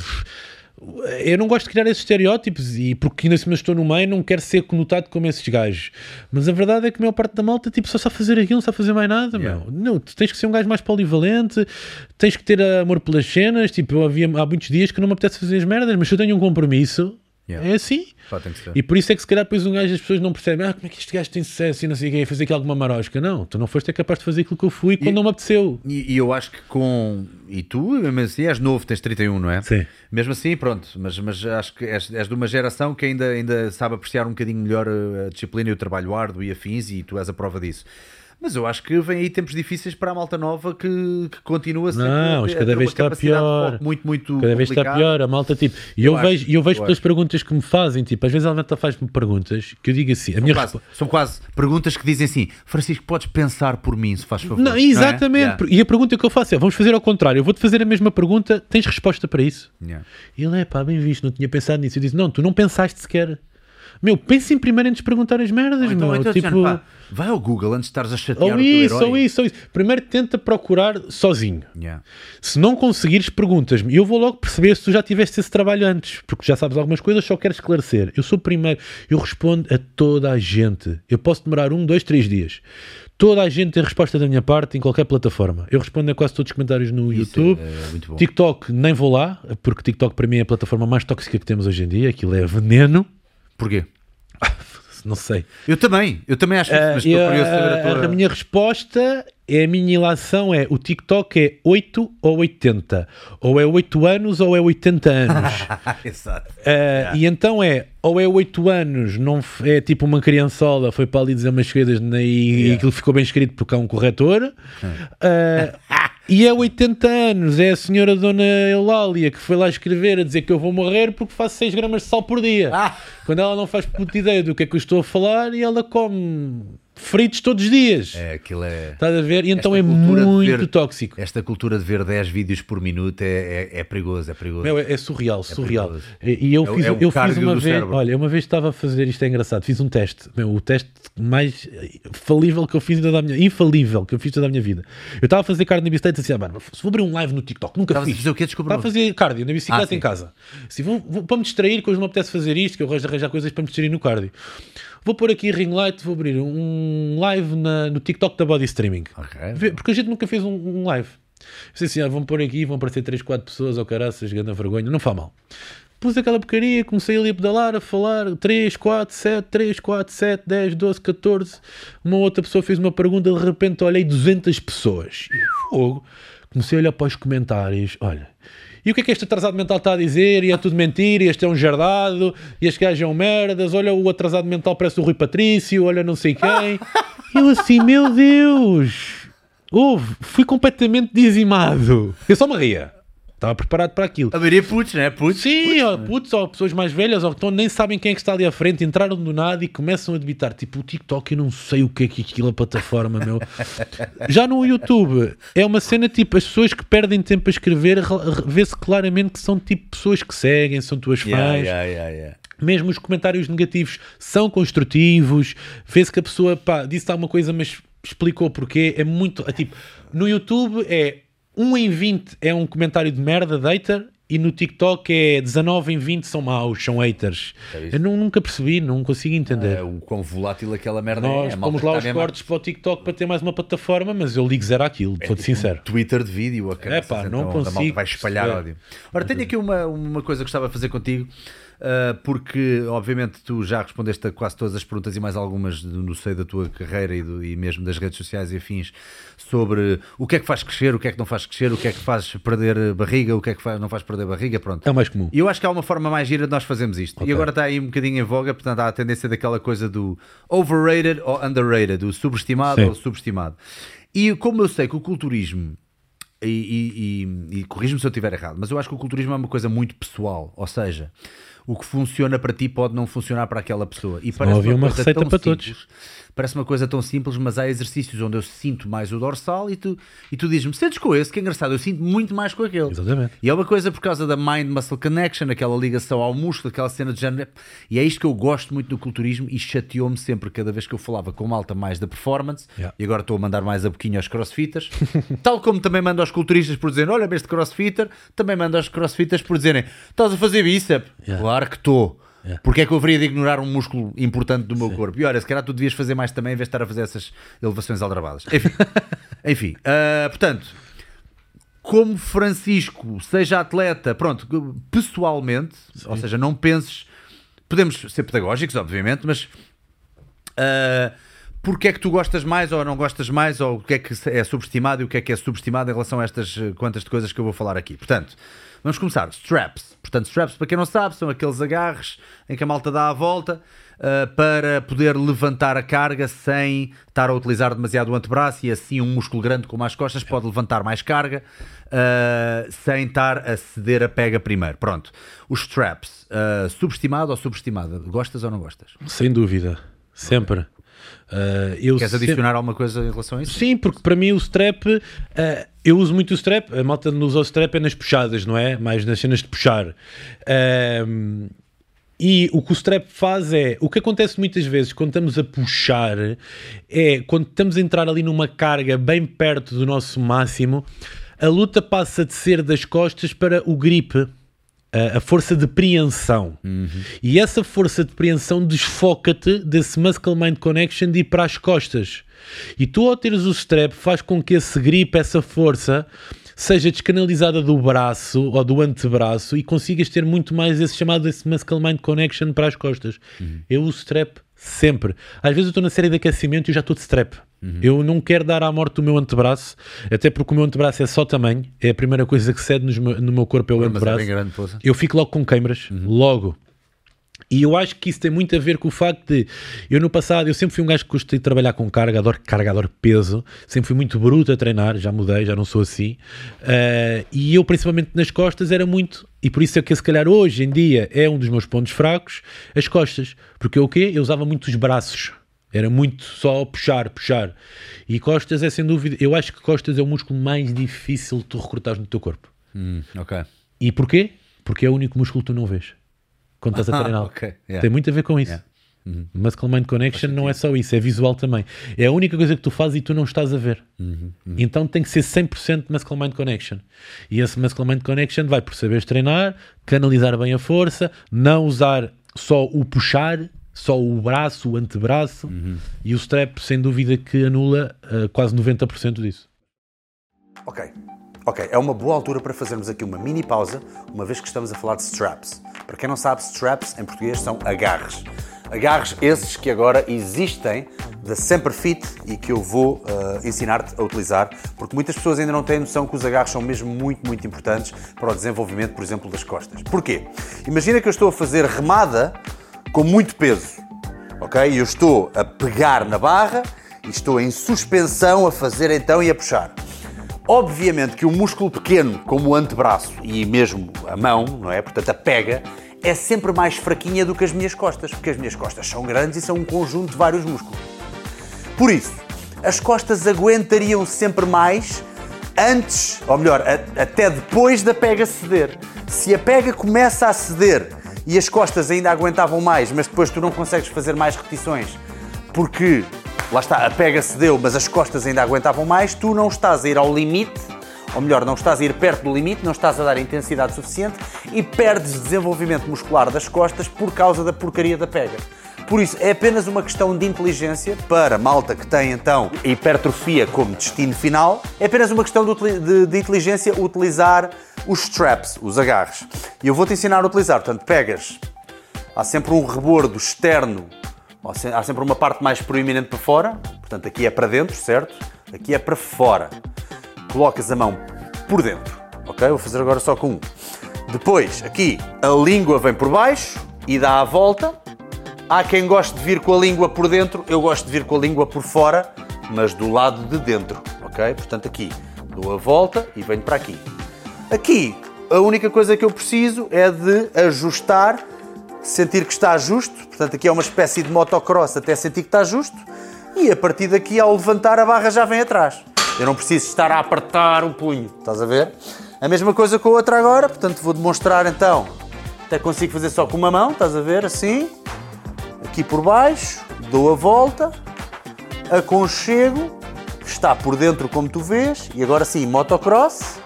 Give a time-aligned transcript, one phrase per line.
[1.24, 4.22] Eu não gosto de criar esses estereótipos e porque ainda assim estou no meio, não
[4.22, 5.92] quero ser conotado como esses gajos.
[6.30, 8.56] Mas a verdade é que a maior parte da malta tipo, só sabe fazer aquilo,
[8.56, 9.38] não sabe fazer mais nada.
[9.38, 9.64] Yeah.
[9.64, 9.72] Meu.
[9.72, 11.64] Não, tu tens que ser um gajo mais polivalente,
[12.18, 13.70] tens que ter amor pelas cenas.
[13.70, 16.14] Tipo, eu havia há muitos dias que não me apetece fazer as merdas, mas se
[16.14, 17.68] eu tenho um compromisso, Yeah.
[17.68, 18.06] é assim.
[18.30, 18.40] Pá.
[18.72, 20.72] E por isso é que se calhar depois um gajo as pessoas não percebem ah,
[20.72, 22.74] como é que este gajo tem sucesso e não sei o quê, fazer aqui alguma
[22.74, 23.20] marosca.
[23.20, 25.30] Não, tu não foste é capaz de fazer aquilo que eu fui quando não me
[25.30, 25.80] apeteceu.
[25.84, 27.26] E, e eu acho que com.
[27.48, 29.60] E tu, mesmo assim, és novo, tens 31, não é?
[29.60, 29.84] Sim.
[30.10, 33.70] Mesmo assim, pronto, mas, mas acho que és, és de uma geração que ainda, ainda
[33.72, 37.18] sabe apreciar um bocadinho melhor a disciplina e o trabalho árduo e afins, e tu
[37.18, 37.84] és a prova disso.
[38.42, 40.88] Mas eu acho que vem aí tempos difíceis para a malta nova que,
[41.30, 43.78] que continua sempre Não, a- a cada ter vez está pior.
[43.80, 45.76] Muito, muito Cada vez está pior, a malta tipo.
[45.96, 47.02] E Eu eu, acho, vejo, e eu vejo eu pelas acho.
[47.02, 50.34] perguntas que me fazem, tipo, às vezes a malta faz-me perguntas que eu digo assim,
[50.36, 50.88] a minha Quase- resposta.
[50.98, 54.58] são quase perguntas que dizem assim: Francisco, podes pensar por mim, se faz favor.
[54.60, 54.80] Não, é?
[54.82, 55.42] exatamente.
[55.62, 55.66] Yeah.
[55.70, 57.38] E a pergunta que eu faço é: vamos fazer ao contrário.
[57.38, 59.70] Eu vou-te fazer a mesma pergunta, tens resposta para isso?
[59.80, 60.04] Yeah.
[60.36, 61.96] E ele é pá, bem visto, não tinha pensado nisso.
[61.98, 63.38] Eu disse: não, tu não pensaste sequer.
[64.02, 66.20] Meu, pense em primeiro em te perguntar as merdas, Ou então, meu.
[66.20, 69.08] então, tipo, dizendo, pá, vai ao Google antes de estares a chatear ou isso, herói.
[69.08, 69.54] ou isso, ou isso.
[69.72, 71.62] Primeiro tenta procurar sozinho.
[71.76, 72.02] Yeah.
[72.40, 73.92] Se não conseguires, perguntas-me.
[73.92, 76.76] E eu vou logo perceber se tu já tiveste esse trabalho antes, porque já sabes
[76.76, 78.12] algumas coisas, só quero esclarecer.
[78.16, 80.98] Eu sou o primeiro, eu respondo a toda a gente.
[81.08, 82.60] Eu posso demorar um, dois, três dias.
[83.16, 85.68] Toda a gente tem resposta da minha parte em qualquer plataforma.
[85.70, 87.60] Eu respondo a quase todos os comentários no Isso YouTube.
[87.60, 88.16] é.
[88.16, 91.68] TikTok, nem vou lá, porque TikTok para mim é a plataforma mais tóxica que temos
[91.68, 92.08] hoje em dia.
[92.10, 93.06] Aquilo é veneno.
[93.56, 93.84] Porquê?
[95.04, 95.44] não sei.
[95.66, 98.04] Eu também, eu também acho isso, mas Uh, estou curioso de saber a a, tua...
[98.04, 103.08] a minha resposta é a minha ilação é o TikTok é 8 ou 80.
[103.40, 105.52] Ou é 8 anos ou é 80 anos.
[106.04, 106.52] Exato.
[106.60, 111.20] Uh, E então é, ou é 8 anos, não é tipo uma criançola, foi para
[111.20, 114.42] ali dizer umas coisas e, e aquilo ficou bem escrito porque há um corretor.
[114.82, 115.78] Uh,
[116.34, 120.40] e é 80 anos, é a senhora Dona Eulália que foi lá escrever a dizer
[120.40, 122.70] que eu vou morrer porque faço 6 gramas de sal por dia.
[122.72, 122.96] Ah.
[123.26, 125.62] Quando ela não faz puta ideia do que é que eu estou a falar e
[125.62, 128.14] ela come fritos todos os dias.
[128.14, 128.92] É, aquilo é...
[128.92, 129.44] Estás a ver?
[129.44, 131.20] E então é muito ver- tóxico.
[131.20, 133.26] Esta cultura de ver 10 vídeos por minuto é,
[133.72, 134.62] é, é perigoso, é perigoso.
[134.62, 135.88] Meu, é, é surreal, surreal.
[135.88, 136.06] perigoso.
[136.22, 137.94] E, eu É o- fiz, é eu fiz uma vez, cérebro.
[137.96, 140.90] olha, uma vez estava a fazer, isto é engraçado, fiz um teste, meu, o teste
[141.18, 141.68] mais
[142.12, 144.84] falível que eu fiz toda a minha, infalível que eu fiz toda a minha vida.
[145.20, 147.12] Eu estava a fazer cardio na bicicleta e disse, ah, mano, se vou abrir um
[147.12, 148.18] live no TikTok, nunca Estavas a fiz.
[148.18, 148.46] fazer o quê?
[148.46, 150.32] Desculpa, Estava a fazer cardio na bicicleta Ah, em casa.
[150.68, 153.00] Assim, vou, vou- para me distrair, que hoje não apetece fazer isto, que eu gosto
[153.02, 154.30] de arranjar coisas para me distrair no cardio.
[155.04, 159.04] Vou pôr aqui ring light, vou abrir um live na- no TikTok da Body Streaming.
[159.16, 159.40] Ok.
[159.54, 161.08] Vê- Porque a gente nunca fez um, um live.
[161.40, 164.32] Eu disse assim, ah, vão pôr aqui, vão aparecer 3, 4 pessoas, ou oh, caraças,
[164.32, 165.34] grande vergonha, não faz mal.
[165.98, 170.42] Pus aquela porcaria, comecei ali a pedalar, a falar, 3, 4, 7, 3, 4, 7,
[170.46, 171.58] 10, 12, 14.
[172.04, 175.28] Uma outra pessoa fez uma pergunta, de repente olhei 200 pessoas.
[175.32, 176.04] E fogo.
[176.52, 178.28] Comecei a olhar para os comentários, olha,
[178.84, 180.44] e o que é que este atrasado mental está a dizer?
[180.44, 183.74] E é tudo mentira, e este é um jardado, e este gajo é um merdas,
[183.74, 186.80] olha o atrasado mental parece o Rui Patrício, olha não sei quem.
[187.34, 189.22] eu assim, meu Deus,
[189.72, 192.14] Houve, fui completamente dizimado.
[192.28, 192.92] Eu só me ria.
[193.42, 194.30] Estava preparado para aquilo.
[194.32, 195.10] A maioria putos, né?
[195.10, 195.42] Putos.
[195.42, 198.20] Sim, ó, putos, ou pessoas mais velhas, ou que estão, nem sabem quem é que
[198.20, 200.54] está ali à frente, entraram do nada e começam a debitar.
[200.54, 203.40] Tipo, o TikTok, eu não sei o que é que aquilo a plataforma, meu.
[204.30, 208.30] Já no YouTube, é uma cena tipo, as pessoas que perdem tempo a escrever, re-
[208.30, 211.32] re- vê-se claramente que são tipo pessoas que seguem, são tuas fãs.
[211.32, 212.36] Yeah, yeah, yeah, yeah.
[212.60, 215.56] Mesmo os comentários negativos são construtivos.
[215.84, 218.94] Vê-se que a pessoa pá, disse alguma coisa, mas explicou porquê.
[218.96, 219.44] É muito.
[219.48, 219.74] é tipo,
[220.12, 221.16] no YouTube é
[221.56, 225.92] 1 em 20 é um comentário de merda, de hater, e no TikTok é 19
[225.92, 227.52] em 20 são maus, são haters.
[227.74, 227.90] É.
[227.92, 229.76] Eu nu- nunca percebi, não consigo entender.
[229.76, 231.56] É, o quão volátil aquela merda Nós é.
[231.56, 234.48] Malta pomos lá os cortes para o TikTok para ter mais uma plataforma, mas eu
[234.48, 235.80] ligo zero àquilo, É vou-te tipo sincero.
[235.80, 238.74] um Twitter de vídeo, a caraças, Epá, não então, consigo vai espalhar ódio.
[239.12, 241.71] Ora, tenho aqui uma, uma coisa que gostava de fazer contigo, ah,
[242.22, 246.36] porque obviamente tu já respondeste a quase todas as perguntas e mais algumas no seio
[246.36, 248.92] da tua carreira e, do- e mesmo das redes sociais e afins
[249.36, 251.76] sobre o que é que faz crescer, o que é que não faz crescer, o
[251.76, 254.60] que é que faz perder barriga, o que é que faz, não faz perder barriga,
[254.60, 254.86] pronto.
[254.86, 255.28] É o mais comum.
[255.32, 257.16] E eu acho que há uma forma mais gira de nós fazermos isto.
[257.18, 257.28] Ok.
[257.28, 260.16] E agora está aí um bocadinho em voga, portanto há a tendência daquela coisa do
[260.48, 262.88] overrated ou underrated, do subestimado Sim.
[262.88, 263.56] ou subestimado.
[264.14, 265.76] E como eu sei que o culturismo,
[266.44, 266.48] e,
[267.50, 269.36] e, e, e corrijo-me se eu estiver errado, mas eu acho que o culturismo é
[269.36, 271.10] uma coisa muito pessoal, ou seja,
[271.66, 274.20] o que funciona para ti pode não funcionar para aquela pessoa.
[274.22, 275.86] E parece havia uma coisa receita para todos.
[276.34, 279.76] Parece uma coisa tão simples, mas há exercícios onde eu sinto mais o dorsal e
[279.76, 279.98] tu,
[280.30, 282.90] e tu dizes-me, sentes com esse, que é engraçado, eu sinto muito mais com aquele.
[282.90, 283.34] Exatamente.
[283.42, 287.12] E é uma coisa por causa da mind-muscle connection, aquela ligação ao músculo, aquela cena
[287.12, 287.50] de género.
[287.90, 290.94] E é isto que eu gosto muito do culturismo e chateou-me sempre cada vez que
[290.94, 292.66] eu falava com malta mais da performance.
[292.78, 292.94] Yeah.
[292.98, 294.90] E agora estou a mandar mais a boquinha aos crossfitters.
[295.42, 298.08] Tal como também mando aos culturistas por dizerem: Olha, este crossfitter.
[298.34, 301.10] Também mando aos crossfitters por dizerem: Estás a fazer bíceps?
[301.26, 301.42] Yeah.
[301.42, 302.21] Claro que estou.
[302.44, 302.60] Yeah.
[302.62, 305.18] Porque é que eu haveria de ignorar um músculo importante do meu corpo?
[305.18, 307.02] E olha, se calhar tu devias fazer mais também em vez de estar a fazer
[307.02, 307.32] essas
[307.62, 308.44] elevações aldrabadas.
[308.52, 308.70] Enfim,
[309.44, 310.66] enfim ah, portanto,
[311.82, 314.46] como Francisco seja atleta, pronto,
[314.90, 317.06] pessoalmente, ou seja, não penses,
[317.68, 319.44] podemos ser pedagógicos, obviamente, mas
[320.52, 321.12] uh,
[321.60, 324.14] porque é que tu gostas mais ou não gostas mais, ou o que é que
[324.30, 327.10] é subestimado e o que é que é subestimado em relação a estas quantas de
[327.10, 327.96] coisas que eu vou falar aqui.
[327.96, 328.36] Portanto,
[328.82, 329.28] vamos começar.
[329.28, 329.96] Straps.
[330.02, 332.18] Portanto, straps, para quem não sabe, são aqueles agarres
[332.48, 333.62] em que a malta dá a volta
[333.98, 339.00] uh, para poder levantar a carga sem estar a utilizar demasiado o antebraço e assim
[339.00, 341.42] um músculo grande como as costas pode levantar mais carga
[341.86, 344.76] uh, sem estar a ceder a pega primeiro.
[344.76, 345.10] Pronto.
[345.48, 347.98] Os straps, uh, subestimado ou subestimada?
[347.98, 348.90] Gostas ou não gostas?
[349.06, 349.78] Sem dúvida.
[350.12, 350.66] Sempre.
[351.30, 353.58] Uh, eu Queres sempre- adicionar alguma coisa em relação a isso?
[353.58, 354.84] Sim, porque para mim o strap,
[355.34, 358.44] eh, eu uso muito o strap, a malta não usa o strap é nas puxadas,
[358.46, 358.76] não é?
[358.76, 359.94] Mais nas cenas de puxar.
[360.46, 361.48] Ahm,
[362.20, 365.42] e o que o strap faz é, o que acontece muitas vezes quando estamos a
[365.44, 366.16] puxar,
[366.88, 370.84] é quando estamos a entrar ali numa carga bem perto do nosso máximo,
[371.40, 374.28] a luta passa de ser das costas para o grip.
[374.92, 376.58] A, a força de preensão.
[377.22, 382.22] E essa força de preensão desfoca-te desse muscle mind connection de ir para as costas.
[382.78, 386.06] E tu, ao teres o strap, faz com que esse grip, essa força,
[386.54, 391.48] seja descanalizada do braço ou do antebraço e consigas ter muito mais esse chamado esse
[391.48, 393.18] muscle mind connection para as costas.
[393.68, 395.16] Eu uso strap Sempre.
[395.42, 397.34] Às vezes eu estou na série de aquecimento e já estou de strep.
[397.60, 397.80] Uhum.
[397.82, 399.74] Eu não quero dar à morte o meu antebraço,
[400.08, 401.64] até porque o meu antebraço é só tamanho.
[401.80, 404.16] É a primeira coisa que cede no meu corpo é o Mas é antebraço.
[404.18, 404.78] bem grande, poça.
[404.82, 406.56] eu fico logo com câimbras, logo.
[407.52, 409.46] E eu acho que isso tem muito a ver com o facto de
[409.90, 412.40] eu no passado, eu sempre fui um gajo que gostei de trabalhar com carga, adoro
[412.46, 416.16] carga, adoro peso, sempre fui muito bruto a treinar, já mudei, já não sou assim.
[416.62, 420.26] Eh, e eu, principalmente nas costas, era muito, e por isso é que se calhar
[420.26, 422.40] hoje em dia é um dos meus pontos fracos,
[422.74, 423.36] as costas.
[423.58, 424.10] Porque eu o quê?
[424.14, 425.32] Eu usava muito os braços.
[425.70, 427.54] Era muito só puxar, puxar.
[428.08, 431.44] E costas é sem dúvida, eu acho que costas é o músculo mais difícil de
[431.44, 432.50] tu recrutares no teu corpo.
[432.74, 433.42] Hum, ok.
[433.78, 434.30] E porquê?
[434.64, 435.92] Porque é o único músculo que tu não vês
[436.62, 437.22] quando estás a Ah, treinar.
[437.24, 437.80] ok, yeah.
[437.82, 438.52] Tem muito a ver com isso.
[438.52, 438.66] Yeah.
[439.04, 439.26] Uhum.
[439.34, 441.64] Muscle Mind Connection não é só isso, é visual também.
[441.98, 443.82] É a única coisa que tu fazes e tu não estás a ver.
[443.98, 446.78] Uhum, Então tem que ser 100% Muscle Mind Connection.
[447.28, 452.12] E esse Muscle Mind Connection vai por saberes treinar, canalizar bem a força, não usar
[452.36, 455.78] só o puxar, só o braço, o antebraço Uhum.
[456.04, 459.48] e o strap, sem dúvida que anula uh, quase 90% disso.
[460.64, 460.84] Ok,
[461.44, 463.80] ok, é uma boa altura para fazermos aqui uma mini pausa,
[464.12, 465.62] uma vez que estamos a falar de straps.
[465.86, 468.24] Para quem não sabe, straps em português são agarres.
[468.70, 470.88] Agarres esses que agora existem
[471.22, 475.52] da Sempre Fit e que eu vou eh, ensinar-te a utilizar, porque muitas pessoas ainda
[475.52, 479.04] não têm noção que os agarres são mesmo muito, muito importantes para o desenvolvimento, por
[479.04, 479.82] exemplo, das costas.
[479.82, 480.26] Porquê?
[480.66, 482.32] Imagina que eu estou a fazer remada
[482.92, 483.82] com muito peso,
[484.40, 484.70] ok?
[484.70, 486.62] E eu estou a pegar na barra
[487.04, 489.72] e estou em suspensão a fazer então e a puxar.
[490.46, 494.82] Obviamente que o músculo pequeno, como o antebraço e mesmo a mão, não é?
[494.82, 495.62] Portanto, a pega,
[496.02, 499.36] é sempre mais fraquinha do que as minhas costas, porque as minhas costas são grandes
[499.38, 500.76] e são um conjunto de vários músculos.
[501.76, 502.12] Por isso,
[502.62, 505.02] as costas aguentariam sempre mais
[505.56, 508.76] antes, ou melhor, a- até depois da pega ceder.
[509.06, 510.88] Se a pega começa a ceder
[511.24, 514.88] e as costas ainda aguentavam mais, mas depois tu não consegues fazer mais repetições
[515.52, 516.02] porque,
[516.52, 519.88] lá está, a pega cedeu, mas as costas ainda aguentavam mais, tu não estás a
[519.88, 520.60] ir ao limite,
[521.14, 524.18] ou melhor, não estás a ir perto do limite, não estás a dar intensidade suficiente
[524.52, 528.36] e perdes desenvolvimento muscular das costas por causa da porcaria da pega.
[528.88, 533.74] Por isso, é apenas uma questão de inteligência para malta que tem então hipertrofia como
[533.74, 537.50] destino final, é apenas uma questão de, de- de inteligência utilizar
[537.86, 539.24] os straps, os agarres.
[539.62, 541.38] E eu vou-te ensinar a utilizar, portanto, pegas,
[542.14, 543.86] há sempre um rebordo externo,
[544.44, 547.74] há se- há sempre uma parte mais proeminente para fora, portanto, aqui é para dentro,
[547.76, 548.14] certo?
[548.52, 549.50] Aqui é para fora.
[550.32, 550.96] Colocas a mão
[551.48, 551.94] por dentro,
[552.26, 552.48] ok?
[552.48, 553.40] Vou fazer agora só com um.
[554.10, 557.74] Depois, aqui, a língua vem por baixo e dá a volta.
[558.48, 561.16] Há quem goste de vir com a língua por dentro, eu gosto de vir com
[561.16, 562.12] a língua por fora,
[562.50, 564.34] mas do lado de dentro, ok?
[564.34, 564.90] Portanto, aqui
[565.28, 566.78] dou a volta e venho para aqui.
[567.50, 567.96] Aqui,
[568.30, 571.18] a única coisa que eu preciso é de ajustar,
[571.82, 575.44] sentir que está justo, portanto, aqui é uma espécie de motocross até sentir que está
[575.44, 575.76] justo,
[576.36, 578.82] e a partir daqui, ao levantar, a barra já vem atrás.
[579.18, 581.72] Eu não preciso estar a apertar o punho, estás a ver?
[582.20, 584.86] A mesma coisa com a outra agora, portanto, vou demonstrar então.
[585.46, 587.26] Até consigo fazer só com uma mão, estás a ver?
[587.26, 587.68] Assim
[588.72, 589.60] aqui por baixo,
[589.90, 590.72] dou a volta,
[591.70, 592.80] aconchego,
[593.22, 596.38] está por dentro como tu vês, e agora sim, motocross,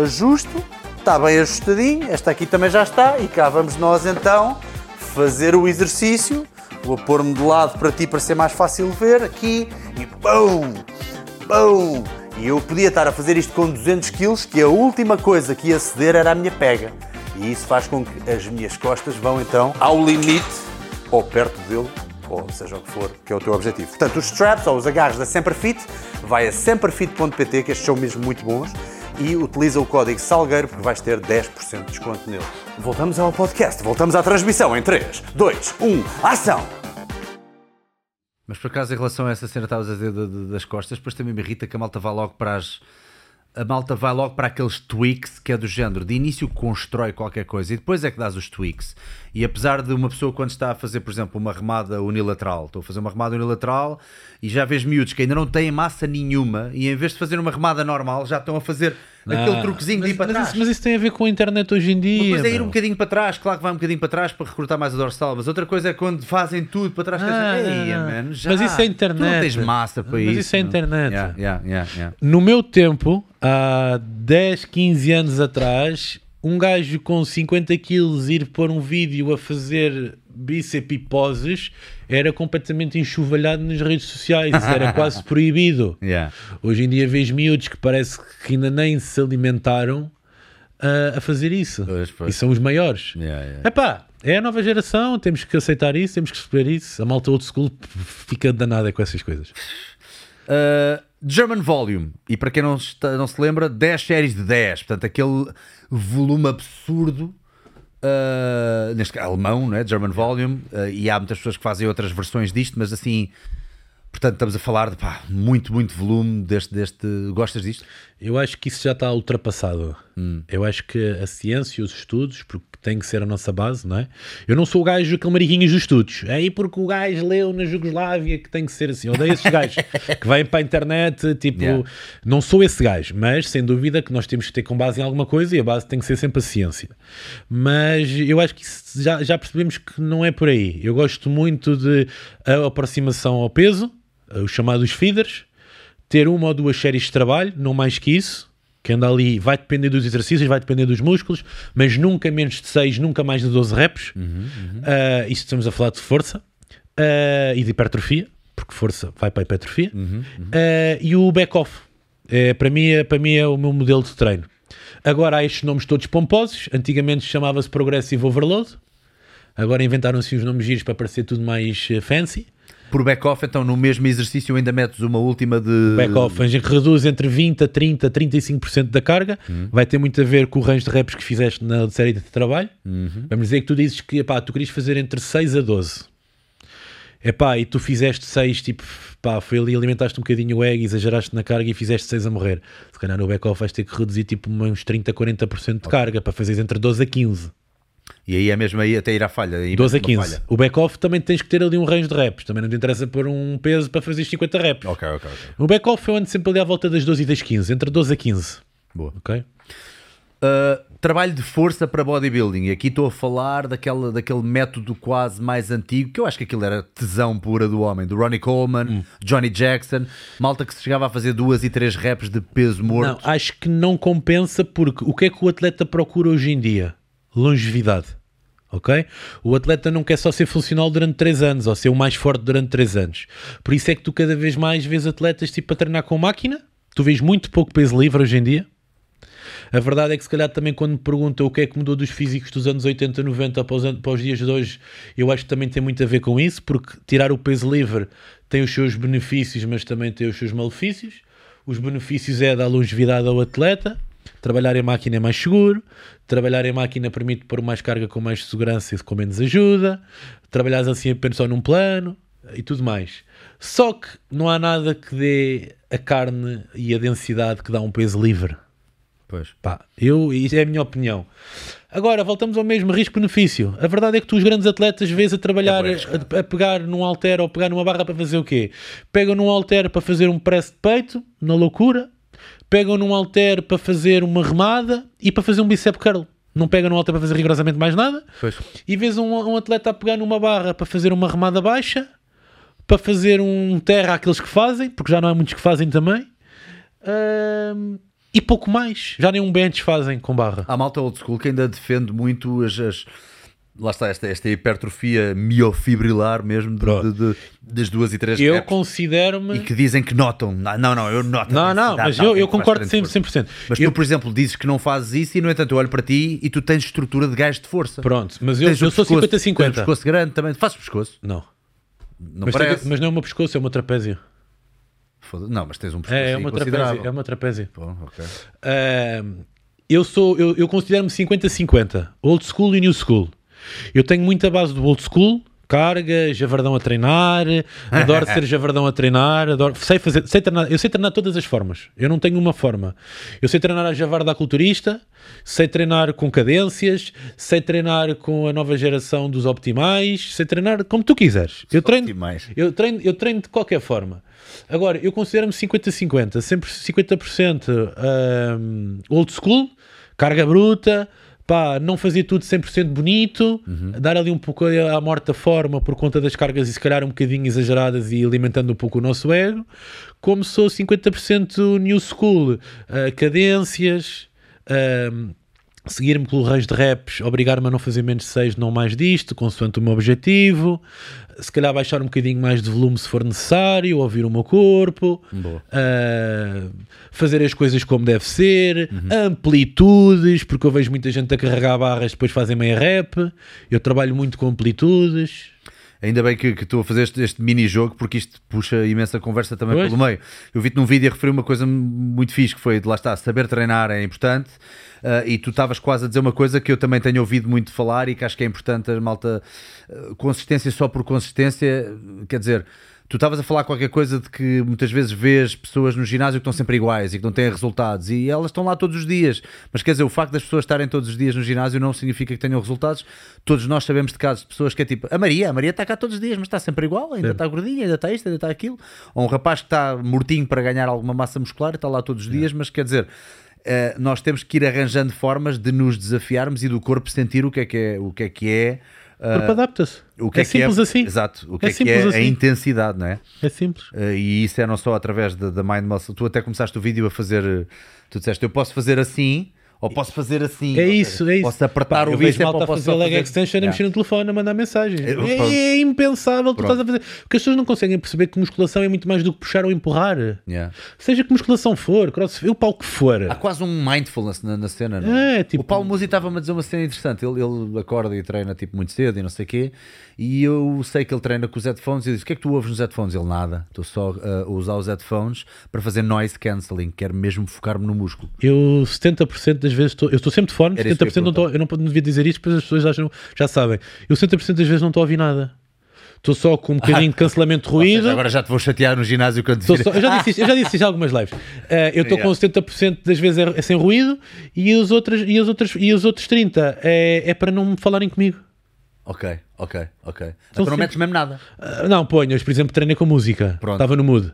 [0.00, 0.64] ajusto,
[1.02, 4.56] está bem ajustadinho, esta aqui também já está, e cá vamos nós então
[4.96, 6.46] fazer o exercício,
[6.84, 9.68] vou pôr-me de lado para ti para ser mais fácil ver, aqui,
[10.00, 10.72] e pum,
[11.48, 12.04] pum,
[12.36, 15.70] e eu podia estar a fazer isto com 200 kg, que a última coisa que
[15.70, 16.92] ia ceder era a minha pega,
[17.34, 20.46] e isso faz com que as minhas costas vão então ao limite
[21.10, 21.90] ou perto dele,
[22.30, 23.88] ou seja o que for, que é o teu objetivo.
[23.88, 25.80] Portanto, os straps ou os agarres da Semperfit,
[26.22, 28.70] vai a semperfit.pt, que estes são mesmo muito bons,
[29.18, 32.44] e utiliza o código SALGUEIRO porque vais ter 10% de desconto nele.
[32.78, 36.82] Voltamos ao podcast, voltamos à transmissão em 3, 2, 1, ação!
[38.46, 41.32] Mas por acaso, em relação a essa cena estavas a dizer das costas, depois também
[41.32, 42.80] me irrita que a malta vá logo para as.
[43.54, 46.04] A malta vai logo para aqueles tweaks que é do género.
[46.04, 48.96] De início constrói qualquer coisa e depois é que dás os tweaks.
[49.34, 52.80] E apesar de uma pessoa, quando está a fazer, por exemplo, uma remada unilateral, estou
[52.80, 53.98] a fazer uma remada unilateral
[54.42, 57.38] e já vês miúdos que ainda não têm massa nenhuma e em vez de fazer
[57.38, 58.94] uma remada normal já estão a fazer
[59.26, 60.48] aquele Ah, truquezinho de mas, ir para mas trás.
[60.48, 62.22] Isso, mas isso tem a ver com a internet hoje em dia.
[62.24, 64.32] Uma coisa é ir um bocadinho para trás, claro que vai um bocadinho para trás
[64.32, 67.22] para recrutar mais a dorsal, mas outra coisa é quando fazem tudo para trás.
[67.22, 68.04] que Ah, dizem, "Ei, não.
[68.04, 69.40] man, já, Mas isso é Tu não internet.
[69.40, 70.40] tens massa para Mas isso.
[70.40, 71.12] isso é não." internet.
[71.14, 72.16] Yeah, yeah, yeah, yeah.
[72.20, 78.70] No meu tempo, há 10, 15 anos atrás, um gajo com 50 quilos ir pôr
[78.70, 81.70] um vídeo a fazer bíceps e poses
[82.08, 85.96] era completamente enxovalhado nas redes sociais, era quase proibido.
[86.02, 86.32] Yeah.
[86.62, 90.10] Hoje em dia vejo miúdos que parece que ainda nem se alimentaram
[90.82, 91.84] ah, a fazer isso.
[91.86, 92.34] Pois, pois.
[92.34, 93.14] E são os maiores.
[93.14, 93.68] Yeah, yeah.
[93.68, 97.00] Epá, É a nova geração, temos que aceitar isso, temos que perceber isso.
[97.00, 97.70] A malta old school
[98.04, 99.50] fica danada com essas coisas.
[99.50, 104.82] Uh, German Volume, e para quem não, está, não se lembra, 10 séries de 10,
[104.82, 105.52] portanto, aquele
[105.92, 107.34] volume absurdo.
[108.04, 109.86] Uh, neste alemão, né?
[109.86, 113.30] German Volume, uh, e há muitas pessoas que fazem outras versões disto, mas assim,
[114.12, 117.06] portanto, estamos a falar de pá, muito, muito volume deste, deste.
[117.34, 117.84] Gostas disto?
[118.20, 119.96] Eu acho que isso já está ultrapassado.
[120.16, 120.42] Hum.
[120.46, 123.86] Eu acho que a ciência e os estudos, porque tem que ser a nossa base,
[123.86, 124.08] não é?
[124.46, 126.24] Eu não sou o gajo aquele mariquinhos dos estudos.
[126.26, 129.08] É aí porque o gajo leu na Jugoslávia que tem que ser assim.
[129.08, 129.76] Eu odeio esses gajos
[130.20, 131.84] que vêm para a internet, tipo, yeah.
[132.24, 135.04] não sou esse gajo, mas sem dúvida que nós temos que ter com base em
[135.04, 136.90] alguma coisa e a base tem que ser sempre a ciência.
[137.48, 138.62] Mas eu acho que
[138.96, 140.80] já, já percebemos que não é por aí.
[140.82, 142.08] Eu gosto muito de
[142.44, 143.92] a aproximação ao peso,
[144.40, 145.44] os chamados feeders,
[146.08, 148.52] ter uma ou duas séries de trabalho, não mais que isso
[148.82, 151.44] que anda ali, vai depender dos exercícios, vai depender dos músculos,
[151.74, 154.12] mas nunca menos de 6, nunca mais de 12 reps.
[154.16, 154.80] Uhum, uhum.
[154.80, 158.26] Uh, isto estamos a falar de força uh, e de hipertrofia,
[158.56, 159.90] porque força vai para a hipertrofia.
[159.94, 161.70] Uhum, uh, e o back-off,
[162.28, 164.44] é, para, mim, é, para mim é o meu modelo de treino.
[165.04, 168.70] Agora há estes nomes todos pomposos, antigamente chamava-se Progressive Overload,
[169.54, 172.46] agora inventaram-se os nomes giros para parecer tudo mais fancy
[172.92, 175.94] por back-off, então no mesmo exercício ainda metes uma última de.
[175.96, 179.38] Back-off, reduz entre 20% a 30%, a 35% da carga.
[179.48, 179.68] Uhum.
[179.72, 182.20] Vai ter muito a ver com o range de reps que fizeste na série de
[182.20, 182.68] trabalho.
[182.84, 183.26] Uhum.
[183.30, 186.04] Vamos dizer que tu dizes que epá, tu querias fazer entre 6 a 12.
[187.24, 188.82] Epá, e tu fizeste 6, tipo,
[189.22, 192.30] pá, foi ali, alimentaste um bocadinho o egg, exageraste na carga e fizeste 6 a
[192.30, 192.60] morrer.
[192.92, 195.90] Se calhar no back-off vais ter que reduzir tipo uns 30, 40% de okay.
[195.90, 197.50] carga para fazeres entre 12 a 15.
[198.26, 199.58] E aí é mesmo aí até ir à falha.
[199.76, 200.16] 12 a 15.
[200.16, 200.42] Falha.
[200.48, 202.44] O back-off também tens que ter ali um range de reps.
[202.44, 204.88] Também não te interessa pôr um peso para fazer 50 reps.
[204.88, 205.54] Ok, ok, ok.
[205.58, 207.72] O back-off eu ando sempre ali à volta das 12 e das 15.
[207.72, 208.58] Entre 12 a 15.
[208.94, 209.12] Boa.
[209.16, 209.44] Ok?
[210.42, 212.64] Uh, trabalho de força para bodybuilding.
[212.64, 216.44] E aqui estou a falar daquela, daquele método quase mais antigo, que eu acho que
[216.44, 219.02] aquilo era tesão pura do homem, do Ronnie Coleman, hum.
[219.24, 220.06] Johnny Jackson,
[220.40, 223.22] malta que se chegava a fazer duas e três reps de peso morto.
[223.24, 226.58] Não, acho que não compensa porque o que é que o atleta procura hoje em
[226.58, 226.94] dia?
[227.34, 228.06] Longevidade.
[228.70, 229.04] Ok?
[229.42, 232.42] O atleta não quer só ser funcional durante 3 anos ou ser o mais forte
[232.42, 233.26] durante 3 anos.
[233.62, 236.58] Por isso é que tu cada vez mais vês atletas tipo a treinar com máquina.
[236.94, 238.66] Tu vês muito pouco peso livre hoje em dia.
[239.70, 241.96] A verdade é que se calhar também quando me perguntam o que é que mudou
[241.96, 244.78] dos físicos dos anos 80, 90 para os, para os dias de hoje,
[245.16, 248.06] eu acho que também tem muito a ver com isso, porque tirar o peso livre
[248.48, 251.22] tem os seus benefícios, mas também tem os seus malefícios.
[251.66, 253.98] Os benefícios é dar longevidade ao atleta,
[254.40, 255.82] Trabalhar em máquina é mais seguro,
[256.26, 260.00] trabalhar em máquina permite pôr mais carga com mais segurança e com menos ajuda,
[260.50, 262.16] trabalhar assim apenas só num plano
[262.54, 263.22] e tudo mais.
[263.58, 267.90] Só que não há nada que dê a carne e a densidade que dá um
[267.90, 268.56] peso livre.
[269.32, 269.48] Pois.
[269.62, 271.24] Pá, eu, isso é a minha opinião.
[271.90, 273.74] Agora, voltamos ao mesmo risco-benefício.
[273.80, 276.80] A verdade é que tu, os grandes atletas, vês a trabalhar, é a, a, pegar
[276.80, 278.70] num halter ou pegar numa barra para fazer o quê?
[279.10, 282.10] Pegam num halter para fazer um press de peito, na loucura,
[282.72, 286.26] pegam num halter para fazer uma remada e para fazer um bicep curl.
[286.54, 288.24] Não pegam num halter para fazer rigorosamente mais nada.
[288.40, 288.58] Pois.
[288.88, 292.08] E vês um, um, atleta a pegar numa barra para fazer uma remada baixa,
[292.86, 296.26] para fazer um terra àqueles que fazem, porque já não há muitos que fazem também.
[298.32, 299.16] E pouco mais.
[299.18, 300.64] Já nem um bench fazem com barra.
[300.66, 303.04] Há malta old school que ainda defende muito as, as
[303.78, 308.62] lá está esta, esta hipertrofia miofibrilar mesmo de, de, de, das duas e três eu
[308.62, 310.52] considero-me e que dizem que notam.
[310.52, 313.46] Não, não, eu noto não, não, mas eu, eu concordo 100%, 100%.
[313.68, 313.90] mas eu...
[313.90, 316.38] tu por exemplo dizes que não fazes isso e no entanto eu olho para ti
[316.42, 318.02] e tu tens estrutura de gajo de força.
[318.02, 321.18] Pronto, mas eu, eu sou 50-50 tens pescoço grande também, fazes pescoço?
[321.22, 321.42] não.
[322.24, 322.82] Não mas, parece.
[322.82, 324.16] Tem, mas não é uma pescoço, é uma trapézio
[325.48, 328.24] não, mas tens um pescoço é, é uma trapézio, é uma trapézio okay.
[328.24, 329.44] uh,
[329.88, 333.30] eu sou, eu, eu considero-me 50-50 old school e new school
[333.94, 337.46] eu tenho muita base do old school, carga, javardão a treinar,
[337.90, 341.46] adoro ser javardão a treinar, adoro, sei fazer, sei treinar, eu sei treinar todas as
[341.46, 341.88] formas.
[341.96, 342.94] Eu não tenho uma forma.
[343.40, 345.00] Eu sei treinar a javarda culturista,
[345.42, 351.02] sei treinar com cadências, sei treinar com a nova geração dos optimais, sei treinar como
[351.02, 351.64] tu quiseres.
[351.72, 352.10] Eu treino,
[352.54, 354.22] eu treino, eu treino de qualquer forma.
[354.68, 357.92] Agora, eu considero-me 50-50, sempre 50%
[358.58, 359.70] um, old school,
[360.18, 361.08] carga bruta,
[361.52, 363.92] pá, não fazer tudo 100% bonito, uhum.
[364.00, 367.08] dar ali um pouco à morta forma por conta das cargas e se calhar um
[367.08, 369.62] bocadinho exageradas e alimentando um pouco o nosso ego,
[370.18, 372.58] como sou 50% new school, uh,
[373.14, 374.28] cadências,
[374.66, 375.34] uh,
[375.86, 379.34] seguir-me pelo reis de raps, obrigar-me a não fazer menos de 6, não mais disto,
[379.34, 380.80] consoante o meu objetivo,
[381.40, 385.20] se calhar baixar um bocadinho mais de volume se for necessário, ouvir o meu corpo,
[385.32, 386.70] uh,
[387.10, 389.26] fazer as coisas como deve ser, uhum.
[389.26, 393.32] amplitudes, porque eu vejo muita gente a carregar barras depois fazem meia rap,
[393.70, 395.50] eu trabalho muito com amplitudes.
[396.00, 399.56] Ainda bem que, que estou a fazer este, este mini-jogo, porque isto puxa imensa conversa
[399.56, 399.88] também pois.
[399.88, 400.18] pelo meio.
[400.52, 403.16] Eu vi-te num vídeo a referir uma coisa muito fixe, que foi, de lá está,
[403.16, 404.50] saber treinar é importante,
[405.02, 407.72] uh, e tu estavas quase a dizer uma coisa que eu também tenho ouvido muito
[407.72, 409.42] falar e que acho que é importante a malta,
[409.88, 411.94] uh, consistência só por consistência,
[412.28, 412.66] quer dizer
[413.12, 416.42] tu estavas a falar qualquer coisa de que muitas vezes vês pessoas no ginásio que
[416.42, 419.42] estão sempre iguais e que não têm resultados e elas estão lá todos os dias.
[419.70, 422.32] Mas quer dizer, o facto das pessoas estarem todos os dias no ginásio não significa
[422.32, 423.04] que tenham resultados.
[423.44, 425.84] Todos nós sabemos de casos de pessoas que é tipo a Maria, a Maria está
[425.84, 428.36] cá todos os dias, mas está sempre igual, ainda está gordinha, ainda está isto, ainda
[428.36, 428.78] está aquilo.
[429.14, 432.24] Ou um rapaz que está mortinho para ganhar alguma massa muscular e está lá todos
[432.24, 433.06] os dias, mas quer dizer.
[433.62, 437.50] Uh, nós temos que ir arranjando formas de nos desafiarmos e do corpo sentir o
[437.50, 438.80] que é que é, o que é, que é
[439.20, 440.00] o corpo adapta-se.
[440.18, 441.04] O que é, é simples é, assim.
[441.04, 441.46] Exato.
[441.48, 442.16] O que é, é que é assim.
[442.16, 443.20] a intensidade, não é?
[443.40, 443.88] É simples.
[443.92, 446.12] Uh, e isso é não só através da Mind Muscle.
[446.12, 447.68] Tu até começaste o vídeo a fazer.
[448.10, 449.52] Tu disseste, eu posso fazer assim
[449.82, 450.78] ou posso fazer assim.
[450.78, 451.42] É isso, é isso.
[451.42, 453.66] Posso apertar Pá, o bíceps ou posso fazer leg extension yeah.
[453.66, 455.04] a mexer no telefone a mandar mensagem.
[455.04, 457.00] É, é, é impensável que tu estás a fazer.
[457.00, 459.72] Porque as pessoas não conseguem perceber que musculação é muito mais do que puxar ou
[459.72, 460.38] empurrar.
[460.48, 460.72] Yeah.
[460.96, 463.28] Seja que musculação for, crossfit, o pau que for.
[463.28, 465.40] Há quase um mindfulness na, na cena, não é?
[465.40, 465.62] é tipo...
[465.62, 467.26] O Paulo Musi estava-me a dizer uma cena interessante.
[467.26, 469.72] Ele, ele acorda e treina tipo muito cedo e não sei o quê.
[470.18, 472.36] E eu sei que ele treina com os headphones e eu disse: O que é
[472.36, 473.14] que tu ouves nos headphones?
[473.14, 473.66] Ele nada.
[473.68, 476.92] Estou só uh, a usar os headphones para fazer noise cancelling.
[476.96, 478.30] Quero mesmo focar-me no músculo.
[478.40, 480.10] Eu 70% das vezes estou.
[480.10, 481.50] Eu estou sempre de fone, 70% não estou.
[481.50, 483.78] Eu não devia dizer isto, porque as pessoas acham, já sabem.
[484.08, 485.52] Eu 70% das vezes não estou a ouvir nada.
[486.22, 488.02] Estou só com um bocadinho de cancelamento de ruído.
[488.02, 490.46] Seja, agora já te vou chatear no ginásio quando só, eu, já disse isto, eu
[490.46, 491.32] já disse isto em algumas lives.
[491.32, 491.38] Uh,
[491.92, 492.22] eu estou yeah.
[492.22, 494.18] com 70% das vezes é, é, sem ruído
[494.54, 497.76] e os outros, e os outros, e os outros 30% é, é para não me
[497.76, 498.38] falarem comigo.
[499.04, 500.34] Ok, ok, ok.
[500.52, 501.40] Então não metes mesmo nada?
[501.58, 502.38] Uh, não, ponho.
[502.42, 503.58] Por exemplo, treinei com música.
[503.60, 503.74] Pronto.
[503.74, 504.32] Estava no mood.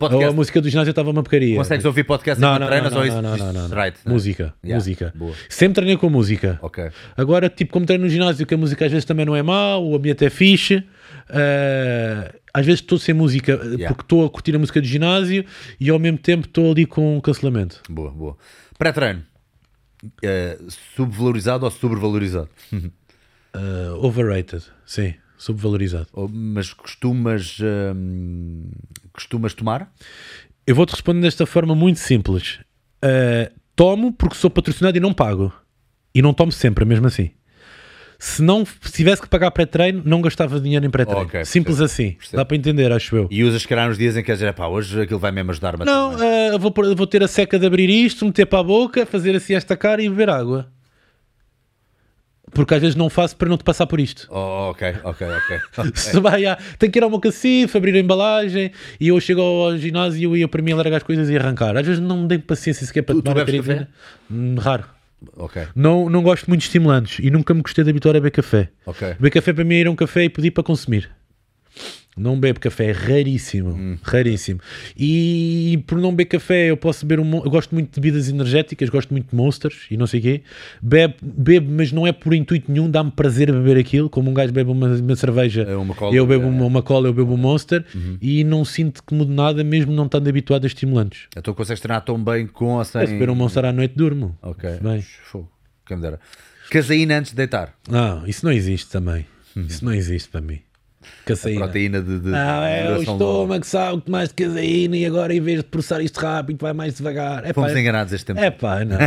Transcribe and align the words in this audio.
Podcast. 0.00 0.24
Ou 0.24 0.30
a 0.30 0.32
música 0.32 0.60
do 0.62 0.68
ginásio 0.68 0.90
estava 0.90 1.10
uma 1.10 1.22
porcaria. 1.22 1.56
Consegues 1.56 1.84
ouvir 1.84 2.04
podcast 2.04 2.40
não, 2.40 2.58
não, 2.58 2.66
treinas 2.66 2.90
não, 2.90 3.00
ou 3.00 3.06
isso? 3.06 3.20
Não, 3.20 3.36
não, 3.36 3.52
não, 3.52 3.68
não. 3.68 3.76
Right, 3.76 3.98
música, 4.06 4.54
yeah. 4.64 4.76
música. 4.76 5.12
Boa. 5.14 5.34
Sempre 5.48 5.74
treinei 5.74 5.96
com 5.98 6.08
música. 6.08 6.58
Ok. 6.62 6.90
Agora, 7.16 7.50
tipo, 7.50 7.70
como 7.70 7.84
treino 7.84 8.04
no 8.04 8.10
ginásio, 8.10 8.46
que 8.46 8.54
a 8.54 8.56
música 8.56 8.86
às 8.86 8.90
vezes 8.90 9.04
também 9.04 9.26
não 9.26 9.36
é 9.36 9.42
mau, 9.42 9.86
o 9.86 9.94
ambiente 9.94 10.24
é 10.24 10.30
fixe. 10.30 10.76
Uh, 11.28 12.34
às 12.52 12.64
vezes 12.64 12.80
estou 12.80 12.98
sem 12.98 13.14
música 13.14 13.52
yeah. 13.62 13.88
porque 13.88 14.02
estou 14.02 14.24
a 14.24 14.30
curtir 14.30 14.56
a 14.56 14.58
música 14.58 14.80
do 14.80 14.86
ginásio 14.86 15.44
e 15.78 15.90
ao 15.90 15.98
mesmo 15.98 16.16
tempo 16.16 16.46
estou 16.46 16.72
ali 16.72 16.86
com 16.86 17.18
um 17.18 17.20
cancelamento. 17.20 17.82
Boa, 17.88 18.10
boa. 18.10 18.36
Pré-treino, 18.78 19.22
uh, 20.02 20.70
subvalorizado 20.96 21.66
ou 21.66 21.70
sobrevalorizado? 21.70 22.48
Uh, 23.54 24.04
overrated, 24.04 24.64
sim, 24.86 25.14
subvalorizado. 25.36 26.08
Mas 26.30 26.72
costumas, 26.72 27.58
hum, 27.94 28.70
costumas 29.12 29.54
tomar? 29.54 29.92
Eu 30.66 30.74
vou-te 30.74 30.90
responder 30.90 31.22
desta 31.22 31.46
forma 31.46 31.74
muito 31.74 31.98
simples. 31.98 32.60
Uh, 33.04 33.52
tomo 33.74 34.12
porque 34.12 34.36
sou 34.36 34.50
patrocinado 34.50 34.96
e 34.96 35.00
não 35.00 35.12
pago. 35.12 35.52
E 36.14 36.20
não 36.20 36.34
tomo 36.34 36.52
sempre, 36.52 36.84
mesmo 36.84 37.06
assim. 37.06 37.30
Se 38.18 38.42
não 38.42 38.66
se 38.66 38.92
tivesse 38.92 39.22
que 39.22 39.28
pagar 39.28 39.50
pré-treino, 39.50 40.02
não 40.04 40.20
gastava 40.20 40.60
dinheiro 40.60 40.84
em 40.84 40.90
pré-treino. 40.90 41.24
Okay, 41.24 41.44
Simples 41.44 41.78
percebo, 41.78 41.84
assim. 41.86 42.16
Percebo. 42.18 42.36
Dá 42.36 42.44
para 42.44 42.56
entender, 42.56 42.92
acho 42.92 43.16
eu. 43.16 43.26
E 43.30 43.42
usas, 43.42 43.64
calhar, 43.64 43.88
nos 43.88 43.96
dias 43.96 44.14
em 44.14 44.22
que 44.22 44.30
dizer, 44.30 44.52
pá, 44.52 44.66
hoje 44.66 45.00
aquilo 45.00 45.18
vai 45.18 45.32
mesmo 45.32 45.50
ajudar-me 45.52 45.86
Não, 45.86 46.14
uh, 46.14 46.58
vou, 46.58 46.72
vou 46.94 47.06
ter 47.06 47.22
a 47.22 47.28
seca 47.28 47.58
de 47.58 47.64
abrir 47.64 47.88
isto, 47.88 48.26
meter 48.26 48.44
para 48.44 48.58
a 48.58 48.62
boca, 48.62 49.06
fazer 49.06 49.34
assim 49.34 49.54
esta 49.54 49.74
cara 49.74 50.02
e 50.02 50.08
beber 50.10 50.28
água. 50.28 50.70
Porque 52.52 52.74
às 52.74 52.80
vezes 52.80 52.96
não 52.96 53.08
faço 53.08 53.36
para 53.36 53.48
não 53.48 53.56
te 53.56 53.64
passar 53.64 53.86
por 53.86 54.00
isto. 54.00 54.26
Oh, 54.30 54.70
ok, 54.70 54.96
ok, 55.04 55.26
ok. 55.26 55.60
okay. 55.78 55.92
Se 55.94 56.18
vai, 56.20 56.44
ah, 56.46 56.58
tenho 56.78 56.92
que 56.92 56.98
ir 56.98 57.02
ao 57.02 57.10
meu 57.10 57.20
cacifo, 57.20 57.76
abrir 57.76 57.94
a 57.94 57.98
embalagem 57.98 58.72
e 58.98 59.08
eu 59.08 59.20
chego 59.20 59.40
ao 59.40 59.76
ginásio 59.76 60.36
e 60.36 60.42
eu 60.42 60.48
para 60.48 60.62
mim 60.62 60.72
largar 60.72 60.96
as 60.96 61.02
coisas 61.02 61.28
e 61.30 61.36
arrancar. 61.36 61.76
Às 61.76 61.86
vezes 61.86 62.00
não 62.00 62.22
me 62.22 62.28
dei 62.28 62.38
paciência 62.38 62.86
sequer 62.86 63.02
para 63.02 63.14
tu, 63.14 63.22
tomar 63.22 63.44
tu 63.44 63.56
café? 63.56 63.86
Hum, 64.30 64.56
raro. 64.56 64.84
Ok. 65.36 65.62
Não, 65.74 66.08
não 66.08 66.22
gosto 66.22 66.46
muito 66.48 66.60
de 66.60 66.66
estimulantes 66.66 67.18
e 67.24 67.30
nunca 67.30 67.52
me 67.52 67.62
gostei 67.62 67.84
de 67.84 67.90
habituar 67.90 68.16
a 68.16 68.20
beber 68.20 68.30
café. 68.30 68.70
Ok. 68.86 69.08
Beber 69.14 69.30
café 69.30 69.52
para 69.52 69.64
mim 69.64 69.74
é 69.74 69.78
ir 69.80 69.86
a 69.86 69.90
um 69.90 69.96
café 69.96 70.24
e 70.24 70.30
pedir 70.30 70.50
para 70.50 70.64
consumir. 70.64 71.10
Não 72.16 72.38
bebo 72.38 72.58
café, 72.58 72.86
é 72.86 72.92
raríssimo, 72.92 73.70
hum. 73.70 73.98
raríssimo. 74.02 74.60
E 74.98 75.82
por 75.86 75.98
não 75.98 76.10
beber 76.10 76.26
café, 76.26 76.66
eu 76.66 76.76
posso 76.76 77.06
beber 77.06 77.22
um. 77.22 77.36
Eu 77.36 77.50
gosto 77.50 77.72
muito 77.72 77.94
de 77.94 78.00
bebidas 78.00 78.28
energéticas, 78.28 78.88
gosto 78.88 79.10
muito 79.10 79.30
de 79.30 79.36
monsters 79.36 79.86
e 79.90 79.96
não 79.96 80.06
sei 80.06 80.20
o 80.20 80.22
quê. 80.22 80.42
Bebo, 80.82 81.14
bebo, 81.22 81.70
mas 81.70 81.92
não 81.92 82.06
é 82.06 82.12
por 82.12 82.34
intuito 82.34 82.70
nenhum, 82.70 82.90
dá-me 82.90 83.10
prazer 83.10 83.48
a 83.48 83.52
beber 83.52 83.78
aquilo. 83.78 84.10
Como 84.10 84.30
um 84.30 84.34
gajo 84.34 84.52
bebe 84.52 84.70
uma, 84.70 84.88
uma 84.88 85.16
cerveja, 85.16 85.62
é 85.62 85.76
uma 85.76 85.94
cola, 85.94 86.14
eu 86.14 86.26
bebo 86.26 86.44
é, 86.44 86.48
uma, 86.48 86.66
uma, 86.66 86.82
cola, 86.82 87.08
eu 87.08 87.14
bebo 87.14 87.32
um 87.32 87.36
monster 87.36 87.84
uhum. 87.94 88.18
e 88.20 88.42
não 88.42 88.64
sinto 88.64 89.02
que 89.02 89.14
mude 89.14 89.32
nada, 89.32 89.62
mesmo 89.62 89.92
não 89.92 90.06
estando 90.06 90.28
habituado 90.28 90.64
a 90.64 90.66
estimulantes. 90.66 91.28
Então 91.36 91.54
consegues 91.54 91.80
treinar 91.80 92.04
tão 92.04 92.22
bem 92.22 92.46
com 92.46 92.76
ou 92.76 92.84
sem. 92.84 93.06
Se 93.06 93.12
beber 93.12 93.30
um 93.30 93.34
monster 93.34 93.64
à 93.64 93.72
noite, 93.72 93.94
durmo. 93.96 94.36
Ok. 94.42 94.68
Bem. 94.82 95.04
Quem 95.86 95.96
me 95.96 96.02
dera. 96.02 96.20
Antes 97.16 97.30
de 97.30 97.36
deitar. 97.36 97.74
Não, 97.88 98.26
isso 98.26 98.44
não 98.44 98.52
existe 98.52 98.90
também. 98.90 99.26
Uhum. 99.56 99.62
Isso 99.62 99.84
não 99.84 99.92
existe 99.92 100.28
para 100.28 100.40
mim. 100.40 100.60
Caseína. 101.24 101.60
A 101.60 101.64
proteína 101.64 102.02
de. 102.02 102.18
de 102.18 102.30
não, 102.30 102.64
é 102.64 102.98
o 102.98 103.02
estômago, 103.02 103.64
sabe 103.64 104.02
que 104.02 104.10
mais 104.10 104.28
de 104.28 104.34
caseína 104.34 104.96
e 104.96 105.06
agora 105.06 105.34
em 105.34 105.40
vez 105.40 105.58
de 105.58 105.64
processar 105.64 106.02
isto 106.02 106.18
rápido 106.18 106.60
vai 106.60 106.72
mais 106.72 106.94
devagar. 106.94 107.44
É 107.44 107.52
Fomos 107.52 107.74
enganados 107.74 108.12
este 108.12 108.26
tempo. 108.26 108.40
É 108.40 108.50
pá, 108.50 108.84
não. 108.84 108.98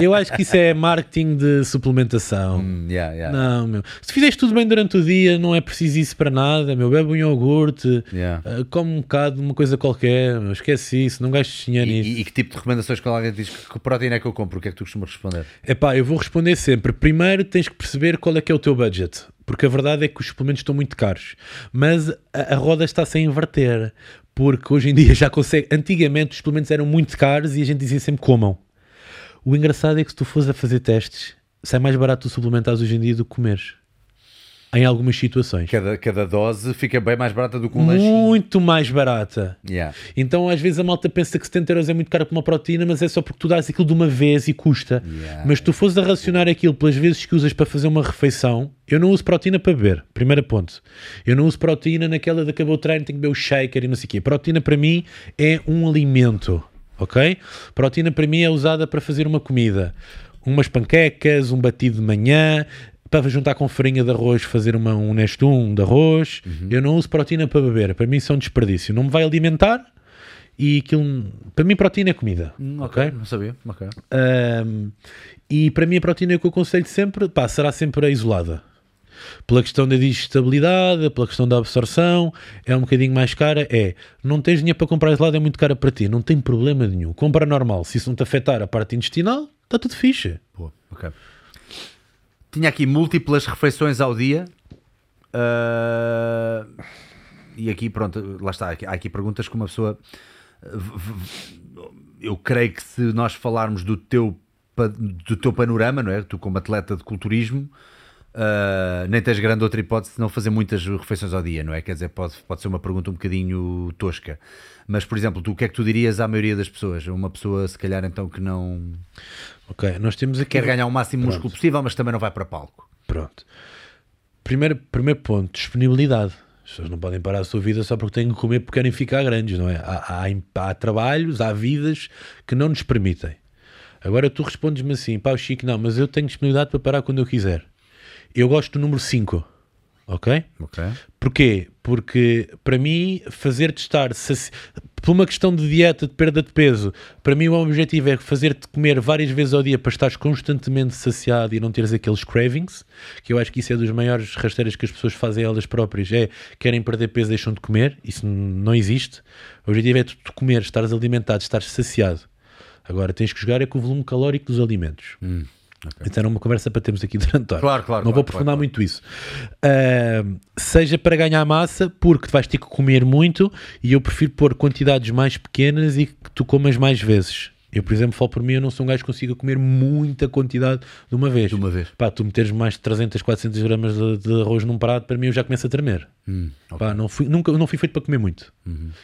Eu 0.00 0.14
acho 0.14 0.32
que 0.32 0.42
isso 0.42 0.56
é 0.56 0.74
marketing 0.74 1.36
de 1.36 1.64
suplementação. 1.64 2.62
Mm, 2.62 2.90
yeah, 2.90 3.14
yeah. 3.14 3.36
Não, 3.36 3.66
meu. 3.66 3.82
Se 4.02 4.12
fizeres 4.12 4.36
tudo 4.36 4.54
bem 4.54 4.66
durante 4.66 4.96
o 4.96 5.04
dia, 5.04 5.38
não 5.38 5.54
é 5.54 5.60
preciso 5.60 5.98
isso 5.98 6.16
para 6.16 6.30
nada, 6.30 6.74
meu. 6.74 6.90
Bebe 6.90 7.10
um 7.10 7.16
iogurte, 7.16 8.02
yeah. 8.12 8.42
uh, 8.44 8.64
come 8.64 8.90
um 8.90 9.00
bocado 9.00 9.40
uma 9.40 9.54
coisa 9.54 9.76
qualquer, 9.76 10.40
meu. 10.40 10.52
esquece 10.52 11.04
isso, 11.04 11.22
não 11.22 11.30
gastes 11.30 11.66
dinheiro 11.66 11.90
nisso. 11.90 12.08
E, 12.08 12.20
e, 12.20 12.24
que 12.24 12.32
tipo 12.32 12.50
de 12.50 12.56
recomendações 12.56 13.00
quando 13.00 13.16
alguém 13.16 13.32
diz 13.32 13.48
que 13.48 13.78
proteína 13.78 14.16
é 14.16 14.20
que 14.20 14.26
eu 14.26 14.32
compro? 14.32 14.58
O 14.58 14.62
que 14.62 14.68
é 14.68 14.70
que 14.70 14.76
tu 14.76 14.84
costumas 14.84 15.10
responder? 15.10 15.44
É 15.64 15.74
pá, 15.74 15.96
eu 15.96 16.04
vou 16.04 16.16
responder 16.16 16.56
sempre. 16.56 16.92
Primeiro 16.92 17.44
tens 17.44 17.68
que 17.68 17.74
perceber 17.74 18.18
qual 18.18 18.36
é 18.36 18.40
que 18.40 18.50
é 18.50 18.54
o 18.54 18.58
teu 18.58 18.74
budget 18.74 19.26
porque 19.46 19.64
a 19.64 19.68
verdade 19.68 20.04
é 20.04 20.08
que 20.08 20.20
os 20.20 20.26
suplementos 20.26 20.60
estão 20.60 20.74
muito 20.74 20.96
caros. 20.96 21.36
Mas 21.72 22.10
a, 22.32 22.54
a 22.54 22.56
roda 22.56 22.84
está-se 22.84 23.16
a 23.16 23.20
inverter, 23.20 23.94
porque 24.34 24.74
hoje 24.74 24.90
em 24.90 24.94
dia 24.94 25.14
já 25.14 25.30
consegue. 25.30 25.68
Antigamente 25.72 26.32
os 26.32 26.38
suplementos 26.38 26.70
eram 26.70 26.84
muito 26.84 27.16
caros 27.16 27.56
e 27.56 27.62
a 27.62 27.64
gente 27.64 27.78
dizia 27.78 28.00
sempre 28.00 28.20
comam. 28.20 28.58
O 29.44 29.54
engraçado 29.54 30.00
é 30.00 30.04
que 30.04 30.10
se 30.10 30.16
tu 30.16 30.24
fores 30.24 30.48
a 30.48 30.52
fazer 30.52 30.80
testes, 30.80 31.36
sai 31.62 31.78
mais 31.78 31.94
barato 31.94 32.28
tu 32.28 32.34
suplementares 32.34 32.80
hoje 32.80 32.96
em 32.96 33.00
dia 33.00 33.14
do 33.14 33.24
que 33.24 33.30
comeres 33.36 33.74
em 34.74 34.84
algumas 34.84 35.16
situações. 35.16 35.70
Cada, 35.70 35.96
cada 35.96 36.26
dose 36.26 36.74
fica 36.74 37.00
bem 37.00 37.16
mais 37.16 37.32
barata 37.32 37.58
do 37.58 37.70
que 37.70 37.78
um 37.78 37.82
Muito 37.82 38.60
mais 38.60 38.90
barata. 38.90 39.56
Yeah. 39.68 39.94
Então 40.16 40.48
às 40.48 40.60
vezes 40.60 40.78
a 40.78 40.84
malta 40.84 41.08
pensa 41.08 41.38
que 41.38 41.46
70 41.46 41.72
euros 41.72 41.88
é 41.88 41.94
muito 41.94 42.10
caro 42.10 42.26
para 42.26 42.34
uma 42.34 42.42
proteína, 42.42 42.84
mas 42.84 43.00
é 43.00 43.08
só 43.08 43.22
porque 43.22 43.38
tu 43.38 43.48
dás 43.48 43.70
aquilo 43.70 43.86
de 43.86 43.92
uma 43.92 44.08
vez 44.08 44.48
e 44.48 44.52
custa. 44.52 45.02
Yeah. 45.06 45.44
Mas 45.46 45.58
se 45.58 45.64
tu 45.64 45.72
fores 45.72 45.96
a 45.96 46.02
racionar 46.02 46.48
aquilo 46.48 46.74
pelas 46.74 46.96
vezes 46.96 47.24
que 47.24 47.34
usas 47.34 47.52
para 47.52 47.64
fazer 47.64 47.86
uma 47.86 48.02
refeição, 48.02 48.70
eu 48.88 49.00
não 49.00 49.10
uso 49.10 49.24
proteína 49.24 49.58
para 49.58 49.72
beber, 49.72 50.04
primeiro 50.12 50.42
ponto. 50.42 50.82
Eu 51.24 51.36
não 51.36 51.46
uso 51.46 51.58
proteína 51.58 52.08
naquela 52.08 52.44
de 52.44 52.50
acabou 52.50 52.74
o 52.74 52.78
treino, 52.78 53.04
tenho 53.04 53.16
que 53.16 53.20
beber 53.20 53.32
o 53.32 53.34
shaker 53.34 53.84
e 53.84 53.88
não 53.88 53.96
sei 53.96 54.04
o 54.04 54.08
quê. 54.08 54.20
Proteína 54.20 54.60
para 54.60 54.76
mim 54.76 55.04
é 55.38 55.60
um 55.66 55.88
alimento, 55.88 56.62
ok? 56.98 57.38
Proteína 57.74 58.10
para 58.10 58.26
mim 58.26 58.42
é 58.42 58.50
usada 58.50 58.86
para 58.86 59.00
fazer 59.00 59.26
uma 59.26 59.40
comida 59.40 59.94
umas 60.46 60.68
panquecas, 60.68 61.50
um 61.50 61.60
batido 61.60 61.96
de 61.96 62.02
manhã, 62.02 62.64
para 63.22 63.30
juntar 63.30 63.54
com 63.54 63.68
farinha 63.68 64.02
de 64.02 64.10
arroz, 64.10 64.42
fazer 64.42 64.76
uma, 64.76 64.94
um 64.94 65.14
nestum 65.14 65.74
de 65.74 65.82
arroz. 65.82 66.42
Eu 66.70 66.80
não 66.82 66.96
uso 66.96 67.08
proteína 67.08 67.46
para 67.46 67.60
beber, 67.60 67.94
para 67.94 68.06
mim 68.06 68.16
isso 68.16 68.32
é 68.32 68.34
um 68.34 68.38
desperdício. 68.38 68.94
Não 68.94 69.04
me 69.04 69.10
vai 69.10 69.22
alimentar 69.22 69.84
e 70.58 70.78
aquilo, 70.78 71.26
para 71.54 71.64
mim 71.64 71.76
proteína 71.76 72.10
é 72.10 72.12
comida. 72.14 72.54
Hum, 72.58 72.80
ok? 72.80 73.10
Não 73.10 73.24
sabia. 73.24 73.54
Ok. 73.66 73.88
Um, 74.66 74.90
e 75.50 75.70
para 75.70 75.86
mim 75.86 75.96
a 75.96 76.00
proteína 76.00 76.38
que 76.38 76.46
eu 76.46 76.50
aconselho 76.50 76.86
sempre 76.86 77.28
pá, 77.28 77.46
será 77.46 77.70
sempre 77.70 78.06
a 78.06 78.10
isolada. 78.10 78.62
Pela 79.46 79.62
questão 79.62 79.88
da 79.88 79.96
digestibilidade, 79.96 81.08
pela 81.10 81.26
questão 81.26 81.48
da 81.48 81.56
absorção, 81.56 82.32
é 82.66 82.76
um 82.76 82.80
bocadinho 82.80 83.14
mais 83.14 83.34
cara. 83.34 83.66
É, 83.70 83.94
não 84.22 84.40
tens 84.40 84.58
dinheiro 84.58 84.78
para 84.78 84.86
comprar 84.86 85.12
isolada, 85.12 85.36
é 85.36 85.40
muito 85.40 85.58
cara 85.58 85.74
para 85.74 85.90
ti, 85.90 86.08
não 86.08 86.20
tem 86.20 86.40
problema 86.40 86.86
nenhum. 86.86 87.12
Compra 87.12 87.46
normal, 87.46 87.84
se 87.84 87.98
isso 87.98 88.10
não 88.10 88.16
te 88.16 88.22
afetar 88.22 88.62
a 88.62 88.66
parte 88.66 88.94
intestinal, 88.94 89.48
está 89.64 89.78
tudo 89.78 89.94
fixe. 89.94 90.38
Boa, 90.56 90.72
ok. 90.90 91.10
Tinha 92.56 92.70
aqui 92.70 92.86
múltiplas 92.86 93.44
refeições 93.44 94.00
ao 94.00 94.14
dia. 94.14 94.46
ah, 95.30 96.66
e 97.54 97.68
aqui, 97.68 97.90
pronto, 97.90 98.38
lá 98.40 98.50
está. 98.50 98.70
Há 98.70 98.92
aqui 98.92 99.10
perguntas 99.10 99.46
que 99.46 99.54
uma 99.54 99.66
pessoa. 99.66 99.98
Eu 102.18 102.34
creio 102.34 102.72
que 102.72 102.82
se 102.82 103.12
nós 103.12 103.34
falarmos 103.34 103.84
do 103.84 103.94
teu, 103.94 104.40
do 104.74 105.36
teu 105.36 105.52
panorama, 105.52 106.02
não 106.02 106.10
é? 106.10 106.22
Tu, 106.22 106.38
como 106.38 106.56
atleta 106.56 106.96
de 106.96 107.04
culturismo, 107.04 107.70
ah, 108.32 109.06
nem 109.08 109.20
tens 109.20 109.38
grande 109.38 109.62
outra 109.62 109.78
hipótese 109.78 110.14
de 110.14 110.20
não 110.20 110.30
fazer 110.30 110.48
muitas 110.48 110.86
refeições 110.86 111.34
ao 111.34 111.42
dia, 111.42 111.62
não 111.62 111.74
é? 111.74 111.82
Quer 111.82 111.92
dizer, 111.92 112.08
pode, 112.08 112.36
pode 112.48 112.62
ser 112.62 112.68
uma 112.68 112.78
pergunta 112.78 113.10
um 113.10 113.12
bocadinho 113.12 113.92
tosca. 113.98 114.40
Mas, 114.86 115.04
por 115.04 115.18
exemplo, 115.18 115.42
tu, 115.42 115.52
o 115.52 115.54
que 115.54 115.64
é 115.64 115.68
que 115.68 115.74
tu 115.74 115.84
dirias 115.84 116.20
à 116.20 116.26
maioria 116.26 116.56
das 116.56 116.70
pessoas? 116.70 117.06
Uma 117.06 117.28
pessoa, 117.28 117.68
se 117.68 117.78
calhar, 117.78 118.02
então, 118.02 118.30
que 118.30 118.40
não 118.40 118.92
Ok, 119.68 119.98
nós 119.98 120.16
temos 120.16 120.40
aqui. 120.40 120.50
quer 120.50 120.64
ganhar 120.64 120.86
o 120.86 120.90
máximo 120.90 121.26
músculo 121.26 121.50
possível, 121.50 121.82
mas 121.82 121.94
também 121.94 122.12
não 122.12 122.18
vai 122.18 122.30
para 122.30 122.44
palco. 122.44 122.88
Pronto. 123.06 123.44
Primeiro, 124.44 124.76
primeiro 124.76 125.20
ponto, 125.20 125.52
disponibilidade. 125.52 126.34
As 126.64 126.70
pessoas 126.70 126.90
não 126.90 126.98
podem 126.98 127.20
parar 127.20 127.40
a 127.40 127.44
sua 127.44 127.60
vida 127.60 127.82
só 127.82 127.96
porque 127.96 128.20
têm 128.20 128.28
que 128.28 128.34
comer 128.34 128.60
porque 128.60 128.78
querem 128.78 128.92
ficar 128.92 129.22
grandes, 129.22 129.58
não 129.58 129.68
é? 129.68 129.76
Há, 129.76 130.24
há, 130.24 130.70
há 130.70 130.74
trabalhos, 130.74 131.40
há 131.40 131.52
vidas 131.52 132.08
que 132.46 132.54
não 132.54 132.68
nos 132.68 132.82
permitem. 132.82 133.36
Agora 134.00 134.30
tu 134.30 134.42
respondes-me 134.42 134.92
assim, 134.92 135.18
pá, 135.18 135.36
Chico, 135.36 135.66
não, 135.66 135.78
mas 135.78 135.98
eu 135.98 136.06
tenho 136.06 136.26
disponibilidade 136.26 136.70
para 136.70 136.80
parar 136.80 137.02
quando 137.02 137.18
eu 137.18 137.26
quiser. 137.26 137.64
Eu 138.34 138.48
gosto 138.48 138.72
do 138.74 138.78
número 138.78 139.00
5, 139.00 139.44
ok? 140.06 140.44
Ok. 140.60 140.84
Porquê? 141.18 141.68
Porque 141.86 142.48
para 142.64 142.78
mim, 142.78 143.22
fazer-te 143.30 143.78
estar 143.78 144.12
saci... 144.12 144.50
por 144.96 145.12
uma 145.12 145.24
questão 145.24 145.54
de 145.54 145.68
dieta, 145.68 146.08
de 146.08 146.14
perda 146.14 146.42
de 146.42 146.52
peso, 146.52 146.92
para 147.22 147.36
mim 147.36 147.46
o 147.46 147.54
objetivo 147.54 148.10
é 148.10 148.16
fazer-te 148.16 148.66
comer 148.66 148.98
várias 148.98 149.30
vezes 149.30 149.54
ao 149.54 149.62
dia 149.62 149.78
para 149.78 149.90
estares 149.90 150.16
constantemente 150.16 150.96
saciado 150.96 151.54
e 151.54 151.60
não 151.60 151.70
teres 151.70 151.92
aqueles 151.92 152.24
cravings, 152.24 152.84
que 153.22 153.32
eu 153.32 153.38
acho 153.38 153.52
que 153.52 153.60
isso 153.60 153.72
é 153.72 153.76
dos 153.76 153.88
maiores 153.92 154.34
rasteiras 154.34 154.74
que 154.74 154.84
as 154.84 154.90
pessoas 154.90 155.12
fazem 155.12 155.44
elas 155.44 155.64
próprias, 155.64 156.10
é 156.10 156.28
querem 156.58 156.82
perder 156.82 157.06
peso, 157.06 157.28
deixam 157.28 157.52
de 157.52 157.60
comer, 157.60 157.96
isso 158.02 158.26
não 158.26 158.74
existe. 158.74 159.20
O 159.64 159.70
objetivo 159.70 159.98
é 159.98 160.02
tu, 160.02 160.16
comer, 160.34 160.62
estares 160.62 160.92
alimentado, 160.92 161.40
estares 161.40 161.68
saciado. 161.68 162.22
Agora 162.82 163.12
tens 163.12 163.32
que 163.32 163.40
jogar 163.40 163.62
é 163.62 163.66
com 163.66 163.78
o 163.78 163.80
volume 163.80 164.02
calórico 164.02 164.46
dos 164.46 164.58
alimentos. 164.58 165.16
Então 166.00 166.20
era 166.20 166.28
uma 166.28 166.40
conversa 166.40 166.70
para 166.70 166.80
termos 166.80 167.02
aqui 167.04 167.18
durante 167.18 167.52
horas. 167.52 167.60
Claro, 167.60 167.82
claro, 167.82 168.04
Não 168.04 168.12
claro, 168.12 168.14
vou 168.14 168.20
aprofundar 168.20 168.44
claro, 168.46 168.58
muito 168.58 168.82
isso. 168.82 169.02
Ahm, 169.62 170.36
seja 170.56 170.98
para 170.98 171.16
ganhar 171.16 171.44
massa, 171.44 171.90
porque 172.00 172.26
tu 172.26 172.32
vais 172.32 172.46
ter 172.46 172.58
que 172.58 172.66
comer 172.66 173.04
muito 173.04 173.52
e 173.82 173.92
eu 173.92 174.00
prefiro 174.00 174.32
pôr 174.32 174.54
quantidades 174.54 175.10
mais 175.10 175.36
pequenas 175.36 175.96
e 175.96 176.06
que 176.06 176.30
tu 176.34 176.44
comas 176.44 176.76
mais 176.76 177.00
vezes. 177.00 177.50
Eu, 177.72 177.82
por 177.82 177.92
exemplo, 177.92 178.12
falo 178.12 178.28
por 178.30 178.42
mim, 178.42 178.54
eu 178.54 178.60
não 178.60 178.70
sou 178.70 178.84
um 178.84 178.88
gajo 178.88 179.02
que 179.02 179.06
consiga 179.06 179.34
comer 179.34 179.58
muita 179.58 180.28
quantidade 180.28 180.82
de 181.08 181.14
uma 181.14 181.28
vez. 181.28 181.50
De 181.50 181.54
uma 181.54 181.70
vez. 181.70 181.88
Pá, 181.96 182.10
tu 182.10 182.24
meteres 182.24 182.50
mais 182.50 182.74
de 182.74 182.80
300, 182.80 183.20
400 183.22 183.62
gramas 183.62 183.94
de, 183.94 184.18
de 184.18 184.40
arroz 184.40 184.64
num 184.64 184.78
prato, 184.78 185.06
para 185.06 185.18
mim 185.18 185.26
eu 185.26 185.32
já 185.32 185.44
começo 185.44 185.66
a 185.66 185.70
tremer. 185.70 186.08
Hum, 186.28 186.50
Pá, 186.78 186.94
não 186.94 187.08
fui, 187.08 187.26
nunca, 187.28 187.52
não 187.52 187.66
fui 187.66 187.78
feito 187.78 187.92
para 187.92 188.02
comer 188.02 188.18
muito. 188.18 188.52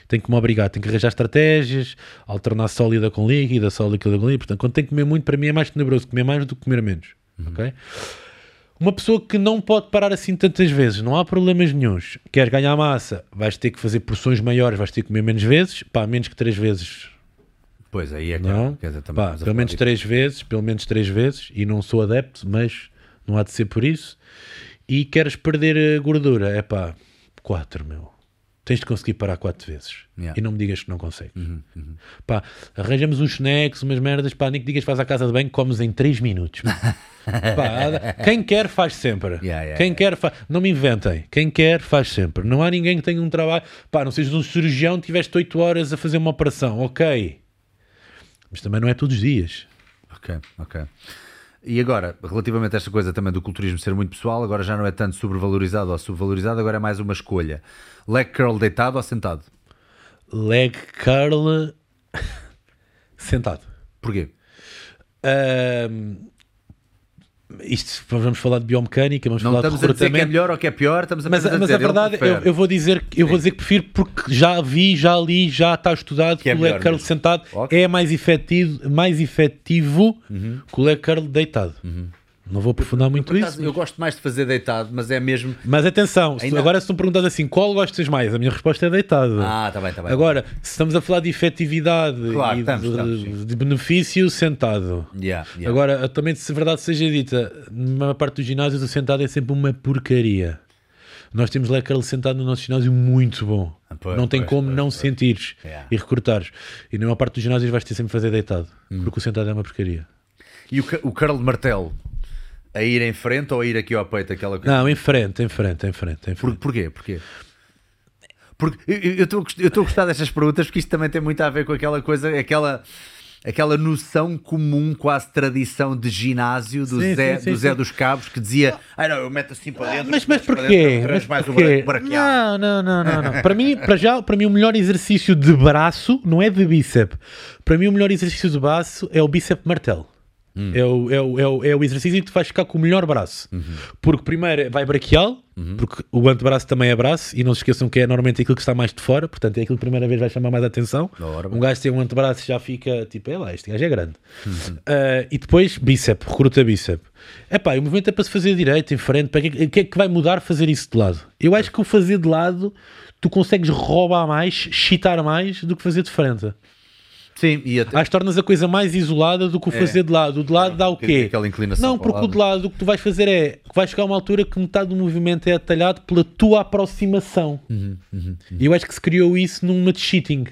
Tenho 0.08 0.22
que 0.22 0.30
me 0.30 0.36
obrigar, 0.36 0.70
tenho 0.70 0.82
que 0.82 0.88
arranjar 0.88 1.08
estratégias, 1.08 1.96
alternar 2.26 2.68
sólida 2.68 3.10
com 3.10 3.26
líquida, 3.26 3.70
sólida 3.70 3.98
com 3.98 4.10
líquida. 4.10 4.38
Portanto, 4.38 4.58
quando 4.58 4.72
tenho 4.72 4.86
que 4.86 4.90
comer 4.90 5.04
muito, 5.04 5.24
para 5.24 5.36
mim 5.36 5.48
é 5.48 5.52
mais 5.52 5.70
tenebroso 5.70 6.06
comer 6.08 6.24
mais 6.24 6.46
do 6.46 6.56
que 6.56 6.62
comer 6.64 6.80
menos. 6.80 7.08
Ok? 7.46 7.72
Uma 8.80 8.92
pessoa 8.92 9.20
que 9.20 9.38
não 9.38 9.60
pode 9.60 9.90
parar 9.90 10.12
assim 10.12 10.34
tantas 10.34 10.68
vezes, 10.70 11.02
não 11.02 11.16
há 11.16 11.24
problemas 11.24 11.72
nenhuns. 11.72 12.18
Queres 12.32 12.50
ganhar 12.50 12.76
massa, 12.76 13.24
vais 13.30 13.56
ter 13.56 13.70
que 13.70 13.78
fazer 13.78 14.00
porções 14.00 14.40
maiores, 14.40 14.76
vais 14.76 14.90
ter 14.90 15.02
que 15.02 15.08
comer 15.08 15.22
menos 15.22 15.42
vezes, 15.42 15.84
pá, 15.84 16.04
menos 16.04 16.26
que 16.26 16.34
três 16.34 16.56
vezes 16.56 17.11
Pois 17.92 18.10
aí 18.10 18.32
é 18.32 18.38
que 18.38 18.48
não, 18.48 18.74
quer 18.74 18.86
dizer, 18.88 19.02
também 19.02 19.22
Pá, 19.22 19.36
pelo 19.36 19.54
menos 19.54 19.74
três 19.74 20.02
vezes, 20.02 20.42
pelo 20.42 20.62
menos 20.62 20.86
três 20.86 21.06
vezes, 21.06 21.50
e 21.54 21.66
não 21.66 21.82
sou 21.82 22.00
adepto, 22.00 22.48
mas 22.48 22.88
não 23.26 23.36
há 23.36 23.42
de 23.42 23.52
ser 23.52 23.66
por 23.66 23.84
isso. 23.84 24.18
E 24.88 25.04
queres 25.04 25.36
perder 25.36 25.98
a 25.98 26.00
gordura, 26.00 26.48
é 26.48 26.62
pá, 26.62 26.94
quatro, 27.42 27.84
meu. 27.84 28.10
Tens 28.64 28.80
de 28.80 28.86
conseguir 28.86 29.14
parar 29.14 29.36
quatro 29.36 29.70
vezes. 29.70 30.04
Yeah. 30.16 30.30
Uhum, 30.30 30.34
E 30.36 30.40
não 30.40 30.52
me 30.52 30.58
digas 30.58 30.82
que 30.84 30.88
não 30.88 30.96
consegues. 30.96 31.32
Pá, 32.26 32.42
arranjamos 32.74 33.20
uns 33.20 33.32
snacks, 33.34 33.82
umas 33.82 33.98
merdas, 33.98 34.32
pá, 34.32 34.50
nem 34.50 34.60
que 34.60 34.66
digas 34.66 34.84
que 34.84 34.86
vais 34.86 34.98
à 35.00 35.04
casa 35.04 35.26
de 35.26 35.32
banho, 35.32 35.50
comes 35.50 35.78
em 35.78 35.92
três 35.92 36.18
minutos. 36.18 36.62
Pá, 37.24 38.14
quem 38.24 38.42
quer 38.42 38.68
faz 38.68 38.94
sempre. 38.94 39.34
Yeah, 39.34 39.62
yeah, 39.62 39.76
quem 39.76 39.94
quer 39.94 40.16
faz. 40.16 40.32
Não 40.48 40.60
me 40.60 40.70
inventem. 40.70 41.24
Quem 41.30 41.50
quer 41.50 41.80
faz 41.80 42.08
sempre. 42.08 42.42
Não 42.42 42.62
há 42.62 42.70
ninguém 42.70 42.96
que 42.96 43.02
tenha 43.02 43.22
um 43.22 43.30
trabalho. 43.30 43.62
Pá, 43.90 44.04
não 44.04 44.10
sejas 44.10 44.34
um 44.34 44.42
cirurgião, 44.42 44.98
tiveste 45.00 45.36
oito 45.36 45.58
horas 45.60 45.92
a 45.92 45.96
fazer 45.96 46.16
uma 46.16 46.30
operação. 46.30 46.80
Ok. 46.80 47.41
Mas 48.52 48.60
também 48.60 48.80
não 48.80 48.88
é 48.88 48.94
todos 48.94 49.16
os 49.16 49.22
dias. 49.22 49.66
Ok, 50.14 50.38
ok. 50.58 50.82
E 51.64 51.80
agora, 51.80 52.18
relativamente 52.22 52.74
a 52.74 52.76
esta 52.76 52.90
coisa 52.90 53.12
também 53.12 53.32
do 53.32 53.40
culturismo 53.40 53.78
ser 53.78 53.94
muito 53.94 54.10
pessoal, 54.10 54.42
agora 54.44 54.62
já 54.62 54.76
não 54.76 54.84
é 54.84 54.90
tanto 54.90 55.16
sobrevalorizado 55.16 55.90
ou 55.90 55.98
subvalorizado, 55.98 56.60
agora 56.60 56.76
é 56.76 56.80
mais 56.80 57.00
uma 57.00 57.12
escolha. 57.12 57.62
Leg 58.06 58.30
curl 58.32 58.58
deitado 58.58 58.96
ou 58.96 59.02
sentado? 59.02 59.44
Leg 60.32 60.76
curl 61.02 61.72
sentado. 63.16 63.62
Porquê? 64.00 64.30
Ahm, 65.22 66.16
isto 67.64 68.02
vamos 68.08 68.38
falar 68.38 68.58
de 68.58 68.64
biomecânica, 68.66 69.28
vamos 69.28 69.42
Não 69.42 69.50
falar 69.52 69.62
de 69.62 69.66
estamos 69.74 69.84
a 69.84 69.92
dizer 69.92 69.96
que 69.96 70.02
é 70.02 70.06
recrutamento. 70.06 70.28
melhor 70.28 70.50
ou 70.50 70.58
que 70.58 70.66
é 70.66 70.70
pior, 70.70 71.02
estamos 71.04 71.24
Mas, 71.26 71.44
apenas 71.46 71.46
a 71.46 71.58
mas 71.58 71.68
dizer 71.68 71.74
a 71.74 71.78
verdade, 71.78 72.18
eu, 72.20 72.46
eu 72.46 72.54
vou 72.54 72.66
dizer 72.66 73.04
que 73.08 73.22
eu 73.22 73.26
vou 73.26 73.36
dizer 73.36 73.50
que 73.52 73.56
prefiro 73.58 73.84
porque 73.92 74.22
já 74.32 74.60
vi, 74.60 74.96
já 74.96 75.16
li, 75.18 75.48
já 75.48 75.74
está 75.74 75.92
estudado 75.92 76.38
que, 76.38 76.50
é 76.50 76.54
o 76.54 76.60
leg 76.60 76.78
curl 76.78 76.92
mesmo. 76.92 77.06
sentado 77.06 77.42
Ok. 77.52 77.78
é 77.82 77.86
mais 77.88 78.10
efetivo, 78.12 78.88
mais 78.90 79.20
efetivo 79.20 80.16
que 80.28 80.80
o 80.80 80.84
leg 80.84 81.00
curl 81.00 81.22
deitado. 81.22 81.74
Não 82.50 82.60
vou 82.60 82.72
aprofundar 82.72 83.08
muito 83.08 83.34
acaso, 83.34 83.56
isso. 83.58 83.62
Eu 83.64 83.72
gosto 83.72 84.00
mais 84.00 84.14
de 84.16 84.20
fazer 84.20 84.44
deitado, 84.44 84.90
mas 84.92 85.10
é 85.10 85.18
mesmo. 85.20 85.54
Mas 85.64 85.86
atenção, 85.86 86.38
se- 86.38 86.54
agora 86.58 86.80
se 86.80 86.86
tu 86.86 86.92
me 86.92 86.96
perguntas 86.96 87.24
assim, 87.24 87.46
qual 87.46 87.72
gostas 87.72 88.08
mais? 88.08 88.34
A 88.34 88.38
minha 88.38 88.50
resposta 88.50 88.84
é 88.86 88.90
deitado. 88.90 89.40
Ah, 89.40 89.68
está 89.68 89.80
bem, 89.80 89.90
está 89.90 90.02
bem. 90.02 90.12
Agora, 90.12 90.44
se 90.60 90.72
estamos 90.72 90.94
a 90.96 91.00
falar 91.00 91.20
de 91.20 91.30
efetividade 91.30 92.18
Claro, 92.32 92.56
e 92.56 92.60
estamos, 92.60 92.82
de, 92.82 92.88
estamos, 92.88 93.46
de 93.46 93.56
benefício, 93.56 94.28
sentado. 94.28 95.06
Yeah, 95.18 95.48
yeah. 95.56 95.70
Agora, 95.70 96.08
também, 96.08 96.34
se 96.34 96.52
verdade 96.52 96.80
seja 96.80 97.08
dita, 97.08 97.52
na 97.70 97.96
maior 97.98 98.14
parte 98.14 98.36
dos 98.36 98.44
ginásios, 98.44 98.82
o 98.82 98.88
sentado 98.88 99.22
é 99.22 99.28
sempre 99.28 99.52
uma 99.52 99.72
porcaria. 99.72 100.58
Nós 101.32 101.48
temos 101.48 101.70
leg 101.70 101.82
curl 101.82 102.02
sentado 102.02 102.36
no 102.36 102.44
nosso 102.44 102.62
ginásio 102.62 102.92
muito 102.92 103.46
bom. 103.46 103.72
Ah, 103.88 103.94
pois, 103.98 104.16
não 104.18 104.26
tem 104.26 104.40
pois, 104.40 104.50
como 104.50 104.64
pois, 104.64 104.76
não 104.76 104.90
sentires 104.90 105.54
Yeah. 105.64 105.86
e 105.90 105.96
recrutares. 105.96 106.50
E 106.92 106.98
na 106.98 107.06
maior 107.06 107.16
parte 107.16 107.34
dos 107.34 107.42
ginásios 107.44 107.70
vais 107.70 107.84
ter 107.84 107.94
sempre 107.94 108.12
fazer 108.12 108.30
deitado. 108.30 108.66
Hum. 108.90 109.02
Porque 109.04 109.18
o 109.18 109.22
sentado 109.22 109.48
é 109.48 109.52
uma 109.54 109.62
porcaria. 109.62 110.06
E 110.70 110.80
o, 110.80 110.84
o 111.04 111.12
curl 111.12 111.36
de 111.38 111.42
martelo? 111.42 111.92
A 112.74 112.82
ir 112.82 113.02
em 113.02 113.12
frente 113.12 113.52
ou 113.52 113.60
a 113.60 113.66
ir 113.66 113.76
aqui 113.76 113.94
ao 113.94 114.06
peito? 114.06 114.32
Aquela 114.32 114.58
coisa? 114.58 114.74
Não, 114.76 114.88
em 114.88 114.94
frente, 114.94 115.42
em 115.42 115.48
frente, 115.48 115.86
em 115.86 115.92
frente. 115.92 116.30
Em 116.30 116.34
Por, 116.34 116.48
frente. 116.50 116.58
porquê? 116.58 116.90
Porquê? 116.90 117.18
Porque 118.56 118.78
eu- 118.86 119.24
estou 119.24 119.82
a 119.82 119.84
gostar 119.84 120.06
destas 120.06 120.30
perguntas 120.30 120.66
porque 120.66 120.78
isto 120.78 120.88
também 120.88 121.10
tem 121.10 121.20
muito 121.20 121.40
a 121.42 121.50
ver 121.50 121.64
com 121.64 121.72
aquela 121.72 122.00
coisa, 122.00 122.30
aquela, 122.38 122.82
aquela 123.44 123.76
noção 123.76 124.38
comum, 124.38 124.94
quase 124.94 125.28
tradição 125.32 125.96
de 125.96 126.08
ginásio 126.08 126.86
do, 126.86 127.00
Sim, 127.00 127.14
Zé, 127.16 127.36
sim, 127.38 127.42
sim, 127.44 127.50
do 127.50 127.56
Zé 127.56 127.70
sim. 127.70 127.76
dos 127.76 127.90
Cabos 127.90 128.28
que 128.28 128.38
dizia: 128.38 128.76
Ai 128.96 129.08
não, 129.08 129.16
eu 129.16 129.28
meto 129.30 129.52
assim 129.52 129.72
para 129.72 129.90
dentro. 129.90 130.10
Mas, 130.12 130.24
mas 130.26 130.42
para 130.42 130.56
porquê? 130.56 130.68
dentro, 130.86 131.00
Mas 131.12 131.24
traz 131.24 131.26
mais 131.26 131.44
porquê? 131.46 131.82
braquial." 131.82 132.58
Não, 132.58 132.58
não, 132.58 132.82
não, 132.82 133.04
não, 133.04 133.22
não. 133.32 133.42
para 133.42 133.54
mim, 133.54 133.76
para 133.76 133.96
já, 133.96 134.22
para 134.22 134.36
mim 134.36 134.44
o 134.46 134.50
melhor 134.50 134.76
exercício 134.76 135.34
de 135.34 135.52
braço 135.54 136.20
não 136.24 136.40
é 136.40 136.48
de 136.48 136.64
bíceps. 136.64 137.18
Para 137.64 137.76
mim 137.76 137.88
o 137.88 137.92
melhor 137.92 138.12
exercício 138.12 138.48
de 138.48 138.60
braço 138.60 139.10
é 139.12 139.20
o 139.20 139.26
bíceps 139.26 139.64
martelo. 139.66 140.06
É, 140.74 140.84
o, 140.84 141.10
é, 141.10 141.20
o, 141.20 141.40
é, 141.40 141.48
o, 141.48 141.64
é 141.64 141.76
o 141.76 141.82
exercício 141.82 142.20
que 142.20 142.26
tu 142.26 142.32
vais 142.32 142.46
ficar 142.46 142.64
com 142.64 142.76
o 142.76 142.80
melhor 142.80 143.06
braço. 143.06 143.48
Porque 144.00 144.22
primeiro 144.22 144.70
vai 144.70 144.84
braquial, 144.84 145.38
porque 145.76 146.04
o 146.12 146.28
antebraço 146.28 146.66
também 146.66 146.90
é 146.90 146.96
braço, 146.96 147.34
e 147.38 147.42
não 147.42 147.54
se 147.54 147.60
esqueçam 147.60 147.88
que 147.88 148.00
é 148.00 148.06
normalmente 148.06 148.42
aquilo 148.42 148.54
que 148.54 148.62
está 148.62 148.74
mais 148.74 148.92
de 148.92 149.00
fora, 149.00 149.26
portanto 149.28 149.58
é 149.58 149.62
aquilo 149.62 149.78
que 149.78 149.80
primeira 149.80 150.06
vez 150.06 150.20
vai 150.20 150.28
chamar 150.28 150.50
mais 150.50 150.62
a 150.64 150.66
atenção. 150.66 151.10
Um 151.56 151.60
gajo 151.60 151.80
tem 151.80 151.90
um 151.90 152.00
antebraço 152.00 152.46
já 152.46 152.58
fica 152.58 153.06
tipo, 153.06 153.30
é 153.30 153.38
lá, 153.38 153.54
este 153.54 153.70
gajo 153.70 153.84
é 153.84 153.88
grande. 153.88 154.12
Ah, 154.86 155.26
e 155.30 155.38
depois 155.38 155.78
bíceps, 155.78 156.26
recruta 156.28 156.62
bíceps. 156.62 157.10
Epá, 157.50 157.74
o 157.76 157.82
movimento 157.82 158.08
é 158.08 158.12
para 158.12 158.24
se 158.24 158.30
fazer 158.30 158.54
direito, 158.54 158.92
em 158.92 158.98
frente, 158.98 159.28
para 159.28 159.40
que, 159.40 159.64
o 159.64 159.70
que 159.70 159.80
é 159.80 159.84
que 159.84 159.96
vai 159.96 160.08
mudar 160.08 160.40
fazer 160.40 160.68
isso 160.68 160.88
de 160.90 160.98
lado? 160.98 161.20
Eu 161.40 161.54
acho 161.54 161.70
que 161.70 161.80
o 161.80 161.84
fazer 161.84 162.18
de 162.18 162.28
lado 162.28 162.74
tu 163.22 163.30
consegues 163.30 163.70
roubar 163.70 164.26
mais, 164.26 164.52
chitar 164.52 165.22
mais 165.22 165.62
do 165.62 165.76
que 165.76 165.82
fazer 165.82 166.02
de 166.02 166.10
frente. 166.10 166.52
Sim, 167.34 167.62
e 167.64 167.80
até. 167.80 167.96
Acho 167.96 168.04
que 168.04 168.10
tornas 168.10 168.38
a 168.38 168.42
coisa 168.42 168.68
mais 168.68 168.94
isolada 168.94 169.48
do 169.48 169.58
que 169.58 169.68
o 169.68 169.72
fazer 169.72 170.02
de 170.04 170.12
lado. 170.12 170.40
O 170.40 170.44
de 170.44 170.52
lado 170.52 170.76
dá 170.76 170.88
o 170.88 170.96
quê? 170.96 171.24
aquela 171.26 171.48
inclinação 171.48 171.90
Não, 171.90 171.98
porque 171.98 172.24
o 172.24 172.28
de 172.28 172.36
lado 172.36 172.66
o 172.66 172.70
que 172.70 172.78
tu 172.78 172.84
vais 172.84 173.00
fazer 173.00 173.26
é 173.28 173.50
que 173.68 173.74
vais 173.74 173.90
chegar 173.90 174.02
a 174.04 174.06
uma 174.06 174.14
altura 174.14 174.44
que 174.44 174.58
metade 174.58 174.90
do 174.90 174.96
movimento 174.96 175.48
é 175.48 175.52
atalhado 175.54 176.02
pela 176.02 176.22
tua 176.22 176.60
aproximação. 176.60 177.58
Uhum, 177.68 177.96
E 178.58 178.66
eu 178.66 178.74
acho 178.74 178.86
que 178.86 178.94
se 178.94 179.00
criou 179.00 179.36
isso 179.36 179.64
numa 179.66 179.92
de 179.92 180.00
cheating. 180.00 180.46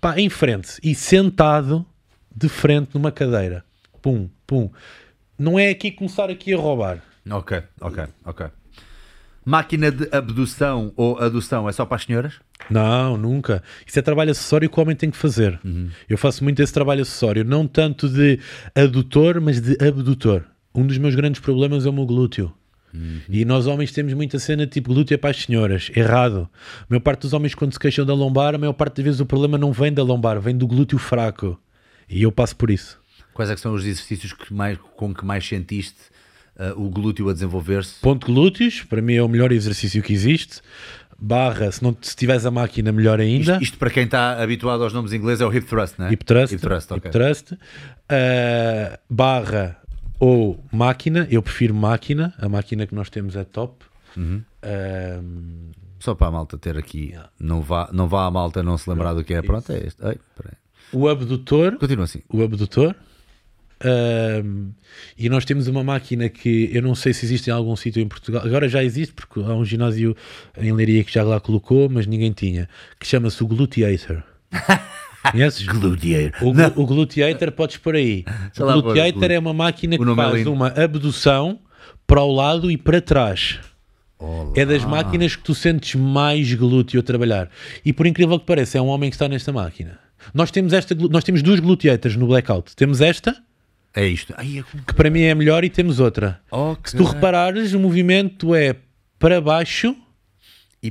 Pá, 0.00 0.18
em 0.18 0.30
frente 0.30 0.78
e 0.82 0.94
sentado 0.94 1.84
de 2.34 2.48
frente 2.48 2.90
numa 2.94 3.12
cadeira. 3.12 3.64
Pum, 4.00 4.28
pum. 4.46 4.70
Não 5.38 5.58
é 5.58 5.68
aqui 5.70 5.90
começar 5.90 6.30
aqui 6.30 6.54
a 6.54 6.56
roubar. 6.56 7.02
Ok, 7.28 7.62
ok, 7.80 8.04
ok. 8.24 8.46
Máquina 9.44 9.90
de 9.90 10.08
abdução 10.12 10.92
ou 10.96 11.18
adução 11.18 11.68
é 11.68 11.72
só 11.72 11.84
para 11.84 11.96
as 11.96 12.04
senhoras? 12.04 12.34
Não, 12.68 13.16
nunca. 13.16 13.62
Isso 13.86 13.98
é 13.98 14.02
trabalho 14.02 14.30
acessório 14.30 14.68
que 14.68 14.78
o 14.78 14.82
homem 14.82 14.96
tem 14.96 15.10
que 15.10 15.16
fazer. 15.16 15.58
Eu 16.08 16.18
faço 16.18 16.44
muito 16.44 16.60
esse 16.62 16.72
trabalho 16.72 17.02
acessório, 17.02 17.44
não 17.44 17.66
tanto 17.66 18.08
de 18.08 18.38
adutor, 18.74 19.40
mas 19.40 19.60
de 19.60 19.76
abdutor. 19.84 20.44
Um 20.74 20.86
dos 20.86 20.98
meus 20.98 21.14
grandes 21.14 21.40
problemas 21.40 21.86
é 21.86 21.90
o 21.90 21.92
meu 21.92 22.06
glúteo. 22.06 22.52
E 23.28 23.44
nós 23.44 23.66
homens 23.66 23.92
temos 23.92 24.12
muita 24.14 24.38
cena 24.38 24.66
tipo 24.66 24.92
glúteo 24.92 25.14
é 25.14 25.18
para 25.18 25.30
as 25.30 25.42
senhoras. 25.42 25.90
Errado. 25.94 26.48
A 26.82 26.86
maior 26.88 27.00
parte 27.00 27.22
dos 27.22 27.32
homens, 27.32 27.54
quando 27.54 27.72
se 27.72 27.78
queixam 27.78 28.04
da 28.04 28.14
lombar, 28.14 28.54
a 28.54 28.58
maior 28.58 28.72
parte 28.72 28.96
das 28.96 29.04
vezes 29.04 29.20
o 29.20 29.26
problema 29.26 29.56
não 29.56 29.72
vem 29.72 29.92
da 29.92 30.02
lombar, 30.02 30.40
vem 30.40 30.56
do 30.56 30.66
glúteo 30.66 30.98
fraco. 30.98 31.58
E 32.08 32.22
eu 32.22 32.32
passo 32.32 32.56
por 32.56 32.70
isso. 32.70 33.00
Quais 33.32 33.48
é 33.50 33.56
são 33.56 33.72
os 33.74 33.84
exercícios 33.84 34.32
que 34.32 34.52
mais, 34.52 34.76
com 34.96 35.14
que 35.14 35.24
mais 35.24 35.46
sentiste 35.46 35.98
ah, 36.58 36.72
o 36.76 36.90
glúteo 36.90 37.28
a 37.28 37.32
desenvolver-se? 37.32 38.00
Ponto 38.00 38.26
glúteos, 38.26 38.82
para 38.82 39.00
mim 39.00 39.14
é 39.14 39.22
o 39.22 39.28
melhor 39.28 39.52
exercício 39.52 40.02
que 40.02 40.12
existe. 40.12 40.60
Barra, 41.22 41.70
se, 41.70 41.82
não, 41.82 41.94
se 42.00 42.16
tiveres 42.16 42.46
a 42.46 42.50
máquina, 42.50 42.90
melhor 42.92 43.20
ainda. 43.20 43.52
Isto, 43.52 43.62
isto 43.62 43.78
para 43.78 43.90
quem 43.90 44.04
está 44.04 44.42
habituado 44.42 44.82
aos 44.82 44.92
nomes 44.92 45.12
ingleses 45.12 45.42
é 45.42 45.46
o 45.46 45.54
hip 45.54 45.66
thrust, 45.66 45.98
não 45.98 46.06
é? 46.06 46.12
Hip 46.12 46.24
thrust, 46.24 46.52
Hip 46.54 46.62
thrust, 46.62 46.90
ok. 46.90 46.98
hip 46.98 47.10
thrust, 47.10 47.52
uh, 47.52 48.98
barra 49.08 49.76
ou 50.18 50.62
máquina, 50.72 51.26
eu 51.30 51.42
prefiro 51.42 51.74
máquina, 51.74 52.32
a 52.38 52.48
máquina 52.48 52.86
que 52.86 52.94
nós 52.94 53.10
temos 53.10 53.36
é 53.36 53.44
top. 53.44 53.84
Uhum. 54.16 54.42
Um, 55.22 55.70
Só 55.98 56.14
para 56.14 56.28
a 56.28 56.30
malta 56.30 56.56
ter 56.58 56.76
aqui. 56.76 57.14
Não 57.38 57.60
vá, 57.60 57.88
não 57.92 58.08
vá 58.08 58.26
a 58.26 58.30
malta 58.30 58.62
não 58.62 58.76
se 58.78 58.88
lembrar 58.88 59.14
do 59.14 59.22
que 59.24 59.34
é. 59.34 59.42
Pronto, 59.42 59.70
é 59.72 59.78
este. 59.86 60.04
Ai, 60.04 60.16
o 60.92 61.08
abdutor, 61.08 61.76
Continua 61.78 62.04
assim. 62.04 62.20
o 62.28 62.42
abdutor, 62.42 62.94
um, 63.84 64.70
e 65.16 65.28
nós 65.28 65.44
temos 65.44 65.66
uma 65.66 65.82
máquina 65.82 66.28
que 66.28 66.70
eu 66.72 66.82
não 66.82 66.94
sei 66.94 67.12
se 67.12 67.24
existe 67.24 67.48
em 67.48 67.52
algum 67.52 67.74
sítio 67.76 68.02
em 68.02 68.08
Portugal, 68.08 68.42
agora 68.44 68.68
já 68.68 68.82
existe 68.84 69.14
porque 69.14 69.40
há 69.40 69.54
um 69.54 69.64
ginásio 69.64 70.16
em 70.58 70.72
Leiria 70.72 71.02
que 71.04 71.12
já 71.12 71.22
lá 71.22 71.40
colocou, 71.40 71.88
mas 71.88 72.06
ninguém 72.06 72.32
tinha, 72.32 72.68
que 72.98 73.06
chama-se 73.06 73.42
o 73.42 73.46
Gluteator. 73.46 74.22
Conheces? 75.32 75.66
Gluteator. 75.66 76.42
O, 76.42 76.82
o 76.82 76.86
gluteator 76.86 77.52
podes 77.52 77.76
por 77.76 77.94
aí. 77.94 78.24
Deixa 78.56 78.64
O 78.64 78.82
gluteator 78.82 79.20
glu- 79.20 79.32
é 79.32 79.38
uma 79.38 79.52
máquina 79.52 79.98
que 79.98 80.02
é 80.02 80.14
faz 80.14 80.34
lindo. 80.34 80.52
uma 80.52 80.68
abdução 80.68 81.58
para 82.06 82.22
o 82.22 82.32
lado 82.32 82.70
e 82.70 82.76
para 82.78 83.00
trás. 83.02 83.58
É 84.54 84.64
das 84.66 84.84
máquinas 84.84 85.36
que 85.36 85.42
tu 85.42 85.54
sentes 85.54 85.94
mais 85.94 86.52
glúteo 86.54 87.00
a 87.00 87.02
trabalhar. 87.02 87.48
E 87.84 87.92
por 87.92 88.06
incrível 88.06 88.38
que 88.38 88.44
pareça, 88.46 88.76
é 88.78 88.80
um 88.80 88.86
homem 88.88 89.08
que 89.10 89.14
está 89.16 89.28
nesta 89.28 89.50
máquina. 89.52 89.98
Nós 90.34 90.50
temos, 90.50 90.72
esta, 90.74 90.94
nós 90.94 91.24
temos 91.24 91.42
duas 91.42 91.60
gluteators 91.60 92.16
no 92.16 92.26
blackout. 92.26 92.74
Temos 92.76 93.00
esta, 93.00 93.36
É 93.94 94.06
isto. 94.06 94.32
Ai, 94.36 94.58
é 94.58 94.62
como- 94.62 94.84
que 94.84 94.94
para 94.94 95.10
mim 95.10 95.22
é 95.22 95.34
melhor, 95.34 95.64
e 95.64 95.70
temos 95.70 95.98
outra. 96.00 96.40
Se 96.84 96.96
tu 96.96 97.04
reparares, 97.04 97.72
o 97.72 97.80
movimento 97.80 98.54
é 98.54 98.76
para 99.18 99.40
baixo 99.40 99.94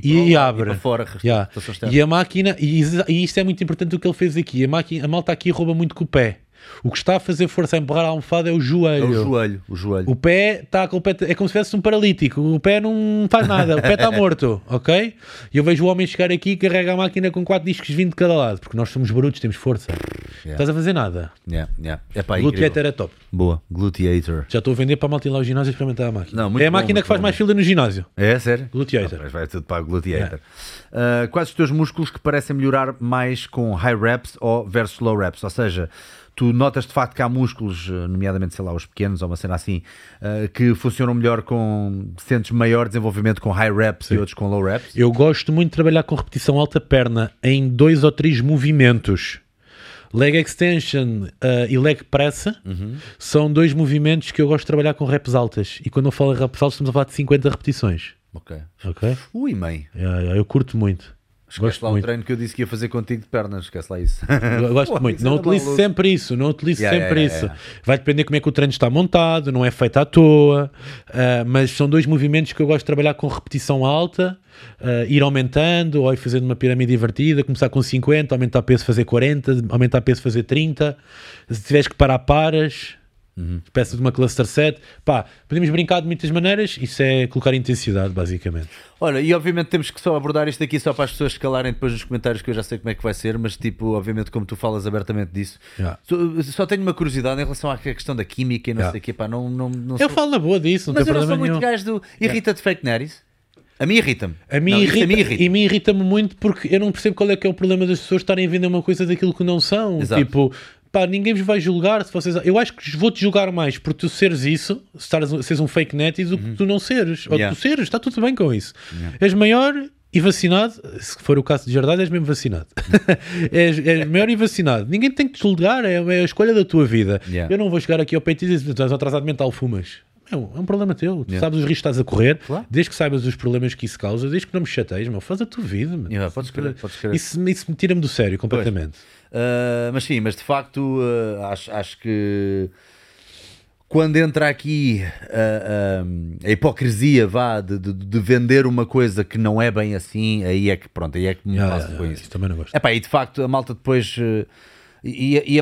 e, 0.08 0.14
o 0.14 0.28
e 0.28 0.34
lado, 0.34 0.48
abre. 0.48 0.70
para 0.70 0.78
fora. 0.78 1.06
Yeah. 1.24 1.50
E 1.92 2.00
a 2.00 2.06
máquina, 2.06 2.54
e, 2.60 2.82
e 3.08 3.24
isto 3.24 3.38
é 3.38 3.44
muito 3.44 3.62
importante 3.64 3.94
o 3.96 3.98
que 3.98 4.06
ele 4.06 4.14
fez 4.14 4.36
aqui. 4.36 4.64
A, 4.64 4.68
máquina, 4.68 5.04
a 5.04 5.08
malta 5.08 5.32
aqui 5.32 5.50
rouba 5.50 5.74
muito 5.74 5.94
com 5.94 6.04
o 6.04 6.06
pé. 6.06 6.40
O 6.82 6.90
que 6.90 6.98
está 6.98 7.16
a 7.16 7.20
fazer 7.20 7.48
força 7.48 7.76
a 7.76 7.78
empurrar 7.78 8.04
a 8.04 8.08
almofada 8.08 8.48
é 8.48 8.52
o 8.52 8.56
É 8.58 8.60
joelho. 8.60 9.08
o 9.08 9.14
joelho. 9.24 9.62
O 9.68 9.76
joelho. 9.76 10.10
O 10.10 10.16
pé 10.16 10.60
está 10.62 10.86
completo, 10.88 11.24
é 11.24 11.34
como 11.34 11.48
se 11.48 11.52
fosse 11.58 11.74
um 11.76 11.80
paralítico. 11.80 12.40
O 12.40 12.58
pé 12.60 12.80
não 12.80 13.26
faz 13.30 13.46
nada, 13.46 13.76
o 13.76 13.82
pé 13.82 13.94
está 13.94 14.10
morto, 14.12 14.60
ok? 14.66 15.14
E 15.52 15.58
eu 15.58 15.64
vejo 15.64 15.84
o 15.84 15.88
homem 15.88 16.06
chegar 16.06 16.30
aqui 16.32 16.50
e 16.52 16.56
carrega 16.56 16.92
a 16.92 16.96
máquina 16.96 17.30
com 17.30 17.44
quatro 17.44 17.66
discos 17.66 17.88
vindo 17.90 18.10
de 18.10 18.16
cada 18.16 18.34
lado, 18.34 18.60
porque 18.60 18.76
nós 18.76 18.88
somos 18.88 19.10
brutos, 19.10 19.40
temos 19.40 19.56
força. 19.56 19.88
Estás 20.44 20.68
a 20.70 20.74
fazer 20.74 20.92
nada. 20.92 21.30
Yeah, 21.50 21.70
yeah. 21.78 22.02
É 22.14 22.22
pá. 22.22 22.38
Gluteator 22.38 22.86
é 22.86 22.92
top. 22.92 23.12
Boa. 23.30 23.60
Gluteator. 23.70 24.44
Já 24.48 24.58
estou 24.58 24.72
a 24.72 24.76
vender 24.76 24.96
para 24.96 25.06
a 25.06 25.10
malta 25.10 25.28
ir 25.28 25.30
lá 25.30 25.38
ao 25.38 25.44
ginásio 25.44 25.70
e 25.70 25.72
experimentar 25.72 26.08
a 26.08 26.12
máquina. 26.12 26.42
Não, 26.48 26.58
é 26.58 26.66
a 26.66 26.70
bom, 26.70 26.76
máquina 26.78 27.02
que 27.02 27.06
faz 27.08 27.20
bom. 27.20 27.22
mais 27.24 27.36
fila 27.36 27.52
no 27.52 27.62
ginásio. 27.62 28.06
É 28.16 28.38
sério? 28.38 28.68
Gluteator. 28.72 29.18
Ah, 29.18 29.20
pois 29.22 29.32
vai 29.32 29.46
tudo 29.46 29.62
para 29.64 29.82
o 29.82 29.86
Gluteator. 29.86 30.38
Ah, 30.92 31.28
quais 31.30 31.48
os 31.50 31.54
teus 31.54 31.70
músculos 31.70 32.10
que 32.10 32.18
parecem 32.18 32.56
melhorar 32.56 32.94
mais 32.98 33.46
com 33.46 33.74
high 33.74 33.94
reps 33.96 34.36
ou 34.40 34.66
versus 34.66 34.98
low 35.00 35.16
reps? 35.16 35.44
Ou 35.44 35.50
seja, 35.50 35.90
tu 36.40 36.54
notas 36.54 36.86
de 36.86 36.92
facto 36.94 37.14
que 37.14 37.20
há 37.20 37.28
músculos, 37.28 37.86
eh, 37.86 38.08
nomeadamente, 38.08 38.54
sei 38.54 38.64
lá, 38.64 38.72
os 38.72 38.86
pequenos 38.86 39.20
ou 39.20 39.28
uma 39.28 39.36
cena 39.36 39.56
assim, 39.56 39.82
ah, 40.22 40.48
que 40.48 40.74
funcionam 40.74 41.12
melhor 41.12 41.42
com. 41.42 42.14
sentes 42.16 42.50
maior 42.50 42.88
desenvolvimento 42.88 43.42
com 43.42 43.50
high 43.50 43.70
reps 43.70 44.10
e 44.10 44.16
outros 44.16 44.32
com 44.32 44.48
low 44.48 44.64
reps? 44.64 44.96
Eu 44.96 45.12
gosto 45.12 45.52
muito 45.52 45.68
de 45.68 45.74
trabalhar 45.74 46.02
com 46.02 46.14
repetição 46.14 46.58
alta 46.58 46.80
perna 46.80 47.30
em 47.42 47.68
dois 47.68 48.04
ou 48.04 48.10
três 48.10 48.40
movimentos. 48.40 49.38
Leg 50.14 50.34
extension 50.38 51.24
uh, 51.24 51.66
e 51.68 51.78
leg 51.78 52.04
press 52.04 52.46
Uhum. 52.64 52.96
são 53.18 53.52
dois 53.52 53.74
movimentos 53.74 54.30
que 54.32 54.40
eu 54.40 54.48
gosto 54.48 54.62
de 54.62 54.66
trabalhar 54.68 54.94
com 54.94 55.04
reps 55.04 55.34
altas. 55.34 55.78
E 55.84 55.90
quando 55.90 56.06
eu 56.06 56.12
falo 56.12 56.32
em 56.34 56.38
reps 56.38 56.62
altas, 56.62 56.74
estamos 56.76 56.88
a 56.88 56.92
falar 56.94 57.04
de 57.04 57.12
50 57.12 57.50
repetições. 57.50 58.14
Ok. 58.32 58.56
Ok? 58.86 59.14
Ui, 59.34 59.54
mãe. 59.54 59.86
Eu 60.34 60.44
curto 60.46 60.74
muito. 60.78 61.14
Esquece 61.50 61.60
Gosto 61.60 61.82
lá 61.82 61.88
o 61.88 61.92
muito. 61.92 62.04
treino 62.04 62.22
que 62.22 62.30
eu 62.32 62.36
disse 62.36 62.54
que 62.54 62.62
ia 62.62 62.66
fazer 62.66 62.88
contigo 62.88 63.22
de 63.22 63.26
pernas, 63.28 63.64
esquece 63.64 63.92
lá 63.92 63.98
isso. 64.00 64.24
Eu 64.62 64.72
gosto 64.72 64.92
Pô, 64.94 65.00
muito. 65.00 65.16
isso 65.16 65.24
Não 65.24 65.34
utilizo 65.34 65.64
maluco. 65.64 65.82
sempre 65.82 66.08
isso. 66.12 66.36
Não 66.36 66.46
utilizo 66.48 66.80
Yeah, 66.82 66.98
sempre 67.00 67.20
yeah, 67.22 67.36
isso. 67.36 67.44
yeah, 67.46 67.60
Vai 67.84 67.98
depender 67.98 68.22
como 68.22 68.36
é 68.36 68.40
que 68.40 68.48
o 68.48 68.52
treino 68.52 68.70
está 68.70 68.88
montado, 68.88 69.50
não 69.50 69.64
é 69.64 69.70
feito 69.72 69.96
à 69.96 70.04
toa. 70.04 70.70
ah, 71.12 71.44
mas 71.44 71.72
são 71.72 71.88
dois 71.88 72.06
movimentos 72.06 72.52
que 72.52 72.60
eu 72.62 72.66
gosto 72.68 72.78
de 72.80 72.84
trabalhar 72.86 73.14
com 73.14 73.26
repetição 73.26 73.84
alta, 73.84 74.38
ah, 74.80 75.04
ir 75.08 75.22
aumentando, 75.22 76.02
ou 76.04 76.12
ir 76.14 76.16
fazendo 76.16 76.44
uma 76.44 76.54
pirâmide 76.54 76.94
invertida, 76.94 77.42
começar 77.42 77.68
com 77.68 77.82
50, 77.82 78.32
aumentar 78.32 78.62
peso, 78.62 78.84
fazer 78.84 79.04
40, 79.04 79.64
aumentar 79.70 80.00
peso, 80.02 80.22
fazer 80.22 80.44
30. 80.44 80.96
Se 81.50 81.62
tiveres 81.64 81.88
que 81.88 81.96
parar, 81.96 82.20
paras. 82.20 82.94
Uhum. 83.36 83.60
Peça 83.72 83.96
de 83.96 84.02
uma 84.02 84.12
cluster 84.12 84.44
set. 84.44 84.78
Pá, 85.04 85.24
podemos 85.48 85.70
brincar 85.70 86.00
de 86.00 86.06
muitas 86.06 86.30
maneiras. 86.30 86.76
Isso 86.80 87.02
é 87.02 87.26
colocar 87.26 87.54
intensidade, 87.54 88.12
basicamente. 88.12 88.68
Olha, 89.00 89.20
e 89.20 89.32
obviamente 89.32 89.68
temos 89.68 89.90
que 89.90 89.98
só 90.00 90.14
abordar 90.14 90.46
isto 90.48 90.62
aqui 90.62 90.78
só 90.78 90.92
para 90.92 91.04
as 91.04 91.12
pessoas 91.12 91.32
escalarem 91.32 91.72
depois 91.72 91.92
nos 91.92 92.04
comentários, 92.04 92.42
que 92.42 92.50
eu 92.50 92.54
já 92.54 92.62
sei 92.62 92.76
como 92.78 92.90
é 92.90 92.94
que 92.94 93.02
vai 93.02 93.14
ser, 93.14 93.38
mas 93.38 93.56
tipo, 93.56 93.92
obviamente, 93.94 94.30
como 94.30 94.44
tu 94.44 94.56
falas 94.56 94.86
abertamente 94.86 95.30
disso, 95.32 95.58
Yeah. 95.78 95.98
só, 96.06 96.16
só 96.52 96.66
tenho 96.66 96.82
uma 96.82 96.92
curiosidade 96.92 97.40
em 97.40 97.44
relação 97.44 97.70
à 97.70 97.78
questão 97.78 98.14
da 98.14 98.24
química 98.24 98.70
e 98.70 98.74
não 98.74 98.80
Yeah. 98.80 98.92
sei 98.92 98.98
o 98.98 99.02
quê, 99.02 99.12
pá, 99.14 99.26
não, 99.26 99.48
não, 99.48 99.70
não 99.70 99.94
Eu 99.96 100.00
sou- 100.00 100.10
falo 100.10 100.30
na 100.30 100.38
boa 100.38 100.60
disso, 100.60 100.88
não 100.92 100.94
mas 100.94 101.04
tem 101.04 101.14
eu 101.14 101.18
não 101.20 101.26
problema 101.26 101.46
sou 101.46 101.52
muito 101.56 101.62
gajo 101.62 101.84
do 101.84 102.02
irrita-te 102.20 102.60
fake 102.60 102.84
news. 102.84 103.22
A 103.78 103.86
mim 103.86 103.94
irrita-me. 103.94 104.34
A 104.50 104.60
mim 104.60 104.72
Não, 104.72 104.82
isto 104.82 104.96
irrita, 104.98 105.04
a 105.04 105.08
mim 105.16 105.20
irrita. 105.22 105.42
e 105.42 105.48
me 105.48 105.64
irrita-me 105.64 106.02
muito 106.04 106.36
porque 106.36 106.68
eu 106.70 106.78
não 106.78 106.92
percebo 106.92 107.16
qual 107.16 107.30
é 107.30 107.36
que 107.36 107.46
é 107.46 107.50
o 107.50 107.54
problema 107.54 107.86
das 107.86 107.98
pessoas 108.00 108.20
estarem 108.20 108.46
a 108.46 108.50
vender 108.50 108.66
uma 108.66 108.82
coisa 108.82 109.06
daquilo 109.06 109.32
que 109.32 109.42
não 109.42 109.58
são. 109.58 110.02
Exato. 110.02 110.22
Tipo, 110.22 110.52
pá, 110.92 111.06
ninguém 111.06 111.32
vos 111.34 111.42
vai 111.42 111.60
julgar 111.60 112.04
se 112.04 112.12
vocês. 112.12 112.36
Eu 112.44 112.58
acho 112.58 112.74
que 112.74 112.96
vou-te 112.96 113.20
julgar 113.20 113.50
mais 113.52 113.78
por 113.78 113.92
tu 113.94 114.08
seres 114.08 114.44
isso, 114.44 114.82
se 114.96 115.04
estares, 115.04 115.30
seres 115.44 115.60
um 115.60 115.66
fake 115.68 115.94
net, 115.96 116.24
do 116.24 116.36
que 116.38 116.50
tu 116.56 116.66
não 116.66 116.78
seres. 116.78 117.26
Ou 117.26 117.32
Uhum. 117.32 117.38
Yeah. 117.38 117.54
tu 117.56 117.60
seres, 117.60 117.80
está 117.84 117.98
tudo 117.98 118.20
bem 118.20 118.34
com 118.34 118.52
isso. 118.52 118.72
És 119.20 119.32
maior 119.34 119.74
e 120.12 120.18
vacinado, 120.20 120.74
se 120.98 121.16
for 121.22 121.38
o 121.38 121.42
caso 121.42 121.66
de 121.66 121.72
Jardalho, 121.72 122.00
és 122.00 122.10
mesmo 122.10 122.26
vacinado. 122.26 122.66
és, 123.52 123.78
és 123.78 124.06
maior 124.08 124.28
e 124.28 124.36
vacinado. 124.36 124.88
Ninguém 124.90 125.10
tem 125.10 125.28
que 125.28 125.34
te 125.34 125.40
julgar, 125.42 125.84
é, 125.84 125.94
é 125.94 126.20
a 126.22 126.24
escolha 126.24 126.52
da 126.54 126.64
tua 126.64 126.84
vida. 126.84 127.20
Yeah. 127.28 127.52
Eu 127.54 127.58
não 127.58 127.70
vou 127.70 127.80
chegar 127.80 128.00
aqui 128.00 128.14
ao 128.14 128.20
peito 128.20 128.44
e 128.44 128.48
dizer, 128.48 128.74
tu 128.74 128.82
és 128.82 128.92
atrasado 128.92 129.24
mental, 129.24 129.50
fumas. 129.52 129.98
Meu, 130.30 130.48
é 130.54 130.60
um 130.60 130.64
problema 130.64 130.94
teu. 130.94 131.24
Tu 131.24 131.32
Yeah. 131.32 131.40
sabes 131.40 131.58
os 131.58 131.64
riscos 131.64 131.78
que 131.82 131.88
estás 131.88 131.98
a 131.98 132.04
correr, 132.04 132.38
Claro. 132.46 132.64
desde 132.70 132.90
que 132.90 132.94
saibas 132.96 133.24
os 133.26 133.34
problemas 133.34 133.74
que 133.74 133.84
isso 133.84 133.98
causa, 133.98 134.28
desde 134.28 134.46
que 134.46 134.54
não 134.54 134.60
me 134.60 134.66
chateias, 134.66 135.08
meu, 135.08 135.20
faz 135.20 135.40
a 135.40 135.46
tua 135.46 135.62
vida. 135.64 135.98
Yeah, 136.08 136.30
podes 136.30 136.50
crer, 136.50 136.74
podes 136.74 136.96
crer. 136.96 137.14
Isso, 137.14 137.48
isso 137.48 137.64
me 137.68 137.74
tira-me 137.76 138.00
do 138.00 138.06
sério 138.08 138.38
completamente. 138.38 138.92
Uh, 139.32 139.92
mas 139.92 140.04
sim, 140.04 140.18
mas 140.20 140.34
de 140.34 140.42
facto 140.42 140.78
uh, 140.98 141.44
acho, 141.46 141.70
acho 141.72 141.98
que 142.00 142.68
quando 143.88 144.16
entra 144.16 144.48
aqui 144.48 145.02
uh, 145.24 146.04
um, 146.04 146.36
a 146.44 146.50
hipocrisia 146.50 147.26
vá 147.26 147.60
de, 147.60 147.78
de- 147.78 147.92
de 147.92 148.18
vender 148.20 148.66
uma 148.66 148.86
coisa 148.86 149.24
que 149.24 149.36
não 149.38 149.60
é 149.60 149.70
bem 149.70 149.94
assim, 149.94 150.44
aí 150.44 150.70
é 150.70 150.76
que 150.76 150.88
pronto, 150.88 151.16
aí 151.18 151.26
é 151.26 151.34
que 151.34 151.40
me 151.48 151.54
Yeah, 151.56 151.72
passo 151.74 151.86
yeah, 151.86 151.98
com 151.98 152.04
yeah, 152.04 152.20
isso. 152.20 152.30
também 152.30 152.48
não 152.48 152.56
gosto. 152.56 152.74
Epá, 152.74 152.92
e 152.92 153.00
de 153.00 153.08
facto 153.08 153.42
a 153.42 153.48
malta 153.48 153.74
depois 153.74 154.16
e, 155.02 155.38
e, 155.46 155.60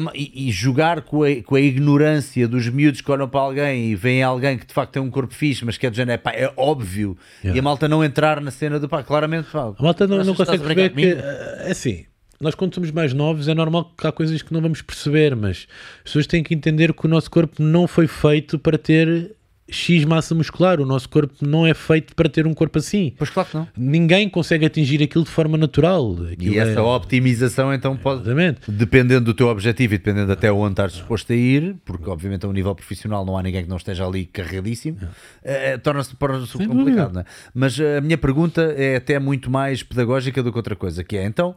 e- 0.48 0.50
jogar 0.50 1.02
com 1.02 1.22
a, 1.22 1.28
com 1.42 1.54
a 1.54 1.60
ignorância 1.60 2.46
dos 2.48 2.68
miúdos 2.68 3.00
que 3.00 3.10
olham 3.10 3.28
para 3.28 3.40
alguém 3.40 3.90
e 3.90 3.94
veem 3.94 4.22
alguém 4.22 4.58
que 4.58 4.66
de 4.66 4.74
facto 4.74 4.92
tem 4.92 5.02
um 5.02 5.10
corpo 5.10 5.32
fixe, 5.32 5.64
mas 5.64 5.78
que 5.78 5.86
é 5.86 5.90
do 5.90 5.96
género, 5.96 6.16
epá, 6.20 6.32
é 6.32 6.52
óbvio, 6.56 7.16
e 7.44 7.58
a 7.58 7.62
malta 7.62 7.86
não 7.88 8.04
entrar 8.04 8.40
na 8.40 8.50
cena 8.50 8.78
do 8.80 8.88
pá, 8.88 9.02
claramente 9.02 9.48
pá, 9.50 9.72
A 9.78 9.82
malta 9.82 10.06
não, 10.06 10.22
não 10.24 10.34
consegue 10.34 10.62
a 10.62 10.66
brincar 10.66 10.90
perceber 10.90 11.16
que, 11.22 11.66
é 11.68 11.70
assim, 11.70 12.04
nós 12.40 12.54
quando 12.54 12.74
somos 12.74 12.90
mais 12.90 13.12
novos 13.12 13.48
é 13.48 13.54
normal 13.54 13.92
que 13.96 14.06
há 14.06 14.12
coisas 14.12 14.40
que 14.42 14.52
não 14.52 14.60
vamos 14.60 14.80
perceber, 14.82 15.34
mas 15.34 15.66
as 15.98 16.04
pessoas 16.04 16.26
têm 16.26 16.42
que 16.42 16.54
entender 16.54 16.92
que 16.92 17.06
o 17.06 17.08
nosso 17.08 17.30
corpo 17.30 17.62
não 17.62 17.86
foi 17.86 18.06
feito 18.06 18.58
para 18.58 18.78
ter 18.78 19.34
X 19.70 20.02
massa 20.06 20.34
muscular. 20.34 20.80
O 20.80 20.86
nosso 20.86 21.08
corpo 21.10 21.34
não 21.42 21.66
é 21.66 21.74
feito 21.74 22.14
para 22.14 22.26
ter 22.28 22.46
um 22.46 22.54
corpo 22.54 22.78
assim. 22.78 23.12
Pois 23.18 23.28
claro 23.28 23.48
que 23.50 23.56
não. 23.56 23.68
Ninguém 23.76 24.26
consegue 24.26 24.64
atingir 24.64 25.02
aquilo 25.02 25.24
de 25.24 25.30
forma 25.30 25.58
natural. 25.58 26.16
Aquilo 26.32 26.54
E 26.54 26.58
essa 26.58 26.78
é- 26.78 26.80
optimização 26.80 27.74
então 27.74 27.94
pode, 27.94 28.22
Exatamente. 28.22 28.70
dependendo 28.70 29.26
do 29.26 29.34
teu 29.34 29.48
objetivo 29.48 29.92
e 29.94 29.98
dependendo 29.98 30.32
até 30.32 30.50
onde 30.50 30.72
estás 30.72 30.92
disposto 30.92 31.32
a 31.34 31.36
ir, 31.36 31.76
porque 31.84 32.08
obviamente 32.08 32.46
a 32.46 32.48
um 32.48 32.52
nível 32.52 32.74
profissional 32.74 33.26
não 33.26 33.36
há 33.36 33.42
ninguém 33.42 33.62
que 33.64 33.68
não 33.68 33.76
esteja 33.76 34.06
ali 34.06 34.24
carregadíssimo, 34.24 34.96
eh, 35.44 35.72
eh, 35.72 35.76
torna-se 35.78 36.16
torna 36.16 36.46
complicado. 36.66 37.12
Não 37.12 37.20
é? 37.20 37.24
Mas 37.52 37.78
a 37.78 38.00
minha 38.00 38.16
pergunta 38.16 38.62
é 38.74 38.96
até 38.96 39.18
muito 39.18 39.50
mais 39.50 39.82
pedagógica 39.82 40.42
do 40.42 40.50
que 40.50 40.56
outra 40.56 40.76
coisa, 40.76 41.04
que 41.04 41.14
é 41.16 41.26
então. 41.26 41.54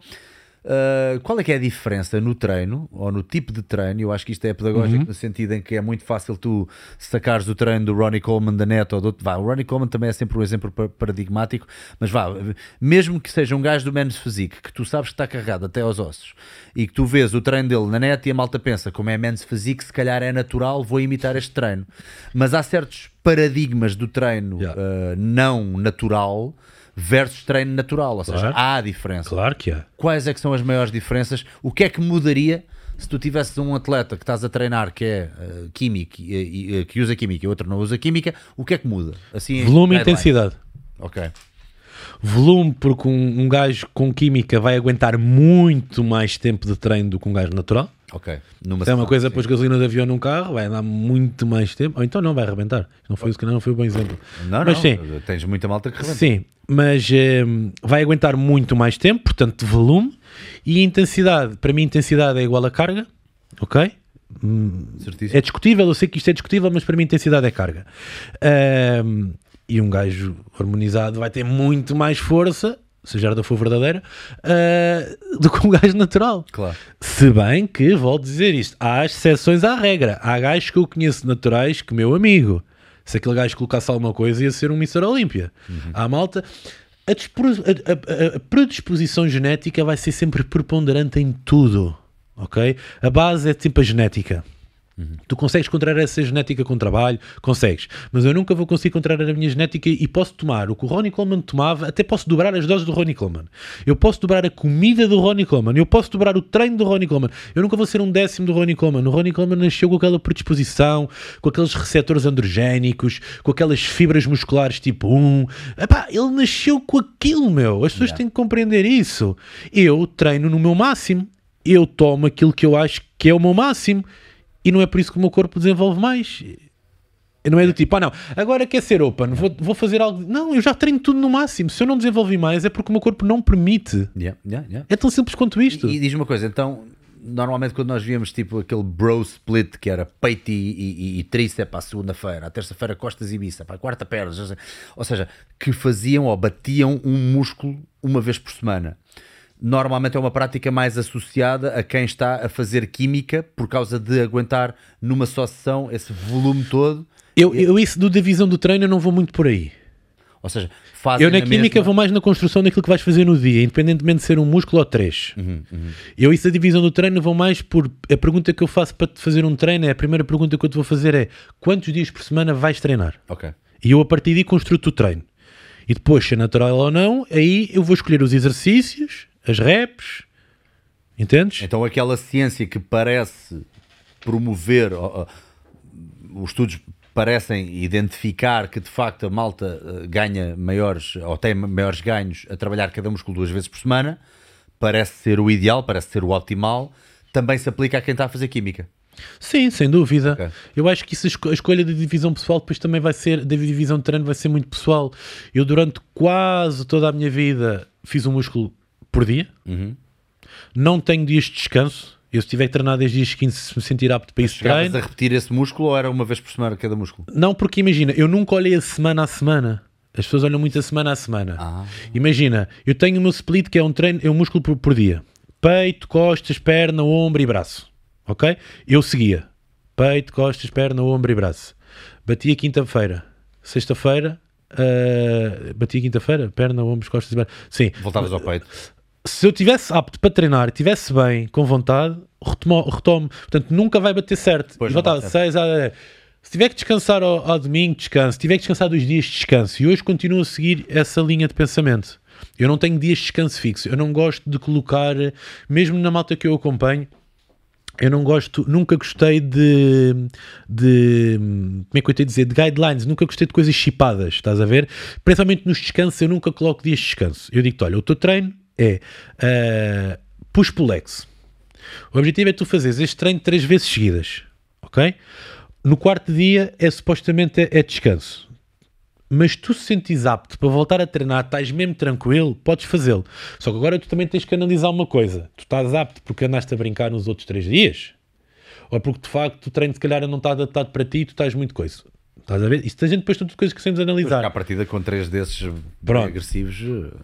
Eh, 0.64 1.20
qual 1.24 1.40
é 1.40 1.44
que 1.44 1.52
é 1.52 1.56
a 1.56 1.60
diferença 1.60 2.22
no 2.22 2.36
treino 2.36 2.88
ou 2.92 3.12
no 3.12 3.24
tipo 3.24 3.52
de 3.52 3.62
treino? 3.62 4.00
Eu 4.02 4.12
acho 4.12 4.26
que 4.26 4.32
isto 4.32 4.46
é 4.46 4.54
pedagógico 4.54 5.06
no 5.06 5.14
sentido 5.14 5.54
em 5.54 5.62
que 5.62 5.76
é 5.76 5.82
muito 5.82 6.04
fácil 6.04 6.38
tu 6.38 6.68
sacares 7.00 7.48
o 7.48 7.56
treino 7.56 7.86
do 7.86 7.94
Ronnie 7.94 8.22
Coleman 8.22 8.56
da 8.56 8.66
net 8.66 8.94
ou 8.94 9.02
do 9.02 9.06
outro. 9.06 9.24
Vá, 9.24 9.36
o 9.38 9.44
Ronnie 9.44 9.64
Coleman 9.66 9.88
também 9.88 10.10
é 10.10 10.14
sempre 10.14 10.38
um 10.38 10.42
exemplo 10.44 10.72
pa- 10.72 10.88
paradigmático, 10.90 11.66
mas 12.00 12.10
vá, 12.12 12.28
mesmo 12.80 13.20
que 13.20 13.32
seja 13.32 13.56
um 13.56 13.62
gajo 13.62 13.86
do 13.86 13.92
Men's 13.94 14.18
Physique 14.18 14.62
que 14.62 14.72
tu 14.72 14.86
sabes 14.86 15.10
que 15.10 15.14
está 15.14 15.26
carregado 15.28 15.66
até 15.66 15.82
aos 15.82 15.98
ossos 16.00 16.34
e 16.76 16.88
que 16.88 16.94
tu 16.94 17.06
vês 17.06 17.34
o 17.34 17.42
treino 17.42 17.70
dele 17.70 17.88
na 17.88 18.00
net 18.00 18.28
e 18.28 18.32
a 18.32 18.34
malta 18.36 18.60
pensa, 18.60 18.92
como 18.92 19.10
é 19.10 19.18
Men's 19.18 19.44
Physique, 19.44 19.84
se 19.84 19.92
calhar 19.94 20.22
é 20.22 20.32
natural, 20.32 20.84
vou 20.84 21.00
imitar 21.00 21.36
este 21.36 21.52
treino. 21.52 21.86
Mas 22.34 22.54
há 22.54 22.62
certos 22.62 23.10
paradigmas 23.24 23.96
do 23.96 24.08
treino 24.08 24.60
Yeah. 24.62 24.80
eh, 24.82 25.16
não 25.18 25.78
natural 25.78 26.54
versus 26.96 27.44
treino 27.44 27.74
natural, 27.74 28.18
ou 28.18 28.24
seja, 28.24 28.40
Claro. 28.40 28.56
há 28.58 28.82
diferença. 28.82 29.30
Claro 29.30 29.56
que 29.56 29.72
há. 29.72 29.86
Quais 29.98 30.28
é 30.28 30.34
que 30.34 30.40
são 30.40 30.54
as 30.54 30.62
maiores 30.62 30.92
diferenças? 30.92 31.46
O 31.62 31.72
que 31.72 31.84
é 31.84 31.90
que 31.90 32.02
mudaria 32.02 32.64
se 32.98 33.10
tu 33.10 33.18
tivesses 33.18 33.58
um 33.58 33.74
atleta 33.74 34.16
que 34.16 34.24
estás 34.24 34.44
a 34.44 34.50
treinar 34.50 34.94
que 34.94 35.04
é 35.04 35.30
eh, 35.40 35.66
químico 35.74 36.18
e, 36.20 36.86
que 36.86 37.02
usa 37.02 37.16
química 37.16 37.46
e 37.46 37.50
outro 37.50 37.68
não 37.68 37.80
usa 37.80 37.98
química, 37.98 38.34
o 38.56 38.64
que 38.64 38.76
é 38.76 38.78
que 38.78 38.88
muda? 38.88 39.14
Assim, 39.34 39.64
Volume 39.66 39.96
e 39.96 40.02
intensidade. 40.02 40.56
Ok. 41.00 41.24
Volume, 42.22 42.76
porque 42.80 43.08
um, 43.08 43.42
um 43.42 43.50
gajo 43.50 43.88
com 43.94 44.14
química 44.14 44.60
vai 44.60 44.76
aguentar 44.76 45.18
muito 45.18 46.04
mais 46.04 46.38
tempo 46.38 46.68
de 46.68 46.76
treino 46.76 47.10
do 47.10 47.20
que 47.20 47.28
um 47.28 47.34
gajo 47.34 47.52
natural. 47.54 47.90
Ok. 48.14 48.40
Numa 48.66 48.84
Se 48.86 48.92
é 48.92 48.94
uma 48.96 49.06
coisa 49.06 49.32
pôs 49.32 49.46
gasolina 49.46 49.78
de 49.78 49.86
avião 49.86 50.06
num 50.06 50.20
carro, 50.20 50.54
vai 50.54 50.70
dar 50.70 50.82
muito 50.82 51.46
mais 51.46 51.74
tempo. 51.76 52.00
Ou 52.00 52.04
então 52.04 52.22
não, 52.22 52.34
vai 52.34 52.44
arrebentar. 52.44 52.88
Não 53.10 53.16
foi, 53.16 53.32
se 53.32 53.38
calhar 53.38 53.54
não 53.54 53.62
foi 53.62 53.74
um 53.74 53.76
bom 53.76 53.86
exemplo. 53.86 54.20
Não, 54.50 54.60
Mas 54.66 54.68
não, 54.68 54.82
sim, 54.82 55.00
tens 55.26 55.44
muita 55.46 55.68
malta 55.68 55.90
que 55.92 55.98
rebenta. 55.98 56.16
sim. 56.16 56.44
Mas 56.70 57.10
eh, 57.12 57.44
vai 57.82 58.02
aguentar 58.02 58.38
muito 58.38 58.76
mais 58.76 58.98
tempo, 58.98 59.24
portanto, 59.24 59.60
de 59.60 59.66
volume. 59.66 60.18
E 60.66 60.82
intensidade. 60.84 61.58
Para 61.58 61.74
mim, 61.74 61.84
intensidade 61.84 62.40
é 62.40 62.44
igual 62.44 62.66
a 62.66 62.72
carga. 62.72 63.06
Ok? 63.60 63.92
É 65.34 65.42
discutível, 65.42 65.86
eu 65.88 65.94
sei 65.94 66.08
que 66.08 66.18
isto 66.18 66.30
é 66.30 66.34
discutível, 66.34 66.72
mas 66.72 66.84
para 66.86 66.96
mim 66.96 67.04
intensidade 67.04 67.46
é 67.46 67.52
carga. 67.52 67.86
Ahm, 68.42 69.32
e 69.68 69.82
um 69.82 69.90
gajo 69.90 70.36
harmonizado 70.58 71.20
vai 71.20 71.30
ter 71.30 71.44
muito 71.44 71.96
mais 71.96 72.18
força, 72.18 72.78
se 73.04 73.18
a 73.18 73.20
jarda 73.20 73.42
for 73.44 73.58
verdadeira, 73.58 74.02
ah, 74.44 75.16
do 75.40 75.50
que 75.50 75.66
um 75.66 75.70
gajo 75.72 75.96
natural. 75.98 76.46
Claro. 76.52 76.76
Se 77.00 77.30
bem 77.32 77.66
que, 77.68 77.96
volto 77.96 78.24
a 78.24 78.26
dizer 78.26 78.54
isto, 78.54 78.76
há 78.80 79.06
exceções 79.06 79.64
à 79.64 79.76
regra. 79.76 80.20
Há 80.22 80.40
gajos 80.40 80.70
que 80.70 80.78
eu 80.78 80.88
conheço 80.88 81.26
naturais 81.28 81.82
que 81.82 81.94
meu 81.94 82.14
amigo. 82.16 82.64
Se 83.04 83.18
aquele 83.18 83.36
gajo 83.36 83.58
colocasse 83.58 83.90
alguma 83.90 84.14
coisa, 84.14 84.44
ia 84.44 84.52
ser 84.52 84.70
um 84.72 84.76
Mr. 84.76 85.00
Olímpia. 85.04 85.52
Há 85.94 86.08
malta. 86.08 86.44
A, 87.08 87.12
a- 87.12 88.34
a- 88.34 88.36
a 88.38 88.40
predisposição 88.40 89.28
genética 89.28 89.84
vai 89.84 89.98
ser 89.98 90.12
sempre 90.12 90.44
preponderante 90.44 91.20
em 91.20 91.32
tudo. 91.44 91.98
Ok? 92.38 92.76
A 93.02 93.10
base 93.10 93.50
é 93.50 93.54
tipo 93.54 93.82
a 93.82 93.84
genética. 93.84 94.44
Tu 95.28 95.36
consegues 95.36 95.68
contrariar 95.68 96.04
essa 96.04 96.22
genética 96.22 96.64
com 96.64 96.78
trabalho? 96.78 97.20
Consegues. 97.42 97.88
Mas 98.12 98.26
eu 98.26 98.34
nunca 98.34 98.54
vou 98.54 98.68
conseguir 98.68 98.92
contrariar 98.92 99.30
a 99.30 99.34
minha 99.34 99.50
genética 99.50 99.90
e 99.90 100.08
posso 100.08 100.34
tomar 100.34 100.70
o 100.70 100.76
que 100.76 100.86
o 100.86 100.88
Ronnie 100.88 101.12
Coleman 101.12 101.42
tomava, 101.42 101.88
até 101.88 102.04
posso 102.04 102.28
dobrar 102.30 102.54
as 102.54 102.68
doses 102.68 102.86
do 102.86 102.92
Ronnie 102.92 103.16
Coleman. 103.16 103.46
Eu 103.86 103.96
posso 103.96 104.20
dobrar 104.22 104.46
a 104.46 104.50
comida 104.50 105.08
do 105.08 105.20
Ronnie 105.20 105.46
Coleman. 105.46 105.78
Eu 105.78 105.86
posso 105.86 106.12
dobrar 106.12 106.36
o 106.38 106.42
treino 106.42 106.78
do 106.78 106.84
Ronnie 106.84 107.08
Coleman. 107.08 107.30
Eu 107.56 107.62
nunca 107.62 107.76
vou 107.76 107.86
ser 107.86 108.02
um 108.02 108.12
décimo 108.12 108.46
do 108.46 108.54
Ronnie 108.54 108.76
Coleman. 108.76 109.08
O 109.08 109.12
Ronnie 109.12 109.32
Coleman 109.32 109.56
nasceu 109.56 109.90
com 109.90 109.96
aquela 109.96 110.20
predisposição, 110.20 111.10
com 111.42 111.50
aqueles 111.50 111.74
receptores 111.74 112.26
androgénicos, 112.26 113.20
com 113.44 113.52
aquelas 113.52 113.82
fibras 113.82 114.26
musculares 114.26 114.80
tipo 114.80 115.08
1. 115.08 115.46
Epá, 115.78 116.08
ele 116.10 116.30
nasceu 116.32 116.80
com 116.80 117.00
aquilo, 117.00 117.50
meu. 117.50 117.86
As 117.86 117.94
pessoas 117.94 118.12
têm 118.12 118.28
que 118.28 118.34
compreender 118.34 118.86
isso. 118.86 119.36
Eu 119.72 120.06
treino 120.06 120.50
no 120.50 120.60
meu 120.60 120.76
máximo. 120.76 121.28
Eu 121.64 121.86
tomo 121.86 122.26
aquilo 122.26 122.52
que 122.52 122.66
eu 122.66 122.76
acho 122.76 123.02
que 123.18 123.30
é 123.30 123.34
o 123.34 123.40
meu 123.40 123.54
máximo. 123.54 124.04
E 124.64 124.72
não 124.72 124.82
é 124.82 124.86
por 124.86 125.00
isso 125.00 125.12
que 125.12 125.18
o 125.18 125.22
meu 125.22 125.32
corpo 125.32 125.60
desenvolve 125.60 126.00
mais. 126.00 126.44
Não 127.50 127.60
é 127.60 127.66
do 127.66 127.74
tipo, 127.74 127.96
ah 127.96 128.00
não, 128.00 128.12
agora 128.36 128.68
quer 128.68 128.82
ser 128.84 129.02
open, 129.02 129.30
vou, 129.30 129.56
vou 129.60 129.74
fazer 129.74 130.00
algo. 130.00 130.24
Não, 130.28 130.54
eu 130.54 130.62
já 130.62 130.76
treino 130.76 131.00
tudo 131.00 131.20
no 131.20 131.30
máximo. 131.30 131.72
Se 131.72 131.82
eu 131.82 131.88
não 131.88 131.98
desenvolvi 131.98 132.38
mais 132.38 132.64
é 132.66 132.70
porque 132.70 132.90
o 132.90 132.94
meu 132.94 133.02
corpo 133.02 133.26
não 133.26 133.42
permite. 133.42 134.08
Yeah, 134.16 134.38
yeah, 134.46 134.68
yeah. 134.68 134.86
É 134.88 134.96
tão 134.96 135.10
simples 135.10 135.34
quanto 135.34 135.60
isto. 135.60 135.88
E, 135.88 135.96
e 135.96 136.00
diz-me 136.00 136.20
uma 136.20 136.26
coisa, 136.26 136.46
então, 136.46 136.84
normalmente 137.20 137.74
quando 137.74 137.88
nós 137.88 138.04
víamos 138.04 138.32
tipo 138.32 138.60
aquele 138.60 138.84
bro 138.84 139.22
split 139.24 139.78
que 139.80 139.90
era 139.90 140.06
peito 140.06 140.52
e, 140.52 140.54
e, 140.54 141.20
e 141.20 141.24
tríceps 141.24 141.74
à 141.74 141.82
segunda-feira, 141.82 142.46
à 142.46 142.50
terça-feira 142.52 142.96
costas 142.96 143.32
e 143.32 143.40
bíceps, 143.40 143.74
à 143.74 143.78
quarta 143.78 144.06
pernas, 144.06 144.56
ou 144.96 145.04
seja, 145.04 145.28
que 145.60 145.72
faziam 145.72 146.26
ou 146.26 146.38
batiam 146.38 147.02
um 147.04 147.18
músculo 147.34 147.80
uma 148.04 148.22
vez 148.22 148.38
por 148.38 148.52
semana. 148.52 148.98
Normalmente 149.62 150.18
é 150.18 150.20
uma 150.20 150.32
prática 150.32 150.72
mais 150.72 150.98
associada 150.98 151.76
a 151.76 151.84
quem 151.84 152.04
está 152.04 152.44
a 152.46 152.50
fazer 152.50 152.88
química 152.88 153.44
por 153.56 153.68
causa 153.68 154.00
de 154.00 154.20
aguentar 154.20 154.74
numa 155.02 155.26
só 155.28 155.46
sessão 155.46 155.90
esse 155.92 156.12
volume 156.12 156.64
todo. 156.64 157.06
Eu, 157.36 157.54
eu 157.54 157.78
isso 157.78 158.00
do 158.00 158.10
divisão 158.10 158.48
do 158.48 158.58
treino 158.58 158.86
eu 158.86 158.90
não 158.90 159.00
vou 159.00 159.12
muito 159.12 159.32
por 159.32 159.46
aí. 159.48 159.72
Ou 160.44 160.50
seja, 160.50 160.72
fazem 160.96 161.26
Eu 161.28 161.32
na 161.32 161.38
a 161.38 161.42
química 161.42 161.76
mesma- 161.76 161.84
vou 161.84 161.94
mais 161.94 162.12
na 162.12 162.20
construção 162.20 162.64
daquilo 162.64 162.82
que 162.82 162.90
vais 162.90 163.02
fazer 163.04 163.24
no 163.24 163.38
dia, 163.38 163.62
independentemente 163.62 164.18
de 164.18 164.24
ser 164.24 164.40
um 164.40 164.46
músculo 164.46 164.80
ou 164.80 164.86
três. 164.86 165.34
Uhum, 165.38 165.62
Eu 166.18 166.34
isso 166.34 166.46
da 166.46 166.50
divisão 166.50 166.82
do 166.82 166.90
treino 166.90 167.22
vou 167.22 167.36
mais 167.36 167.62
por. 167.62 167.92
A 168.12 168.18
pergunta 168.18 168.52
que 168.52 168.64
eu 168.64 168.68
faço 168.68 168.96
para 168.96 169.06
te 169.06 169.20
fazer 169.22 169.46
um 169.46 169.56
treino 169.56 169.86
é 169.86 169.92
a 169.92 169.96
primeira 169.96 170.24
pergunta 170.24 170.58
que 170.58 170.66
eu 170.66 170.70
te 170.70 170.74
vou 170.76 170.84
fazer 170.84 171.14
é 171.14 171.28
quantos 171.60 171.94
dias 171.94 172.10
por 172.10 172.24
semana 172.24 172.56
vais 172.56 172.80
treinar? 172.80 173.14
Ok. 173.30 173.52
E 173.84 173.92
eu 173.92 174.02
a 174.02 174.06
partir 174.06 174.34
daí 174.34 174.44
construo 174.44 174.80
o 174.84 174.92
treino. 174.92 175.22
E 175.88 175.94
depois, 175.94 176.26
se 176.26 176.34
é 176.34 176.38
natural 176.38 176.76
ou 176.76 176.90
não, 176.90 177.26
aí 177.30 177.70
eu 177.72 177.84
vou 177.84 177.94
escolher 177.94 178.24
os 178.24 178.34
exercícios, 178.34 179.28
as 179.48 179.60
reps, 179.60 180.24
entendes? 181.18 181.62
Então 181.62 181.84
aquela 181.84 182.18
ciência 182.18 182.66
que 182.66 182.80
parece 182.80 183.62
promover, 184.20 184.92
os 186.34 186.52
estudos 186.52 186.80
parecem 187.14 187.84
identificar 187.84 188.70
que 188.70 188.80
de 188.80 188.90
facto 188.90 189.26
a 189.26 189.30
malta 189.30 189.82
eh, 189.84 190.08
ganha 190.08 190.56
maiores, 190.56 191.18
ou 191.18 191.38
tem 191.38 191.54
maiores 191.54 192.02
ganhos 192.02 192.46
a 192.50 192.56
trabalhar 192.56 192.90
cada 192.92 193.10
músculo 193.10 193.36
duas 193.36 193.50
vezes 193.50 193.68
por 193.68 193.78
semana, 193.78 194.20
parece 194.80 195.16
ser 195.16 195.40
o 195.40 195.52
ideal, 195.52 195.84
parece 195.84 196.10
ser 196.10 196.24
o 196.24 196.30
optimal, 196.30 196.92
também 197.34 197.58
se 197.58 197.68
aplica 197.68 197.98
a 197.98 198.02
quem 198.02 198.14
está 198.14 198.26
a 198.26 198.30
fazer 198.30 198.48
química. 198.48 198.88
Sim, 199.40 199.70
sem 199.70 199.90
dúvida. 199.90 200.34
Ok. 200.34 200.50
Eu 200.76 200.88
acho 200.88 201.04
que 201.04 201.14
isso, 201.14 201.28
a 201.50 201.54
escolha 201.54 201.84
da 201.84 201.92
divisão 201.92 202.34
pessoal 202.34 202.60
depois 202.60 202.80
também 202.80 203.02
vai 203.02 203.14
ser, 203.14 203.44
da 203.44 203.56
divisão 203.56 203.98
de 203.98 204.04
treino 204.04 204.24
vai 204.24 204.34
ser 204.34 204.48
muito 204.48 204.70
pessoal. 204.70 205.12
Eu 205.54 205.66
durante 205.66 206.00
quase 206.14 206.86
toda 206.86 207.10
a 207.10 207.12
minha 207.12 207.30
vida 207.30 207.88
fiz 208.04 208.26
um 208.26 208.32
músculo 208.32 208.74
por 209.12 209.26
dia. 209.26 209.48
Uhum. 209.66 209.96
Não 210.76 211.00
tenho 211.00 211.26
dias 211.26 211.46
de 211.46 211.52
descanso. 211.54 212.20
Eu 212.32 212.42
se 212.42 212.48
tiver 212.48 212.68
que 212.68 212.72
treinar 212.74 212.98
desde 212.98 213.18
dias 213.18 213.34
15 213.34 213.58
se 213.58 213.78
me 213.78 213.82
sentir 213.82 214.10
apto 214.12 214.34
para 214.34 214.44
isso 214.46 214.60
treino. 214.60 214.98
a 214.98 215.02
repetir 215.02 215.34
esse 215.34 215.52
músculo 215.52 215.90
ou 215.90 215.98
era 215.98 216.10
uma 216.10 216.24
vez 216.24 216.40
por 216.40 216.50
semana 216.50 216.78
cada 216.78 216.96
músculo? 216.96 217.28
Não, 217.34 217.54
porque 217.54 217.82
imagina, 217.82 218.14
eu 218.14 218.26
nunca 218.28 218.56
olhei 218.56 218.74
a 218.74 218.80
semana 218.80 219.24
a 219.24 219.28
semana. 219.28 219.84
As 220.14 220.26
pessoas 220.26 220.46
olham 220.46 220.58
muito 220.60 220.78
a 220.80 220.82
semana 220.82 221.12
a 221.12 221.16
semana. 221.16 221.58
Ah. 221.60 221.86
Imagina, 222.14 222.70
eu 222.86 222.96
tenho 222.96 223.18
o 223.18 223.22
meu 223.22 223.32
split 223.32 223.70
que 223.70 223.78
é 223.78 223.84
um 223.84 223.92
treino, 223.92 224.20
é 224.24 224.30
um 224.30 224.34
músculo 224.34 224.62
por, 224.62 224.78
por 224.78 224.94
dia. 224.94 225.22
Peito, 225.60 226.08
costas, 226.08 226.58
perna, 226.58 227.04
ombro 227.04 227.42
e 227.42 227.46
braço. 227.46 227.92
Ok? 228.26 228.58
Eu 228.88 229.02
seguia. 229.02 229.48
Peito, 229.96 230.32
costas, 230.32 230.70
perna, 230.70 231.04
ombro 231.04 231.32
e 231.32 231.36
braço. 231.36 231.76
Batia 232.26 232.56
quinta-feira. 232.56 233.26
Sexta-feira. 233.62 234.40
ah, 234.72 235.74
batia 235.76 236.00
quinta-feira, 236.02 236.50
perna, 236.50 236.84
ombros, 236.84 237.10
costas 237.10 237.32
e 237.34 237.36
perna. 237.36 237.52
Sim. 237.70 237.92
Voltavas 238.02 238.32
ao 238.32 238.40
peito. 238.40 238.66
Se 239.24 239.46
eu 239.46 239.52
tivesse 239.52 239.94
apto 239.94 240.20
para 240.20 240.30
treinar, 240.32 240.70
estivesse 240.70 241.14
bem, 241.14 241.48
com 241.48 241.64
vontade, 241.64 242.18
retomo, 242.44 242.90
retomo. 242.90 243.30
Portanto, 243.30 243.68
nunca 243.72 244.00
vai 244.00 244.14
bater 244.14 244.36
certo. 244.36 244.76
Pois 244.78 244.94
não 244.94 245.02
bate 245.02 245.30
seis 245.30 245.56
a... 245.56 245.92
Se 246.42 246.52
tiver 246.52 246.70
que 246.70 246.76
descansar 246.76 247.22
ao, 247.22 247.50
ao 247.50 247.60
domingo, 247.60 247.96
descanso. 247.96 248.34
Se 248.34 248.40
tiver 248.40 248.56
que 248.56 248.62
descansar 248.62 248.90
dois 248.90 249.06
dias, 249.06 249.26
descanso. 249.26 249.82
E 249.84 249.86
hoje 249.86 250.04
continuo 250.04 250.42
a 250.42 250.46
seguir 250.46 250.86
essa 250.90 251.22
linha 251.22 251.48
de 251.48 251.54
pensamento. 251.54 252.20
Eu 252.58 252.68
não 252.68 252.80
tenho 252.80 252.98
dias 252.98 253.20
de 253.20 253.26
descanso 253.26 253.62
fixo. 253.62 253.88
Eu 253.88 253.96
não 253.96 254.12
gosto 254.12 254.50
de 254.50 254.58
colocar, 254.58 255.16
mesmo 255.70 256.00
na 256.00 256.10
malta 256.10 256.36
que 256.36 256.48
eu 256.48 256.56
acompanho, 256.56 257.08
eu 258.00 258.10
não 258.10 258.24
gosto, 258.24 258.66
nunca 258.68 258.96
gostei 258.96 259.40
de, 259.40 260.16
de 260.68 261.36
como 261.38 261.86
é 261.94 262.02
que 262.02 262.10
eu 262.10 262.14
tenho 262.16 262.26
a 262.26 262.30
dizer, 262.30 262.46
de 262.46 262.56
guidelines, 262.56 263.06
nunca 263.06 263.26
gostei 263.26 263.46
de 263.46 263.54
coisas 263.54 263.76
chipadas, 263.76 264.34
estás 264.34 264.60
a 264.60 264.66
ver? 264.66 264.88
Principalmente 265.24 265.68
nos 265.68 265.78
descansos, 265.78 266.20
eu 266.20 266.30
nunca 266.30 266.52
coloco 266.52 266.82
dias 266.82 266.98
de 266.98 267.06
descanso. 267.06 267.50
Eu 267.54 267.62
digo-te, 267.62 267.84
olha, 267.84 267.98
o 267.98 268.02
teu 268.02 268.16
treino 268.16 268.54
é 268.82 270.16
uh, 270.16 270.18
push 270.52 270.72
pull 270.72 270.88
legs. 270.88 271.28
O 272.14 272.20
objetivo 272.20 272.50
é 272.50 272.54
tu 272.54 272.66
fazeres 272.66 273.00
este 273.00 273.16
treino 273.18 273.40
três 273.40 273.64
vezes 273.64 273.88
seguidas, 273.88 274.44
ok? 274.82 275.14
no 275.84 275.98
quarto 275.98 276.32
dia 276.32 276.74
é 276.78 276.92
supostamente 276.92 277.60
é, 277.62 277.70
é 277.72 277.82
descanso. 277.84 278.48
Mas 279.28 279.56
tu 279.56 279.74
se 279.74 279.86
sentes 279.86 280.26
apto 280.26 280.60
para 280.60 280.70
voltar 280.70 281.00
a 281.02 281.08
treinar, 281.08 281.46
estás 281.46 281.72
mesmo 281.72 281.96
tranquilo, 281.96 282.54
podes 282.54 282.86
fazê-lo. 282.86 283.26
Só 283.58 283.72
que 283.72 283.78
agora 283.78 283.98
tu 283.98 284.08
também 284.08 284.28
tens 284.28 284.44
que 284.46 284.54
analisar 284.54 284.90
uma 284.90 285.08
coisa. 285.08 285.50
Tu 285.56 285.62
estás 285.62 285.94
apto 285.96 286.22
porque 286.24 286.46
andaste 286.46 286.74
a 286.74 286.78
brincar 286.78 287.10
nos 287.10 287.28
outros 287.28 287.46
três 287.48 287.64
dias? 287.66 288.14
Ou 288.92 289.00
porque 289.00 289.22
de 289.22 289.30
facto 289.30 289.68
o 289.68 289.72
treino 289.72 289.94
se 289.94 290.00
calhar 290.02 290.28
não 290.28 290.38
está 290.38 290.52
adaptado 290.52 290.92
para 290.92 291.06
ti 291.06 291.20
e 291.20 291.26
tu 291.26 291.30
estás 291.30 291.54
muito 291.56 291.74
coisa? 291.74 292.04
Estás 292.42 292.62
a 292.62 292.68
ver? 292.68 292.86
Isso 292.86 292.98
a 293.04 293.08
gente 293.08 293.20
depois 293.20 293.38
tudo 293.38 293.56
coisas 293.56 293.74
que 293.74 293.82
temos 293.82 294.00
a 294.00 294.04
Porque 294.04 294.12
analisar. 294.20 294.44
à 294.46 294.50
partida 294.50 294.86
com 294.86 295.02
três 295.02 295.30
desses 295.30 295.68
Pronto. 296.06 296.28
agressivos 296.28 296.76
eh, 296.82 297.18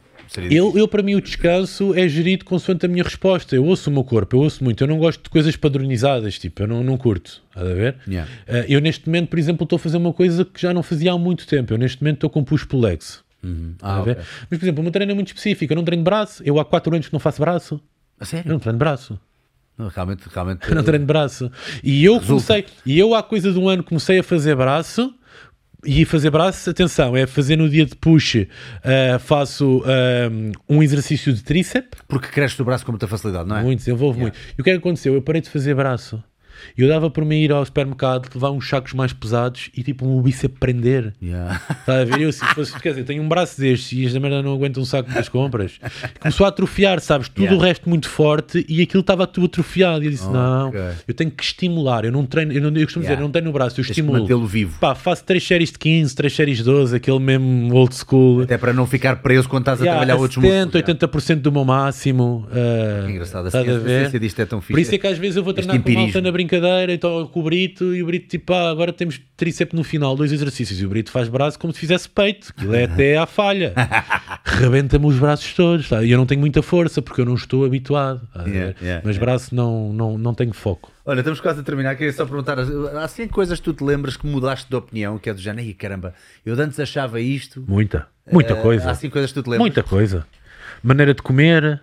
Eu, 0.52 0.78
eu, 0.78 0.88
para 0.88 1.02
mim, 1.02 1.16
o 1.16 1.22
descanso 1.22 1.94
é 1.96 2.08
gerido 2.08 2.44
consoante 2.46 2.86
a 2.86 2.90
minha 2.90 3.04
resposta. 3.04 3.56
Eu 3.56 3.66
ouço 3.66 3.90
o 3.90 3.94
meu 3.94 4.04
corpo, 4.04 4.36
eu 4.36 4.42
ouço 4.42 4.64
muito. 4.64 4.84
Eu 4.84 4.88
não 4.88 4.98
gosto 4.98 5.24
de 5.24 5.30
coisas 5.30 5.56
padronizadas, 5.56 6.38
tipo, 6.38 6.64
eu 6.64 6.68
não, 6.68 6.84
não 6.84 6.98
curto. 6.98 7.42
A 7.56 7.64
ver? 7.64 7.96
Yeah. 8.08 8.30
Eh, 8.48 8.66
eu, 8.70 8.82
neste 8.82 9.06
momento, 9.08 9.30
por 9.30 9.40
exemplo, 9.40 9.64
estou 9.64 9.78
a 9.78 9.80
fazer 9.80 9.98
uma 9.98 10.12
coisa 10.14 10.44
que 10.46 10.62
já 10.62 10.74
não 10.74 10.84
fazia 10.84 11.12
há 11.14 11.18
muito 11.18 11.48
tempo. 11.48 11.74
Eu, 11.74 11.78
neste 11.78 12.02
momento, 12.02 12.16
estou 12.18 12.30
com 12.30 12.44
push 12.44 12.64
pull 12.66 12.82
legs. 12.82 13.22
Ah, 13.44 13.48
Estás 13.48 13.98
a 14.00 14.02
ver? 14.02 14.12
ok. 14.12 14.24
Mas, 14.50 14.60
por 14.60 14.66
exemplo, 14.66 14.80
o 14.82 14.84
meu 14.84 14.92
treino 14.92 15.12
é 15.12 15.16
muito 15.16 15.28
específico. 15.28 15.72
Eu 15.72 15.78
não 15.78 15.84
treino 15.86 16.04
braço. 16.04 16.44
Eu 16.44 16.60
há 16.60 16.66
4 16.66 16.94
anos 16.94 17.08
que 17.08 17.14
não 17.14 17.20
faço 17.20 17.40
braço. 17.40 17.80
A 18.20 18.24
Eu 18.24 18.26
sério? 18.26 18.52
não 18.52 18.60
treino 18.60 18.78
braço. 18.80 19.20
Não, 19.78 19.88
realmente, 19.90 20.24
realmente. 20.34 20.68
Eu 20.68 20.76
não 20.76 20.84
treino 20.84 21.06
braço. 21.06 21.52
E 21.84 22.04
eu 22.04 22.14
Resulta. 22.18 22.28
comecei, 22.54 22.66
e 22.86 22.98
eu 22.98 23.14
há 23.14 23.22
coisa 23.22 23.52
de 23.54 23.60
um 23.60 23.70
ano 23.70 23.84
comecei 23.84 24.18
a 24.20 24.24
fazer 24.24 24.56
braço. 24.56 25.14
E 25.86 26.06
fazer 26.06 26.32
braço, 26.32 26.70
atenção, 26.70 27.16
é 27.16 27.28
fazer 27.28 27.56
no 27.56 27.70
dia 27.70 27.86
de 27.86 27.96
push, 27.96 28.48
eh, 28.84 29.18
faço 29.20 29.84
eh, 29.86 30.30
um 30.68 30.82
exercício 30.82 31.32
de 31.32 31.44
tríceps, 31.44 32.00
Porque 32.08 32.28
cresce 32.28 32.60
o 32.62 32.66
braço 32.66 32.84
com 32.84 32.92
muita 32.92 33.08
facilidade, 33.08 33.48
não 33.48 33.58
é? 33.58 33.62
muito, 33.62 33.80
desenvolve 33.80 34.20
muito. 34.20 34.38
E 34.58 34.62
o 34.62 34.64
que 34.64 34.72
é 34.72 34.74
que 34.74 34.80
aconteceu? 34.80 35.14
Eu 35.14 35.22
parei 35.22 35.42
de 35.42 35.50
fazer 35.50 35.76
braço. 35.76 36.22
Eu 36.78 36.88
dava 36.88 37.10
por 37.10 37.24
mim 37.26 37.38
ir 37.42 37.52
ao 37.52 37.66
supermercado, 37.66 38.30
levar 38.34 38.52
uns 38.52 38.68
sacos 38.68 38.94
mais 38.94 39.14
pesados 39.14 39.70
e 39.76 39.84
tipo 39.84 40.06
um 40.08 40.22
bíceps 40.22 40.58
prender. 40.60 41.14
Yeah. 41.22 41.62
Está 41.70 42.02
a 42.02 42.06
ver? 42.06 42.22
Eu, 42.22 42.32
se 42.32 42.46
fosse, 42.48 42.78
quer 42.80 42.90
dizer, 42.90 43.04
tenho 43.04 43.22
um 43.24 43.28
braço 43.28 43.60
destes 43.60 43.92
e 43.94 44.06
esta 44.06 44.20
merda 44.20 44.42
não 44.42 44.54
aguenta 44.54 44.80
um 44.80 44.86
saco 44.86 45.12
das 45.12 45.30
compras. 45.30 45.80
Começou 46.20 46.46
a 46.46 46.50
atrofiar, 46.50 47.00
sabes? 47.00 47.30
Tudo 47.30 47.42
Yeah. 47.48 47.58
o 47.58 47.62
resto 47.66 47.88
muito 47.90 48.10
forte 48.10 48.66
e 48.68 48.82
aquilo 48.82 49.02
estava 49.02 49.26
tudo 49.28 49.46
atrofiado. 49.46 50.04
E 50.04 50.08
eu 50.08 50.12
disse: 50.12 50.28
Não, 50.30 50.70
Ok. 50.70 50.80
eu 51.08 51.14
tenho 51.14 51.32
que 51.32 51.44
estimular. 51.44 52.04
Eu 52.06 52.12
não 52.12 52.26
treino, 52.26 52.52
eu, 52.52 52.62
não, 52.62 52.70
eu 52.78 52.84
costumo 52.86 53.04
Yeah. 53.04 53.16
dizer, 53.16 53.22
eu 53.22 53.26
não 53.28 53.32
tenho 53.32 53.46
no 53.46 53.52
braço, 53.52 53.80
eu 53.80 53.84
estimulo. 53.84 54.20
mantê-lo 54.22 54.46
vivo. 54.48 54.78
Pá, 54.80 54.96
faço 54.96 55.24
3 55.24 55.46
séries 55.46 55.72
de 55.72 55.78
15, 55.80 56.16
3 56.16 56.34
séries 56.36 56.58
de 56.58 56.64
12, 56.64 56.96
aquele 56.96 57.20
mesmo 57.20 57.74
old 57.76 57.94
school. 57.96 58.42
Até 58.44 58.58
para 58.58 58.74
não 58.74 58.86
ficar 58.88 59.18
preso 59.18 59.48
quando 59.48 59.64
estás 59.64 59.82
a 59.82 59.86
trabalhar 59.86 60.14
a 60.14 60.18
outros 60.18 60.42
70, 60.42 60.78
músculos. 60.78 61.26
80% 61.28 61.42
do 61.42 61.52
meu 61.52 61.64
máximo. 61.66 62.48
uh, 62.52 63.06
Que 63.06 63.12
engraçado. 63.12 63.48
A 63.48 63.58
a 63.58 63.62
a 63.62 63.80
ciência 63.82 64.20
disto 64.20 64.40
é 64.42 64.46
tão 64.46 64.60
fixe. 64.62 64.74
Por 64.74 64.80
isso 64.80 64.96
é 64.96 64.98
que 64.98 65.08
às 65.08 65.18
vezes 65.18 65.38
eu 65.38 65.44
vou 65.44 65.52
Este 65.54 65.64
treinar 65.68 65.84
com 65.84 65.92
malta 65.92 66.22
na 66.22 66.32
brincadeira, 66.32 66.47
então 66.90 67.28
com 67.28 67.40
o 67.40 67.44
Brito, 67.44 67.94
e 67.96 68.02
o 68.02 68.06
Brito 68.06 68.28
tipo, 68.28 68.54
ah, 68.54 68.70
agora 68.70 68.92
temos 68.94 69.20
tríceps 69.36 69.78
no 69.78 69.84
final, 69.84 70.16
dois 70.16 70.32
exercícios, 70.32 70.80
e 70.82 70.86
o 70.86 70.90
Brito 70.90 71.12
faz 71.12 71.28
braço 71.30 71.60
como 71.60 71.72
se 71.74 71.80
fizesse 71.80 72.10
peito, 72.10 72.52
aquilo 72.56 72.74
é 72.74 72.86
até 72.86 73.18
à 73.18 73.26
falha. 73.26 73.74
Rebenta-me 74.46 75.06
os 75.06 75.18
braços 75.20 75.54
todos, 75.54 75.90
tá? 75.90 76.04
e 76.04 76.12
eu 76.12 76.18
não 76.18 76.26
tenho 76.26 76.40
muita 76.42 76.62
força, 76.62 77.02
porque 77.02 77.22
eu 77.22 77.26
não 77.26 77.36
estou 77.36 77.66
habituado, 77.66 78.22
tá? 78.34 78.44
Yeah, 78.44 78.76
yeah, 78.82 79.02
mas 79.06 79.16
yeah. 79.16 79.20
braço 79.20 79.54
não, 79.54 79.92
não, 79.94 80.18
não 80.18 80.34
tenho 80.34 80.54
foco. 80.54 80.92
Olha, 81.06 81.20
estamos 81.20 81.40
quase 81.40 81.60
a 81.60 81.64
terminar. 81.64 81.96
Queria 81.96 82.12
só 82.12 82.26
perguntar: 82.26 82.60
há 82.60 83.04
assim 83.04 83.28
coisas 83.28 83.60
que 83.60 83.64
tu 83.66 83.74
te 83.74 83.84
lembras 83.84 84.18
que 84.18 84.28
mudaste 84.28 84.70
de 84.70 84.76
opinião, 84.76 85.18
que 85.18 85.30
é 85.30 85.34
do 85.34 85.40
género, 85.40 85.66
"Ei, 85.68 85.74
caramba, 85.74 86.14
eu 86.46 86.54
antes 86.60 86.80
achava 86.80 87.22
isto. 87.22 87.64
Muita, 87.68 88.08
muita 88.32 88.54
Eh, 88.54 88.62
coisa, 88.62 88.88
Há 88.90 88.92
assim 88.92 89.10
coisas 89.10 89.32
que 89.32 89.36
tu 89.40 89.44
te 89.44 89.48
lembras. 89.50 89.62
muita 89.62 89.84
coisa. 89.84 90.26
Maneira 90.84 91.14
de 91.14 91.22
comer, 91.22 91.82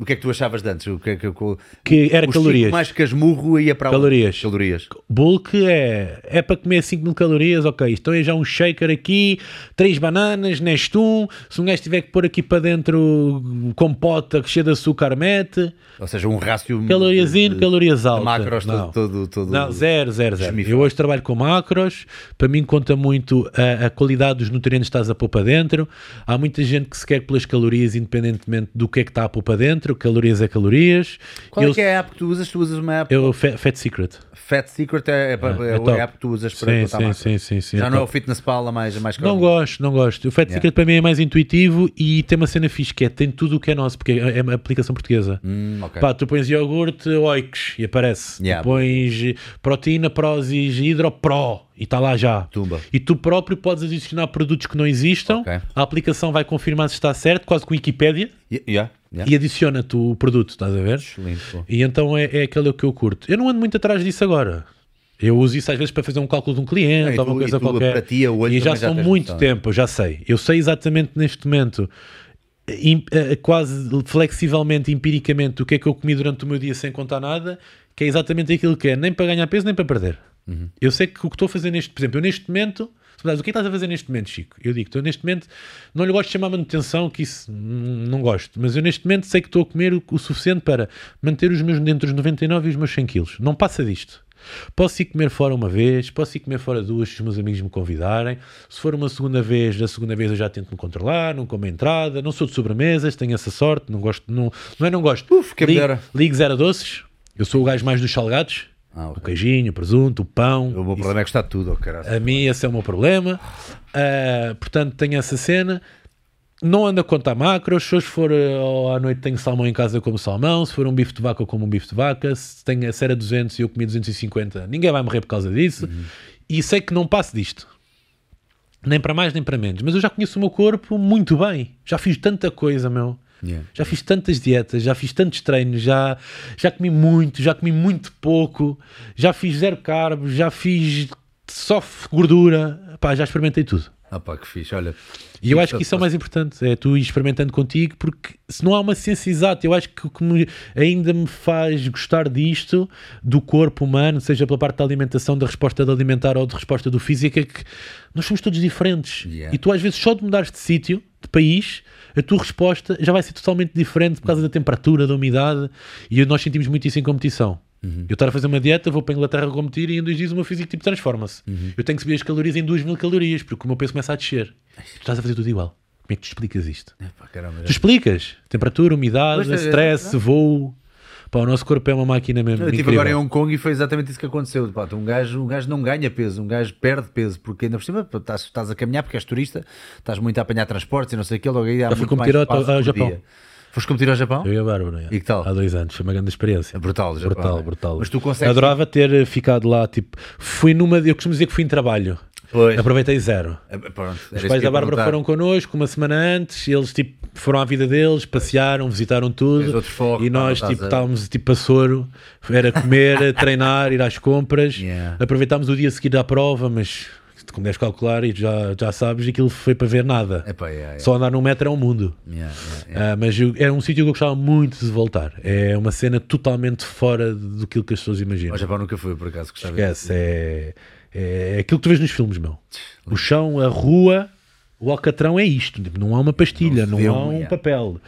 O 0.00 0.04
que 0.04 0.12
é 0.12 0.16
que 0.16 0.22
tu 0.22 0.30
achavas 0.30 0.62
de 0.62 0.70
antes? 0.70 0.86
O 0.86 0.96
que 0.98 1.10
é 1.10 1.16
que, 1.16 1.26
o, 1.26 1.58
que 1.84 2.08
era 2.12 2.26
calorias. 2.28 2.70
Mais 2.70 2.92
casmurro 2.92 3.58
ia 3.58 3.74
para 3.74 3.88
onde? 3.88 3.96
Calorias. 3.96 4.40
Calorias. 4.40 4.88
Bulk 5.10 5.66
é, 5.66 6.20
é 6.24 6.40
para 6.40 6.56
comer 6.56 6.82
5 6.84 7.02
mil 7.02 7.14
calorias, 7.14 7.64
ok. 7.64 7.92
Então 7.92 8.14
é 8.14 8.22
já 8.22 8.32
um 8.32 8.44
shaker 8.44 8.90
aqui, 8.90 9.40
3 9.74 9.98
bananas, 9.98 10.60
Nestum. 10.60 11.26
Se 11.50 11.60
um 11.60 11.64
gajo 11.64 11.82
tiver 11.82 12.02
que 12.02 12.12
pôr 12.12 12.24
aqui 12.24 12.44
para 12.44 12.60
dentro 12.60 13.42
compota 13.74 14.40
cheia 14.46 14.62
de 14.62 14.70
açúcar, 14.70 15.16
mete. 15.16 15.72
Ou 15.98 16.06
seja, 16.06 16.28
um 16.28 16.36
rácio. 16.36 16.84
Calorias 16.86 17.32
de- 17.32 17.40
in, 17.40 17.50
de- 17.50 17.56
calorias 17.56 18.06
altas. 18.06 18.24
macros 18.24 18.66
Não. 18.66 18.92
todo, 18.92 19.08
todo, 19.12 19.26
todo. 19.26 19.50
Não, 19.50 19.72
zero, 19.72 20.12
zero, 20.12 20.36
zero. 20.36 20.60
Eu 20.60 20.78
hoje 20.78 20.94
trabalho 20.94 21.22
com 21.22 21.34
macros, 21.34 22.06
para 22.36 22.46
mim 22.46 22.62
conta 22.62 22.94
muito 22.94 23.50
a, 23.52 23.86
a 23.86 23.90
qualidade 23.90 24.38
dos 24.38 24.50
nutrientes 24.50 24.88
que 24.88 24.96
estás 24.96 25.10
a 25.10 25.14
pôr 25.14 25.28
para 25.28 25.42
dentro. 25.44 25.88
Há 26.24 26.38
muita 26.38 26.62
gente 26.62 26.88
que 26.88 26.96
se 26.96 27.04
quer 27.04 27.22
pelas 27.26 27.44
calorias, 27.44 27.96
independentemente 27.96 28.70
do 28.72 28.86
que 28.86 29.00
é 29.00 29.04
que 29.04 29.10
está 29.10 29.24
a 29.24 29.28
pôr 29.28 29.42
para 29.42 29.56
dentro. 29.56 29.87
Calorias 29.96 30.40
é 30.40 30.48
calorias. 30.48 31.18
Qual 31.50 31.64
é 31.64 31.68
Eu- 31.68 31.74
que 31.74 31.80
é 31.80 31.96
a 31.96 32.00
app 32.00 32.10
que 32.12 32.16
tu 32.18 32.26
usas? 32.28 32.48
Tu 32.48 32.58
usas 32.58 32.78
uma 32.78 32.94
app. 33.00 33.14
Eu, 33.14 33.32
Fat, 33.32 33.56
Fat 33.58 33.76
Secret. 33.76 34.10
Fat 34.32 34.66
Secret 34.68 35.02
é, 35.08 35.12
é, 35.12 35.16
É, 35.34 35.34
é 35.34 35.96
é 35.96 36.00
a 36.00 36.04
app 36.04 36.14
que 36.14 36.20
tu 36.20 36.30
usas 36.30 36.54
para 36.54 36.72
Sim, 36.72 36.82
botar 36.82 37.12
sim, 37.14 37.22
sim, 37.32 37.38
sim, 37.38 37.60
sim, 37.60 37.76
Já 37.78 37.86
é 37.86 37.90
não 37.90 37.98
é 37.98 38.00
top. 38.00 38.08
o 38.10 38.12
Fitness 38.12 38.40
Pal, 38.40 38.66
a 38.66 38.72
mais, 38.72 38.96
a 38.96 39.00
mais 39.00 39.18
Não 39.18 39.38
gosto, 39.38 39.82
não 39.82 39.90
gosto. 39.92 40.28
O 40.28 40.30
Fat 40.30 40.48
Secret 40.50 40.72
para 40.72 40.84
mim 40.86 40.94
é 40.94 41.00
mais 41.02 41.18
intuitivo 41.18 41.90
e 41.96 42.22
tem 42.22 42.36
uma 42.36 42.46
cena 42.46 42.68
fixe 42.68 42.94
que 42.94 43.04
é, 43.04 43.08
tem 43.10 43.30
tudo 43.30 43.56
o 43.56 43.60
que 43.60 43.70
é 43.70 43.74
nosso, 43.74 43.98
porque 43.98 44.12
é 44.12 44.38
é 44.38 44.42
uma 44.42 44.54
aplicação 44.54 44.94
portuguesa. 44.94 45.38
Hum, 45.44 45.78
ok. 45.82 46.00
Pá, 46.00 46.14
tu 46.14 46.26
pões 46.26 46.48
iogurte 46.48 47.08
oix 47.10 47.74
e 47.78 47.84
aparece. 47.84 48.42
Yeah. 48.42 48.62
Tu 48.62 48.66
pões 48.66 49.34
proteína 49.60 50.08
Prozis 50.08 50.78
Hidro 50.78 51.10
Pro 51.10 51.60
e 51.76 51.84
está 51.84 51.98
lá 52.00 52.16
já. 52.16 52.42
Tumba. 52.50 52.80
E 52.92 52.98
tu 52.98 53.14
próprio 53.16 53.56
podes 53.56 53.84
adicionar 53.84 54.26
produtos 54.28 54.66
que 54.66 54.76
não 54.76 54.86
existam. 54.86 55.40
Ok. 55.40 55.60
A 55.74 55.82
aplicação 55.82 56.32
vai 56.32 56.44
confirmar 56.44 56.88
se 56.88 56.94
está 56.94 57.12
certo, 57.12 57.44
quase 57.44 57.66
com 57.66 57.74
Wikipédia, 57.74 58.30
Yeah, 58.66 58.90
yeah, 59.12 59.30
e 59.30 59.34
adiciona-te 59.34 59.96
o 59.96 60.14
produto, 60.16 60.50
estás 60.50 60.74
a 60.74 60.80
ver? 60.80 60.96
Excelente, 60.96 61.40
pô. 61.52 61.64
E 61.68 61.82
então 61.82 62.16
é, 62.16 62.24
é 62.32 62.42
aquele 62.42 62.72
que 62.72 62.84
eu 62.84 62.92
curto. 62.92 63.30
Eu 63.30 63.38
não 63.38 63.48
ando 63.48 63.58
muito 63.58 63.76
atrás 63.76 64.02
disso 64.04 64.22
agora. 64.24 64.64
Eu 65.20 65.36
uso 65.36 65.56
isso 65.58 65.70
às 65.72 65.76
vezes 65.78 65.90
para 65.90 66.02
fazer 66.04 66.20
um 66.20 66.26
cálculo 66.26 66.54
de 66.56 66.62
um 66.62 66.64
cliente 66.64 67.18
Ah, 67.18 67.22
ou 67.22 67.26
tu- 67.26 67.32
uma 67.32 67.36
e 67.36 67.38
coisa 67.40 67.58
qualquer. 67.60 67.92
para 67.92 68.02
ti, 68.02 68.22
e 68.24 68.60
já 68.60 68.76
são 68.76 68.94
muito 68.94 69.24
noção. 69.32 69.38
tempo, 69.38 69.68
eu 69.68 69.72
já 69.72 69.86
sei. 69.86 70.22
Eu 70.28 70.38
sei 70.38 70.58
exatamente 70.58 71.10
neste 71.16 71.44
momento, 71.46 71.90
im- 72.68 73.04
eh, 73.10 73.34
quase 73.36 73.88
flexivelmente, 74.04 74.92
empiricamente, 74.92 75.62
o 75.62 75.66
que 75.66 75.74
é 75.74 75.78
que 75.78 75.86
eu 75.86 75.94
comi 75.94 76.14
durante 76.14 76.44
o 76.44 76.46
meu 76.48 76.58
dia 76.58 76.74
sem 76.74 76.92
contar 76.92 77.18
nada, 77.18 77.58
que 77.96 78.04
é 78.04 78.06
exatamente 78.06 78.52
aquilo 78.52 78.76
que 78.76 78.88
é, 78.88 78.96
nem 78.96 79.12
para 79.12 79.26
ganhar 79.26 79.46
peso, 79.48 79.66
nem 79.66 79.74
para 79.74 79.84
perder. 79.84 80.18
Uhum. 80.46 80.68
Eu 80.80 80.90
sei 80.92 81.06
que 81.08 81.18
o 81.26 81.28
que 81.28 81.34
estou 81.34 81.46
a 81.46 81.48
fazer 81.48 81.70
neste, 81.72 81.90
por 81.90 82.00
exemplo, 82.00 82.18
eu 82.18 82.22
neste 82.22 82.46
momento, 82.48 82.88
se 83.18 83.26
me 83.26 83.30
dás, 83.32 83.40
o 83.40 83.42
que 83.42 83.50
é 83.50 83.52
que 83.52 83.58
estás 83.58 83.66
a 83.66 83.70
fazer 83.70 83.88
neste 83.88 84.08
momento, 84.08 84.30
Chico? 84.30 84.56
Eu 84.62 84.72
digo, 84.72 84.88
estou 84.88 85.02
neste 85.02 85.24
momento, 85.24 85.48
não 85.92 86.04
lhe 86.04 86.12
gosto 86.12 86.28
de 86.28 86.32
chamar 86.34 86.50
manutenção, 86.50 87.10
que 87.10 87.22
isso 87.22 87.50
hum, 87.50 88.04
não 88.08 88.22
gosto, 88.22 88.60
mas 88.60 88.76
eu 88.76 88.82
neste 88.82 89.04
momento 89.04 89.26
sei 89.26 89.40
que 89.40 89.48
estou 89.48 89.62
a 89.62 89.66
comer 89.66 89.92
o, 89.92 90.02
o 90.12 90.18
suficiente 90.18 90.60
para 90.60 90.88
manter 91.20 91.50
os 91.50 91.60
meus 91.60 91.78
entre 91.78 92.06
os 92.06 92.12
99 92.12 92.68
e 92.68 92.70
os 92.70 92.76
meus 92.76 92.92
100 92.94 93.06
quilos. 93.06 93.36
Não 93.40 93.54
passa 93.56 93.84
disto. 93.84 94.24
Posso 94.76 95.02
ir 95.02 95.06
comer 95.06 95.30
fora 95.30 95.52
uma 95.52 95.68
vez, 95.68 96.10
posso 96.10 96.36
ir 96.36 96.40
comer 96.40 96.58
fora 96.60 96.80
duas 96.80 97.08
se 97.08 97.16
os 97.16 97.20
meus 97.22 97.38
amigos 97.38 97.60
me 97.60 97.68
convidarem. 97.68 98.38
Se 98.68 98.80
for 98.80 98.94
uma 98.94 99.08
segunda 99.08 99.42
vez, 99.42 99.76
da 99.76 99.88
segunda 99.88 100.14
vez 100.14 100.30
eu 100.30 100.36
já 100.36 100.48
tento 100.48 100.70
me 100.70 100.76
controlar, 100.76 101.34
não 101.34 101.44
como 101.44 101.64
a 101.64 101.68
entrada, 101.68 102.22
não 102.22 102.30
sou 102.30 102.46
de 102.46 102.54
sobremesas, 102.54 103.16
tenho 103.16 103.34
essa 103.34 103.50
sorte, 103.50 103.90
não 103.90 104.00
gosto, 104.00 104.32
não, 104.32 104.52
não 104.78 104.86
é 104.86 104.90
não 104.90 105.02
gosto. 105.02 105.34
Uf, 105.34 105.54
Ligue, 105.60 105.74
dera. 105.74 106.00
ligue 106.14 106.34
zero 106.36 106.56
doces, 106.56 107.02
eu 107.36 107.44
sou 107.44 107.62
o 107.62 107.64
gajo 107.64 107.84
mais 107.84 108.00
dos 108.00 108.12
salgados, 108.12 108.66
Ah, 108.98 109.06
o 109.06 109.10
ok. 109.12 109.22
queijinho, 109.26 109.70
o 109.70 109.72
presunto, 109.72 110.22
o 110.22 110.24
pão. 110.24 110.70
O 110.70 110.84
meu 110.84 110.96
problema 110.96 111.20
é 111.20 111.22
que 111.22 111.30
está 111.30 111.40
tudo, 111.40 111.70
oh, 111.70 111.76
caralho. 111.76 112.12
A 112.12 112.18
mim 112.18 112.46
esse 112.46 112.66
é 112.66 112.68
o 112.68 112.72
meu 112.72 112.82
problema. 112.82 113.38
Ah, 113.94 114.56
portanto, 114.58 114.96
tenho 114.96 115.16
essa 115.16 115.36
cena. 115.36 115.80
Não 116.60 116.84
ando 116.84 117.00
a 117.00 117.04
contar 117.04 117.36
macros. 117.36 117.84
Se 117.84 117.94
hoje 117.94 118.06
for 118.06 118.32
ah, 118.32 118.96
à 118.96 118.98
noite 118.98 119.20
tenho 119.20 119.38
salmão 119.38 119.68
em 119.68 119.72
casa, 119.72 119.96
eu 119.96 120.02
como 120.02 120.18
salmão. 120.18 120.66
Se 120.66 120.72
for 120.72 120.84
um 120.84 120.92
bife 120.92 121.12
de 121.12 121.22
vaca, 121.22 121.40
eu 121.40 121.46
como 121.46 121.64
um 121.64 121.68
bife 121.68 121.88
de 121.88 121.94
vaca. 121.94 122.34
Se 122.34 122.64
tenho 122.64 122.88
a 122.88 122.92
série 122.92 123.14
200 123.14 123.56
e 123.60 123.62
eu 123.62 123.68
comi 123.68 123.86
250, 123.86 124.66
ninguém 124.66 124.90
vai 124.90 125.02
morrer 125.02 125.20
por 125.20 125.28
causa 125.28 125.48
disso. 125.48 125.88
E 126.48 126.60
sei 126.60 126.80
que 126.80 126.92
não 126.92 127.06
passo 127.06 127.36
disto. 127.36 127.68
Nem 128.84 128.98
para 128.98 129.14
mais, 129.14 129.32
nem 129.32 129.44
para 129.44 129.56
menos. 129.56 129.80
Mas 129.80 129.94
eu 129.94 130.00
já 130.00 130.10
conheço 130.10 130.38
o 130.38 130.40
meu 130.40 130.50
corpo 130.50 130.98
muito 130.98 131.36
bem. 131.36 131.76
Já 131.84 131.98
fiz 131.98 132.16
tanta 132.16 132.50
coisa, 132.50 132.90
meu. 132.90 133.16
Yeah. 133.42 133.64
Já 133.72 133.84
fiz 133.84 134.02
tantas 134.02 134.40
dietas, 134.40 134.82
já 134.82 134.94
fiz 134.94 135.12
tantos 135.12 135.40
treinos, 135.40 135.80
já, 135.80 136.16
já 136.56 136.70
comi 136.70 136.90
muito, 136.90 137.40
já 137.42 137.54
comi 137.54 137.70
muito 137.72 138.12
pouco, 138.20 138.78
já 139.14 139.32
fiz 139.32 139.56
zero 139.58 139.76
carbos, 139.76 140.32
já 140.32 140.50
fiz 140.50 141.08
só 141.46 141.82
gordura, 142.10 142.96
pá, 143.00 143.14
já 143.14 143.24
experimentei 143.24 143.64
tudo. 143.64 143.84
Ah, 144.10 144.18
pá, 144.18 144.38
que 144.38 144.46
fixe, 144.48 144.74
olha. 144.74 144.94
E 145.42 145.50
eu 145.50 145.60
acho 145.60 145.76
que 145.76 145.82
isso 145.82 145.94
é 145.94 145.98
o 145.98 146.00
mais 146.00 146.14
importante, 146.14 146.66
é 146.66 146.74
tu 146.74 146.96
ir 146.96 147.00
experimentando 147.02 147.52
contigo, 147.52 147.94
porque 147.98 148.36
se 148.48 148.64
não 148.64 148.74
há 148.74 148.80
uma 148.80 148.94
ciência 148.94 149.28
exata, 149.30 149.66
eu 149.66 149.74
acho 149.74 149.90
que 149.90 150.06
o 150.06 150.10
que 150.10 150.24
me- 150.24 150.48
ainda 150.74 151.12
me 151.12 151.26
faz 151.26 151.86
gostar 151.88 152.26
disto, 152.28 152.88
do 153.22 153.38
corpo 153.40 153.84
humano, 153.84 154.18
seja 154.18 154.46
pela 154.46 154.58
parte 154.58 154.78
da 154.78 154.84
alimentação, 154.84 155.36
da 155.36 155.44
resposta 155.44 155.84
de 155.84 155.90
alimentar 155.90 156.38
ou 156.38 156.46
de 156.46 156.54
resposta 156.54 156.90
do 156.90 156.98
físico, 156.98 157.38
é 157.38 157.44
que 157.44 157.62
nós 158.14 158.24
somos 158.24 158.40
todos 158.40 158.58
diferentes. 158.58 159.26
Yeah. 159.26 159.54
E 159.54 159.58
tu 159.58 159.70
às 159.70 159.80
vezes 159.82 159.98
só 159.98 160.14
de 160.14 160.24
mudares 160.24 160.50
de 160.50 160.58
sítio, 160.58 161.02
de 161.20 161.28
país, 161.28 161.82
a 162.20 162.22
tua 162.22 162.38
resposta 162.38 162.96
já 163.00 163.12
vai 163.12 163.22
ser 163.22 163.32
totalmente 163.32 163.72
diferente 163.74 164.20
por 164.20 164.26
causa 164.26 164.42
da 164.42 164.48
temperatura, 164.48 165.06
da 165.06 165.14
umidade, 165.14 165.70
e 166.10 166.24
nós 166.24 166.42
sentimos 166.42 166.66
muito 166.66 166.86
isso 166.86 166.98
em 166.98 167.02
competição. 167.02 167.58
Eu 167.82 168.14
estar 168.14 168.28
a 168.28 168.32
fazer 168.32 168.48
uma 168.48 168.58
dieta, 168.58 168.90
vou 168.90 169.02
para 169.02 169.14
a 169.14 169.16
Inglaterra 169.16 169.46
competir 169.48 169.88
e 169.88 169.98
em 169.98 170.02
dois 170.02 170.16
dias 170.16 170.32
o 170.32 170.34
meu 170.34 170.42
físico 170.44 170.68
tipo 170.68 170.82
transforma-se. 170.82 171.42
Eu 171.76 171.84
tenho 171.84 171.96
que 171.96 172.02
subir 172.02 172.14
as 172.14 172.22
calorias 172.24 172.56
em 172.56 172.64
2 172.64 172.82
mil 172.82 172.96
calorias, 172.96 173.42
porque 173.44 173.64
o 173.64 173.68
meu 173.68 173.76
peso 173.76 173.92
começa 173.92 174.12
a 174.12 174.16
descer. 174.16 174.52
Tu 174.76 175.00
estás 175.00 175.18
a 175.18 175.22
fazer 175.22 175.34
tudo 175.36 175.48
igual. 175.48 175.78
Como 176.02 176.12
é 176.12 176.16
que 176.16 176.22
tu 176.22 176.26
explicas 176.26 176.66
isto? 176.66 176.94
É, 176.98 177.04
pá, 177.16 177.26
caramba, 177.28 177.62
Tu 177.62 177.70
explicas? 177.70 178.34
Temperatura, 178.48 178.94
umidade, 178.94 179.52
é, 179.52 179.54
stress, 179.56 180.16
voo. 180.16 180.74
Pá, 181.30 181.40
o 181.40 181.46
nosso 181.46 181.64
corpo 181.66 181.90
é 181.90 181.94
uma 181.94 182.06
máquina 182.06 182.42
mesmo. 182.42 182.64
Eu 182.64 182.70
estive 182.70 182.90
agora 182.92 183.10
em 183.10 183.14
Hong 183.14 183.28
Kong 183.28 183.52
e 183.52 183.58
foi 183.58 183.70
exatamente 183.72 184.10
isso 184.10 184.18
que 184.18 184.26
aconteceu. 184.26 184.66
Pá, 184.72 184.88
um, 184.92 185.04
gajo, 185.04 185.42
um 185.42 185.46
gajo 185.46 185.68
não 185.68 185.82
ganha 185.82 186.10
peso, 186.10 186.42
um 186.42 186.46
gajo 186.46 186.72
perde 186.80 187.08
peso, 187.08 187.38
porque 187.40 187.66
ainda 187.66 187.76
por 187.78 187.84
cima 187.84 188.02
pá, 188.04 188.18
estás, 188.18 188.42
estás 188.42 188.70
a 188.70 188.74
caminhar 188.74 189.02
porque 189.02 189.16
és 189.16 189.24
turista, 189.24 189.64
estás 189.98 190.18
muito 190.18 190.38
a 190.38 190.42
apanhar 190.42 190.64
transportes 190.66 191.12
e 191.12 191.16
não 191.16 191.24
sei 191.24 191.36
o 191.36 191.40
que, 191.40 191.48
logo 191.50 191.66
aí 191.66 191.84
há 191.84 191.90
Já 191.90 191.96
muito 191.96 192.16
mais 192.16 192.34
ao- 192.34 192.42
espaço 192.42 192.70
ao 192.70 192.76
por 192.78 192.82
Japão. 192.82 193.06
dia. 193.08 193.22
Foste 193.70 193.86
competir 193.86 194.08
ao 194.08 194.16
Japão? 194.16 194.46
Eu 194.46 194.54
e 194.54 194.58
a 194.58 194.64
Bárbara. 194.64 195.02
é. 195.02 195.14
E 195.14 195.20
que 195.20 195.26
tal? 195.26 195.46
Há 195.46 195.52
dois 195.52 195.74
anos. 195.74 195.94
Foi 195.94 196.02
uma 196.02 196.12
grande 196.14 196.30
experiência. 196.30 196.74
É 196.74 196.80
brutal, 196.80 197.14
Japão, 197.18 197.28
brutal, 197.34 197.58
é? 197.58 197.62
brutal. 197.62 197.96
Mas 197.98 198.08
tu 198.08 198.18
consegues- 198.18 198.50
Adorava 198.50 198.86
ter 198.86 199.26
ficado 199.26 199.68
lá. 199.68 199.86
Tipo, 199.86 200.16
fui 200.38 200.72
numa. 200.72 200.98
Eu 200.98 201.14
costumo 201.14 201.32
dizer 201.34 201.46
que 201.46 201.52
fui 201.52 201.64
em 201.64 201.68
trabalho. 201.68 202.18
Pois. 202.50 202.78
Aproveitei 202.78 203.18
zero. 203.18 203.58
É, 203.68 203.76
Pronto, 203.76 204.18
Os 204.32 204.44
pais 204.44 204.62
da 204.62 204.70
Bárbara 204.70 205.04
foram 205.04 205.22
connosco 205.22 205.76
uma 205.76 205.86
semana 205.86 206.14
antes, 206.14 206.66
e 206.66 206.72
eles 206.72 206.92
tipo, 206.92 207.28
foram 207.34 207.60
à 207.60 207.64
vida 207.64 207.86
deles, 207.86 208.24
passearam, 208.24 208.88
visitaram 208.88 209.30
tudo. 209.30 209.82
e 210.20 210.30
nós 210.30 210.60
tipo, 210.60 210.84
estávamos 210.84 211.28
tipo 211.28 211.52
a 211.52 211.54
soro, 211.54 212.08
era 212.50 212.72
comer, 212.72 213.34
treinar, 213.34 213.92
ir 213.92 214.00
às 214.00 214.16
compras. 214.18 214.76
Yeah. 214.78 215.16
Aproveitámos 215.20 215.68
o 215.68 215.76
dia 215.76 215.88
a 215.88 215.90
seguir 215.90 216.08
da 216.08 216.24
prova, 216.24 216.68
mas 216.70 217.06
como 217.52 217.64
deves 217.64 217.78
calcular 217.78 218.24
e 218.24 218.32
já, 218.34 218.74
já 218.78 218.92
sabes, 218.92 219.26
aquilo 219.26 219.48
foi 219.48 219.74
para 219.74 219.86
ver 219.86 220.04
nada. 220.04 220.44
Epá, 220.46 220.66
yeah, 220.68 220.84
yeah. 220.88 221.00
Só 221.00 221.14
andar 221.14 221.30
num 221.30 221.40
metro 221.40 221.68
é 221.68 221.70
um 221.72 221.76
mundo. 221.76 222.14
Yeah. 222.30 222.52
Ah, 222.94 223.16
mas 223.16 223.38
eu- 223.40 223.54
era 223.56 223.72
um 223.72 223.80
sítio 223.80 224.04
que 224.04 224.08
eu 224.10 224.12
gostava 224.12 224.34
muito 224.34 224.78
de 224.78 224.90
voltar. 224.90 225.32
É 225.42 225.76
uma 225.76 225.90
cena 225.90 226.20
totalmente 226.20 226.84
fora 226.84 227.34
do 227.34 227.66
que 227.66 227.78
as 227.78 227.84
pessoas 228.00 228.20
imaginam. 228.20 228.52
Ao 228.52 228.58
Japão 228.58 228.76
nunca 228.78 228.96
fui, 228.98 229.16
por 229.16 229.28
acaso, 229.28 229.50
gostava 229.52 229.72
Esquece, 229.74 230.08
é, 230.12 230.74
é 231.14 231.56
aquilo 231.60 231.78
que 231.78 231.82
tu 231.84 231.88
vês 231.88 232.00
nos 232.00 232.10
filmes, 232.10 232.38
meu. 232.38 232.58
O 233.06 233.16
chão, 233.16 233.58
a 233.60 233.68
rua, 233.68 234.28
o 234.80 234.90
alcatrão 234.92 235.38
é 235.38 235.44
isto. 235.44 235.82
tipo, 235.82 235.98
não 235.98 236.14
há 236.14 236.20
uma 236.20 236.32
pastilha, 236.32 236.86
Não 236.86 237.00
não, 237.00 237.14
há 237.14 237.18
um- 237.18 237.28
um 237.28 237.32
yeah. 237.32 237.48
papel. 237.48 238.00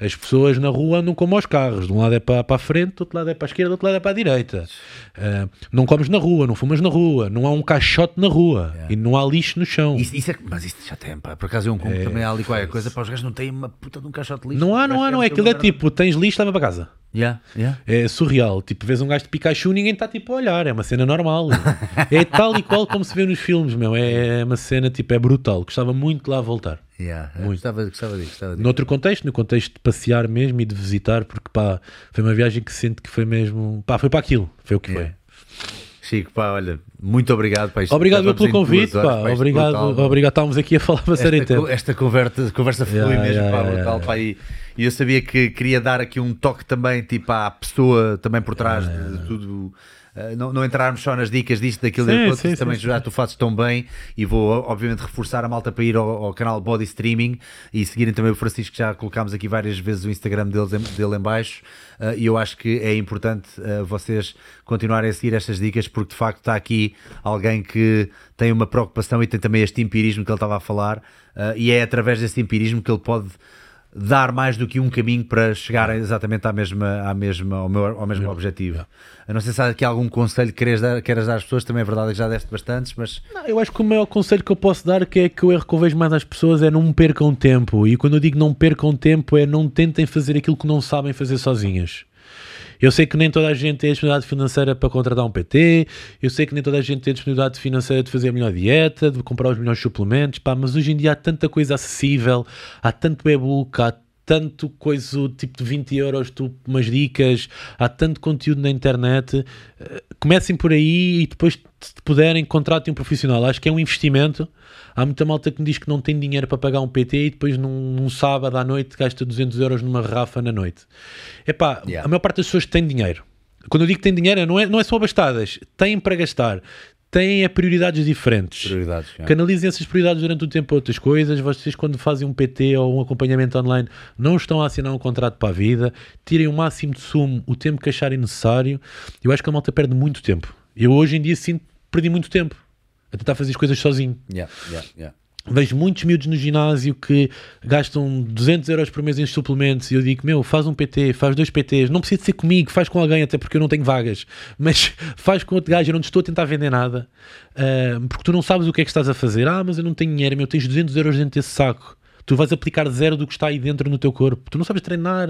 As 0.00 0.14
pessoas 0.14 0.58
na 0.58 0.68
rua 0.68 0.98
andam 0.98 1.14
como 1.14 1.34
aos 1.36 1.46
carros. 1.46 1.86
De 1.86 1.92
um 1.92 1.98
lado 1.98 2.14
é 2.14 2.20
para, 2.20 2.44
para 2.44 2.56
a 2.56 2.58
frente, 2.58 2.96
do 2.96 3.00
outro 3.02 3.16
lado 3.16 3.30
é 3.30 3.34
para 3.34 3.46
a 3.46 3.48
esquerda, 3.48 3.70
do 3.70 3.72
outro 3.72 3.86
lado 3.86 3.96
é 3.96 4.00
para 4.00 4.10
a 4.10 4.14
direita. 4.14 4.68
Ah, 5.16 5.48
não 5.72 5.86
comes 5.86 6.08
na 6.08 6.18
rua, 6.18 6.46
não 6.46 6.54
fumas 6.54 6.80
na 6.80 6.88
rua, 6.88 7.30
não 7.30 7.46
há 7.46 7.50
um 7.52 7.62
caixote 7.62 8.14
na 8.20 8.28
rua 8.28 8.74
e 8.90 8.96
não 8.96 9.16
há 9.16 9.24
lixo 9.24 9.58
no 9.58 9.64
chão. 9.64 9.96
Isso, 9.96 10.14
isso 10.14 10.30
é, 10.30 10.36
mas 10.50 10.64
isso 10.64 10.76
já 10.86 10.96
tem, 10.96 11.18
pá. 11.18 11.34
Por 11.36 11.46
acaso 11.46 11.68
em 11.68 11.72
Hong 11.72 11.82
Kong 11.82 12.04
também 12.04 12.22
há 12.24 12.30
ali 12.30 12.44
qualquer 12.44 12.66
coisa, 12.68 12.90
para 12.90 13.02
os 13.02 13.08
gajos 13.08 13.22
não 13.24 13.32
têm 13.32 13.50
uma 13.50 13.68
puta 13.70 14.00
de 14.00 14.06
um 14.06 14.10
caixote 14.10 14.42
de 14.42 14.48
lixo. 14.48 14.60
Não 14.60 14.76
há, 14.76 14.86
não 14.86 15.02
há, 15.02 15.10
não 15.10 15.22
é. 15.22 15.26
Aquilo 15.26 15.48
é 15.48 15.54
tipo, 15.54 15.90
tens 15.90 16.14
lixo, 16.14 16.38
leva 16.40 16.52
para 16.52 16.60
casa. 16.60 16.88
Yeah, 17.14 17.40
yeah. 17.56 17.78
É 17.86 18.06
surreal. 18.06 18.60
Tipo, 18.60 18.84
vês 18.86 19.00
um 19.00 19.08
gajo 19.08 19.24
de 19.24 19.30
Pikachu 19.30 19.72
ninguém 19.72 19.92
está 19.92 20.06
tipo 20.06 20.32
a 20.32 20.36
olhar. 20.36 20.66
É 20.66 20.72
uma 20.72 20.82
cena 20.82 21.06
normal. 21.06 21.48
é 22.10 22.24
tal 22.24 22.56
e 22.56 22.62
qual 22.62 22.86
como 22.86 23.04
se 23.04 23.14
vê 23.14 23.24
nos 23.24 23.38
filmes, 23.38 23.74
meu. 23.74 23.96
É 23.96 24.44
uma 24.44 24.56
cena 24.56 24.90
tipo, 24.90 25.12
é 25.14 25.18
brutal. 25.18 25.64
Gostava 25.64 25.92
muito 25.92 26.24
de 26.24 26.30
lá 26.30 26.40
voltar. 26.40 26.78
Yeah, 27.00 27.30
Muito. 27.36 27.50
Gostava, 27.50 27.84
gostava 27.84 28.16
disso, 28.16 28.30
gostava 28.30 28.52
disso. 28.54 28.62
Noutro 28.62 28.84
contexto, 28.84 29.24
no 29.24 29.32
contexto 29.32 29.74
de 29.74 29.78
passear 29.78 30.26
mesmo 30.26 30.60
e 30.60 30.64
de 30.64 30.74
visitar, 30.74 31.24
porque 31.24 31.48
pá, 31.52 31.80
foi 32.12 32.24
uma 32.24 32.34
viagem 32.34 32.60
que 32.60 32.72
sinto 32.72 33.00
que 33.00 33.08
foi 33.08 33.24
mesmo. 33.24 33.82
pá, 33.86 33.98
foi 33.98 34.10
para 34.10 34.18
aquilo. 34.18 34.50
Foi 34.64 34.76
o 34.76 34.80
que 34.80 34.92
foi. 34.92 35.12
Chico, 36.08 36.30
pá, 36.32 36.52
olha, 36.52 36.80
muito 37.00 37.32
obrigado. 37.34 37.70
Pá, 37.70 37.82
isto 37.82 37.94
Obrigado 37.94 38.34
pelo 38.34 38.50
convite, 38.50 38.96
horas, 38.96 39.10
pá. 39.10 39.22
pá, 39.22 39.28
isto 39.28 39.36
Obrigado, 39.36 39.86
brutal, 39.86 40.06
obrigado. 40.06 40.30
Estávamos 40.30 40.56
aqui 40.56 40.76
a 40.76 40.80
falar 40.80 41.02
bastante 41.06 41.36
esta, 41.36 41.54
tempo. 41.54 41.68
esta 41.68 41.94
conversa, 41.94 42.50
conversa 42.50 42.86
flui 42.86 42.98
Yeah, 43.00 43.22
mesmo, 43.22 43.42
yeah, 43.42 43.56
pá, 43.56 43.62
yeah, 43.62 43.76
brutal, 43.76 44.00
pá, 44.00 44.18
e, 44.18 44.36
e 44.76 44.84
eu 44.84 44.90
sabia 44.90 45.20
que 45.20 45.50
queria 45.50 45.80
dar 45.82 46.00
aqui 46.00 46.18
um 46.18 46.32
toque 46.32 46.64
também, 46.64 47.02
tipo, 47.02 47.30
à 47.30 47.50
pessoa 47.50 48.16
também 48.16 48.40
por 48.40 48.54
trás 48.54 48.86
de 48.88 49.26
tudo. 49.26 49.72
Uh, 50.18 50.36
não, 50.36 50.52
não 50.52 50.64
entrarmos 50.64 51.00
só 51.00 51.14
nas 51.14 51.30
dicas 51.30 51.60
disto, 51.60 51.82
daquilo, 51.82 52.08
Sim, 52.08 52.16
daquilo, 52.16 52.36
sim, 52.36 52.56
também 52.56 52.74
sim, 52.74 52.82
já 52.82 53.00
tu 53.00 53.10
fazes 53.10 53.36
tão 53.36 53.54
bem 53.54 53.86
e 54.16 54.24
vou 54.24 54.64
obviamente 54.66 55.00
reforçar 55.00 55.44
a 55.44 55.48
malta 55.48 55.70
para 55.70 55.84
ir 55.84 55.94
ao, 55.94 56.24
ao 56.24 56.34
canal 56.34 56.60
Body 56.60 56.82
Streaming 56.82 57.38
e 57.72 57.86
seguirem 57.86 58.12
também 58.12 58.32
o 58.32 58.34
Francisco, 58.34 58.72
que 58.72 58.78
já 58.78 58.92
colocámos 58.94 59.32
aqui 59.32 59.46
várias 59.46 59.78
vezes 59.78 60.04
o 60.04 60.10
Instagram 60.10 60.48
deles, 60.48 60.70
dele 60.96 61.16
em 61.16 61.20
baixo. 61.20 61.62
Uh, 62.00 62.14
e 62.16 62.26
eu 62.26 62.36
acho 62.36 62.56
que 62.56 62.80
é 62.80 62.96
importante 62.96 63.48
uh, 63.60 63.84
vocês 63.84 64.34
continuarem 64.64 65.08
a 65.08 65.12
seguir 65.12 65.34
estas 65.34 65.58
dicas 65.58 65.86
porque 65.86 66.10
de 66.10 66.16
facto 66.16 66.38
está 66.38 66.56
aqui 66.56 66.94
alguém 67.22 67.62
que 67.62 68.10
tem 68.36 68.50
uma 68.50 68.66
preocupação 68.66 69.22
e 69.22 69.26
tem 69.26 69.38
também 69.38 69.62
este 69.62 69.80
empirismo 69.80 70.24
que 70.24 70.30
ele 70.30 70.36
estava 70.36 70.56
a 70.56 70.60
falar. 70.60 71.02
E 71.54 71.70
é 71.70 71.82
através 71.82 72.18
desse 72.18 72.40
empirismo 72.40 72.82
que 72.82 72.90
ele 72.90 72.98
pode 72.98 73.28
dar 73.94 74.32
mais 74.32 74.56
do 74.56 74.66
que 74.66 74.78
um 74.78 74.90
caminho 74.90 75.24
para 75.24 75.54
chegar 75.54 75.94
exatamente 75.96 76.46
à 76.46 76.52
mesma, 76.52 77.02
à 77.02 77.14
mesma, 77.14 77.56
ao, 77.56 77.68
meu, 77.68 77.98
ao 77.98 78.06
mesmo 78.06 78.28
objetivo. 78.30 78.86
Eu 79.26 79.34
não 79.34 79.40
sei 79.40 79.52
se 79.52 79.60
há 79.60 79.68
aqui 79.68 79.84
algum 79.84 80.08
conselho 80.08 80.52
que 80.52 80.64
queres 80.64 80.80
dar, 80.80 81.00
queres 81.02 81.26
dar 81.26 81.36
às 81.36 81.42
pessoas, 81.42 81.64
também 81.64 81.80
é 81.80 81.84
verdade 81.84 82.12
que 82.12 82.18
já 82.18 82.28
deste 82.28 82.50
bastantes, 82.50 82.94
mas 82.96 83.22
Não, 83.34 83.46
eu 83.46 83.58
acho 83.58 83.72
que 83.72 83.80
o 83.80 83.84
maior 83.84 84.06
conselho 84.06 84.44
que 84.44 84.52
eu 84.52 84.56
posso 84.56 84.86
dar 84.86 85.04
que 85.06 85.20
é 85.20 85.28
que 85.28 85.44
o 85.44 85.52
erro 85.52 85.66
que 85.66 85.74
eu 85.74 85.78
vejo 85.78 85.96
mais 85.96 86.12
às 86.12 86.24
pessoas 86.24 86.62
é 86.62 86.70
não 86.70 86.92
percam 86.92 87.34
tempo. 87.34 87.86
E 87.86 87.96
quando 87.96 88.14
eu 88.14 88.20
digo 88.20 88.38
não 88.38 88.54
percam 88.54 88.94
tempo 88.94 89.36
é 89.36 89.46
não 89.46 89.68
tentem 89.68 90.06
fazer 90.06 90.36
aquilo 90.36 90.56
que 90.56 90.66
não 90.66 90.80
sabem 90.80 91.12
fazer 91.12 91.38
sozinhas. 91.38 92.04
Eu 92.80 92.92
sei 92.92 93.06
que 93.06 93.16
nem 93.16 93.30
toda 93.30 93.48
a 93.48 93.54
gente 93.54 93.78
tem 93.78 93.90
a 93.90 93.92
disponibilidade 93.92 94.26
financeira 94.26 94.74
para 94.74 94.88
contratar 94.88 95.24
um 95.24 95.30
PT, 95.30 95.86
eu 96.22 96.30
sei 96.30 96.46
que 96.46 96.54
nem 96.54 96.62
toda 96.62 96.78
a 96.78 96.82
gente 96.82 97.02
tem 97.02 97.10
a 97.10 97.14
disponibilidade 97.14 97.58
financeira 97.58 98.02
de 98.02 98.10
fazer 98.10 98.28
a 98.28 98.32
melhor 98.32 98.52
dieta, 98.52 99.10
de 99.10 99.22
comprar 99.22 99.50
os 99.50 99.58
melhores 99.58 99.80
suplementos, 99.80 100.38
pá, 100.38 100.54
mas 100.54 100.76
hoje 100.76 100.92
em 100.92 100.96
dia 100.96 101.12
há 101.12 101.16
tanta 101.16 101.48
coisa 101.48 101.74
acessível, 101.74 102.46
há 102.82 102.92
tanto 102.92 103.28
e-book, 103.28 103.80
há 103.80 103.92
tanto 104.28 104.68
coisa 104.68 105.26
tipo 105.38 105.56
de 105.56 105.64
20 105.64 105.96
euros, 105.96 106.30
tu, 106.30 106.54
umas 106.66 106.84
dicas, 106.84 107.48
há 107.78 107.88
tanto 107.88 108.20
conteúdo 108.20 108.60
na 108.60 108.68
internet. 108.68 109.42
eh, 109.80 110.02
Comecem 110.20 110.54
por 110.54 110.70
aí 110.70 111.22
e 111.22 111.26
depois, 111.26 111.58
se 111.80 111.94
puderem, 112.04 112.44
contratem 112.44 112.92
um 112.92 112.94
profissional. 112.94 113.42
Acho 113.46 113.58
que 113.58 113.70
é 113.70 113.72
um 113.72 113.78
investimento. 113.80 114.46
Há 114.98 115.06
muita 115.06 115.24
malta 115.24 115.48
que 115.52 115.60
me 115.60 115.64
diz 115.64 115.78
que 115.78 115.88
não 115.88 116.00
tem 116.00 116.18
dinheiro 116.18 116.48
para 116.48 116.58
pagar 116.58 116.80
um 116.80 116.88
PT 116.88 117.16
e 117.26 117.30
depois 117.30 117.56
num, 117.56 117.92
num 117.94 118.10
sábado 118.10 118.58
à 118.58 118.64
noite 118.64 118.96
gasta 118.98 119.24
200 119.24 119.60
euros 119.60 119.80
numa 119.80 120.02
garrafa 120.02 120.42
na 120.42 120.50
noite. 120.50 120.86
Epá, 121.46 121.80
Yeah. 121.86 122.04
a 122.04 122.08
maior 122.08 122.18
parte 122.18 122.38
das 122.38 122.46
pessoas 122.46 122.66
tem 122.66 122.84
dinheiro. 122.84 123.22
Quando 123.70 123.82
eu 123.82 123.86
digo 123.86 123.98
que 123.98 124.02
tem 124.02 124.12
dinheiro, 124.12 124.44
não 124.44 124.58
é, 124.58 124.66
não 124.66 124.80
é 124.80 124.82
só 124.82 124.96
abastadas. 124.96 125.60
Têm 125.76 126.00
para 126.00 126.16
gastar. 126.16 126.60
Têm 127.12 127.44
a 127.44 127.48
prioridades 127.48 128.04
diferentes. 128.04 128.64
prioridades. 128.66 129.10
é. 129.20 129.22
Canalizem 129.22 129.68
essas 129.68 129.86
prioridades 129.86 130.20
durante 130.20 130.42
o 130.44 130.48
tempo 130.48 130.66
para 130.66 130.74
outras 130.74 130.98
coisas. 130.98 131.38
Vocês, 131.38 131.76
quando 131.76 131.96
fazem 131.96 132.26
um 132.26 132.32
PT 132.34 132.76
ou 132.76 132.96
um 132.96 133.00
acompanhamento 133.00 133.56
online, 133.56 133.88
não 134.18 134.36
estão 134.36 134.60
a 134.60 134.66
assinar 134.66 134.92
um 134.92 134.98
contrato 134.98 135.36
para 135.38 135.50
a 135.50 135.52
vida. 135.52 135.92
Tirem 136.26 136.48
o 136.48 136.52
máximo 136.52 136.92
de 136.92 137.00
sumo, 137.00 137.40
o 137.46 137.54
tempo 137.54 137.80
que 137.80 137.88
acharem 137.88 138.18
necessário. 138.18 138.80
Eu 139.22 139.30
acho 139.30 139.44
que 139.44 139.48
a 139.48 139.52
malta 139.52 139.70
perde 139.70 139.94
muito 139.94 140.20
tempo. 140.24 140.52
Eu 140.76 140.90
hoje 140.92 141.16
em 141.16 141.22
dia 141.22 141.36
sinto 141.36 141.62
perdi 141.88 142.10
muito 142.10 142.28
tempo 142.28 142.56
a 143.12 143.16
tentar 143.16 143.34
fazer 143.34 143.50
as 143.50 143.56
coisas 143.56 143.78
sozinho. 143.78 144.18
Yeah, 144.32 144.52
yeah, 144.70 144.88
yeah. 144.96 145.14
Vejo 145.50 145.76
muitos 145.76 146.04
miúdos 146.04 146.26
no 146.26 146.36
ginásio 146.36 146.94
que 146.94 147.30
gastam 147.64 148.22
200 148.22 148.68
euros 148.68 148.90
por 148.90 149.02
mês 149.02 149.18
em 149.18 149.26
suplementos 149.26 149.90
e 149.90 149.94
eu 149.94 150.02
digo, 150.02 150.26
meu, 150.26 150.42
faz 150.42 150.66
um 150.66 150.74
PT, 150.74 151.14
faz 151.14 151.34
dois 151.34 151.48
PTs, 151.48 151.88
não 151.90 152.00
precisa 152.00 152.20
de 152.20 152.26
ser 152.26 152.32
comigo, 152.34 152.70
faz 152.70 152.88
com 152.88 153.00
alguém, 153.00 153.22
até 153.22 153.38
porque 153.38 153.56
eu 153.56 153.60
não 153.60 153.68
tenho 153.68 153.82
vagas, 153.82 154.26
mas 154.58 154.92
faz 155.16 155.42
com 155.42 155.54
outro 155.54 155.70
gajo, 155.70 155.90
eu 155.90 155.94
não 155.94 156.00
te 156.00 156.04
estou 156.04 156.20
a 156.20 156.22
tentar 156.22 156.44
vender 156.44 156.70
nada, 156.70 157.08
ah, 157.56 158.00
porque 158.08 158.24
tu 158.24 158.32
não 158.32 158.42
sabes 158.42 158.66
o 158.66 158.72
que 158.72 158.82
é 158.82 158.84
que 158.84 158.90
estás 158.90 159.08
a 159.08 159.14
fazer. 159.14 159.48
Ah, 159.48 159.64
mas 159.64 159.78
eu 159.78 159.84
não 159.84 159.94
tenho 159.94 160.14
dinheiro, 160.14 160.36
meu, 160.36 160.46
tens 160.46 160.66
200 160.66 160.94
euros 160.96 161.16
dentro 161.16 161.40
desse 161.40 161.50
saco. 161.50 161.96
Tu 162.26 162.36
vais 162.36 162.52
aplicar 162.52 162.86
zero 162.90 163.16
do 163.16 163.26
que 163.26 163.32
está 163.32 163.46
aí 163.46 163.58
dentro 163.58 163.88
no 163.88 163.96
teu 163.96 164.12
corpo. 164.12 164.50
Tu 164.50 164.58
não 164.58 164.64
sabes 164.64 164.82
treinar. 164.82 165.28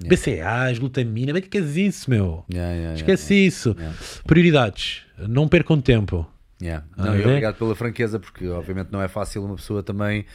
BCAAs, 0.00 0.78
glutamina, 0.78 1.32
bem 1.32 1.42
que 1.42 1.58
é 1.58 1.60
isso, 1.60 2.08
meu? 2.08 2.44
Yeah, 2.48 2.70
yeah, 2.70 2.76
yeah, 2.76 2.94
Esquece 2.94 3.34
isso. 3.34 3.76
Prioridades. 4.24 5.02
Não 5.18 5.48
percam 5.48 5.80
tempo. 5.80 6.24
Yeah. 6.60 6.84
Ah, 6.96 7.06
Não, 7.06 7.16
e 7.16 7.22
é? 7.22 7.26
obrigado 7.26 7.56
pela 7.56 7.74
franqueza, 7.74 8.18
porque 8.18 8.48
obviamente 8.48 8.88
não 8.90 9.00
é 9.00 9.06
fácil 9.08 9.44
uma 9.44 9.54
pessoa 9.54 9.82
também 9.82 10.26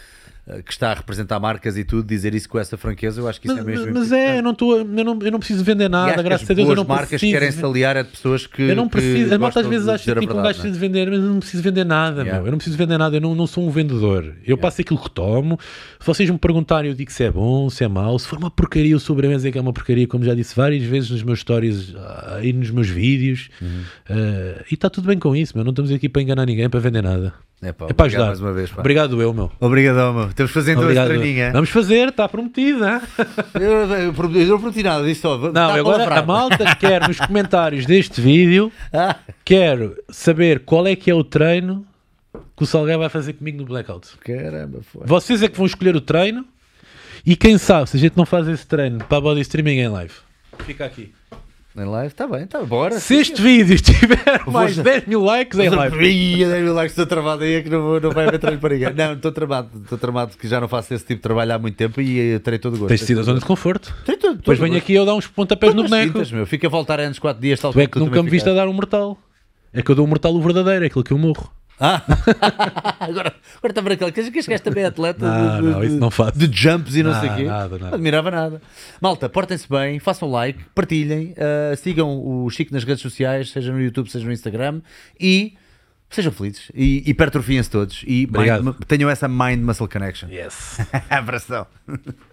que 0.65 0.71
está 0.73 0.91
a 0.91 0.93
representar 0.95 1.39
marcas 1.39 1.77
e 1.77 1.85
tudo 1.85 2.05
dizer 2.05 2.35
isso 2.35 2.49
com 2.49 2.59
essa 2.59 2.75
franqueza. 2.75 3.21
Eu 3.21 3.27
acho 3.29 3.39
que 3.39 3.47
isso 3.47 3.55
Mas, 3.55 3.65
é 3.65 3.69
mesmo. 3.69 3.93
mas 3.93 4.11
é, 4.11 4.39
eu 4.39 4.43
não, 4.43 4.51
estou, 4.51 4.77
eu, 4.77 4.83
não, 4.85 5.17
eu 5.21 5.31
não 5.31 5.39
preciso 5.39 5.63
vender 5.63 5.89
nada, 5.89 6.15
que 6.15 6.23
graças 6.23 6.43
as 6.43 6.51
a 6.51 6.53
Deus 6.53 6.75
não 6.75 6.83
marcas 6.83 7.09
preciso. 7.09 7.31
querem 7.31 7.51
se 7.51 7.63
aliar 7.63 7.95
a 7.95 8.01
de 8.01 8.09
pessoas 8.09 8.45
que. 8.45 8.61
eu 8.61 8.75
não 8.75 8.89
preciso. 8.89 9.29
que 9.29 9.33
A 9.33 9.39
malta 9.39 9.61
às 9.61 9.67
vezes 9.67 9.87
acha 9.87 10.11
a 10.11 10.19
tipo, 10.19 10.33
um 10.33 10.37
gajo 10.37 10.49
é? 10.49 10.53
precisa 10.53 10.73
de 10.73 10.79
vender, 10.79 11.09
mas 11.09 11.19
eu 11.19 11.29
não 11.29 11.39
preciso 11.39 11.63
vender 11.63 11.85
nada, 11.85 12.23
Yeah. 12.23 12.39
meu. 12.39 12.47
Eu 12.47 12.51
não 12.51 12.57
preciso 12.57 12.77
vender 12.77 12.97
nada, 12.97 13.15
eu 13.15 13.21
não, 13.21 13.33
não 13.35 13.47
sou 13.47 13.65
um 13.65 13.69
vendedor. 13.71 14.33
Eu 14.45 14.57
passo 14.57 14.81
aquilo 14.81 14.99
que 14.99 15.09
tomo. 15.09 15.57
Se 15.99 16.05
vocês 16.05 16.29
me 16.29 16.37
perguntarem, 16.37 16.91
eu 16.91 16.95
digo 16.95 17.11
se 17.11 17.23
é 17.23 17.31
bom, 17.31 17.69
se 17.69 17.83
é 17.83 17.87
mau. 17.87 18.19
Se 18.19 18.27
for 18.27 18.37
uma 18.37 18.51
porcaria, 18.51 18.95
o 18.95 18.99
sobremesa 18.99 19.47
é 19.47 19.51
que 19.51 19.57
é 19.57 19.61
uma 19.61 19.71
porcaria, 19.73 20.05
como 20.07 20.23
já 20.25 20.33
disse 20.35 20.55
várias 20.55 20.83
vezes 20.83 21.09
nos 21.09 21.23
meus 21.23 21.39
stories 21.39 21.93
ah, 21.95 22.39
e 22.43 22.51
nos 22.51 22.69
meus 22.69 22.89
vídeos. 22.89 23.49
Uhum. 23.61 23.81
Ah, 24.09 24.63
e 24.69 24.73
está 24.73 24.89
tudo 24.89 25.07
bem 25.07 25.17
com 25.17 25.33
isso, 25.35 25.53
meu. 25.55 25.63
Não 25.63 25.71
estamos 25.71 25.89
aqui 25.91 26.09
para 26.09 26.21
enganar 26.21 26.45
ninguém, 26.45 26.69
para 26.69 26.79
vender 26.81 27.01
nada. 27.01 27.33
É, 27.63 27.69
É 27.69 27.93
para 27.93 28.05
ajudar. 28.05 28.25
mais 28.27 28.39
uma 28.41 28.51
vez. 28.53 28.69
Pá. 28.71 28.79
Obrigado, 28.81 29.21
eu, 29.21 29.33
meu. 29.33 29.51
Obrigadão, 29.59 30.13
meu. 30.13 30.33
Temos 30.33 30.55
então 30.55 30.81
Obrigado. 30.83 31.11
esse 31.11 31.19
treininho. 31.19 31.51
Vamos 31.53 31.69
fazer, 31.69 32.09
está 32.09 32.27
prometido, 32.27 32.85
hein? 32.85 33.01
Eu, 33.55 33.61
eu, 33.61 34.13
eu, 34.13 34.47
não 34.47 34.59
prometi 34.59 34.83
nada, 34.83 35.03
disse 35.05 35.21
só. 35.21 35.37
Não, 35.37 35.51
tá 35.53 35.73
agora 35.73 36.03
a 36.03 36.07
palavrado. 36.23 36.27
malta 36.27 36.75
quer 36.77 37.07
nos 37.07 37.19
comentários 37.19 37.85
deste 37.85 38.19
vídeo, 38.21 38.71
Ah, 38.91 39.15
quero 39.45 39.95
saber 40.09 40.59
qual 40.61 40.85
é 40.87 40.95
que 40.95 41.09
é 41.11 41.13
o 41.15 41.23
treino 41.23 41.85
que 42.57 42.63
o 42.63 42.65
Salgueiro 42.65 42.99
vai 42.99 43.09
fazer 43.09 43.33
comigo 43.33 43.57
no 43.59 43.65
Blackout. 43.65 44.09
caramba, 44.19 44.79
foi. 44.83 45.05
Vocês 45.05 45.41
é 45.43 45.47
que 45.47 45.57
vão 45.57 45.65
escolher 45.65 45.95
o 45.95 46.01
treino 46.01 46.45
e 47.25 47.35
quem 47.35 47.57
sabe 47.57 47.89
se 47.89 47.97
a 47.97 47.99
gente 47.99 48.17
não 48.17 48.25
faz 48.25 48.47
esse 48.47 48.65
treino 48.67 48.99
para 49.05 49.17
a 49.17 49.21
body 49.21 49.41
streaming 49.41 49.79
em 49.79 49.87
live. 49.87 50.13
Fica 50.65 50.85
aqui. 50.85 51.11
Em 51.75 51.85
live, 51.85 52.07
está 52.07 52.27
bem, 52.27 52.43
está 52.43 52.61
bora. 52.61 52.99
Se 52.99 53.15
este 53.15 53.41
vídeo 53.41 53.75
tiver 53.81 54.43
mais 54.45 54.75
já- 54.75 54.83
10 54.83 55.07
mil 55.07 55.23
likes 55.23 55.57
em 55.59 55.69
live. 55.69 56.05
Ia, 56.05 56.47
dei 56.49 56.61
mil 56.61 56.73
likes, 56.73 56.91
estou 56.91 57.07
travado 57.07 57.43
aí, 57.43 57.53
é 57.55 57.61
que 57.63 57.69
não, 57.69 57.81
vou- 57.81 57.99
não 57.99 58.11
vai 58.11 58.27
haver 58.27 58.39
treino 58.39 58.59
para 58.59 58.75
ninguém. 58.75 58.93
Não, 58.93 59.13
estou 59.13 59.31
tramado, 59.31 59.69
estou 59.81 59.97
tramado 59.97 60.37
que 60.37 60.47
já 60.47 60.61
não 60.61 60.67
faço 60.67 60.93
esse 60.93 61.03
tipo 61.03 61.15
de 61.17 61.21
trabalho 61.23 61.51
há 61.53 61.57
muito 61.57 61.75
tempo 61.75 61.99
e 61.99 62.33
eu 62.33 62.39
terei 62.39 62.59
todo 62.59 62.75
o 62.75 62.77
gosto. 62.77 62.89
Tens 62.89 63.01
sido 63.01 63.21
a 63.21 63.23
zona 63.23 63.39
de 63.39 63.45
conforto. 63.45 63.91
Tenho 64.05 64.19
todo, 64.19 64.35
Depois 64.37 64.59
venho 64.59 64.77
aqui 64.77 64.93
eu 64.93 65.03
dar 65.03 65.15
uns 65.15 65.25
pontapés 65.25 65.73
no 65.73 65.83
boneco. 65.83 66.19
meu. 66.31 66.45
Fica 66.45 66.67
a 66.67 66.69
voltar 66.69 66.99
antes 66.99 67.17
4 67.17 67.41
dias, 67.41 67.59
tal 67.59 67.73
Tu 67.73 67.79
é 67.79 67.87
que 67.87 67.97
nunca 67.97 68.21
me 68.21 68.29
viste 68.29 68.47
a 68.47 68.53
dar 68.53 68.67
um 68.67 68.73
mortal. 68.73 69.17
É 69.73 69.81
que 69.81 69.89
eu 69.89 69.95
dou 69.95 70.05
um 70.05 70.09
mortal 70.09 70.35
o 70.35 70.41
verdadeiro, 70.41 70.83
é 70.83 70.87
aquilo 70.87 71.03
que 71.03 71.11
eu 71.11 71.17
morro. 71.17 71.51
Ah, 71.85 72.01
agora, 73.01 73.33
agora 73.57 73.71
está 73.71 73.81
para 73.81 73.93
aquele 73.95 74.11
que 74.31 74.39
este 74.39 74.49
gajo 74.49 74.63
também 74.63 74.83
é 74.85 74.87
atleta 74.87 75.25
Não, 75.27 75.61
de, 75.61 75.67
não, 75.67 75.83
isso 75.83 75.97
não 75.97 76.09
faço. 76.09 76.37
de 76.39 76.49
jumps 76.57 76.95
e 76.95 77.03
não 77.03 77.19
sei 77.19 77.29
o 77.29 77.35
quê. 77.35 77.43
nada, 77.43 77.69
nada. 77.77 77.87
Não 77.89 77.93
admirava 77.95 78.31
nada. 78.31 78.61
Malta, 79.01 79.27
portem-se 79.27 79.67
bem, 79.69 79.99
façam 79.99 80.31
like, 80.31 80.63
partilhem, 80.73 81.35
ah, 81.37 81.75
sigam 81.75 82.09
o 82.25 82.49
Chico 82.49 82.73
nas 82.73 82.83
redes 82.85 83.01
sociais, 83.01 83.51
seja 83.51 83.71
no 83.73 83.81
YouTube, 83.81 84.09
seja 84.09 84.25
no 84.25 84.31
Instagram 84.31 84.81
e 85.19 85.55
sejam 86.09 86.31
felizes 86.31 86.71
e 86.75 87.03
hipertrofiem-se 87.09 87.69
todos 87.69 88.03
e 88.07 88.27
mind- 88.31 88.75
tenham 88.87 89.09
essa 89.09 89.27
mind 89.27 89.61
muscle 89.63 89.87
connection. 89.87 90.29
Yes. 90.29 90.77
Abração. 91.09 91.67